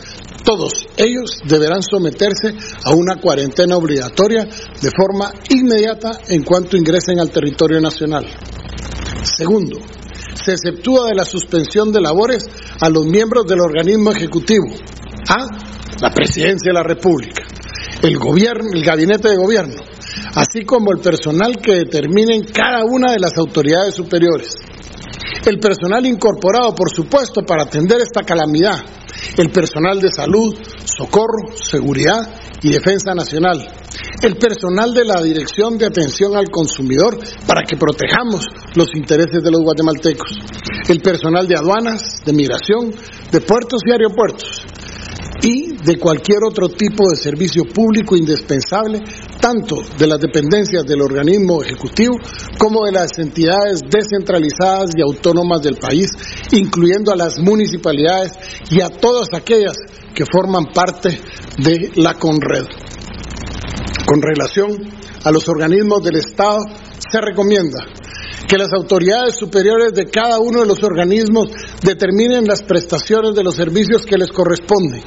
[0.45, 2.55] todos ellos deberán someterse
[2.85, 8.27] a una cuarentena obligatoria de forma inmediata en cuanto ingresen al territorio nacional.
[9.23, 9.79] Segundo,
[10.35, 12.45] se exceptúa de la suspensión de labores
[12.81, 14.67] a los miembros del organismo ejecutivo,
[15.29, 15.47] a
[16.01, 17.45] la presidencia de la República,
[18.03, 19.83] el gobierno, el gabinete de gobierno,
[20.35, 24.55] así como el personal que determinen cada una de las autoridades superiores.
[25.45, 28.79] El personal incorporado, por supuesto, para atender esta calamidad,
[29.37, 32.33] el personal de salud, socorro, seguridad
[32.63, 33.67] y defensa nacional,
[34.23, 39.51] el personal de la Dirección de Atención al Consumidor para que protejamos los intereses de
[39.51, 40.39] los guatemaltecos,
[40.89, 42.93] el personal de aduanas, de migración,
[43.33, 44.63] de puertos y aeropuertos.
[45.45, 49.01] Y de cualquier otro tipo de servicio público indispensable,
[49.43, 52.15] tanto de las dependencias del organismo ejecutivo
[52.59, 56.07] como de las entidades descentralizadas y autónomas del país,
[56.53, 58.33] incluyendo a las municipalidades
[58.71, 59.77] y a todas aquellas
[60.15, 61.21] que forman parte
[61.59, 62.67] de la CONRED.
[64.07, 64.79] Con relación
[65.25, 66.59] a los organismos del Estado,
[67.11, 67.85] se recomienda
[68.47, 71.51] que las autoridades superiores de cada uno de los organismos
[71.83, 75.03] determinen las prestaciones de los servicios que les corresponden,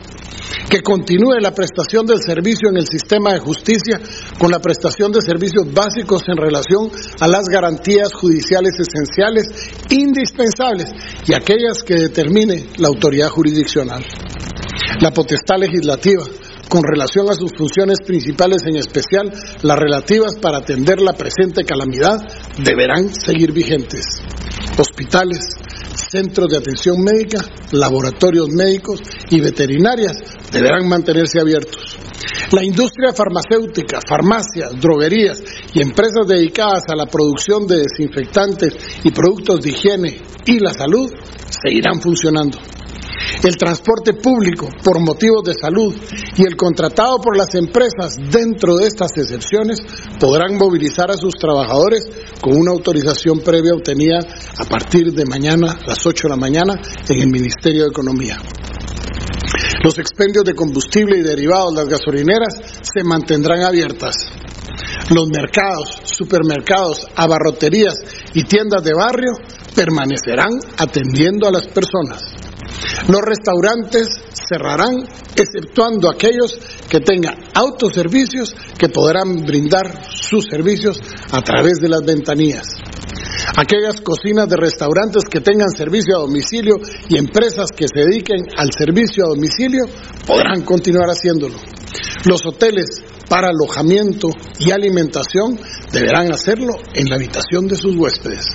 [0.70, 4.00] que continúe la prestación del servicio en el sistema de justicia
[4.38, 6.90] con la prestación de servicios básicos en relación
[7.20, 9.48] a las garantías judiciales esenciales
[9.90, 10.92] indispensables
[11.28, 14.04] y aquellas que determine la autoridad jurisdiccional.
[15.02, 16.24] La potestad legislativa
[16.70, 22.20] con relación a sus funciones principales, en especial las relativas para atender la presente calamidad,
[22.58, 24.22] deberán seguir vigentes.
[24.78, 25.40] Hospitales,
[25.96, 27.40] centros de atención médica,
[27.72, 30.14] laboratorios médicos y veterinarias
[30.52, 31.98] deberán mantenerse abiertos.
[32.52, 35.42] La industria farmacéutica, farmacias, droguerías
[35.74, 41.12] y empresas dedicadas a la producción de desinfectantes y productos de higiene y la salud
[41.50, 42.60] seguirán funcionando.
[43.44, 45.96] El transporte público por motivos de salud
[46.36, 49.80] y el contratado por las empresas dentro de estas excepciones
[50.20, 52.06] podrán movilizar a sus trabajadores
[52.42, 54.20] con una autorización previa obtenida
[54.58, 58.38] a partir de mañana, las 8 de la mañana, en el Ministerio de Economía.
[59.84, 64.16] Los expendios de combustible y derivados, las gasolineras, se mantendrán abiertas.
[65.14, 67.96] Los mercados, supermercados, abarroterías
[68.34, 69.34] y tiendas de barrio
[69.76, 72.24] permanecerán atendiendo a las personas.
[73.08, 74.08] Los restaurantes
[74.48, 76.58] cerrarán, exceptuando aquellos
[76.90, 81.00] que tengan autoservicios que podrán brindar sus servicios
[81.32, 82.68] a través de las ventanillas.
[83.58, 86.76] Aquellas cocinas de restaurantes que tengan servicio a domicilio
[87.10, 89.86] y empresas que se dediquen al servicio a domicilio
[90.26, 91.56] podrán continuar haciéndolo.
[92.26, 94.30] Los hoteles para alojamiento
[94.60, 95.60] y alimentación
[95.92, 98.46] deberán hacerlo en la habitación de sus huéspedes.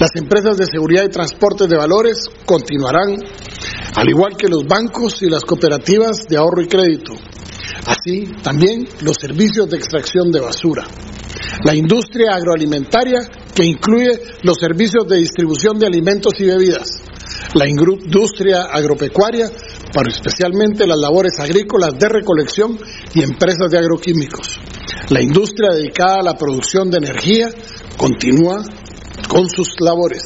[0.00, 3.22] Las empresas de seguridad y transporte de valores continuarán,
[3.94, 7.12] al igual que los bancos y las cooperativas de ahorro y crédito.
[7.86, 10.84] Así también los servicios de extracción de basura.
[11.64, 13.20] La industria agroalimentaria
[13.54, 17.02] que incluye los servicios de distribución de alimentos y bebidas.
[17.54, 19.50] La industria agropecuaria,
[19.92, 22.78] para especialmente las labores agrícolas de recolección
[23.14, 24.58] y empresas de agroquímicos.
[25.10, 27.48] La industria dedicada a la producción de energía
[27.96, 28.62] continúa
[29.28, 30.24] con sus labores.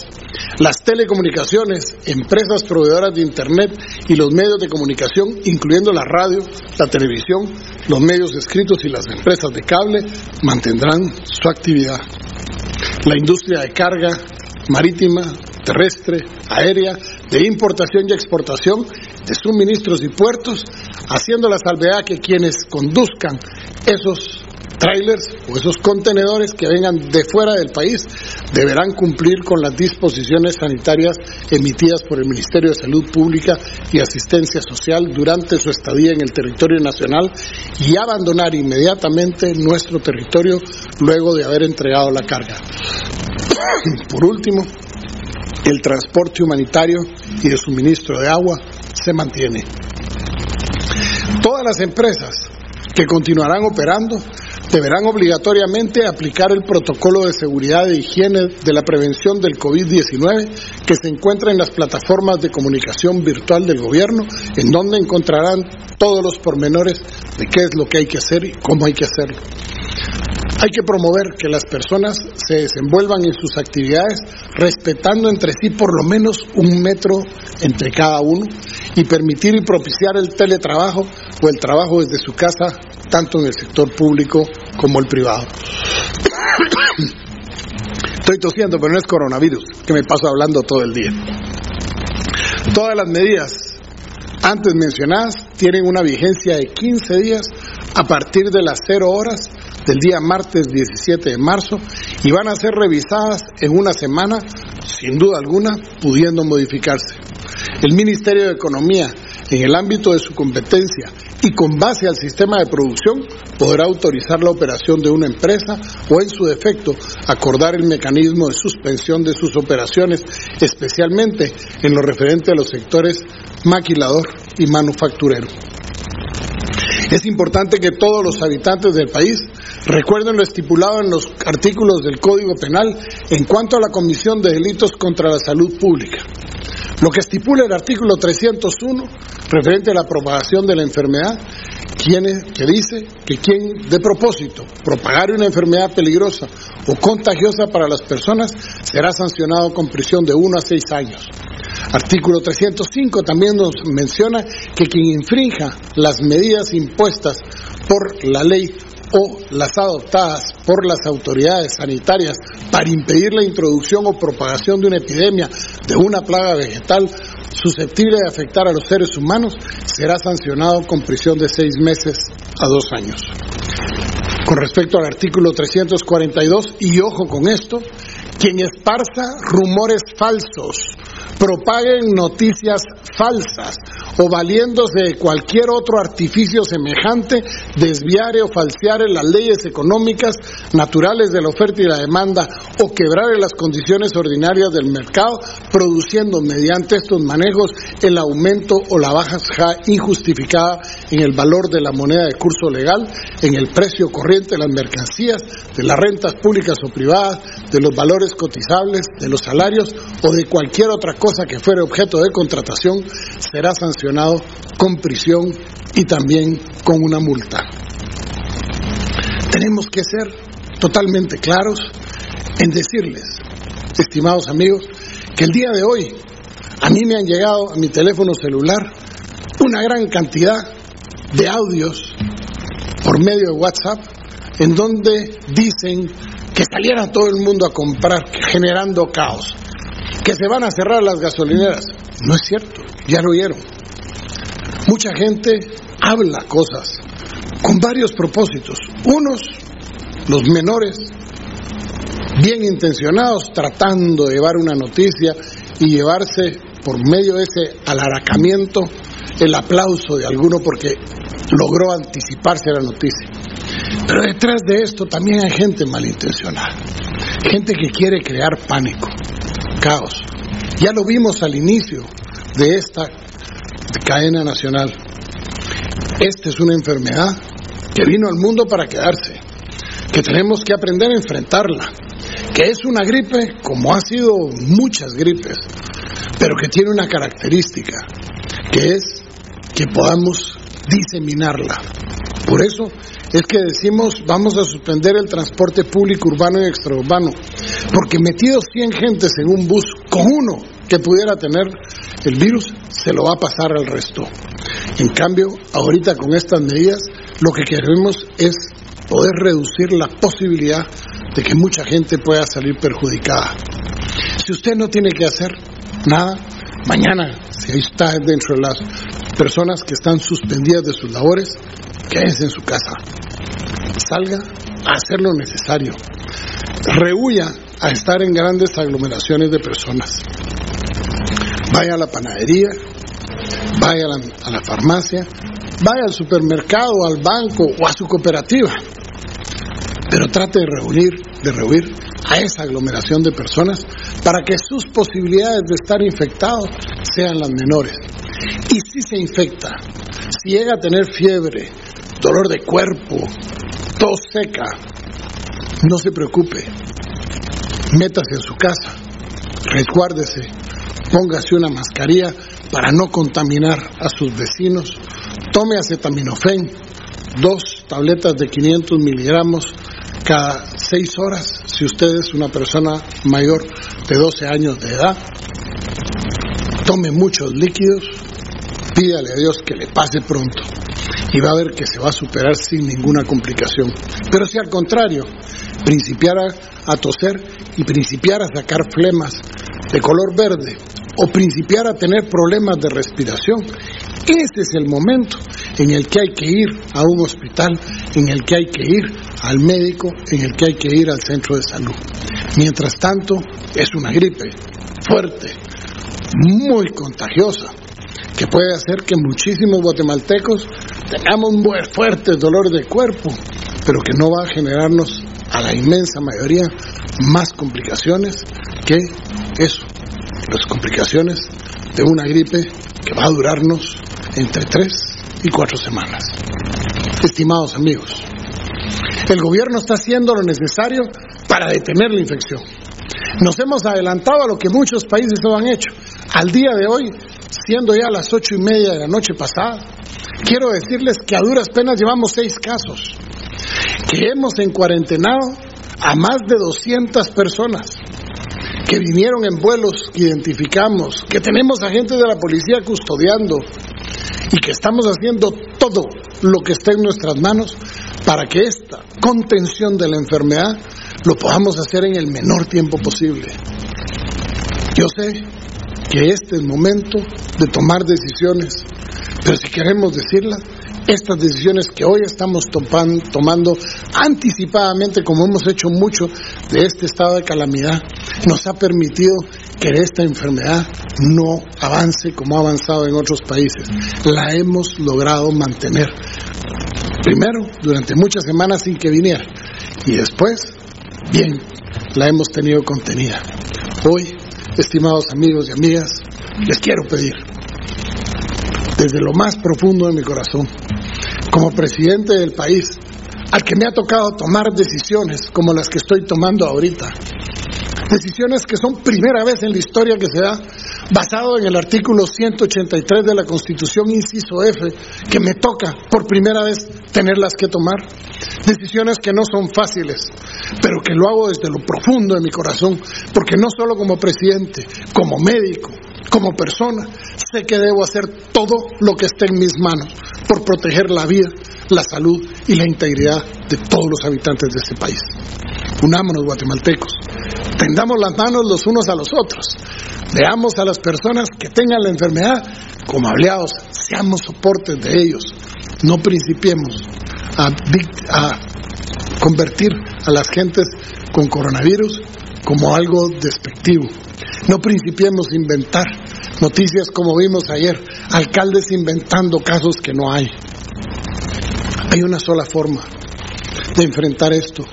[0.59, 3.79] Las telecomunicaciones, empresas proveedoras de Internet
[4.09, 6.39] y los medios de comunicación, incluyendo la radio,
[6.79, 7.53] la televisión,
[7.89, 10.05] los medios escritos y las empresas de cable,
[10.43, 12.01] mantendrán su actividad.
[13.05, 14.19] La industria de carga
[14.69, 15.23] marítima,
[15.65, 16.97] terrestre, aérea,
[17.31, 18.87] de importación y exportación
[19.27, 20.65] de suministros y puertos,
[21.09, 23.39] haciendo la salvedad que quienes conduzcan
[23.87, 24.47] esos
[24.79, 28.05] trailers o esos contenedores que vengan de fuera del país
[28.53, 31.17] deberán cumplir con las disposiciones sanitarias
[31.51, 33.59] emitidas por el Ministerio de Salud Pública
[33.93, 37.33] y Asistencia Social durante su estadía en el territorio nacional
[37.81, 40.59] y abandonar inmediatamente nuestro territorio
[41.01, 42.57] luego de haber entregado la carga.
[44.11, 44.65] Por último,
[45.65, 46.99] el transporte humanitario
[47.43, 48.59] y de suministro de agua
[49.03, 49.65] se mantiene.
[51.43, 52.49] Todas las empresas
[52.95, 54.19] que continuarán operando
[54.73, 60.49] deberán obligatoriamente aplicar el protocolo de seguridad e higiene de la prevención del COVID-19
[60.85, 64.27] que se encuentra en las plataformas de comunicación virtual del gobierno,
[64.57, 65.63] en donde encontrarán
[65.99, 67.01] todos los pormenores
[67.39, 69.39] de qué es lo que hay que hacer y cómo hay que hacerlo.
[70.59, 74.21] Hay que promover que las personas se desenvuelvan en sus actividades
[74.55, 77.21] respetando entre sí por lo menos un metro
[77.61, 78.47] entre cada uno
[78.95, 81.07] y permitir y propiciar el teletrabajo
[81.43, 82.75] o el trabajo desde su casa,
[83.11, 84.45] tanto en el sector público
[84.81, 85.47] como el privado.
[88.19, 91.11] Estoy tosiendo, pero no es coronavirus, que me paso hablando todo el día.
[92.75, 93.77] Todas las medidas
[94.43, 97.43] antes mencionadas tienen una vigencia de 15 días
[97.95, 99.51] a partir de las 0 horas
[99.85, 101.79] del día martes 17 de marzo
[102.25, 104.39] y van a ser revisadas en una semana,
[104.85, 107.17] sin duda alguna, pudiendo modificarse.
[107.83, 109.13] El Ministerio de Economía,
[109.51, 113.23] en el ámbito de su competencia y con base al sistema de producción,
[113.59, 116.95] podrá autorizar la operación de una empresa o, en su defecto,
[117.27, 120.23] acordar el mecanismo de suspensión de sus operaciones,
[120.61, 123.21] especialmente en lo referente a los sectores
[123.65, 124.27] maquilador
[124.59, 125.49] y manufacturero.
[127.11, 129.39] Es importante que todos los habitantes del país
[129.87, 132.99] recuerden lo estipulado en los artículos del Código Penal
[133.31, 136.19] en cuanto a la comisión de delitos contra la salud pública.
[137.01, 139.05] Lo que estipula el artículo 301
[139.51, 141.39] referente a la propagación de la enfermedad,
[141.97, 146.47] que dice que quien de propósito propagare una enfermedad peligrosa
[146.87, 148.53] o contagiosa para las personas
[148.83, 151.29] será sancionado con prisión de 1 a 6 años.
[151.93, 157.39] Artículo 305 también nos menciona que quien infrinja las medidas impuestas
[157.89, 158.75] por la ley
[159.13, 162.37] o las adoptadas por las autoridades sanitarias
[162.71, 165.49] para impedir la introducción o propagación de una epidemia
[165.87, 167.09] de una plaga vegetal
[167.55, 172.19] susceptible de afectar a los seres humanos será sancionado con prisión de seis meses
[172.61, 173.23] a dos años.
[174.45, 177.81] Con respecto al artículo 342, y ojo con esto,
[178.39, 180.97] quien esparza rumores falsos,
[181.39, 182.83] propaguen noticias
[183.17, 183.77] falsas
[184.19, 187.45] o valiéndose de cualquier otro artificio semejante,
[187.77, 190.37] desviare o falseare las leyes económicas
[190.73, 192.49] naturales de la oferta y la demanda
[192.83, 195.39] o quebrare las condiciones ordinarias del mercado,
[195.71, 199.39] produciendo mediante estos manejos el aumento o la baja
[199.87, 203.07] injustificada en el valor de la moneda de curso legal,
[203.43, 205.43] en el precio corriente de las mercancías,
[205.77, 207.39] de las rentas públicas o privadas,
[207.71, 212.23] de los valores cotizables, de los salarios o de cualquier otra cosa que fuere objeto
[212.23, 213.05] de contratación,
[213.39, 214.37] será sancionado
[214.79, 215.53] con prisión
[215.95, 217.65] y también con una multa.
[219.51, 220.33] Tenemos que ser
[220.79, 221.81] totalmente claros
[222.61, 223.25] en decirles,
[223.99, 224.87] estimados amigos,
[225.35, 226.15] que el día de hoy
[226.81, 228.93] a mí me han llegado a mi teléfono celular
[229.65, 230.63] una gran cantidad
[231.33, 232.15] de audios
[233.03, 233.99] por medio de WhatsApp
[234.59, 236.09] en donde dicen
[236.55, 239.55] que saliera todo el mundo a comprar, generando caos,
[240.27, 241.85] que se van a cerrar las gasolineras.
[242.27, 243.59] No es cierto, ya lo oyeron.
[244.89, 245.61] Mucha gente
[246.03, 246.99] habla cosas
[247.63, 248.77] con varios propósitos.
[249.05, 249.41] Unos,
[250.27, 250.99] los menores,
[252.43, 255.33] bien intencionados, tratando de llevar una noticia
[255.79, 258.81] y llevarse por medio de ese alaracamiento
[259.39, 260.95] el aplauso de alguno porque
[261.53, 263.31] logró anticiparse a la noticia.
[264.09, 266.75] Pero detrás de esto también hay gente malintencionada,
[267.49, 269.09] gente que quiere crear pánico,
[269.87, 270.21] caos.
[270.81, 272.03] Ya lo vimos al inicio
[272.57, 273.07] de esta
[274.05, 274.93] cadena nacional.
[276.19, 277.29] Esta es una enfermedad
[277.95, 279.39] que vino al mundo para quedarse,
[280.13, 281.89] que tenemos que aprender a enfrentarla,
[282.53, 285.59] que es una gripe como ha sido muchas gripes,
[286.39, 287.99] pero que tiene una característica,
[288.73, 289.23] que es
[289.73, 290.59] que podamos
[290.91, 291.79] diseminarla.
[292.47, 292.89] Por eso
[293.33, 297.31] es que decimos vamos a suspender el transporte público urbano y extraurbano,
[297.93, 300.59] porque metidos 100 gentes en un bus con uno
[300.89, 301.67] que pudiera tener
[302.25, 304.23] el virus, se lo va a pasar al resto.
[304.99, 307.01] En cambio, ahorita con estas medidas,
[307.41, 308.55] lo que queremos es
[309.09, 310.87] poder reducir la posibilidad
[311.35, 313.55] de que mucha gente pueda salir perjudicada.
[314.45, 315.51] Si usted no tiene que hacer
[316.07, 316.39] nada,
[316.87, 318.79] mañana, si ahí está dentro de las
[319.37, 321.51] personas que están suspendidas de sus labores,
[322.09, 322.93] quédese en su casa.
[324.09, 324.39] Salga
[324.85, 325.93] a hacer lo necesario.
[326.85, 327.47] Rehuya
[327.81, 330.19] a estar en grandes aglomeraciones de personas.
[331.73, 332.69] Vaya a la panadería,
[333.81, 334.05] vaya
[334.45, 335.27] a la, farmacia,
[335.83, 338.73] vaya al supermercado, al banco o a su cooperativa.
[340.09, 341.11] Pero trate de reunir,
[341.43, 341.95] de reunir
[342.29, 343.85] a esa aglomeración de personas
[344.25, 346.69] para que sus posibilidades de estar infectados
[347.15, 347.95] sean las menores.
[348.71, 349.71] Y si se infecta,
[350.43, 351.71] si llega a tener fiebre,
[352.27, 353.19] dolor de cuerpo,
[353.99, 354.65] tos seca,
[355.89, 356.65] no se preocupe,
[357.93, 358.97] métase en su casa,
[359.71, 360.41] resguárdese,
[361.13, 362.35] póngase una mascarilla
[362.73, 364.99] para no contaminar a sus vecinos,
[365.53, 366.69] tome acetaminofén,
[367.41, 369.73] dos tabletas de 500 miligramos
[370.25, 373.63] cada seis horas, si usted es una persona mayor
[374.09, 375.17] de 12 años de edad,
[376.85, 378.03] tome muchos líquidos,
[378.97, 380.76] pídale a Dios que le pase pronto
[381.33, 383.93] y va a ver que se va a superar sin ninguna complicación.
[384.31, 385.25] Pero si al contrario,
[385.85, 386.47] principiara
[386.87, 387.43] a toser
[387.77, 389.35] y principiara a sacar flemas
[389.93, 390.77] de color verde
[391.19, 393.63] o principiara a tener problemas de respiración,
[394.29, 395.39] ese es el momento
[395.79, 397.79] en el que hay que ir a un hospital,
[398.15, 399.05] en el que hay que ir
[399.43, 401.95] al médico, en el que hay que ir al centro de salud.
[402.57, 403.37] Mientras tanto,
[403.75, 404.51] es una gripe
[405.09, 405.53] fuerte,
[406.43, 407.73] muy contagiosa,
[408.37, 410.69] que puede hacer que muchísimos guatemaltecos
[411.11, 413.31] tengamos un fuerte dolor de cuerpo,
[413.85, 416.65] pero que no va a generarnos a la inmensa mayoría
[417.33, 418.45] más complicaciones
[418.85, 418.99] que
[419.59, 419.83] eso,
[420.53, 421.39] las complicaciones
[421.95, 422.63] de una gripe
[423.05, 423.97] que va a durarnos
[424.37, 426.25] entre tres y cuatro semanas.
[427.23, 428.23] Estimados amigos,
[429.29, 431.03] el gobierno está haciendo lo necesario
[431.49, 432.61] para detener la infección.
[433.41, 435.91] Nos hemos adelantado a lo que muchos países no han hecho.
[436.35, 437.11] Al día de hoy,
[437.67, 439.79] siendo ya las ocho y media de la noche pasada,
[440.45, 443.17] quiero decirles que a duras penas llevamos seis casos,
[444.11, 445.53] que hemos encuarentenado
[446.01, 447.91] a más de 200 personas,
[448.89, 453.59] que vinieron en vuelos que identificamos, que tenemos agentes de la policía custodiando
[454.53, 456.05] y que estamos haciendo todo
[456.43, 457.77] lo que está en nuestras manos
[458.25, 460.79] para que esta contención de la enfermedad
[461.25, 463.53] lo podamos hacer en el menor tiempo posible.
[464.97, 465.43] Yo sé
[466.17, 467.19] que este es el momento
[467.59, 468.73] de tomar decisiones,
[469.45, 470.61] pero si queremos decirlas,
[471.07, 473.77] estas decisiones que hoy estamos tomando
[474.15, 476.27] anticipadamente, como hemos hecho mucho
[476.71, 478.01] de este estado de calamidad,
[478.49, 479.35] nos ha permitido
[479.79, 480.87] que esta enfermedad
[481.21, 483.87] no avance como ha avanzado en otros países.
[484.25, 486.09] La hemos logrado mantener.
[487.23, 489.45] Primero, durante muchas semanas sin que viniera.
[490.07, 490.61] Y después,
[491.31, 491.61] bien,
[492.15, 493.43] la hemos tenido contenida.
[494.09, 494.36] Hoy,
[494.83, 496.11] estimados amigos y amigas,
[496.67, 497.35] les quiero pedir,
[498.99, 500.69] desde lo más profundo de mi corazón,
[501.51, 502.87] como presidente del país,
[503.53, 507.13] al que me ha tocado tomar decisiones como las que estoy tomando ahorita,
[508.11, 510.61] decisiones que son primera vez en la historia que se da,
[511.11, 514.89] basado en el artículo 183 de la Constitución, inciso F,
[515.31, 518.07] que me toca por primera vez tenerlas que tomar.
[518.67, 520.29] Decisiones que no son fáciles,
[520.83, 523.01] pero que lo hago desde lo profundo de mi corazón,
[523.33, 525.91] porque no solo como presidente, como médico,
[526.31, 530.09] como persona, sé que debo hacer todo lo que esté en mis manos
[530.49, 531.49] por proteger la vida,
[531.91, 535.21] la salud y la integridad de todos los habitantes de este país.
[536.03, 537.13] Unámonos guatemaltecos,
[537.79, 539.67] tendamos las manos los unos a los otros,
[540.35, 542.63] veamos a las personas que tengan la enfermedad
[543.07, 545.45] como aliados, seamos soportes de ellos,
[546.03, 547.03] no principiemos
[547.57, 547.69] a,
[548.31, 548.61] a
[549.41, 549.91] convertir
[550.25, 550.89] a las gentes
[551.33, 552.21] con coronavirus
[552.65, 554.05] como algo despectivo.
[554.69, 556.05] No principiemos a inventar
[556.61, 560.49] noticias como vimos ayer, alcaldes inventando casos que no hay.
[562.11, 563.03] Hay una sola forma
[563.97, 564.85] de enfrentar esto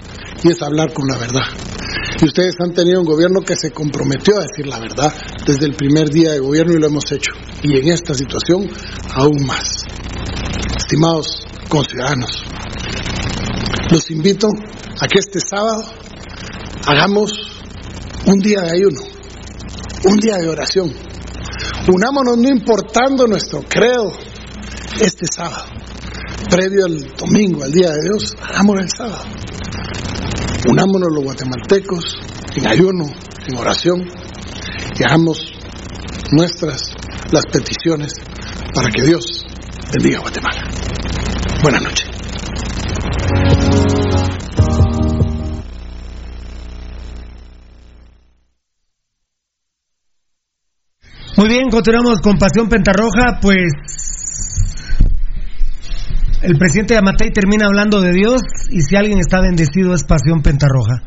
[0.43, 1.72] y es hablar con la verdad.
[2.21, 5.13] Y ustedes han tenido un gobierno que se comprometió a decir la verdad
[5.45, 7.33] desde el primer día de gobierno y lo hemos hecho.
[7.61, 8.69] Y en esta situación
[9.13, 9.83] aún más.
[10.77, 12.43] Estimados conciudadanos,
[13.89, 14.47] los invito
[14.99, 15.83] a que este sábado
[16.85, 17.31] hagamos
[18.25, 19.01] un día de ayuno,
[20.05, 20.93] un día de oración.
[21.87, 24.13] Unámonos no importando nuestro credo
[25.01, 25.65] este sábado,
[26.49, 29.25] previo al domingo, al día de Dios, hagámoslo el sábado.
[30.69, 32.17] Unámonos los guatemaltecos
[32.55, 33.05] en ayuno,
[33.47, 34.07] en oración,
[34.97, 35.39] y hagamos
[36.31, 36.93] nuestras
[37.31, 38.13] las peticiones
[38.73, 39.45] para que Dios
[39.91, 40.63] bendiga a Guatemala.
[41.61, 42.09] Buenas noches.
[51.35, 53.73] Muy bien, continuamos con Pasión Pentarroja, pues
[56.43, 61.01] el presidente Yamatei termina hablando de Dios y si alguien está bendecido es Pasión Pentarroja.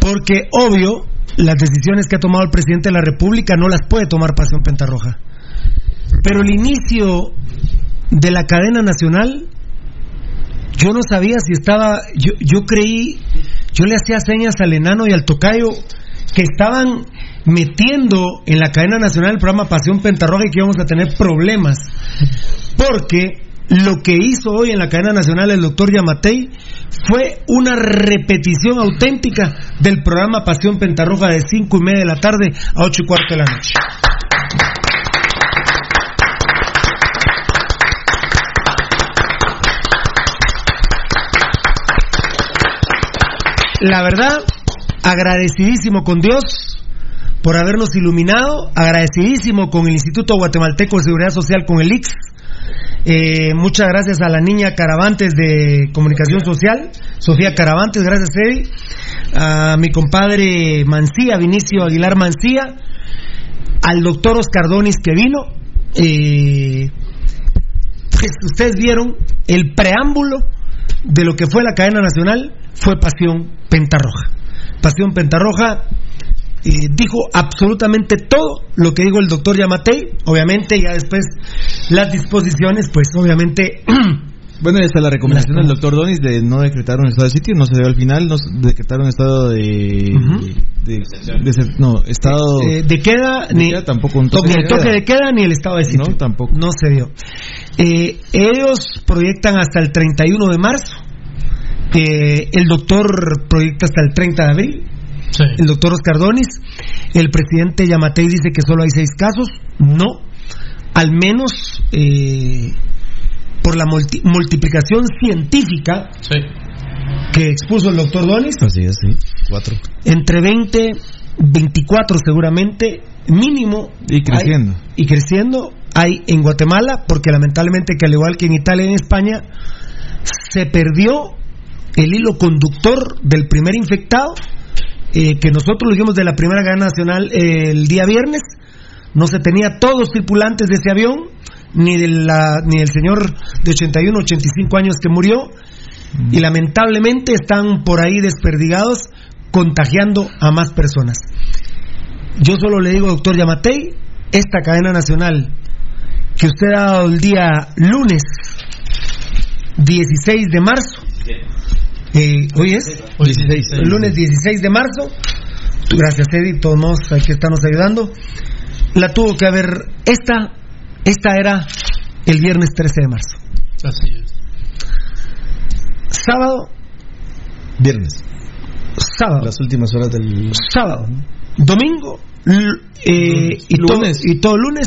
[0.00, 1.04] Porque obvio,
[1.36, 4.62] las decisiones que ha tomado el presidente de la República no las puede tomar Pasión
[4.62, 5.18] Pentarroja.
[6.22, 7.32] Pero el inicio
[8.10, 9.48] de la cadena nacional,
[10.76, 13.18] yo no sabía si estaba, yo, yo creí,
[13.72, 15.70] yo le hacía señas al enano y al tocayo
[16.34, 17.04] que estaban
[17.46, 21.78] metiendo en la cadena nacional el programa Pasión Pentarroja y que íbamos a tener problemas.
[22.76, 26.50] Porque lo que hizo hoy en la cadena nacional el doctor Yamatei
[27.08, 32.52] fue una repetición auténtica del programa Pasión Pentarroja de 5 y media de la tarde
[32.74, 33.74] a 8 y cuarto de la noche.
[43.80, 44.44] la verdad,
[45.02, 46.78] agradecidísimo con Dios
[47.42, 52.10] por habernos iluminado, agradecidísimo con el Instituto Guatemalteco de Seguridad Social, con el IX.
[53.04, 58.68] Eh, muchas gracias a la niña Caravantes de Comunicación Social, Sofía Caravantes, gracias Eddie,
[59.34, 62.76] a mi compadre Mancía, Vinicio Aguilar Mancía,
[63.82, 65.46] al doctor Oscar Donis que vino.
[65.94, 66.90] Eh,
[68.10, 70.38] pues ustedes vieron el preámbulo
[71.04, 74.30] de lo que fue la cadena nacional, fue Pasión Pentarroja.
[74.82, 75.84] Pasión Pentarroja
[76.64, 81.24] eh, dijo absolutamente todo lo que dijo el doctor Yamatei, obviamente ya después
[81.90, 83.82] las disposiciones, pues obviamente
[84.62, 87.54] Bueno, y hasta la recomendación del doctor Donis de no decretar un estado de sitio,
[87.56, 90.12] no se dio al final, no decretaron estado de,
[90.84, 90.98] de,
[91.42, 94.90] de ser- no, estado Eh, de queda de ni queda tampoco un ni el toque
[94.90, 96.10] de queda ni el estado de sitio.
[96.10, 96.52] No, tampoco.
[96.60, 97.10] No se dio.
[97.78, 100.92] Eh, ellos proyectan hasta el 31 de marzo.
[101.94, 103.06] Eh, el doctor
[103.48, 104.84] proyecta hasta el 30 de abril.
[105.58, 106.48] El doctor Oscar Donis.
[107.14, 109.48] El presidente Yamatei dice que solo hay seis casos.
[109.78, 110.06] No.
[110.94, 112.72] Al menos eh,
[113.62, 116.10] por la multi- multiplicación científica
[117.32, 118.56] que expuso el doctor Donis.
[118.60, 119.16] Así es, sí.
[119.48, 119.76] Cuatro.
[120.04, 120.90] Entre 20,
[121.38, 123.90] 24 seguramente, mínimo.
[124.08, 124.72] Y creciendo.
[124.72, 128.88] hay- y creciendo hay en Guatemala, porque lamentablemente que al igual que en Italia y
[128.88, 129.42] en España,
[130.50, 131.32] se perdió
[131.96, 134.34] el hilo conductor del primer infectado,
[135.14, 138.42] eh, que nosotros lo dijimos de la primera cadena nacional eh, el día viernes,
[139.14, 141.30] no se tenía todos los tripulantes de ese avión,
[141.74, 143.30] ni, de la, ni el señor
[143.62, 145.50] de 81, 85 años que murió,
[146.32, 149.08] y lamentablemente están por ahí desperdigados
[149.50, 151.18] contagiando a más personas.
[152.40, 153.94] Yo solo le digo, doctor Yamatei,
[154.32, 155.52] esta cadena nacional
[156.36, 158.22] que usted ha dado el día lunes
[159.76, 161.02] 16 de marzo,
[162.14, 163.72] eh, hoy es 16.
[163.72, 165.10] el lunes 16 de marzo,
[165.90, 168.12] gracias Eddie, todos modos hay que estarnos ayudando,
[168.94, 169.66] la tuvo que haber,
[170.04, 170.52] esta,
[171.04, 171.66] esta era
[172.26, 173.36] el viernes 13 de marzo.
[173.82, 174.34] Así es.
[176.08, 176.68] Sábado,
[177.78, 178.22] Viernes.
[179.18, 179.44] sábado.
[179.44, 180.52] Las últimas horas del.
[180.72, 181.06] sábado,
[181.56, 184.20] domingo eh, y, todo, Lunes.
[184.24, 184.86] y todo lunes.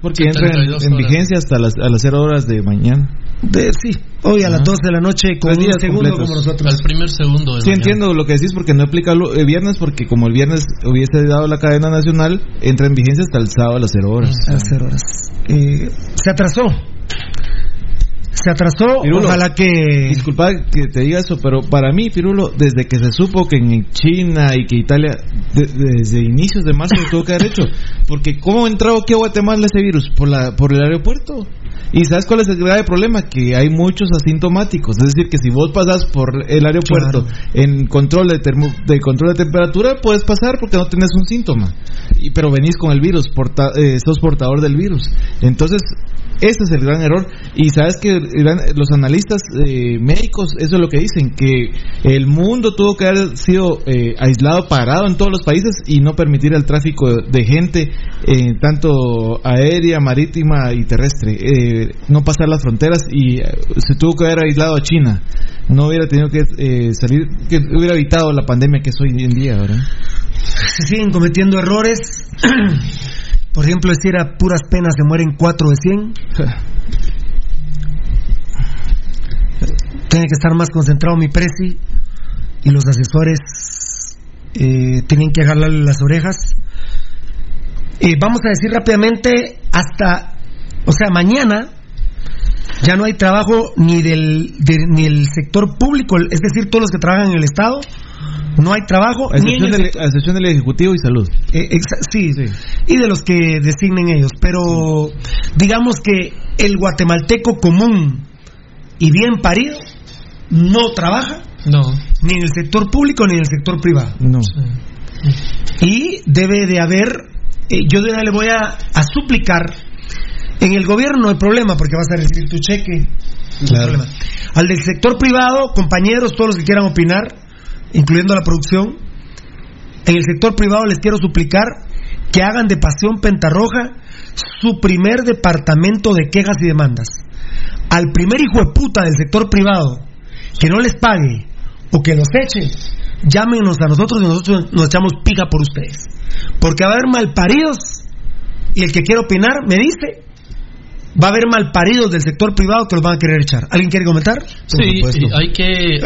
[0.00, 3.20] Porque entra en, 32 en vigencia hasta las, a las 0 horas de mañana.
[3.42, 3.90] De, sí,
[4.22, 4.70] hoy a las Ajá.
[4.70, 6.20] 12 de la noche con un segundo completos.
[6.20, 6.72] como nosotros.
[6.72, 7.82] Al primer segundo de Sí, mañana.
[7.82, 11.46] entiendo lo que decís porque no aplica el viernes porque como el viernes hubiese dado
[11.46, 14.34] la cadena nacional, entra en vigencia hasta el sábado a las 0 horas.
[14.48, 15.02] A las cero horas.
[15.48, 16.62] Eh, se atrasó.
[18.34, 19.02] Se atrasó.
[19.02, 20.08] Pirulo, Ojalá que.
[20.08, 23.88] Disculpa que te diga eso, pero para mí, Pirulo, desde que se supo que en
[23.90, 25.16] China y que Italia,
[25.54, 27.62] de- desde inicios de marzo tuvo que haber hecho,
[28.08, 30.10] porque ¿cómo ha entrado aquí a Guatemala ese virus?
[30.16, 31.46] Por, la, por el aeropuerto.
[31.92, 33.22] ¿Y sabes cuál es el grave problema?
[33.22, 34.96] Que hay muchos asintomáticos.
[34.98, 39.34] Es decir, que si vos pasas por el aeropuerto en control de, termo- de control
[39.34, 41.72] de temperatura, puedes pasar porque no tenés un síntoma.
[42.18, 45.08] Y, pero venís con el virus, porta- eh, sos portador del virus.
[45.40, 45.82] Entonces,
[46.40, 47.26] ese es el gran error.
[47.54, 48.18] Y sabes que
[48.74, 51.70] los analistas eh, médicos, eso es lo que dicen, que
[52.02, 56.14] el mundo tuvo que haber sido eh, aislado, parado en todos los países y no
[56.16, 57.92] permitir el tráfico de, de gente,
[58.26, 61.36] eh, tanto aérea, marítima y terrestre.
[62.08, 63.44] No pasar las fronteras y eh,
[63.76, 65.22] se tuvo que haber aislado a China.
[65.68, 69.30] No hubiera tenido que eh, salir, que hubiera evitado la pandemia que es hoy en
[69.30, 69.56] día.
[70.36, 72.28] Se siguen cometiendo errores.
[73.52, 76.12] Por ejemplo, decir a puras penas se mueren 4 de 100.
[80.08, 81.78] Tiene que estar más concentrado mi presi
[82.64, 83.38] y los asesores
[84.54, 86.36] eh, tienen que jalarle las orejas.
[88.00, 90.33] Eh, vamos a decir rápidamente, hasta,
[90.86, 91.68] o sea, mañana
[92.82, 96.90] ya no hay trabajo ni del de- ni el sector público, es decir, todos los
[96.90, 97.80] que trabajan en el Estado,
[98.56, 100.98] no hay trabajo A ni en excepción, el del, sector- a excepción del Ejecutivo y
[100.98, 101.28] Salud.
[101.52, 102.30] eh, exa- sí,
[102.86, 104.30] y de los que designen ellos.
[104.40, 105.08] Pero
[105.56, 108.26] digamos que el guatemalteco común
[108.98, 109.76] y bien parido
[110.50, 111.80] no trabaja No.
[112.22, 114.14] ni en el sector público ni en el sector privado.
[114.20, 114.38] No.
[115.80, 117.08] Y debe de haber,
[117.70, 119.74] eh, yo le voy a, a suplicar,
[120.60, 122.98] en el gobierno no hay problema porque vas a recibir tu cheque.
[123.00, 123.06] no
[123.60, 123.92] hay Claro.
[123.92, 124.12] problema.
[124.54, 127.24] Al del sector privado, compañeros, todos los que quieran opinar,
[127.92, 128.96] incluyendo la producción,
[130.06, 131.64] en el sector privado les quiero suplicar
[132.30, 133.92] que hagan de Pasión Pentarroja
[134.60, 137.06] su primer departamento de quejas y demandas.
[137.90, 140.00] Al primer hijo de puta del sector privado
[140.58, 141.46] que no les pague
[141.92, 142.70] o que los eche,
[143.24, 146.04] llámenos a nosotros y nosotros nos echamos pica por ustedes.
[146.60, 147.76] Porque va a haber malparidos
[148.74, 150.23] y el que quiera opinar me dice
[151.22, 153.66] va a haber malparidos del sector privado que los van a querer echar.
[153.70, 154.38] ¿Alguien quiere comentar?
[154.66, 155.00] Sí,
[155.34, 156.00] hay que, Eh,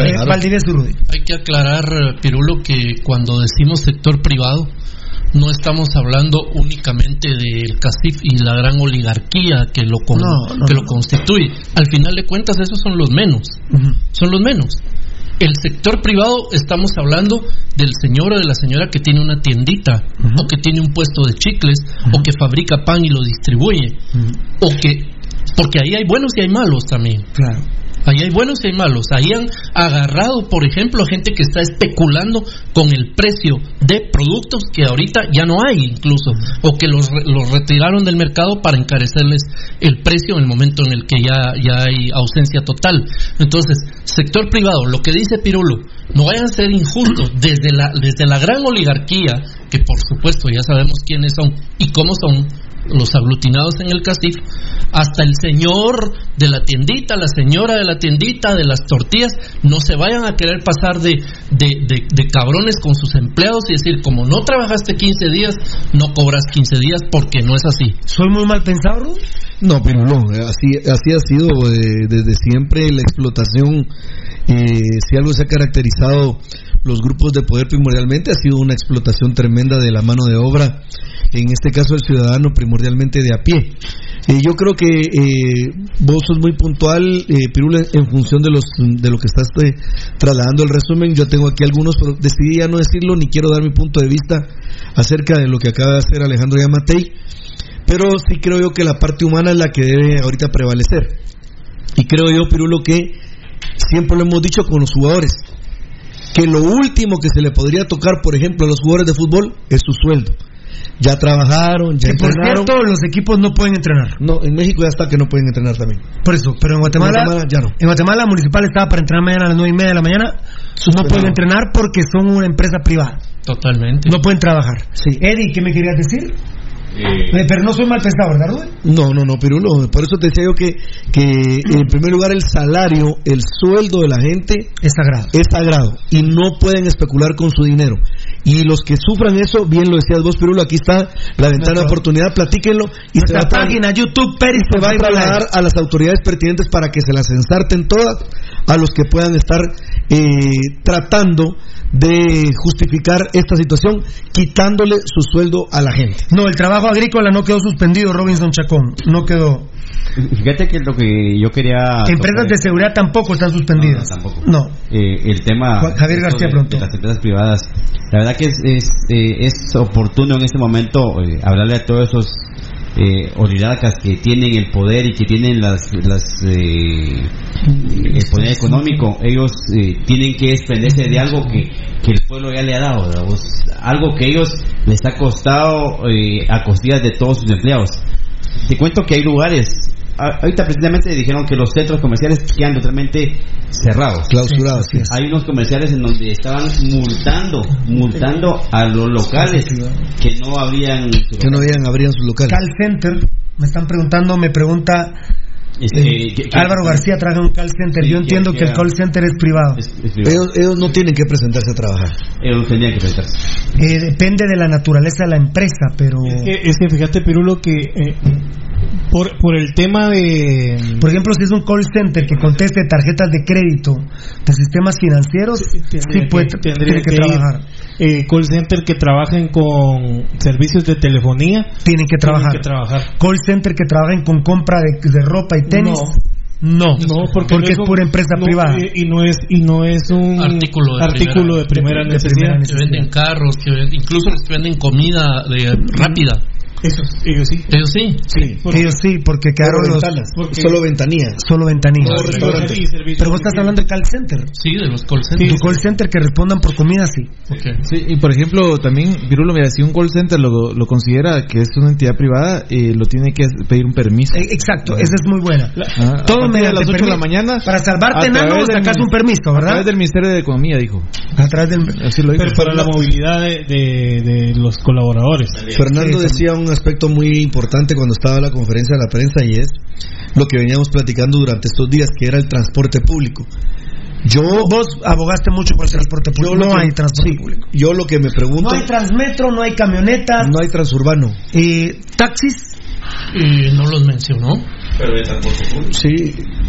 [0.73, 0.93] Rudy.
[1.09, 1.85] hay que aclarar,
[2.21, 4.69] Pirulo, que cuando decimos sector privado,
[5.35, 10.65] no estamos hablando únicamente del CACIF y la gran oligarquía que lo, con- No, no,
[10.67, 11.51] que lo constituye.
[11.75, 13.43] Al final de cuentas, esos son los menos.
[14.13, 14.75] Son los menos.
[15.41, 17.45] El sector privado, estamos hablando
[17.77, 20.03] del señor o de la señora que tiene una tiendita,
[20.37, 21.79] o que tiene un puesto de chicles,
[22.13, 23.97] o que fabrica pan y lo distribuye,
[24.61, 25.07] o que.
[25.57, 27.23] Porque ahí hay buenos y hay malos también.
[27.33, 27.61] Claro.
[28.07, 29.07] Ahí hay buenos y hay malos.
[29.11, 34.85] Ahí han agarrado, por ejemplo, gente que está especulando con el precio de productos que
[34.85, 39.43] ahorita ya no hay incluso, o que los, los retiraron del mercado para encarecerles
[39.81, 43.05] el precio en el momento en el que ya, ya hay ausencia total.
[43.39, 48.27] Entonces, sector privado, lo que dice Pirulo, no vayan a ser injustos desde la, desde
[48.27, 52.47] la gran oligarquía, que por supuesto ya sabemos quiénes son y cómo son,
[52.89, 54.37] los aglutinados en el CACIF,
[54.93, 59.81] hasta el señor de la tiendita, la señora de la tiendita, de las tortillas, no
[59.81, 61.17] se vayan a querer pasar de,
[61.51, 65.55] de, de- de cabrones con sus empleados y decir, como no trabajaste 15 días,
[65.93, 67.95] no cobras 15 días porque no es así.
[68.07, 69.21] ¿Soy muy mal pensado, Rudy?
[69.61, 73.87] No, pero no, así, así ha sido eh, desde siempre la explotación.
[74.47, 76.39] eh, si algo se ha caracterizado
[76.85, 80.83] los grupos de poder primordialmente, ha sido una explotación tremenda de la mano de obra,
[81.33, 83.73] en este caso el ciudadano primordialmente de a pie.
[84.29, 87.51] Eh, yo creo que eh, vos sos muy puntual, eh,
[87.93, 89.75] en función de, los, de lo que estás eh,
[90.19, 91.15] trasladando el resumen.
[91.15, 94.09] Yo tengo aquí algunos, pero decidí ya no decirlo ni quiero dar mi punto de
[94.09, 94.47] vista
[94.95, 97.13] acerca de lo que acaba de hacer Alejandro Yamatei
[97.89, 101.21] pero sí creo yo que la parte humana es la que debe ahorita prevalecer.
[101.97, 103.15] Y creo yo, Pirulo, que
[103.77, 105.33] siempre lo hemos dicho con los jugadores,
[106.35, 109.55] que lo último que se le podría tocar, por ejemplo, a los jugadores de fútbol
[109.71, 110.33] es su sueldo.
[111.01, 112.67] Ya trabajaron, ya Que por entrenaron.
[112.67, 114.17] cierto, los equipos no pueden entrenar.
[114.21, 116.01] No, en México ya está que no pueden entrenar también.
[116.25, 117.69] Por eso, pero en Guatemala, En Guatemala ya no.
[117.79, 120.25] en Guatemala Municipal estaba para entrenar mañana a las nueve y media de la mañana.
[120.97, 123.19] No pueden entrenar porque son una empresa privada.
[123.45, 124.09] Totalmente.
[124.11, 124.77] No pueden trabajar.
[125.21, 126.35] Eddie, ¿qué me querías decir?
[126.99, 128.71] Eh, pero no soy mal pensado, ¿verdad, Rubén?
[128.85, 129.89] No, no, no, Pirulo.
[129.91, 130.75] Por eso te decía yo que,
[131.13, 135.29] que en primer lugar el salario, el sueldo de la gente es sagrado.
[135.33, 135.93] Es sagrado.
[136.11, 137.95] Y no pueden especular con su dinero.
[138.45, 141.87] Y los que sufran eso, bien lo decías vos, Pirulo, aquí está la ventana de
[141.87, 142.87] oportunidad, platíquenlo.
[143.13, 145.77] Y se va, Nuestra a tra- página, YouTube, Peris, se va a trasladar a las
[145.77, 148.25] autoridades pertinentes para que se las ensarten todas
[148.69, 149.61] a los que puedan estar
[150.11, 150.19] eh,
[150.83, 151.57] tratando
[151.93, 156.25] de justificar esta situación, quitándole su sueldo a la gente.
[156.37, 158.95] No, el trabajo agrícola no quedó suspendido, Robinson Chacón.
[159.07, 159.69] No quedó.
[160.15, 162.03] Fíjate que lo que yo quería.
[162.09, 164.09] Empresas de seguridad tampoco están suspendidas.
[164.11, 164.43] No, tampoco.
[164.47, 164.67] No.
[164.91, 165.81] Eh, el tema.
[165.97, 166.77] Javier García de- pronto.
[166.77, 167.61] de las empresas privadas.
[168.13, 172.09] La verdad que es, es, eh, es oportuno en este momento eh, hablarle a todos
[172.09, 172.27] esos
[172.97, 177.23] eh, oligarcas que tienen el poder y que tienen las, las eh,
[177.67, 179.19] el poder económico.
[179.23, 181.71] Ellos eh, tienen que desprenderse de algo que,
[182.03, 183.11] que el pueblo ya le ha dado.
[183.81, 184.49] Algo que ellos
[184.87, 187.91] les ha costado eh, a costillas de todos sus empleados.
[188.69, 189.69] Te cuento que hay lugares.
[190.19, 193.37] Ahorita precisamente dijeron que los centros comerciales quedan totalmente
[193.71, 194.29] cerrados.
[194.29, 194.99] Clausurados, sí.
[195.13, 199.65] Hay unos comerciales en donde estaban multando, multando a los locales
[200.21, 201.11] que no habían.
[201.11, 202.51] Que no habían, abrían sus locales.
[202.53, 205.15] Call Center, me están preguntando, me pregunta
[205.81, 208.03] Este, eh, que- que- Álvaro García trabaja en un call center.
[208.03, 209.77] Sí, Yo entiendo que, que el call center es privado.
[210.17, 212.09] Ellos, ellos no tienen que presentarse a trabajar.
[212.43, 213.39] Ellos tendrían que presentarse.
[213.79, 216.19] Eh, depende de la naturaleza de la empresa, pero.
[216.27, 218.15] Es que, es que fíjate, Pirulo, que eh,
[219.19, 220.97] por, por el tema de.
[221.01, 225.61] Por ejemplo, si es un call center que conteste tarjetas de crédito de sistemas financieros,
[225.61, 227.61] sí Tendría puede, que- tiene que, trabajar.
[227.99, 231.67] Eh, call center que trabajen con servicios de telefonía.
[231.85, 232.53] Tienen que trabajar.
[232.53, 233.01] que trabajar.
[233.19, 235.99] Call center que trabajen con compra de, de ropa y tenis.
[236.61, 238.77] No, No, porque, no es un- pura empresa no, privada.
[238.79, 242.15] eh, Y no es y no es un Artículo de artículo de primera, de- de
[242.15, 242.59] necesidad.
[242.67, 246.35] Que venden carros, que incluso que venden comida de, rápida.
[246.83, 247.65] Eso, ellos sí.
[247.71, 248.17] Ellos sí.
[248.75, 250.03] Ellos sí, porque quedaron Solo los.
[250.03, 251.29] ventanas, porque- solo ventanía.
[251.49, 252.15] Solo ventanilla.
[253.19, 254.39] Pero vos estás hablando de call center.
[254.53, 255.61] Sí, de los call Tu centers.
[255.61, 257.23] call center que respondan por comida, sí.
[257.83, 261.61] Sí, y por ejemplo, también, Virulo, mira, si un call center lo, lo considera que
[261.63, 264.35] es una entidad privada, eh, lo tiene que pedir un permiso.
[264.37, 265.73] Eh, Exacto, esa es muy buena.
[265.99, 267.59] Ah, Todo a mediante las 8 de la mañana.
[267.65, 269.69] Para salvarte a nano del sacas un permiso, A ¿verdad?
[269.69, 271.03] través del Ministerio de Economía, dijo.
[271.37, 271.81] A través del.
[272.05, 272.45] Así lo dijo.
[272.45, 275.51] Pero para la movilidad de, de, de los colaboradores.
[275.77, 279.53] Fernando decía un aspecto muy importante cuando estaba en la conferencia de la prensa y
[279.61, 279.69] es
[280.35, 283.47] lo que veníamos platicando durante estos días, que era el transporte público.
[284.25, 286.57] Yo, Vos abogaste mucho por el transporte público.
[286.57, 287.69] No que- hay transporte sí, público.
[287.73, 291.31] yo lo que me pregunto, No hay transmetro, no hay camionetas, no hay transurbano.
[291.55, 292.77] eh, taxis.
[293.35, 294.55] Y no los mencionó.
[294.99, 295.93] Pero de transporte público.
[295.93, 296.15] Sí.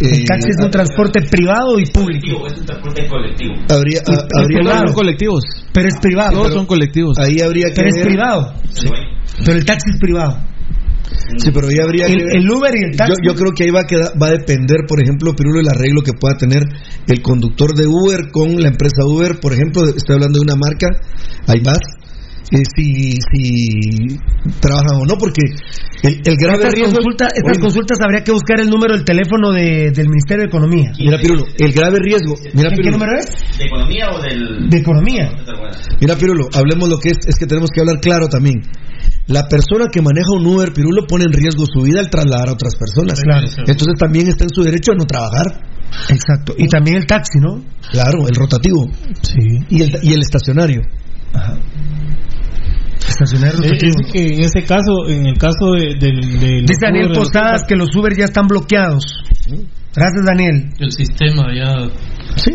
[0.02, 2.46] El taxi es un transporte privado y público.
[2.48, 3.54] Es un transporte colectivo.
[3.70, 4.86] Habría, Y- a- y habría privado.
[4.86, 5.44] que- colectivos.
[5.74, 6.32] Pero es privado.
[6.34, 7.18] Todos son colectivos.
[7.18, 8.54] Ahí habría que Pero es privado.
[9.46, 10.38] Pero el taxi es privado.
[11.38, 13.14] Sí, pero ahí habría El- que ver- el Uber y el taxi.
[13.24, 15.68] Yo, yo creo que ahí va a, quedar- va a depender, por ejemplo, Pirulo, el
[15.68, 16.62] arreglo que pueda tener
[17.08, 19.40] el conductor de Uber con la empresa Uber.
[19.40, 20.88] Por ejemplo, estoy hablando de una marca,
[21.48, 21.80] hay más.
[22.52, 24.18] Eh, si, si
[24.60, 25.42] trabajan o no, porque
[26.04, 26.96] el, el grave Estas, riesgo.
[26.96, 30.48] consulta- estas Oye, consultas habría que buscar el número del teléfono de- del Ministerio de
[30.50, 30.92] Economía.
[30.98, 32.36] Mira, Pirulo, el grave riesgo.
[32.54, 33.58] Mira, ¿Qué, qué Pirulo, número es?
[33.58, 34.70] ¿De economía o del.?
[34.70, 35.32] De economía.
[36.02, 38.62] Mira, Pirulo, hablemos lo que es, es que tenemos que hablar claro también.
[39.28, 42.54] La persona que maneja un Uber, Pirulo, pone en riesgo su vida al trasladar a
[42.54, 43.20] otras personas.
[43.22, 43.46] Claro.
[43.68, 45.46] Entonces también está en su derecho a no trabajar.
[46.10, 46.54] Exacto.
[46.58, 47.64] Y también el taxi, ¿no?
[47.92, 48.88] Claro, el rotativo.
[49.22, 49.38] Sí.
[49.70, 50.82] Y el, y el estacionario.
[53.08, 53.92] Estacionario Eh, rotativo.
[54.06, 57.76] es que en ese caso, en el caso de, del Dice Daniel Uber, Posadas que
[57.76, 59.04] los Uber ya están bloqueados.
[59.96, 60.70] Gracias, Daniel.
[60.80, 61.88] El sistema ya.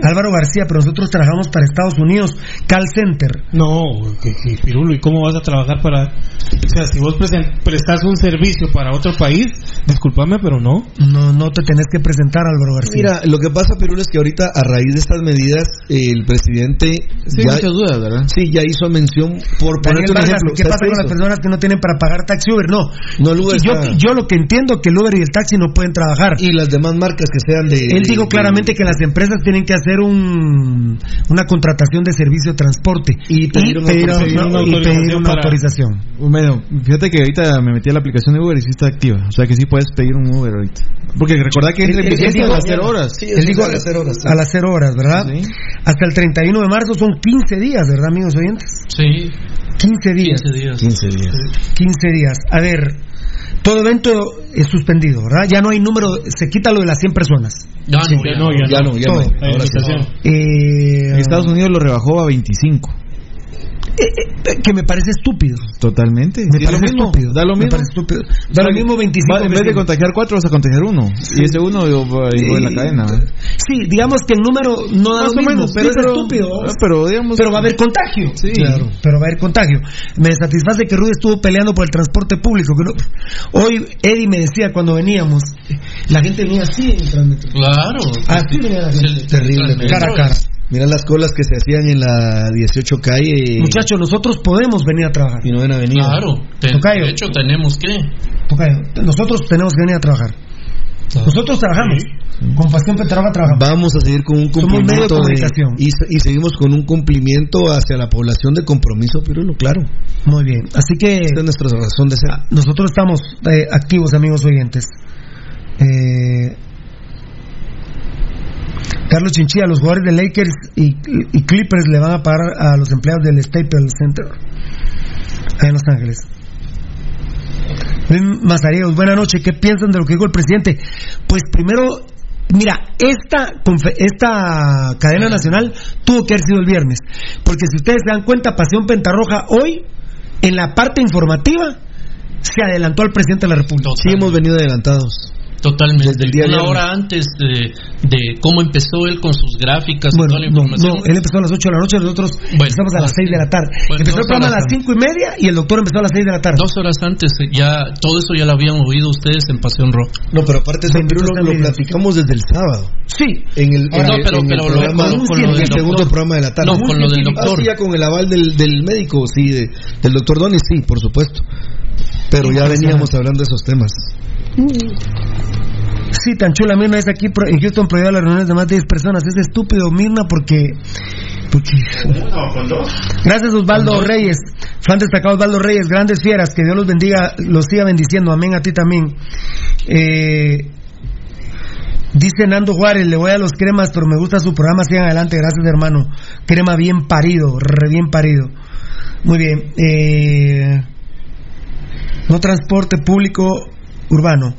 [0.02, 2.36] Álvaro García, pero nosotros trabajamos para Estados Unidos,
[2.66, 3.30] Call Center.
[3.52, 3.82] No,
[4.22, 6.04] que, que, Pirulo, ¿y cómo vas a trabajar para.?
[6.04, 9.46] O sea, si vos prestas un servicio para otro país,
[9.86, 10.86] discúlpame, pero no.
[10.98, 12.94] No, no te tenés que presentar, Álvaro García.
[12.96, 17.08] Mira, lo que pasa, Pirulo, es que ahorita, a raíz de estas medidas, el presidente.
[17.26, 18.22] Sí, hay muchas dudas, ¿verdad?
[18.34, 20.52] Sí, ya hizo mención, por ponerte un ejemplo.
[20.54, 22.66] ¿qué ¿sabes pasa con las personas que no tienen para pagar taxi Uber?
[22.70, 22.90] No.
[23.18, 25.56] No, el Uber yo, está- yo lo que entiendo que el Uber y el taxi
[25.56, 26.34] no pueden trabajar.
[26.38, 27.96] Y las demás marcas que sean de.
[27.96, 30.99] Él dijo de- claramente que las empresas tienen que hacer un,
[31.31, 34.49] una contratación de servicio de transporte y pedir una pedir autorización.
[34.49, 36.01] una- y pedir una para- autorización.
[36.18, 39.26] Bueno, fíjate que ahorita me metí a la aplicación de Uber y sí está activa.
[39.28, 40.83] O sea que sí puedes pedir un Uber ahorita.
[41.18, 43.12] Porque recordá que Él- entra en él- él vigencia a las 0 horas.
[43.18, 44.17] Sí, Él dijo a las cero horas.
[44.20, 44.28] sí.
[44.28, 45.26] a las cero horas, ¿verdad?
[45.84, 48.70] Hasta el 31 de marzo son 15 días, ¿verdad, amigos oyentes?
[48.89, 49.31] Sí,
[49.78, 50.40] 15 días.
[50.42, 50.80] 15 días.
[50.80, 51.34] 15 días.
[51.74, 52.38] 15 días.
[52.50, 52.96] A ver,
[53.62, 55.48] todo evento es suspendido, ¿verdad?
[55.48, 57.54] Ya no hay número, se quita lo de las 100 personas.
[57.86, 59.14] Ya no, Ya no, ya, Ya no, ya no.
[59.14, 59.30] Todo.
[59.40, 59.78] Hay Ahora sí.
[60.24, 63.03] Eh, En Estados Unidos lo rebajó a 25.
[63.98, 64.12] Eh,
[64.44, 65.56] eh, que me parece estúpido.
[65.78, 66.42] Totalmente.
[66.50, 67.06] Me es lo parece mismo.
[67.06, 67.32] estúpido.
[67.32, 67.70] Da lo Me mismo.
[67.70, 68.23] parece estúpido.
[68.52, 71.08] Da lo mismo 25 Va- en vez de contagiar 4 vas a contagiar uno.
[71.36, 73.06] Y ese uno va a ir en la Eh, cadena.
[73.66, 75.97] Sí, digamos que el número no da Más lo o mismo, menos, pero sí, es
[75.97, 76.48] pero- estúpido.
[76.66, 78.32] ah, pero digamos- Pero va a haber contagio.
[78.34, 78.52] Sí.
[78.52, 79.81] Claro, pero va a haber contagio.
[80.16, 82.74] Me satisface que Rudy estuvo peleando por el transporte público.
[82.76, 85.42] que no- Hoy Eddie me decía cuando veníamos,
[86.08, 87.39] la gente venía así en el.
[87.39, 88.00] Claro.
[88.28, 89.08] Así venía la gente.
[89.20, 89.86] Sí, Terrible.
[89.89, 90.34] Cara a cara.
[90.70, 93.60] Mira las colas que se hacían en la 18 calle.
[93.60, 95.41] Muchachos, nosotros podemos venir a trabajar.
[95.44, 95.99] Y no ven a venir.
[95.99, 96.34] Claro.
[96.59, 97.05] Te- Tocayo.
[97.05, 97.99] de hecho, tenemos que.
[98.49, 100.34] Tocayo, nosotros tenemos que venir a trabajar.
[101.15, 102.02] Nosotros trabajamos.
[102.57, 103.60] Con Pasión Petrova trabajamos.
[103.60, 104.78] Vamos a seguir con un Somos medio de
[105.09, 105.68] cumplimiento de- comunicación.
[105.78, 109.83] y, y seguimos con un cumplimiento hacia la población de compromiso, Pirulo, claro.
[110.26, 110.62] Muy bien.
[110.75, 112.31] Así que Esa es nuestra razón de ser.
[112.51, 114.84] nosotros estamos eh, activos, amigos oyentes.
[115.78, 116.57] Eh,
[119.08, 120.94] Carlos Chinchilla, los jugadores de Lakers y,
[121.44, 124.26] Clippers le van a pagar a los empleados del Staples Center
[125.62, 126.18] en Los Ángeles.
[128.42, 129.42] Mazariegos, buenas noches.
[129.42, 130.78] ¿Qué piensan de lo que dijo el presidente?
[131.26, 132.04] Pues primero,
[132.52, 133.52] mira, esta,
[133.96, 135.72] esta cadena nacional
[136.04, 136.98] tuvo que haber sido el viernes.
[137.42, 139.84] Porque si ustedes se dan cuenta, Pasión Pentarroja hoy,
[140.42, 141.78] en la parte informativa,
[142.40, 143.90] se adelantó al presidente de la República.
[144.02, 145.33] Sí, hemos venido adelantados.
[145.60, 146.05] Totalmente.
[146.12, 147.73] Desde el día Una hora antes de,
[148.05, 150.92] de cómo empezó él con sus gráficas y Bueno, toda la información.
[150.92, 153.16] no, él empezó a las 8 de la noche, nosotros Bueno, empezamos a las ah,
[153.16, 153.70] 6 de la tarde.
[153.89, 154.84] Bueno, empezó el programa a las antes.
[154.84, 156.57] 5 y media y el doctor empezó a las 6 de la tarde.
[156.60, 160.12] Dos horas antes, eh, ya todo eso ya lo habían oído ustedes en Pasión Rock.
[160.36, 161.57] No, pero aparte sea lo Dios.
[161.65, 162.91] platicamos desde el sábado.
[163.07, 163.24] Sí.
[163.57, 165.49] En el, Ahora, en no, el- pero- en el pero lo- programa, con- con lo
[165.49, 166.68] en del el segundo programa de la tarde.
[166.73, 167.57] No, con lo del Ah, doctor.
[167.58, 169.70] sí, ya con el aval del, del médico, sí, de-
[170.02, 171.41] del doctor Donis, sí, por supuesto.
[172.31, 173.89] Pero ya veníamos hablando de esos temas.
[174.57, 176.76] Sí, tan chula.
[176.76, 179.23] Mirna es aquí en Houston prohibido las reuniones de más de 10 personas.
[179.26, 180.70] Es estúpido, Mirna, porque.
[181.50, 181.73] porque...
[183.24, 184.36] Gracias, Osvaldo Reyes.
[184.81, 185.89] Fan destacado Osvaldo Reyes.
[185.89, 186.55] Grandes fieras.
[186.55, 188.33] Que Dios los bendiga, los siga bendiciendo.
[188.33, 189.16] Amén a ti también.
[189.86, 190.70] Eh,
[192.15, 195.36] Dice Nando Juárez, le voy a los cremas, pero me gusta su programa, sigan adelante,
[195.36, 196.07] gracias hermano.
[196.47, 198.50] Crema bien parido, re bien parido.
[199.24, 199.73] Muy bien.
[199.76, 200.81] Eh,
[202.28, 203.68] no transporte público
[204.10, 204.55] urbano.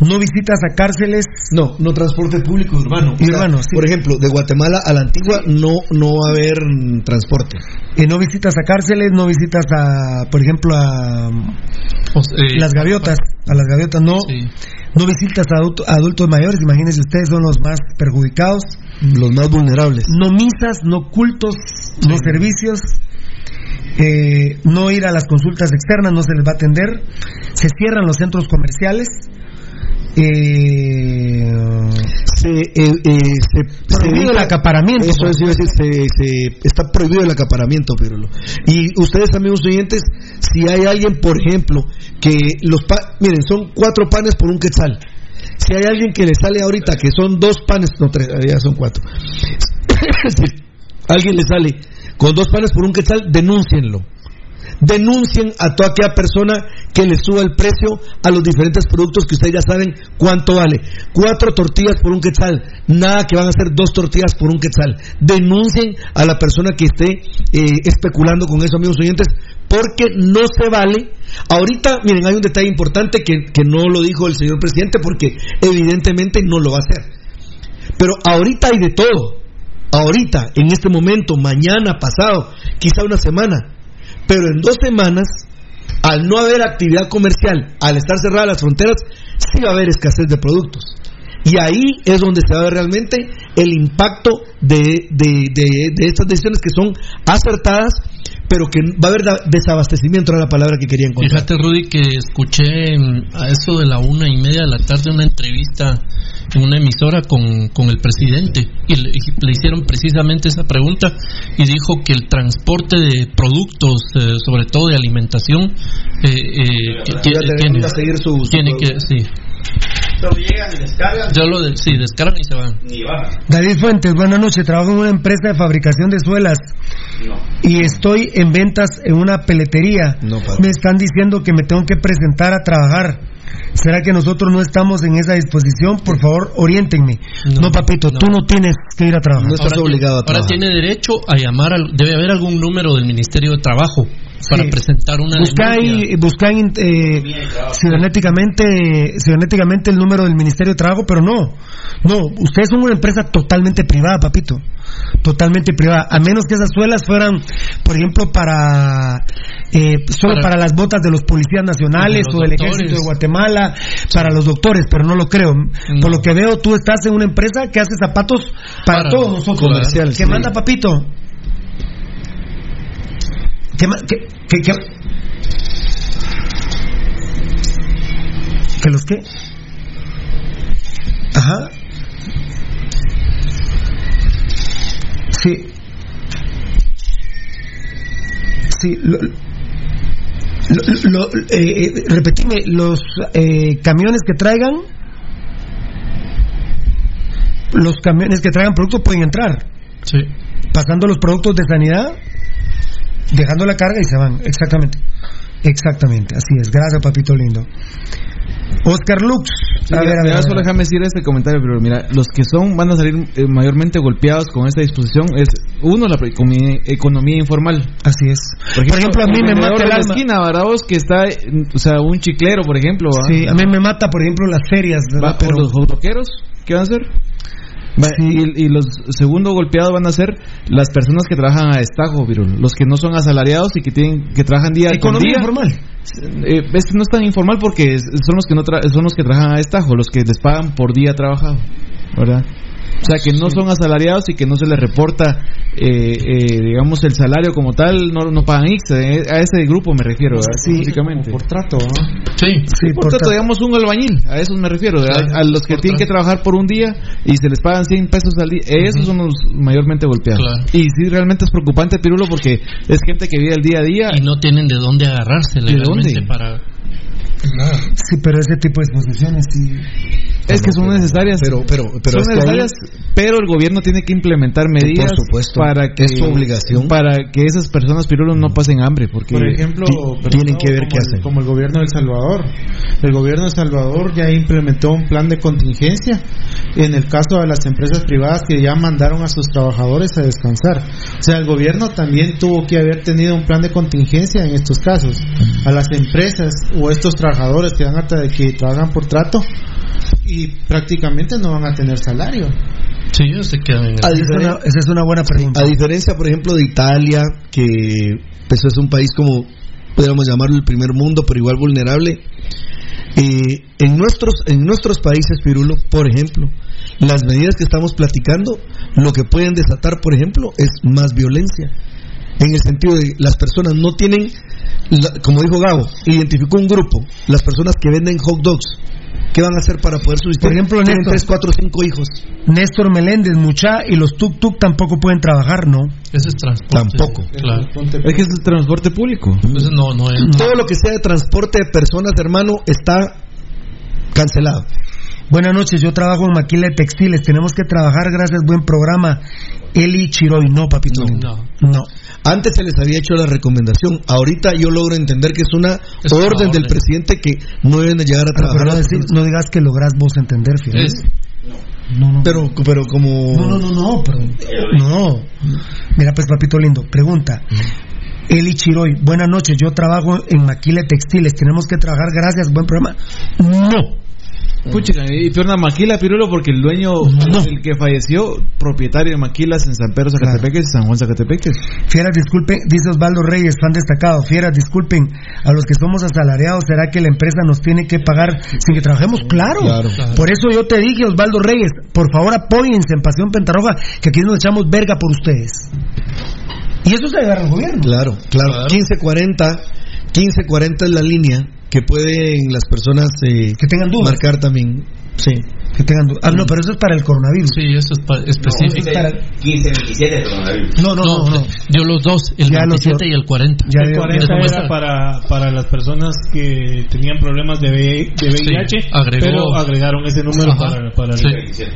[0.00, 1.26] No visitas a cárceles.
[1.52, 3.16] No, no transporte público urbano.
[3.18, 3.68] Y urbano, sí.
[3.74, 6.56] Por ejemplo, de Guatemala a la Antigua no, no va a haber
[7.04, 7.58] transporte.
[7.96, 13.18] Eh, no visitas a cárceles, no visitas a, por ejemplo, a eh, las gaviotas.
[13.46, 14.20] A las gaviotas no.
[14.26, 14.48] Sí.
[14.96, 18.62] No visitas a adulto- a adultos mayores, imagínense ustedes son los más perjudicados.
[19.02, 20.04] Los más vulnerables.
[20.08, 21.54] No misas, no cultos,
[22.08, 22.80] no servicios.
[23.98, 27.02] Eh, no ir a las consultas externas, no se les va a atender.
[27.54, 29.08] Se cierran los centros comerciales.
[30.16, 31.52] eh,
[32.36, 37.22] se, eh, eh, se, Prohibido el acaparamiento, Eso por es, decir, se, se- está prohibido
[37.22, 38.28] el acaparamiento, Pirulo.
[38.66, 40.00] Y ustedes, amigos oyentes,
[40.40, 41.82] si hay alguien, por ejemplo,
[42.20, 42.30] que
[42.62, 44.98] los pa- miren, son cuatro panes por un quetzal.
[45.58, 48.74] Si hay alguien que le sale ahorita que son dos panes, no tres, ya son
[48.74, 49.02] cuatro.
[50.28, 50.44] si
[51.08, 51.76] alguien le sale
[52.20, 54.04] con dos panes por un quetzal, denúncienlo.
[54.78, 56.52] Denuncien a toda aquella persona
[56.92, 60.80] que le suba el precio a los diferentes productos que ustedes ya saben cuánto vale.
[61.14, 65.00] Cuatro tortillas por un quetzal, nada que van a ser dos tortillas por un quetzal.
[65.18, 69.26] Denuncien a la persona que esté eh, especulando con eso, amigos oyentes,
[69.66, 71.16] porque no se vale.
[71.48, 75.38] Ahorita, miren, hay un detalle importante que, que no lo dijo el señor presidente porque
[75.62, 77.12] evidentemente no lo va a hacer.
[77.96, 79.40] Pero ahorita hay de todo.
[79.92, 83.56] Ahorita, en este momento, mañana, pasado, quizá una semana.
[84.26, 85.26] Pero en dos semanas,
[86.02, 88.96] al no haber actividad comercial, al estar cerradas las fronteras,
[89.38, 90.84] sí va a haber escasez de productos.
[91.44, 93.16] Y ahí es donde se va a ver realmente
[93.56, 96.92] el impacto de, de, de- de estas decisiones que son
[97.26, 97.94] acertadas,
[98.48, 101.40] pero que va a haber desabastecimiento, era la palabra que quería encontrar.
[101.40, 102.94] Fíjate, Rudy, que escuché
[103.34, 105.98] a eso de la una y media de la tarde una entrevista en
[106.58, 111.12] una emisora con, con el presidente y le, y le hicieron precisamente esa pregunta
[111.56, 115.62] y dijo que el transporte de productos, eh, sobre todo de alimentación,
[116.22, 119.26] eh, eh, que tiene, tiene- seguir su, tiene que, sí.
[121.34, 122.78] Yo lo de, sí, descargan y se van.
[123.48, 124.64] David Fuentes, buenas noches.
[124.66, 126.58] Trabajo en una empresa de fabricación de suelas
[127.62, 130.16] y estoy en ventas en una peletería.
[130.60, 133.29] me están diciendo que me tengo que presentar a trabajar.
[133.74, 135.98] ¿Será que nosotros no estamos en esa disposición?
[136.04, 137.18] Por favor, oriéntenme.
[137.60, 139.50] No, papito, tú no tienes que ir a trabajar.
[139.58, 143.58] ahora tiene, ahora tiene derecho a llamar, al, debe haber algún número del Ministerio de
[143.58, 144.06] Trabajo
[144.48, 146.06] para presentar una Busca denuncia.
[146.08, 147.22] ahí, busca ahí, eh,
[147.72, 151.54] cibernéticamente, cibernéticamente el número del Ministerio de Trabajo, pero no,
[152.04, 154.56] no, ustedes son una empresa totalmente privada, papito,
[155.22, 157.40] totalmente privada, a menos que esas suelas fueran,
[157.84, 159.18] por ejemplo, para,
[159.72, 162.76] eh, solo para, Para- las botas de los policías nacionales o del doctores.
[162.76, 163.74] ejército de Guatemala,
[164.12, 165.52] para los doctores, pero no lo creo.
[166.00, 168.50] Por lo que veo, tú estás en una empresa que hace zapatos
[168.86, 170.26] para, Para- todos nosotros, comercial, que sí.
[170.26, 171.06] manda papito.
[173.80, 174.72] ¿Qué, qué- qué-
[178.82, 179.14] ¿Que los qué?
[181.34, 181.68] Ajá.
[185.30, 185.66] Sí.
[188.80, 193.00] Sí, lo, lo- lo- eh, eh, repetime, los
[193.32, 194.74] eh, camiones que traigan,
[197.72, 199.64] los camiones que traigan productos pueden entrar.
[200.02, 200.18] Sí.
[200.72, 202.14] Pasando los productos de sanidad,
[203.32, 204.40] dejando la carga y se van.
[204.44, 204.98] Exactamente.
[205.62, 206.70] Exactamente, así es.
[206.70, 207.64] Gracias, papito lindo.
[208.84, 209.50] Oscar Lux.
[209.84, 210.42] Sí, A ver, a ver, a ver.
[210.42, 213.98] solo déjame decir este comentario, pero mira, los que son van a salir eh, mayormente
[213.98, 215.48] golpeados con esta disposición es
[215.82, 216.16] uno la
[216.86, 217.82] economía, informal.
[218.04, 218.38] Así es.
[218.74, 220.82] Por ejemplo, a mí me mata la esquina, ¿verdad vos?
[220.86, 221.24] Que está,
[221.74, 223.10] o sea, un chiclero, por ejemplo.
[223.10, 223.26] ¿va?
[223.28, 225.02] Sí, a mí me mata, por ejemplo, las ferias.
[225.12, 225.34] ¿verdad?
[225.34, 226.28] Va, Pero- los hotdoqueros,
[226.64, 227.00] ¿qué van a hacer?
[227.98, 230.36] Va, y, y los segundo golpeados van a ser
[230.68, 234.32] las personas que trabajan a destajo, Virul, los que no son asalariados y que tienen
[234.34, 235.38] que trabajan día con Economía día.
[235.40, 235.80] informal.
[236.46, 239.22] Eh, es- no es tan informal porque son los que no tra- son los que
[239.24, 241.56] trabajan a destajo, los que les pagan por día trabajado,
[242.16, 242.44] ¿verdad?
[243.00, 245.40] O sea, que no son asalariados y que no se les reporta,
[245.76, 248.90] eh, eh, digamos, el salario como tal, no, no pagan X.
[248.90, 250.78] eh, a ese grupo me refiero, ¿verdad?
[250.78, 251.30] básicamente.
[251.30, 252.20] Por trato, ¿no?
[252.36, 252.92] Sí.
[252.94, 255.22] por, tanto, digamos, un albañil, a esos me refiero, ¿verdad?
[255.34, 256.94] a los que tienen que trabajar por un día
[257.24, 260.40] y se les pagan 100 pesos al día, esos son los mayormente golpeados.
[260.40, 260.64] Claro.
[260.72, 264.10] Y sí, realmente es preocupante, Pirulo, porque es gente que vive el día a día.
[264.16, 266.10] Y no tienen de dónde agarrarse ¿De dónde?
[266.26, 266.60] para...
[267.42, 269.72] Sí, pero ese tipo de exposiciones sí.
[270.48, 271.38] Es que son necesarias.
[271.42, 272.72] Pero, pero, pero son necesarias,
[273.14, 275.60] pero el gobierno tiene que implementar medidas Por supuesto.
[275.60, 276.88] para que Es su obligación.
[276.88, 279.86] para que esas personas pirulos no pasen hambre, porque Por ejemplo,
[280.28, 281.22] tienen que ver qué el- hacen.
[281.22, 282.44] Como el gobierno de El Salvador.
[283.02, 286.20] El gobierno de El Salvador ya implementó un plan de contingencia
[286.76, 290.78] en el caso de las empresas privadas que ya mandaron a sus trabajadores a descansar.
[290.78, 294.78] O sea, el gobierno también tuvo que haber tenido un plan de contingencia en estos
[294.80, 295.16] casos.
[295.64, 297.29] A las empresas o estos trabajadores
[297.76, 299.40] que, van a tra- que trabajan por trato
[300.24, 302.48] y prácticamente no van a tener salario.
[303.12, 304.04] Sí, ellos se quedan en el...
[304.04, 305.60] A diferen- esa es una buena pregunta.
[305.60, 307.64] A diferencia, por ejemplo, de Italia, que
[308.48, 309.46] pues, es un país como,
[309.96, 312.20] podríamos llamarlo el primer mundo, pero igual vulnerable,
[313.16, 316.48] eh, en, nuestros, en nuestros países, Pirulo, por ejemplo,
[317.00, 318.58] las medidas que estamos platicando,
[318.96, 321.70] lo que pueden desatar, por ejemplo, es más violencia.
[322.40, 324.28] En el sentido de las personas no tienen,
[324.90, 328.78] la- como dijo Gabo, identificó un grupo, las personas que venden hot dogs,
[329.32, 330.42] ¿Qué van a hacer para poder subsistir?
[330.42, 331.12] Por ejemplo, Tienen Néstor.
[331.12, 332.08] tres, cuatro, cinco hijos.
[332.48, 335.86] Néstor Meléndez, Mucha y los tuk tuk tampoco pueden trabajar, ¿no?
[336.12, 336.98] Ese es transporte.
[336.98, 337.22] Tampoco.
[337.30, 337.62] Claro.
[337.62, 339.30] Es que es el transporte público.
[339.30, 340.36] Entonces no, no es.
[340.36, 342.98] Todo lo que sea de transporte de personas, hermano, está
[344.14, 344.64] cancelado.
[345.30, 347.22] Buenas noches, yo trabajo en Maquila de Textiles.
[347.22, 349.20] Tenemos que trabajar, gracias, buen programa.
[349.74, 351.04] Eli Chiroy, no, papito.
[351.06, 351.44] No.
[351.60, 351.82] No.
[352.24, 354.00] Antes se les había hecho la recomendación.
[354.06, 357.32] Ahorita yo logro entender que es una Es una orden del presidente que
[357.62, 358.66] no deben de llegar a pero trabajar.
[358.66, 360.84] no, decir- no digas que lográs vos entender, fíjate.
[360.84, 361.04] Es-
[361.98, 362.22] No, no.
[362.22, 363.32] Pero, pero como...
[363.34, 364.18] No, no, no, no, pero.
[364.78, 365.22] No.
[365.96, 367.42] Mira, pues, papito lindo, pregunta.
[368.28, 371.34] Eli Chiroy, buenas noches, yo trabajo en Maquila de Textiles.
[371.34, 372.94] Tenemos que trabajar, gracias, buen programa.
[373.40, 373.98] No.
[374.68, 379.66] Pucha, y peor una maquila, Pirulo, porque el dueño, el que falleció, propietario de maquilas
[379.66, 381.56] en San Pedro Zacatepeques y San Juan Zacatepeques.
[381.88, 384.20] Fieras, disculpen, dice Osvaldo Reyes, fan destacado.
[384.22, 385.08] Fieras, disculpen,
[385.44, 388.82] a los que somos asalariados, ¿será que la empresa nos tiene que pagar sin que
[388.82, 389.20] trabajemos?
[389.28, 389.60] Claro.
[389.60, 389.88] Claro.
[390.14, 394.20] Por eso yo te dije, Osvaldo Reyes, por favor apóyense en Pasión Pentarroja, que aquí
[394.20, 395.70] nos echamos verga por ustedes.
[396.84, 397.80] Y eso se agarra el gobierno.
[397.82, 398.66] Claro, claro.
[398.70, 399.46] 1540,
[400.14, 404.10] 1540 es la línea que pueden las personas eh, Que tengan dudas.
[404.12, 404.84] marcar también.
[405.16, 405.32] Sí.
[405.76, 407.50] Que tengan du- Ah, no, pero eso es para el coronavirus.
[407.54, 408.90] Sí, eso es pa- específico.
[408.92, 410.82] Para- 15, 27 de coronavirus.
[410.82, 411.46] No, no, no, no.
[411.68, 413.64] Yo los dos, el Ya los 27 y el 40.
[413.68, 414.00] Ya El veo.
[414.00, 414.68] 40 Eso era muestra.
[414.68, 420.52] para, para las personas que tenían problemas de, VIH, Sí, agregó- pero agregaron ese número
[420.52, 420.64] Ajá.
[420.74, 421.28] para, para Sí,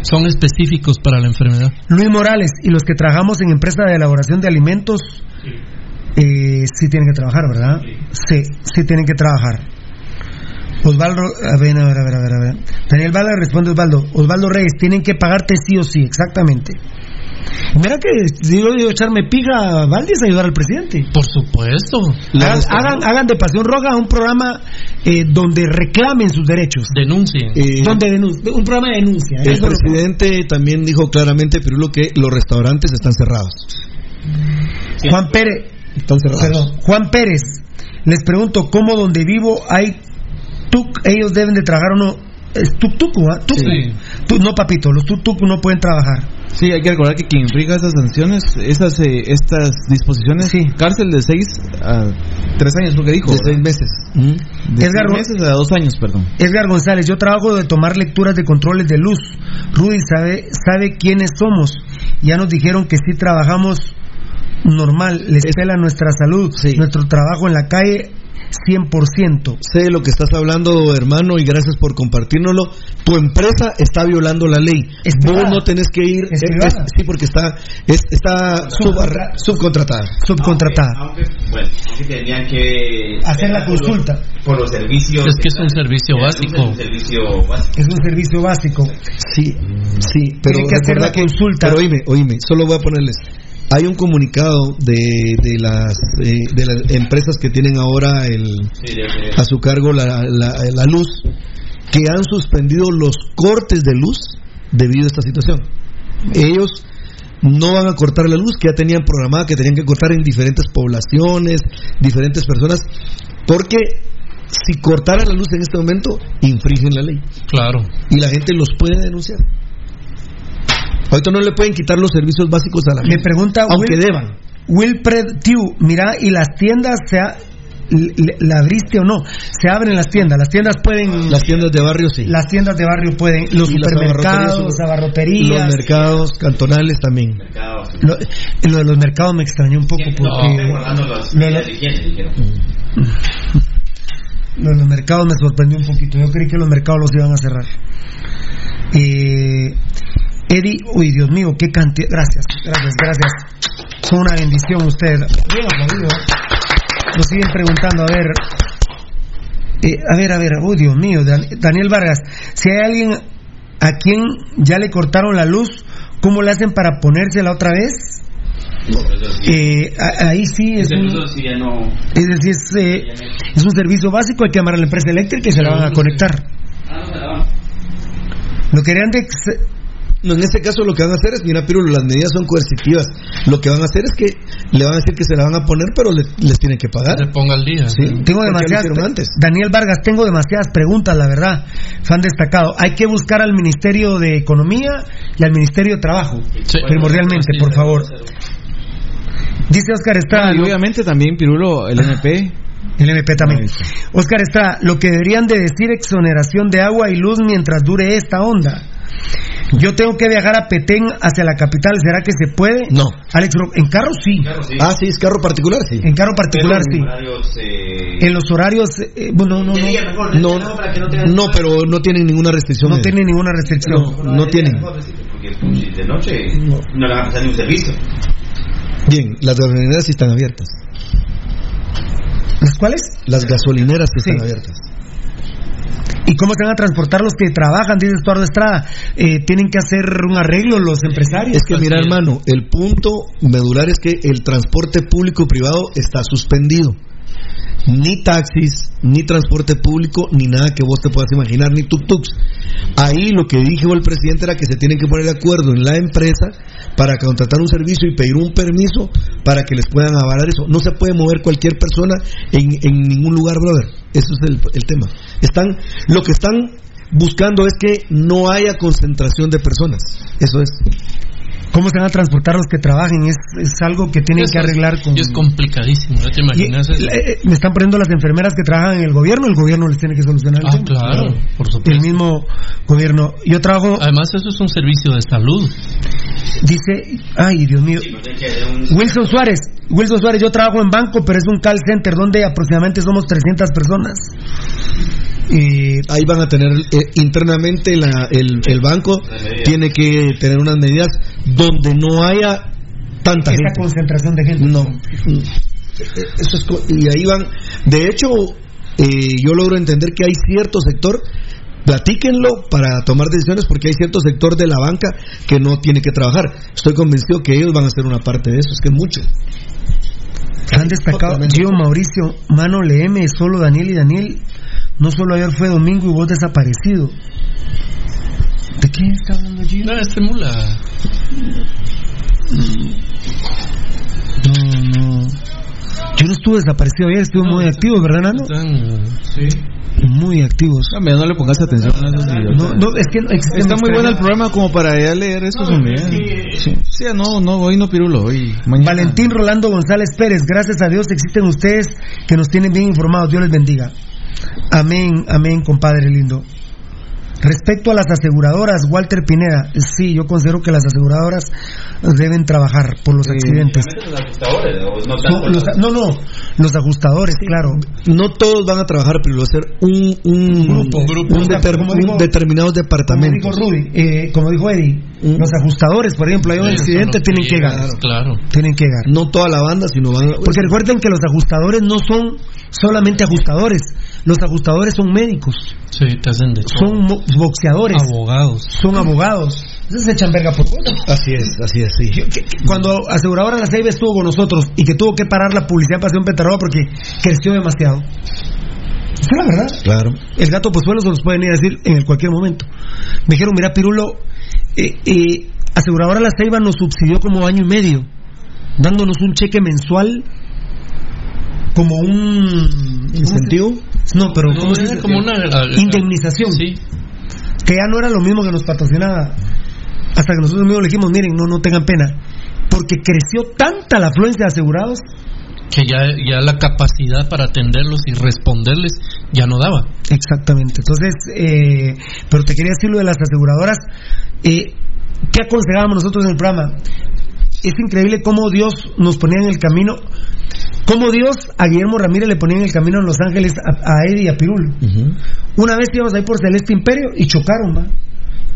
[0.02, 1.70] Son específicos para la enfermedad.
[1.88, 5.00] Luis Morales, y los que trabajamos en empresa de elaboración de alimentos,
[6.16, 7.80] eh, sí tienen que trabajar, ¿verdad?
[8.12, 9.73] Sí, sí tienen que trabajar.
[10.84, 12.56] Osvaldo, a ver, a ver, a ver, a ver, a ver.
[12.90, 14.04] Daniel Bala responde Osvaldo.
[14.12, 16.72] Osvaldo Reyes, tienen que pagarte sí o sí, exactamente.
[17.76, 18.08] Mira que
[18.42, 21.04] si yo digo echarme pija a Valdis a ayudar al presidente.
[21.12, 21.98] Por supuesto.
[22.34, 24.60] Hagan, hagan, hagan de Pasión Roja un programa
[25.04, 26.88] eh, donde reclamen sus derechos.
[26.94, 27.50] Denuncien.
[27.54, 29.38] Eh, Donde denun- un programa de denuncia.
[29.42, 33.52] el Eso es lo- presidente también dijo claramente, Pirulo, que los restaurantes están cerrados.
[35.10, 36.42] Juan Pérez, Están cerrados.
[36.42, 37.42] Perdón, Juan Pérez,
[38.04, 39.96] les pregunto, ¿cómo donde vivo hay
[40.74, 41.00] tuk?
[41.04, 42.34] Ellos deben de trabajar o no.
[42.54, 43.38] Es tuk tuk, ¿ah?
[43.44, 43.58] Tuk.
[43.58, 43.92] Sí.
[44.28, 46.22] Tu- no, papito, los tuk tuk no pueden trabajar.
[46.54, 51.20] Sí, hay que recordar que quien infringa esas sanciones, esas eh, estas disposiciones, cárcel de
[51.20, 51.46] 6
[51.82, 52.06] a
[52.56, 53.32] 3 años, lo que dijo.
[53.32, 53.90] De seis meses.
[54.14, 54.76] ¿Mm?
[54.76, 56.26] De Edgar seis meses a 2 años, perdón.
[56.38, 59.18] Edgar González, yo trabajo de tomar lecturas de controles de luz.
[59.72, 61.72] Rudy sabe, sabe quiénes somos.
[62.22, 63.78] Ya nos dijeron que sí trabajamos
[64.64, 66.76] normal, les pela nuestra salud, Sí.
[66.76, 68.12] nuestro trabajo en la calle
[68.66, 69.56] 100%.
[69.60, 72.64] Sé de lo que estás hablando, hermano, y gracias por compartírnoslo.
[73.04, 74.80] Tu empresa está violando la ley.
[75.04, 75.50] Es Vos privada.
[75.50, 76.24] no tenés que ir.
[76.30, 80.06] Es eh, sí, porque está, es- está Subcontra- sub- subcontratada.
[80.26, 80.92] Subcontratada.
[80.98, 84.22] Aunque, bueno, aunque tendrían que Hacer la por los- consulta.
[84.44, 85.26] por los servicios.
[85.26, 86.54] Es que es un servicio básico.
[86.54, 87.80] Es un servicio básico.
[87.80, 88.84] Es un servicio básico.
[89.34, 89.44] Sí,
[89.98, 91.68] sí, pero Tienen que hacer la consulta.
[91.68, 93.16] Pero oíme, oíme, solo voy a ponerles.
[93.76, 98.44] Hay un comunicado de, de las eh, de las empresas que tienen ahora el,
[99.36, 101.08] a su cargo la, la, la luz
[101.90, 104.18] que han suspendido los cortes de luz
[104.70, 105.58] debido a esta situación.
[106.34, 106.84] Ellos
[107.42, 110.22] no van a cortar la luz que ya tenían programada, que tenían que cortar en
[110.22, 111.60] diferentes poblaciones,
[112.00, 112.80] diferentes personas,
[113.46, 113.76] porque
[114.46, 117.80] si cortaran la luz en este momento, infringen la ley Claro.
[118.10, 119.38] y la gente los puede denunciar.
[121.14, 124.00] Ahorita no le pueden quitar los servicios básicos a la Me gente, pregunta aunque Will-
[124.02, 124.36] deban.
[124.66, 127.36] Wilfred Tiu, mira, y las tiendas se ha-
[128.40, 132.08] la abriste o no, se abren las tiendas, las tiendas pueden Las tiendas de barrio
[132.08, 132.24] sí.
[132.24, 137.38] las tiendas de barrio pueden, los Y las supermercados, abarroterías, abarroterías, Los mercados cantonales también.
[138.00, 138.16] lo,
[138.70, 141.40] lo de los mercados me extrañó un poco porque guardando las lo
[144.56, 147.32] lo de los mercados me sorprendió un poquito, yo creí que los mercados los iban
[147.32, 147.64] a cerrar.
[148.94, 149.74] Eh,
[150.58, 153.32] Eddie, uy Dios mío, qué cantidad, gracias, gracias, gracias,
[154.02, 155.20] son una bendición ustedes.
[155.52, 156.08] Bien aplaudido.
[157.16, 158.26] Nos siguen preguntando, a ver,
[159.82, 162.18] eh, a ver, a ver, uy Dios mío, Dan- Daniel Vargas,
[162.54, 163.12] si hay alguien
[163.80, 164.22] a quien
[164.58, 165.84] ya le cortaron la luz,
[166.20, 167.92] ¿cómo le hacen para ponérsela otra vez?
[169.48, 171.06] Eh, ahí sí es un,
[172.14, 173.04] es decir, es, eh,
[173.54, 175.84] es un servicio básico, hay que llamar a la empresa eléctrica y se la van
[175.84, 176.30] a conectar.
[176.88, 177.46] Ah, no se la van.
[178.72, 179.26] Lo que harían de
[180.24, 182.46] No, en este caso lo que van a hacer es, mira, Pirulo, las medidas son
[182.46, 183.06] coercitivas.
[183.46, 184.26] Lo que van a hacer es que
[184.72, 186.88] le van a decir que se la van a poner, pero le- les tienen que
[186.88, 187.18] pagar.
[187.18, 187.88] Se ponga al día.
[187.88, 189.28] Sí, Tengo demasiadas antes.
[189.38, 191.66] Daniel Vargas, tengo demasiadas preguntas, la verdad.
[192.02, 192.74] Fan destacado.
[192.78, 195.04] Hay que buscar al Ministerio de Economía
[195.36, 196.78] y al Ministerio de Trabajo, Sí.
[196.88, 198.02] primordialmente, por favor.
[199.68, 200.54] Dice Oscar Estrada.
[200.54, 202.52] y obviamente también, Pirulo, el MP,
[202.98, 203.66] El MP también.
[204.12, 208.42] Oscar Estrada, lo que deberían de decir exoneración de agua y luz mientras dure esta
[208.42, 208.82] onda.
[209.78, 212.82] Yo tengo que viajar a Petén hacia la capital, ¿será que se puede?
[212.90, 213.06] No.
[213.32, 214.38] Alex, Ro- en carro sí.
[214.80, 215.98] Ah, sí, es carro particular, sí.
[216.02, 217.00] En carro particular sí.
[217.60, 219.74] eh, En los horarios, eh, bueno, no, no,
[220.38, 222.90] no, No, no, pero no tienen ninguna restricción.
[222.90, 223.02] no eh.
[223.02, 224.02] tiene ninguna restricción.
[224.24, 224.80] No, no tienen.
[224.80, 226.46] Porque si de noche
[226.94, 227.94] no le van a pasar ni un servicio.
[229.08, 230.68] Bien, las gasolineras sí están abiertas.
[232.60, 233.00] ¿Las cuáles?
[233.26, 234.42] Las gasolineras sí están Sí.
[234.44, 234.76] abiertas.
[236.26, 237.98] ¿Y cómo se van a transportar los que trabajan?
[237.98, 238.86] Dice Estuardo Estrada.
[239.16, 241.56] Eh, tienen que hacer un arreglo los empresarios.
[241.56, 246.94] Es que mira, hermano, el punto medular es que el transporte público privado está suspendido.
[247.86, 252.30] Ni taxis, ni transporte público, ni nada que vos te puedas imaginar, ni tuk-tuks.
[252.96, 255.84] Ahí lo que dijo el presidente era que se tienen que poner de acuerdo en
[255.84, 256.48] la empresa
[256.96, 259.10] para contratar un servicio y pedir un permiso
[259.44, 260.66] para que les puedan avalar eso.
[260.68, 262.14] No se puede mover cualquier persona
[262.52, 263.92] en, en ningún lugar, brother.
[264.12, 265.06] Eso es el, el tema.
[265.42, 265.76] Están,
[266.08, 266.54] lo que están
[267.12, 270.02] buscando es que no haya concentración de personas.
[270.40, 270.70] Eso es.
[271.74, 273.24] ¿Cómo se van a transportar los que trabajen?
[273.26, 275.16] Es, es algo que tienen que arreglar con...
[275.16, 276.88] Y es complicadísimo, ¿no te imaginas?
[276.88, 277.04] eso?
[277.10, 280.14] eh, me están poniendo las enfermeras que trabajan en el gobierno, el gobierno les tiene
[280.14, 280.84] que solucionar el Ah, tema.
[280.84, 281.90] claro, por supuesto.
[281.90, 282.46] El mismo
[282.86, 283.34] gobierno.
[283.44, 285.68] Yo trabajo, Además, eso es un servicio de salud.
[286.62, 288.00] dice, ay Dios mío,
[288.96, 289.58] Wilson Suárez,
[289.90, 293.70] Wilson Suárez, yo trabajo en banco, pero es un call center donde aproximadamente somos 300
[293.74, 294.14] personas.
[295.50, 299.20] Y ahí van a tener eh, internamente la- el, el banco
[299.64, 301.08] tiene que tener unas medidas
[301.44, 302.70] donde no haya
[303.22, 303.80] tanta esa gente.
[303.80, 304.64] concentración de gente.
[304.66, 304.86] No.
[306.38, 307.46] Eso es y ahí van.
[307.86, 308.28] De hecho,
[308.98, 311.20] eh, yo logro entender que hay cierto sector.
[311.84, 315.10] Platíquenlo para tomar decisiones porque hay cierto sector de la banca
[315.46, 316.44] que no tiene que trabajar.
[316.74, 318.70] Estoy convencido que ellos van a ser una parte de eso.
[318.72, 319.20] Es que mucho.
[320.72, 324.38] Han destacado Gio Mauricio, Mano Leeme, solo Daniel y Daniel.
[324.98, 327.10] No solo ayer fue domingo y vos desaparecido.
[328.80, 329.84] ¿De qué está hablando Gio?
[329.84, 330.50] No, este mula.
[334.46, 335.26] No, no.
[336.16, 338.44] Yo no estuve desaparecido ayer, estuve muy activo, ¿verdad, Nano?
[339.34, 339.48] Sí.
[340.06, 340.88] Muy activos.
[340.92, 342.56] También no le pongas atención a esos idiotas.
[342.56, 345.44] No, no, es que no existen Está muy bueno el programa como para ya leer
[345.44, 345.98] eso también.
[346.52, 348.90] Sí, sí, no, no, hoy no pirulo, hoy mañana.
[348.90, 351.86] Valentín Rolando González Pérez, gracias a Dios existen ustedes
[352.26, 353.30] que nos tienen bien informados.
[353.30, 353.92] Dios les bendiga.
[354.70, 356.42] Amén, amén, compadre lindo.
[357.42, 361.44] Respecto a las aseguradoras, Walter Pineda, sí, yo considero que las aseguradoras
[362.16, 363.84] deben trabajar por los accidentes.
[365.30, 366.16] No, los- no, no,
[366.58, 367.70] los ajustadores, claro.
[368.06, 370.98] No todos van a trabajar, pero va a ser un, un, Grupo.
[371.00, 371.48] un Como un
[371.88, 371.94] Como
[372.72, 373.56] dijo departamentos.
[373.58, 377.88] Rudy, eh, como dijo Eddie, los ajustadores, por ejemplo, hay un accidente, tienen que llegar.
[377.98, 378.34] Claro.
[378.50, 379.04] Tienen que llegar.
[379.08, 380.34] No toda la banda, sino van a...
[380.36, 382.36] Porque recuerden que los ajustadores no son
[382.70, 383.80] solamente ajustadores,
[384.24, 385.54] los ajustadores son médicos,
[385.90, 388.62] Sí, te hacen de son mo- boxeadores, abogados.
[388.82, 389.64] son abogados.
[389.84, 390.74] Entonces se echan verga por vos.
[391.06, 392.10] Así es, así es, sí.
[392.66, 396.02] Cuando aseguradora La Ceiba estuvo con nosotros y que tuvo que parar la publicidad de
[396.02, 396.80] Pasión Petarroa porque
[397.22, 398.02] creció demasiado.
[399.14, 399.68] Es la verdad.
[399.84, 400.10] Claro.
[400.36, 402.66] El gato Pozuelo se los pueden ir a decir en cualquier momento.
[403.28, 404.14] Me dijeron, mira, Pirulo,
[404.76, 408.04] eh, eh, aseguradora La Ceiba nos subsidió como año y medio,
[408.78, 410.24] dándonos un cheque mensual
[411.74, 413.74] como un ¿Incentivo?
[414.14, 415.02] No, pero No, ¿cómo se era dice?
[415.02, 415.32] como una
[415.76, 416.52] indemnización.
[416.52, 416.74] Sí.
[417.64, 419.34] Que ya no era lo mismo que nos patrocinaba.
[420.16, 422.06] Hasta que nosotros mismos le dijimos, miren, no, no tengan pena.
[422.70, 424.98] Porque creció tanta la afluencia de asegurados
[425.70, 428.92] Que ya, ya la capacidad para atenderlos y responderles
[429.32, 429.88] ya no daba.
[430.10, 430.80] Exactamente.
[430.80, 431.96] Entonces, eh,
[432.30, 433.78] pero te quería decir lo de las aseguradoras.
[434.44, 434.74] Eh,
[435.32, 436.76] ¿Qué aconsejábamos nosotros en el programa?
[437.62, 439.96] Es increíble cómo Dios nos ponía en el camino,
[440.86, 444.06] cómo Dios a Guillermo Ramírez le ponía en el camino en Los Ángeles a, a
[444.06, 444.74] Eddie y a Pirul.
[445.56, 447.86] Una vez íbamos ahí por Celeste Imperio y chocaron, ¿va?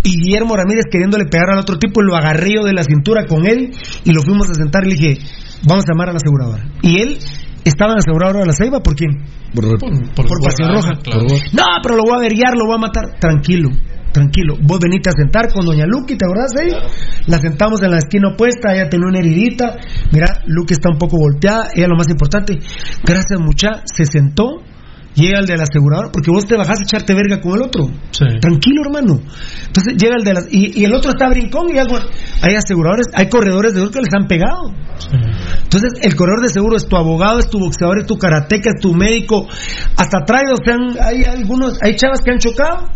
[0.03, 3.47] Y Guillermo Ramírez queriéndole pegar al otro tipo, lo agarré yo de la cintura con
[3.47, 3.73] él
[4.05, 5.19] y lo fuimos a sentar y le dije,
[5.67, 6.65] vamos a llamar a la aseguradora.
[6.83, 7.19] Y él
[7.65, 9.11] estaba en la aseguradora de la Ceiba, ¿por quién?
[9.55, 10.99] Por, por Pasión Roja.
[11.03, 11.27] claro.
[11.53, 13.19] No, pero lo voy a averiar, lo voy a matar.
[13.19, 13.70] Tranquilo,
[14.12, 14.57] tranquilo.
[14.62, 16.78] Vos veniste a sentar con Doña Luqui, ¿te acordás de ella?
[17.27, 19.77] La sentamos en la esquina opuesta, ella tenía una heridita.
[20.12, 22.59] Mira, Luqui está un poco volteada, ella lo más importante.
[23.05, 23.83] Gracias, mucha.
[23.85, 24.62] Se sentó,
[25.19, 27.91] llega el de la aseguradora, porque vos te bajás a echarte verga con el otro.
[28.11, 28.25] Sí.
[28.41, 29.21] Tranquilo, hermano.
[29.67, 30.41] Entonces llega el de la.
[30.51, 31.99] Y, y el otro está brincón y algo.
[32.43, 34.73] Hay aseguradores, hay corredores de seguro que les han pegado.
[35.63, 38.81] Entonces, el corredor de seguro es tu abogado, es tu boxeador, es tu karateca, es
[38.81, 39.47] tu médico.
[39.97, 42.87] Hasta trae, o sea, hay algunos, hay chavas que han chocado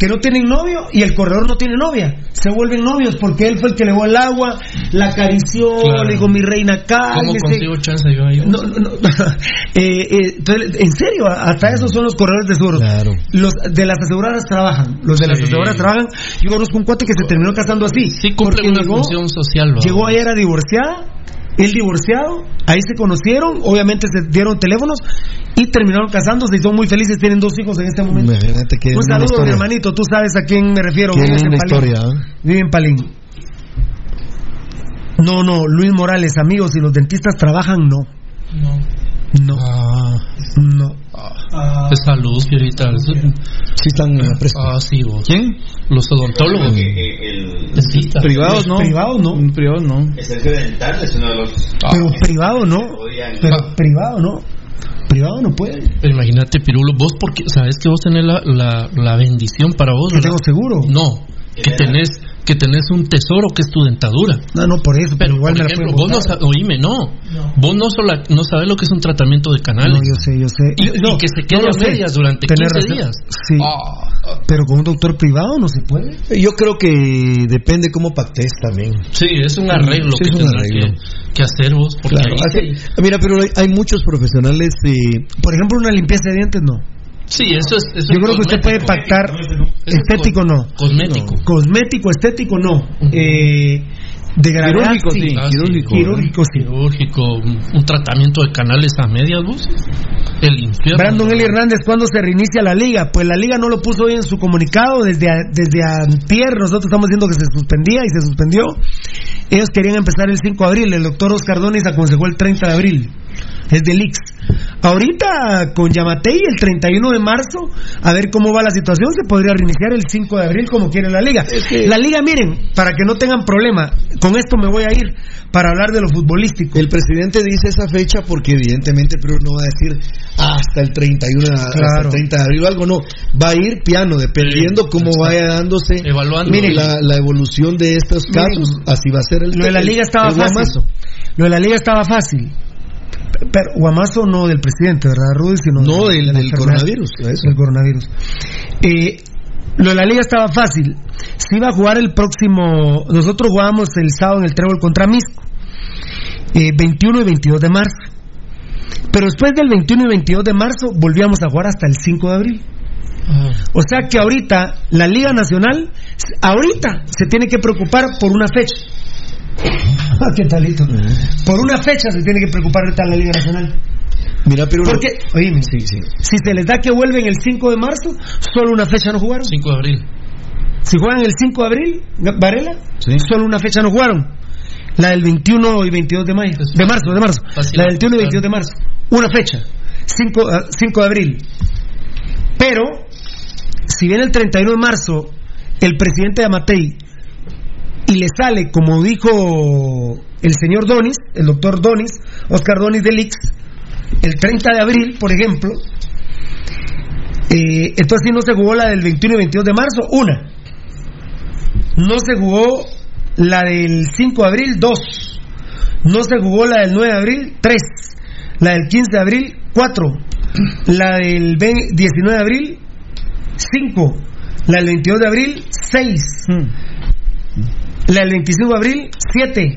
[0.00, 2.14] que no tienen novio y el corredor no tiene novia.
[2.32, 4.58] Se vuelven novios porque él fue el que le dio el agua,
[4.92, 6.04] la acarició, Claro.
[6.04, 7.38] le dijo mi reina ¿Cómo cálmese.
[7.44, 8.40] consigo chance yo ahí?
[8.40, 8.90] No, no, no.
[9.74, 12.82] Eh, eh, entonces, en serio, hasta esos son los corredores de seguros.
[13.32, 15.00] Los de las aseguradoras trabajan.
[15.04, 16.06] Los de las aseguradoras trabajan.
[16.42, 18.10] Yo conozco un cuate que se terminó casando así.
[18.10, 19.74] Sí cumple una llegó, función social.
[19.76, 19.80] ¿va?
[19.84, 21.04] llegó ella era divorciada,
[21.64, 24.98] él divorciado, ahí se conocieron, obviamente se dieron teléfonos
[25.56, 28.32] y terminaron casándose y son muy felices, tienen dos hijos en este momento.
[28.32, 29.52] Imagínate que Un saludo, mi historia.
[29.54, 31.12] hermanito, tú sabes a quién me refiero.
[31.14, 31.90] Qué vives en linda Palín.
[31.92, 32.34] historia, ¿eh?
[32.42, 32.96] Vive en Palín.
[35.18, 37.98] No, no, Luis Morales, amigos, si los dentistas trabajan, no.
[38.60, 38.78] No.
[39.38, 39.56] No.
[41.88, 42.90] De salud, Fierita.
[42.98, 44.18] Sí están
[44.56, 45.24] Ah, sí, vos.
[45.26, 45.56] ¿Quién?
[45.88, 46.74] Los odontólogos.
[46.74, 48.22] Dentistas.
[48.22, 48.76] Privados no.
[48.78, 49.52] Privado no.
[49.52, 50.00] Privados no.
[50.16, 51.76] El servicio dental es uno de los.
[51.92, 52.80] Pero privado no.
[53.40, 54.40] Pero privado no.
[55.08, 55.82] Privado no puede.
[56.00, 60.08] Pero imagínate, Pirulo, vos porque sabes que vos tenés la, la, la bendición para vos.
[60.12, 60.30] Que ¿verdad?
[60.30, 60.80] tengo seguro.
[60.88, 64.40] No, que tenés que tenés un tesoro que es tu dentadura.
[64.54, 67.14] No, no, por eso, pero, igual Por me la vos no sabes, oíme, no.
[67.56, 69.94] Vos no, sola- no sabes lo que es un tratamiento de canales.
[69.94, 70.74] No, yo sé, yo sé.
[70.76, 71.90] Y, que se quede no a sé.
[71.90, 72.96] medias durante Tenés 15 razón.
[72.96, 73.16] días.
[73.46, 73.58] Sí.
[74.46, 76.16] Pero con un doctor privado no se puede.
[76.40, 76.90] Yo creo que
[77.48, 78.92] depende cómo pactes también.
[79.12, 80.86] Sí, es un arreglo Sí, que es un tendrás arreglo.
[80.94, 81.96] que, que hacer vos.
[82.02, 86.30] Porque Claro, ahí hace- mira, pero hay, hay muchos profesionales eh, Por ejemplo, una limpieza
[86.30, 86.80] de dientes no.
[87.30, 87.84] Sí, eso es.
[87.94, 89.30] Eso Yo es creo que usted puede pactar
[89.86, 90.66] es estético no.
[90.76, 91.34] Cosmético.
[91.44, 92.82] Cosmético, estético no.
[93.12, 93.82] Eh,
[94.36, 95.94] de gravedad Quirúrgico, sí, Ah, quirúrgico.
[95.94, 96.58] Quirúrgico sí.
[96.60, 99.68] Quirúrgico, un un tratamiento de canales a medias, vos.
[100.42, 100.98] El infierno.
[100.98, 103.10] Brandon Eli Hernández, ¿cuándo se reinicia la liga?
[103.12, 106.54] Pues la liga no lo puso hoy en su comunicado desde, a- desde antier.
[106.58, 108.62] Nosotros estamos diciendo que se suspendía y se suspendió.
[109.50, 110.94] Ellos querían empezar el 5 de abril.
[110.94, 113.10] El doctor Oscar Donis aconsejó el 30 de abril.
[113.70, 114.18] Es del Ix.
[114.82, 117.58] Ahorita con Yamatei el 31 de marzo,
[118.02, 121.10] a ver cómo va la situación, se podría reiniciar el 5 de abril como quiere
[121.10, 121.44] la liga.
[121.86, 123.90] La liga, miren, para que no tengan problema,
[124.20, 125.14] con esto me voy a ir
[125.52, 126.78] para hablar de lo futbolístico.
[126.78, 131.54] El presidente dice esa fecha porque evidentemente pero no va a decir hasta el 31
[131.54, 132.10] hasta el Claro.
[132.10, 132.98] 30 de abril o algo, no,
[133.40, 136.50] va a ir piano dependiendo cómo vaya dándose Evaluando.
[136.72, 139.80] la, la evolución de estos Miren, casos, así va a ser el Lo de la
[139.80, 140.82] liga estaba fácil.
[141.36, 142.50] Lo de la liga estaba fácil.
[143.52, 145.56] Pero Guamazo no del presidente, ¿verdad, Rudy?
[145.62, 147.10] Sino No, de- del- del coronavirus.
[147.42, 148.10] Del coronavirus.
[148.82, 149.16] Eh,
[149.78, 150.94] lo de la liga estaba fácil.
[151.36, 153.04] Se iba a jugar el próximo.
[153.10, 155.42] Nosotros jugábamos el sábado en el Trébol contra Misco.
[156.52, 157.96] eh, 21 y 22 de marzo.
[159.12, 162.34] Pero después del 21 y 22 de marzo volvíamos a jugar hasta el 5 de
[162.34, 162.60] abril.
[163.28, 165.90] Ah, O sea que ahorita la Liga Nacional,
[166.42, 168.74] ahorita se tiene que preocupar por una fecha.
[170.22, 170.84] Ah, ¿Qué talito?
[171.46, 173.74] Por una fecha se tiene que preocupar ahorita la Liga Nacional.
[174.44, 175.96] Mira, pero Porque, oíme, sí, sí.
[176.18, 178.10] si se les da que vuelven el 5 de marzo,
[178.52, 179.44] solo una fecha no jugaron.
[179.46, 180.04] 5 de abril.
[180.82, 182.02] Si juegan el 5 de abril,
[182.38, 184.28] Varela, solo una fecha no jugaron.
[184.96, 186.58] La del 21 y 22 de mayo.
[186.74, 187.42] De marzo, de marzo.
[187.54, 187.78] Fácil.
[187.78, 188.72] La del 21 y 22 de marzo.
[189.10, 189.62] Una fecha.
[190.04, 191.38] 5, ah, 5 de abril.
[192.58, 192.82] Pero,
[193.86, 195.30] si viene el 31 de marzo,
[195.80, 196.98] el presidente de Amatei,
[198.06, 202.10] y le sale, como dijo el señor Donis, el doctor Donis,
[202.48, 203.36] Oscar Donis del Ix,
[204.22, 205.70] el 30 de abril, por ejemplo,
[207.50, 210.50] eh, entonces no se jugó la del 21 y 22 de marzo, una.
[211.96, 212.84] No se jugó
[213.36, 215.40] la del 5 de abril, dos.
[216.04, 217.82] No se jugó la del 9 de abril, tres.
[218.60, 220.04] La del 15 de abril, cuatro.
[220.86, 222.78] La del ve- 19 de abril,
[223.56, 224.16] cinco.
[224.66, 226.20] La del 22 de abril, seis.
[228.12, 229.76] La del 25 de abril, siete.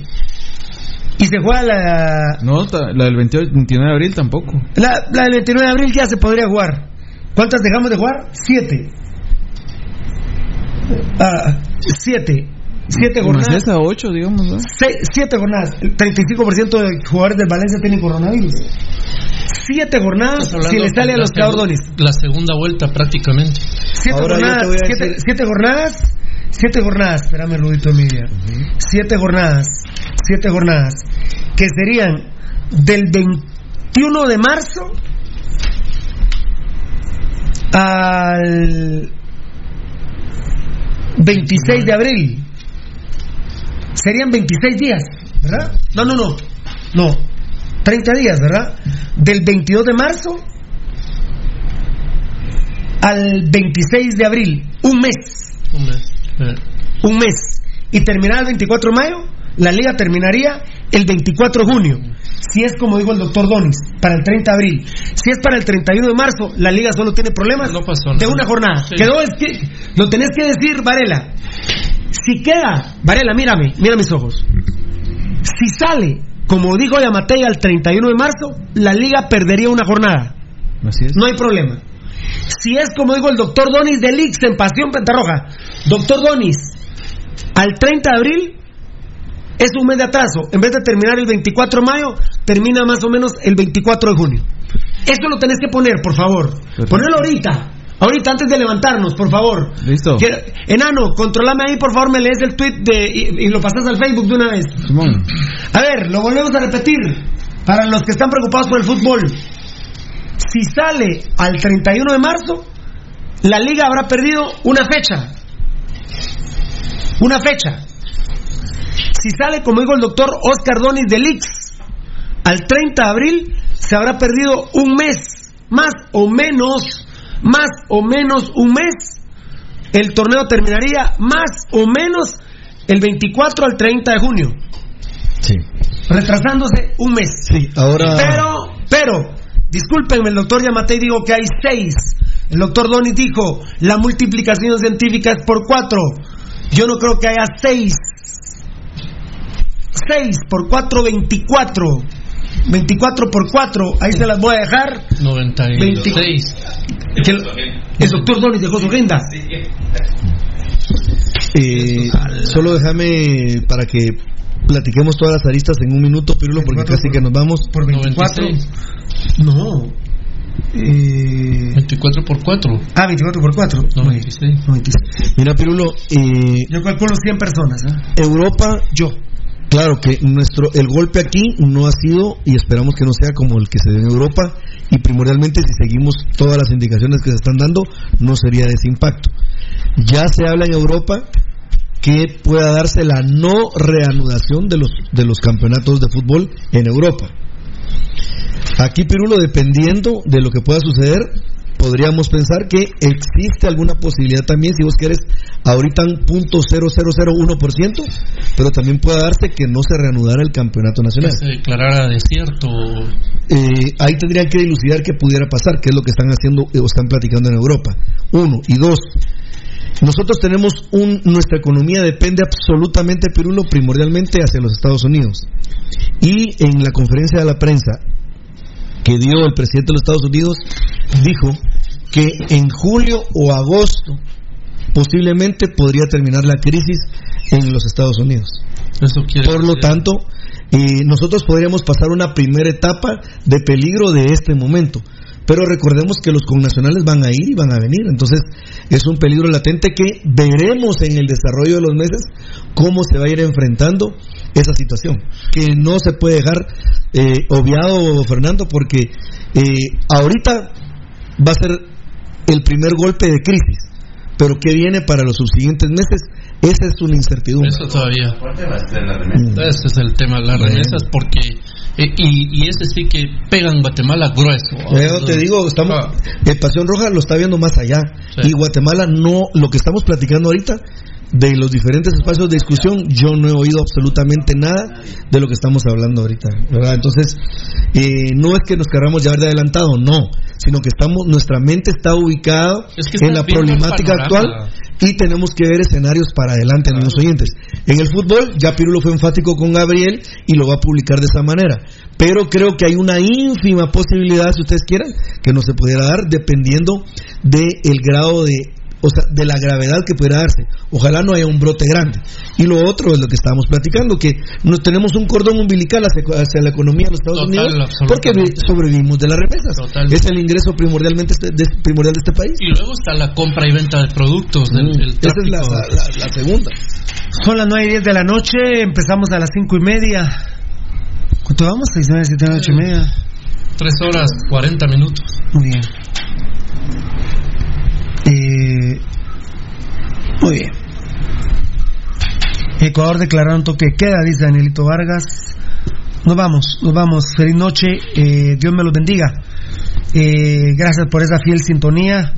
[1.20, 4.52] Y se juega la, No, la del 28, 29 de abril tampoco.
[4.76, 6.90] la, la del 29 de abril ya se podría jugar.
[7.36, 8.28] ¿Cuántas dejamos de jugar?
[8.34, 8.90] Siete.
[11.20, 11.60] Ah,
[11.98, 12.50] siete.
[12.90, 13.64] Siete Más jornadas.
[13.64, 14.60] esa, 8, digamos, ¿no?
[14.60, 15.72] Se- siete jornadas.
[15.82, 18.54] El 35% de jugadores del Valencia tienen coronavirus.
[19.66, 21.80] Siete jornadas Estás si le sale a los cabrones.
[21.98, 23.62] La segunda vuelta prácticamente.
[23.94, 24.68] Siete Ahora yo te jornadas.
[24.68, 26.14] voy a Siete, decir- siete jornadas.
[26.56, 27.24] Siete jornadas.
[27.24, 28.26] Espérame, Rudito de mi vida.
[28.78, 29.66] Siete jornadas.
[30.24, 30.94] Siete jornadas.
[31.58, 32.32] Que serían
[32.70, 34.92] del 21 de marzo
[37.74, 39.12] al
[41.18, 42.44] 26 de abril.
[43.96, 45.04] Serían 26 días,
[45.42, 45.76] ¿verdad?
[45.96, 46.36] No, no, no.
[46.94, 47.18] No.
[47.84, 48.76] 30 días, ¿verdad?
[49.16, 50.36] Del 22 de marzo
[53.02, 54.70] al 26 de abril.
[54.84, 55.16] Un mes.
[57.04, 57.62] Un mes.
[57.92, 62.00] Y terminar el 24 de mayo, la liga terminaría el 24 de junio.
[62.52, 64.86] Si es como dijo el doctor Donis, para el 30 de abril.
[64.88, 68.86] Si es para el 31 de marzo, la liga solo tiene problemas de una jornada.
[68.96, 69.60] Quedó es que
[69.96, 71.34] lo tenés que decir, Varela.
[72.12, 74.46] Si queda, Varela, mírame, mira mis ojos.
[75.44, 80.36] Si sale, como dijo Yamatei, al 31 de marzo, la liga perdería una jornada.
[81.16, 81.80] No hay problema.
[82.60, 85.48] Si es como dijo el doctor Donis de Lix en Pasión Pentarroja,
[85.88, 86.58] doctor Donis,
[87.56, 88.60] al 30 de abril
[89.58, 90.42] es un mes de atraso.
[90.52, 94.18] En vez de terminar el 24 de mayo, termina más o menos el 24 de
[94.18, 94.44] junio.
[95.06, 96.50] Esto lo tenés que poner, por favor.
[96.90, 97.72] Ponelo ahorita.
[98.00, 99.72] Ahorita, antes de levantarnos, por favor.
[99.86, 100.18] Listo.
[100.68, 104.28] enano, controlame ahí, por favor, me lees el tweet de, y, lo pasas al Facebook
[104.28, 104.66] de una vez.
[105.74, 106.98] A ver, lo volvemos a repetir.
[107.66, 109.22] Para los que están preocupados por el fútbol.
[110.52, 112.66] Si sale al 31 de marzo,
[113.44, 115.32] la liga habrá perdido una fecha.
[117.22, 117.86] Una fecha.
[119.22, 121.74] Si sale, como dijo el doctor Oscar Donis de Lix,
[122.44, 127.08] al 30 de abril se habrá perdido un mes, más o menos,
[127.42, 129.22] más o menos un mes.
[129.94, 132.40] El torneo terminaría más o menos
[132.88, 134.50] el 24 al 30 de junio.
[135.40, 135.56] Sí.
[136.10, 137.30] Retrasándose un mes.
[137.48, 138.18] Sí, ahora.
[138.18, 138.56] Pero,
[138.90, 139.36] pero,
[139.70, 141.94] discúlpenme, el doctor Yamatei dijo que hay seis.
[142.50, 146.00] El doctor Donis dijo, la multiplicación científica es por cuatro.
[146.72, 147.94] Yo no creo que haya seis
[150.08, 151.86] 6 por 4, 24.
[152.70, 155.02] 24 por 4, ahí se las voy a dejar.
[155.22, 156.56] 96.
[158.00, 159.20] el doctor Donis dejó su agenda.
[161.56, 162.10] Eh,
[162.44, 164.08] solo déjame para que
[164.68, 167.68] platiquemos todas las aristas en un minuto, Pirulo, porque casi que nos vamos.
[167.72, 168.48] Por 24.
[169.44, 170.03] No.
[170.74, 171.74] Eh...
[171.76, 172.72] 24 por 4.
[172.96, 173.82] Ah, 24 por 4.
[173.96, 175.36] 96.
[175.38, 175.94] Mira, Pirulo.
[176.10, 176.66] Eh...
[176.70, 177.84] Yo calculo 100 personas.
[177.86, 178.22] ¿eh?
[178.22, 179.10] Europa, yo.
[179.70, 183.58] Claro que nuestro el golpe aquí no ha sido y esperamos que no sea como
[183.58, 184.54] el que se dio en Europa
[184.92, 187.82] y primordialmente si seguimos todas las indicaciones que se están dando
[188.20, 189.32] no sería de ese impacto.
[189.98, 191.24] Ya se habla en Europa
[192.02, 197.30] que pueda darse la no reanudación de los de los campeonatos de fútbol en Europa.
[198.80, 201.20] Aquí Pirulo dependiendo de lo que pueda suceder
[201.84, 205.20] podríamos pensar que existe alguna posibilidad también, si vos querés,
[205.66, 208.04] ahorita un punto ciento
[208.56, 211.32] pero también puede darse que no se reanudara el campeonato nacional.
[211.32, 212.70] Que se declarara desierto.
[213.50, 216.86] Eh, ahí tendrían que dilucidar qué pudiera pasar, qué es lo que están haciendo o
[216.86, 217.92] están platicando en Europa.
[218.32, 218.62] Uno.
[218.68, 219.00] Y dos,
[220.02, 225.48] nosotros tenemos un, nuestra economía depende absolutamente, Pirulo, primordialmente hacia los Estados Unidos.
[226.20, 228.00] Y en la conferencia de la prensa
[229.04, 230.58] que dio el presidente de los Estados Unidos,
[231.24, 231.58] dijo
[232.12, 234.18] que en julio o agosto
[234.94, 237.00] posiblemente podría terminar la crisis
[237.52, 238.48] en los Estados Unidos.
[239.46, 240.12] Por lo tanto,
[240.72, 245.02] eh, nosotros podríamos pasar una primera etapa de peligro de este momento.
[245.46, 248.08] Pero recordemos que los connacionales van a ir y van a venir.
[248.08, 248.40] Entonces
[248.90, 252.24] es un peligro latente que veremos en el desarrollo de los meses
[252.74, 254.16] cómo se va a ir enfrentando
[254.54, 255.18] esa situación.
[255.52, 256.68] Que no se puede dejar
[257.14, 259.12] eh, obviado, Fernando, porque
[259.54, 260.72] eh, ahorita
[261.46, 261.72] va a ser
[262.48, 263.90] el primer golpe de crisis.
[264.38, 266.22] Pero ¿qué viene para los subsiguientes meses?
[266.62, 267.70] Esa es una incertidumbre.
[267.70, 268.34] Eso todavía.
[269.68, 271.60] Ese es el tema, las remesas, porque
[271.98, 274.78] eh, y, ese sí que pegan Guatemala grueso.
[275.26, 276.12] te digo, estamos, ah.
[276.46, 278.02] el Pasión Roja lo está viendo más allá.
[278.44, 280.78] Y Guatemala no, lo que estamos platicando ahorita,
[281.34, 285.54] de los diferentes espacios de discusión, yo no he oído absolutamente nada de lo que
[285.54, 286.50] estamos hablando ahorita.
[286.70, 286.94] ¿verdad?
[286.94, 287.36] Entonces,
[287.94, 291.92] eh, no es que nos queramos llevar de adelantado, no, sino que estamos, nuestra mente
[291.92, 292.86] está ubicada
[293.20, 294.46] en la problemática actual
[295.02, 296.98] y tenemos que ver escenarios para adelante, claro.
[296.98, 297.50] amigos oyentes.
[297.88, 301.26] En el fútbol, ya Pirulo fue enfático con Gabriel y lo va a publicar de
[301.26, 301.82] esa manera.
[302.18, 306.30] Pero creo que hay una ínfima posibilidad, si ustedes quieran, que no se pudiera dar
[306.30, 307.04] dependiendo
[307.42, 308.54] del grado de
[309.04, 310.64] o sea, de la gravedad que pudiera darse.
[310.90, 312.24] Ojalá no haya un brote grande.
[312.58, 316.62] Y lo otro es lo que estábamos platicando, que nos tenemos un cordón umbilical hacia,
[316.64, 317.74] la economía de los Estados Unidos
[318.08, 318.32] porque
[318.66, 319.76] sobrevivimos de las remesas.
[320.10, 322.56] Es el ingreso primordialmente este, de, primordial de este país.
[322.60, 324.70] Y luego está la compra y venta de productos.
[324.72, 326.72] Esa es la, segunda.
[327.44, 330.30] Son las 9 y 10 de la noche, empezamos a las 5 y media.
[331.44, 331.90] ¿Cuánto vamos?
[331.94, 333.14] 6, 9, 7, 8 y media.
[333.78, 335.26] 3 horas 40 minutos.
[335.52, 335.82] Muy bien.
[338.26, 339.02] Eh,
[340.44, 340.72] muy bien.
[342.82, 345.56] Ecuador declararon toque queda, dice Danielito Vargas.
[346.26, 347.24] Nos vamos, nos vamos.
[347.36, 347.88] Feliz noche.
[348.16, 349.34] Eh, Dios me los bendiga.
[350.14, 352.34] Eh, gracias por esa fiel sintonía.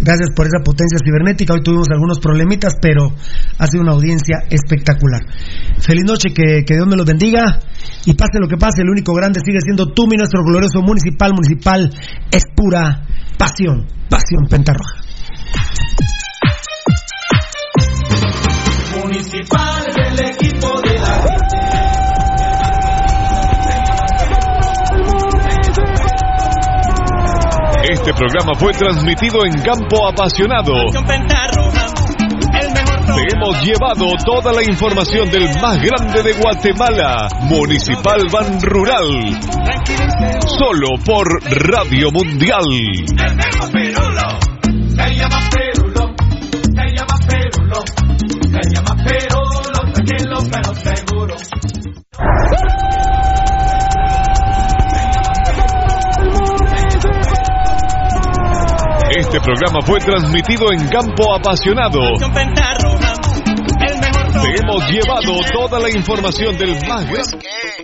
[0.00, 1.52] Gracias por esa potencia cibernética.
[1.52, 3.12] Hoy tuvimos algunos problemitas, pero
[3.58, 5.20] ha sido una audiencia espectacular.
[5.78, 7.60] Feliz noche, que, que Dios me los bendiga.
[8.06, 11.32] Y pase lo que pase, el único grande sigue siendo tú, mi nuestro glorioso municipal.
[11.34, 11.90] Municipal
[12.30, 13.02] es pura
[13.36, 15.00] pasión, pasión pentarroja.
[19.20, 21.60] Municipal es el equipo de la gente.
[27.92, 30.72] Este programa fue transmitido en Campo Apasionado.
[33.14, 39.38] Te hemos llevado toda la información del más grande de Guatemala, Municipal Ban Rural.
[40.46, 41.26] Solo por
[41.68, 42.64] Radio Mundial.
[44.96, 46.14] Se llama Perulo,
[46.74, 47.84] se llama Perulo,
[48.50, 48.89] se llama
[59.32, 62.00] Este programa fue transmitido en Campo Apasionado.
[64.42, 67.79] Te hemos llevado toda la información del más grande.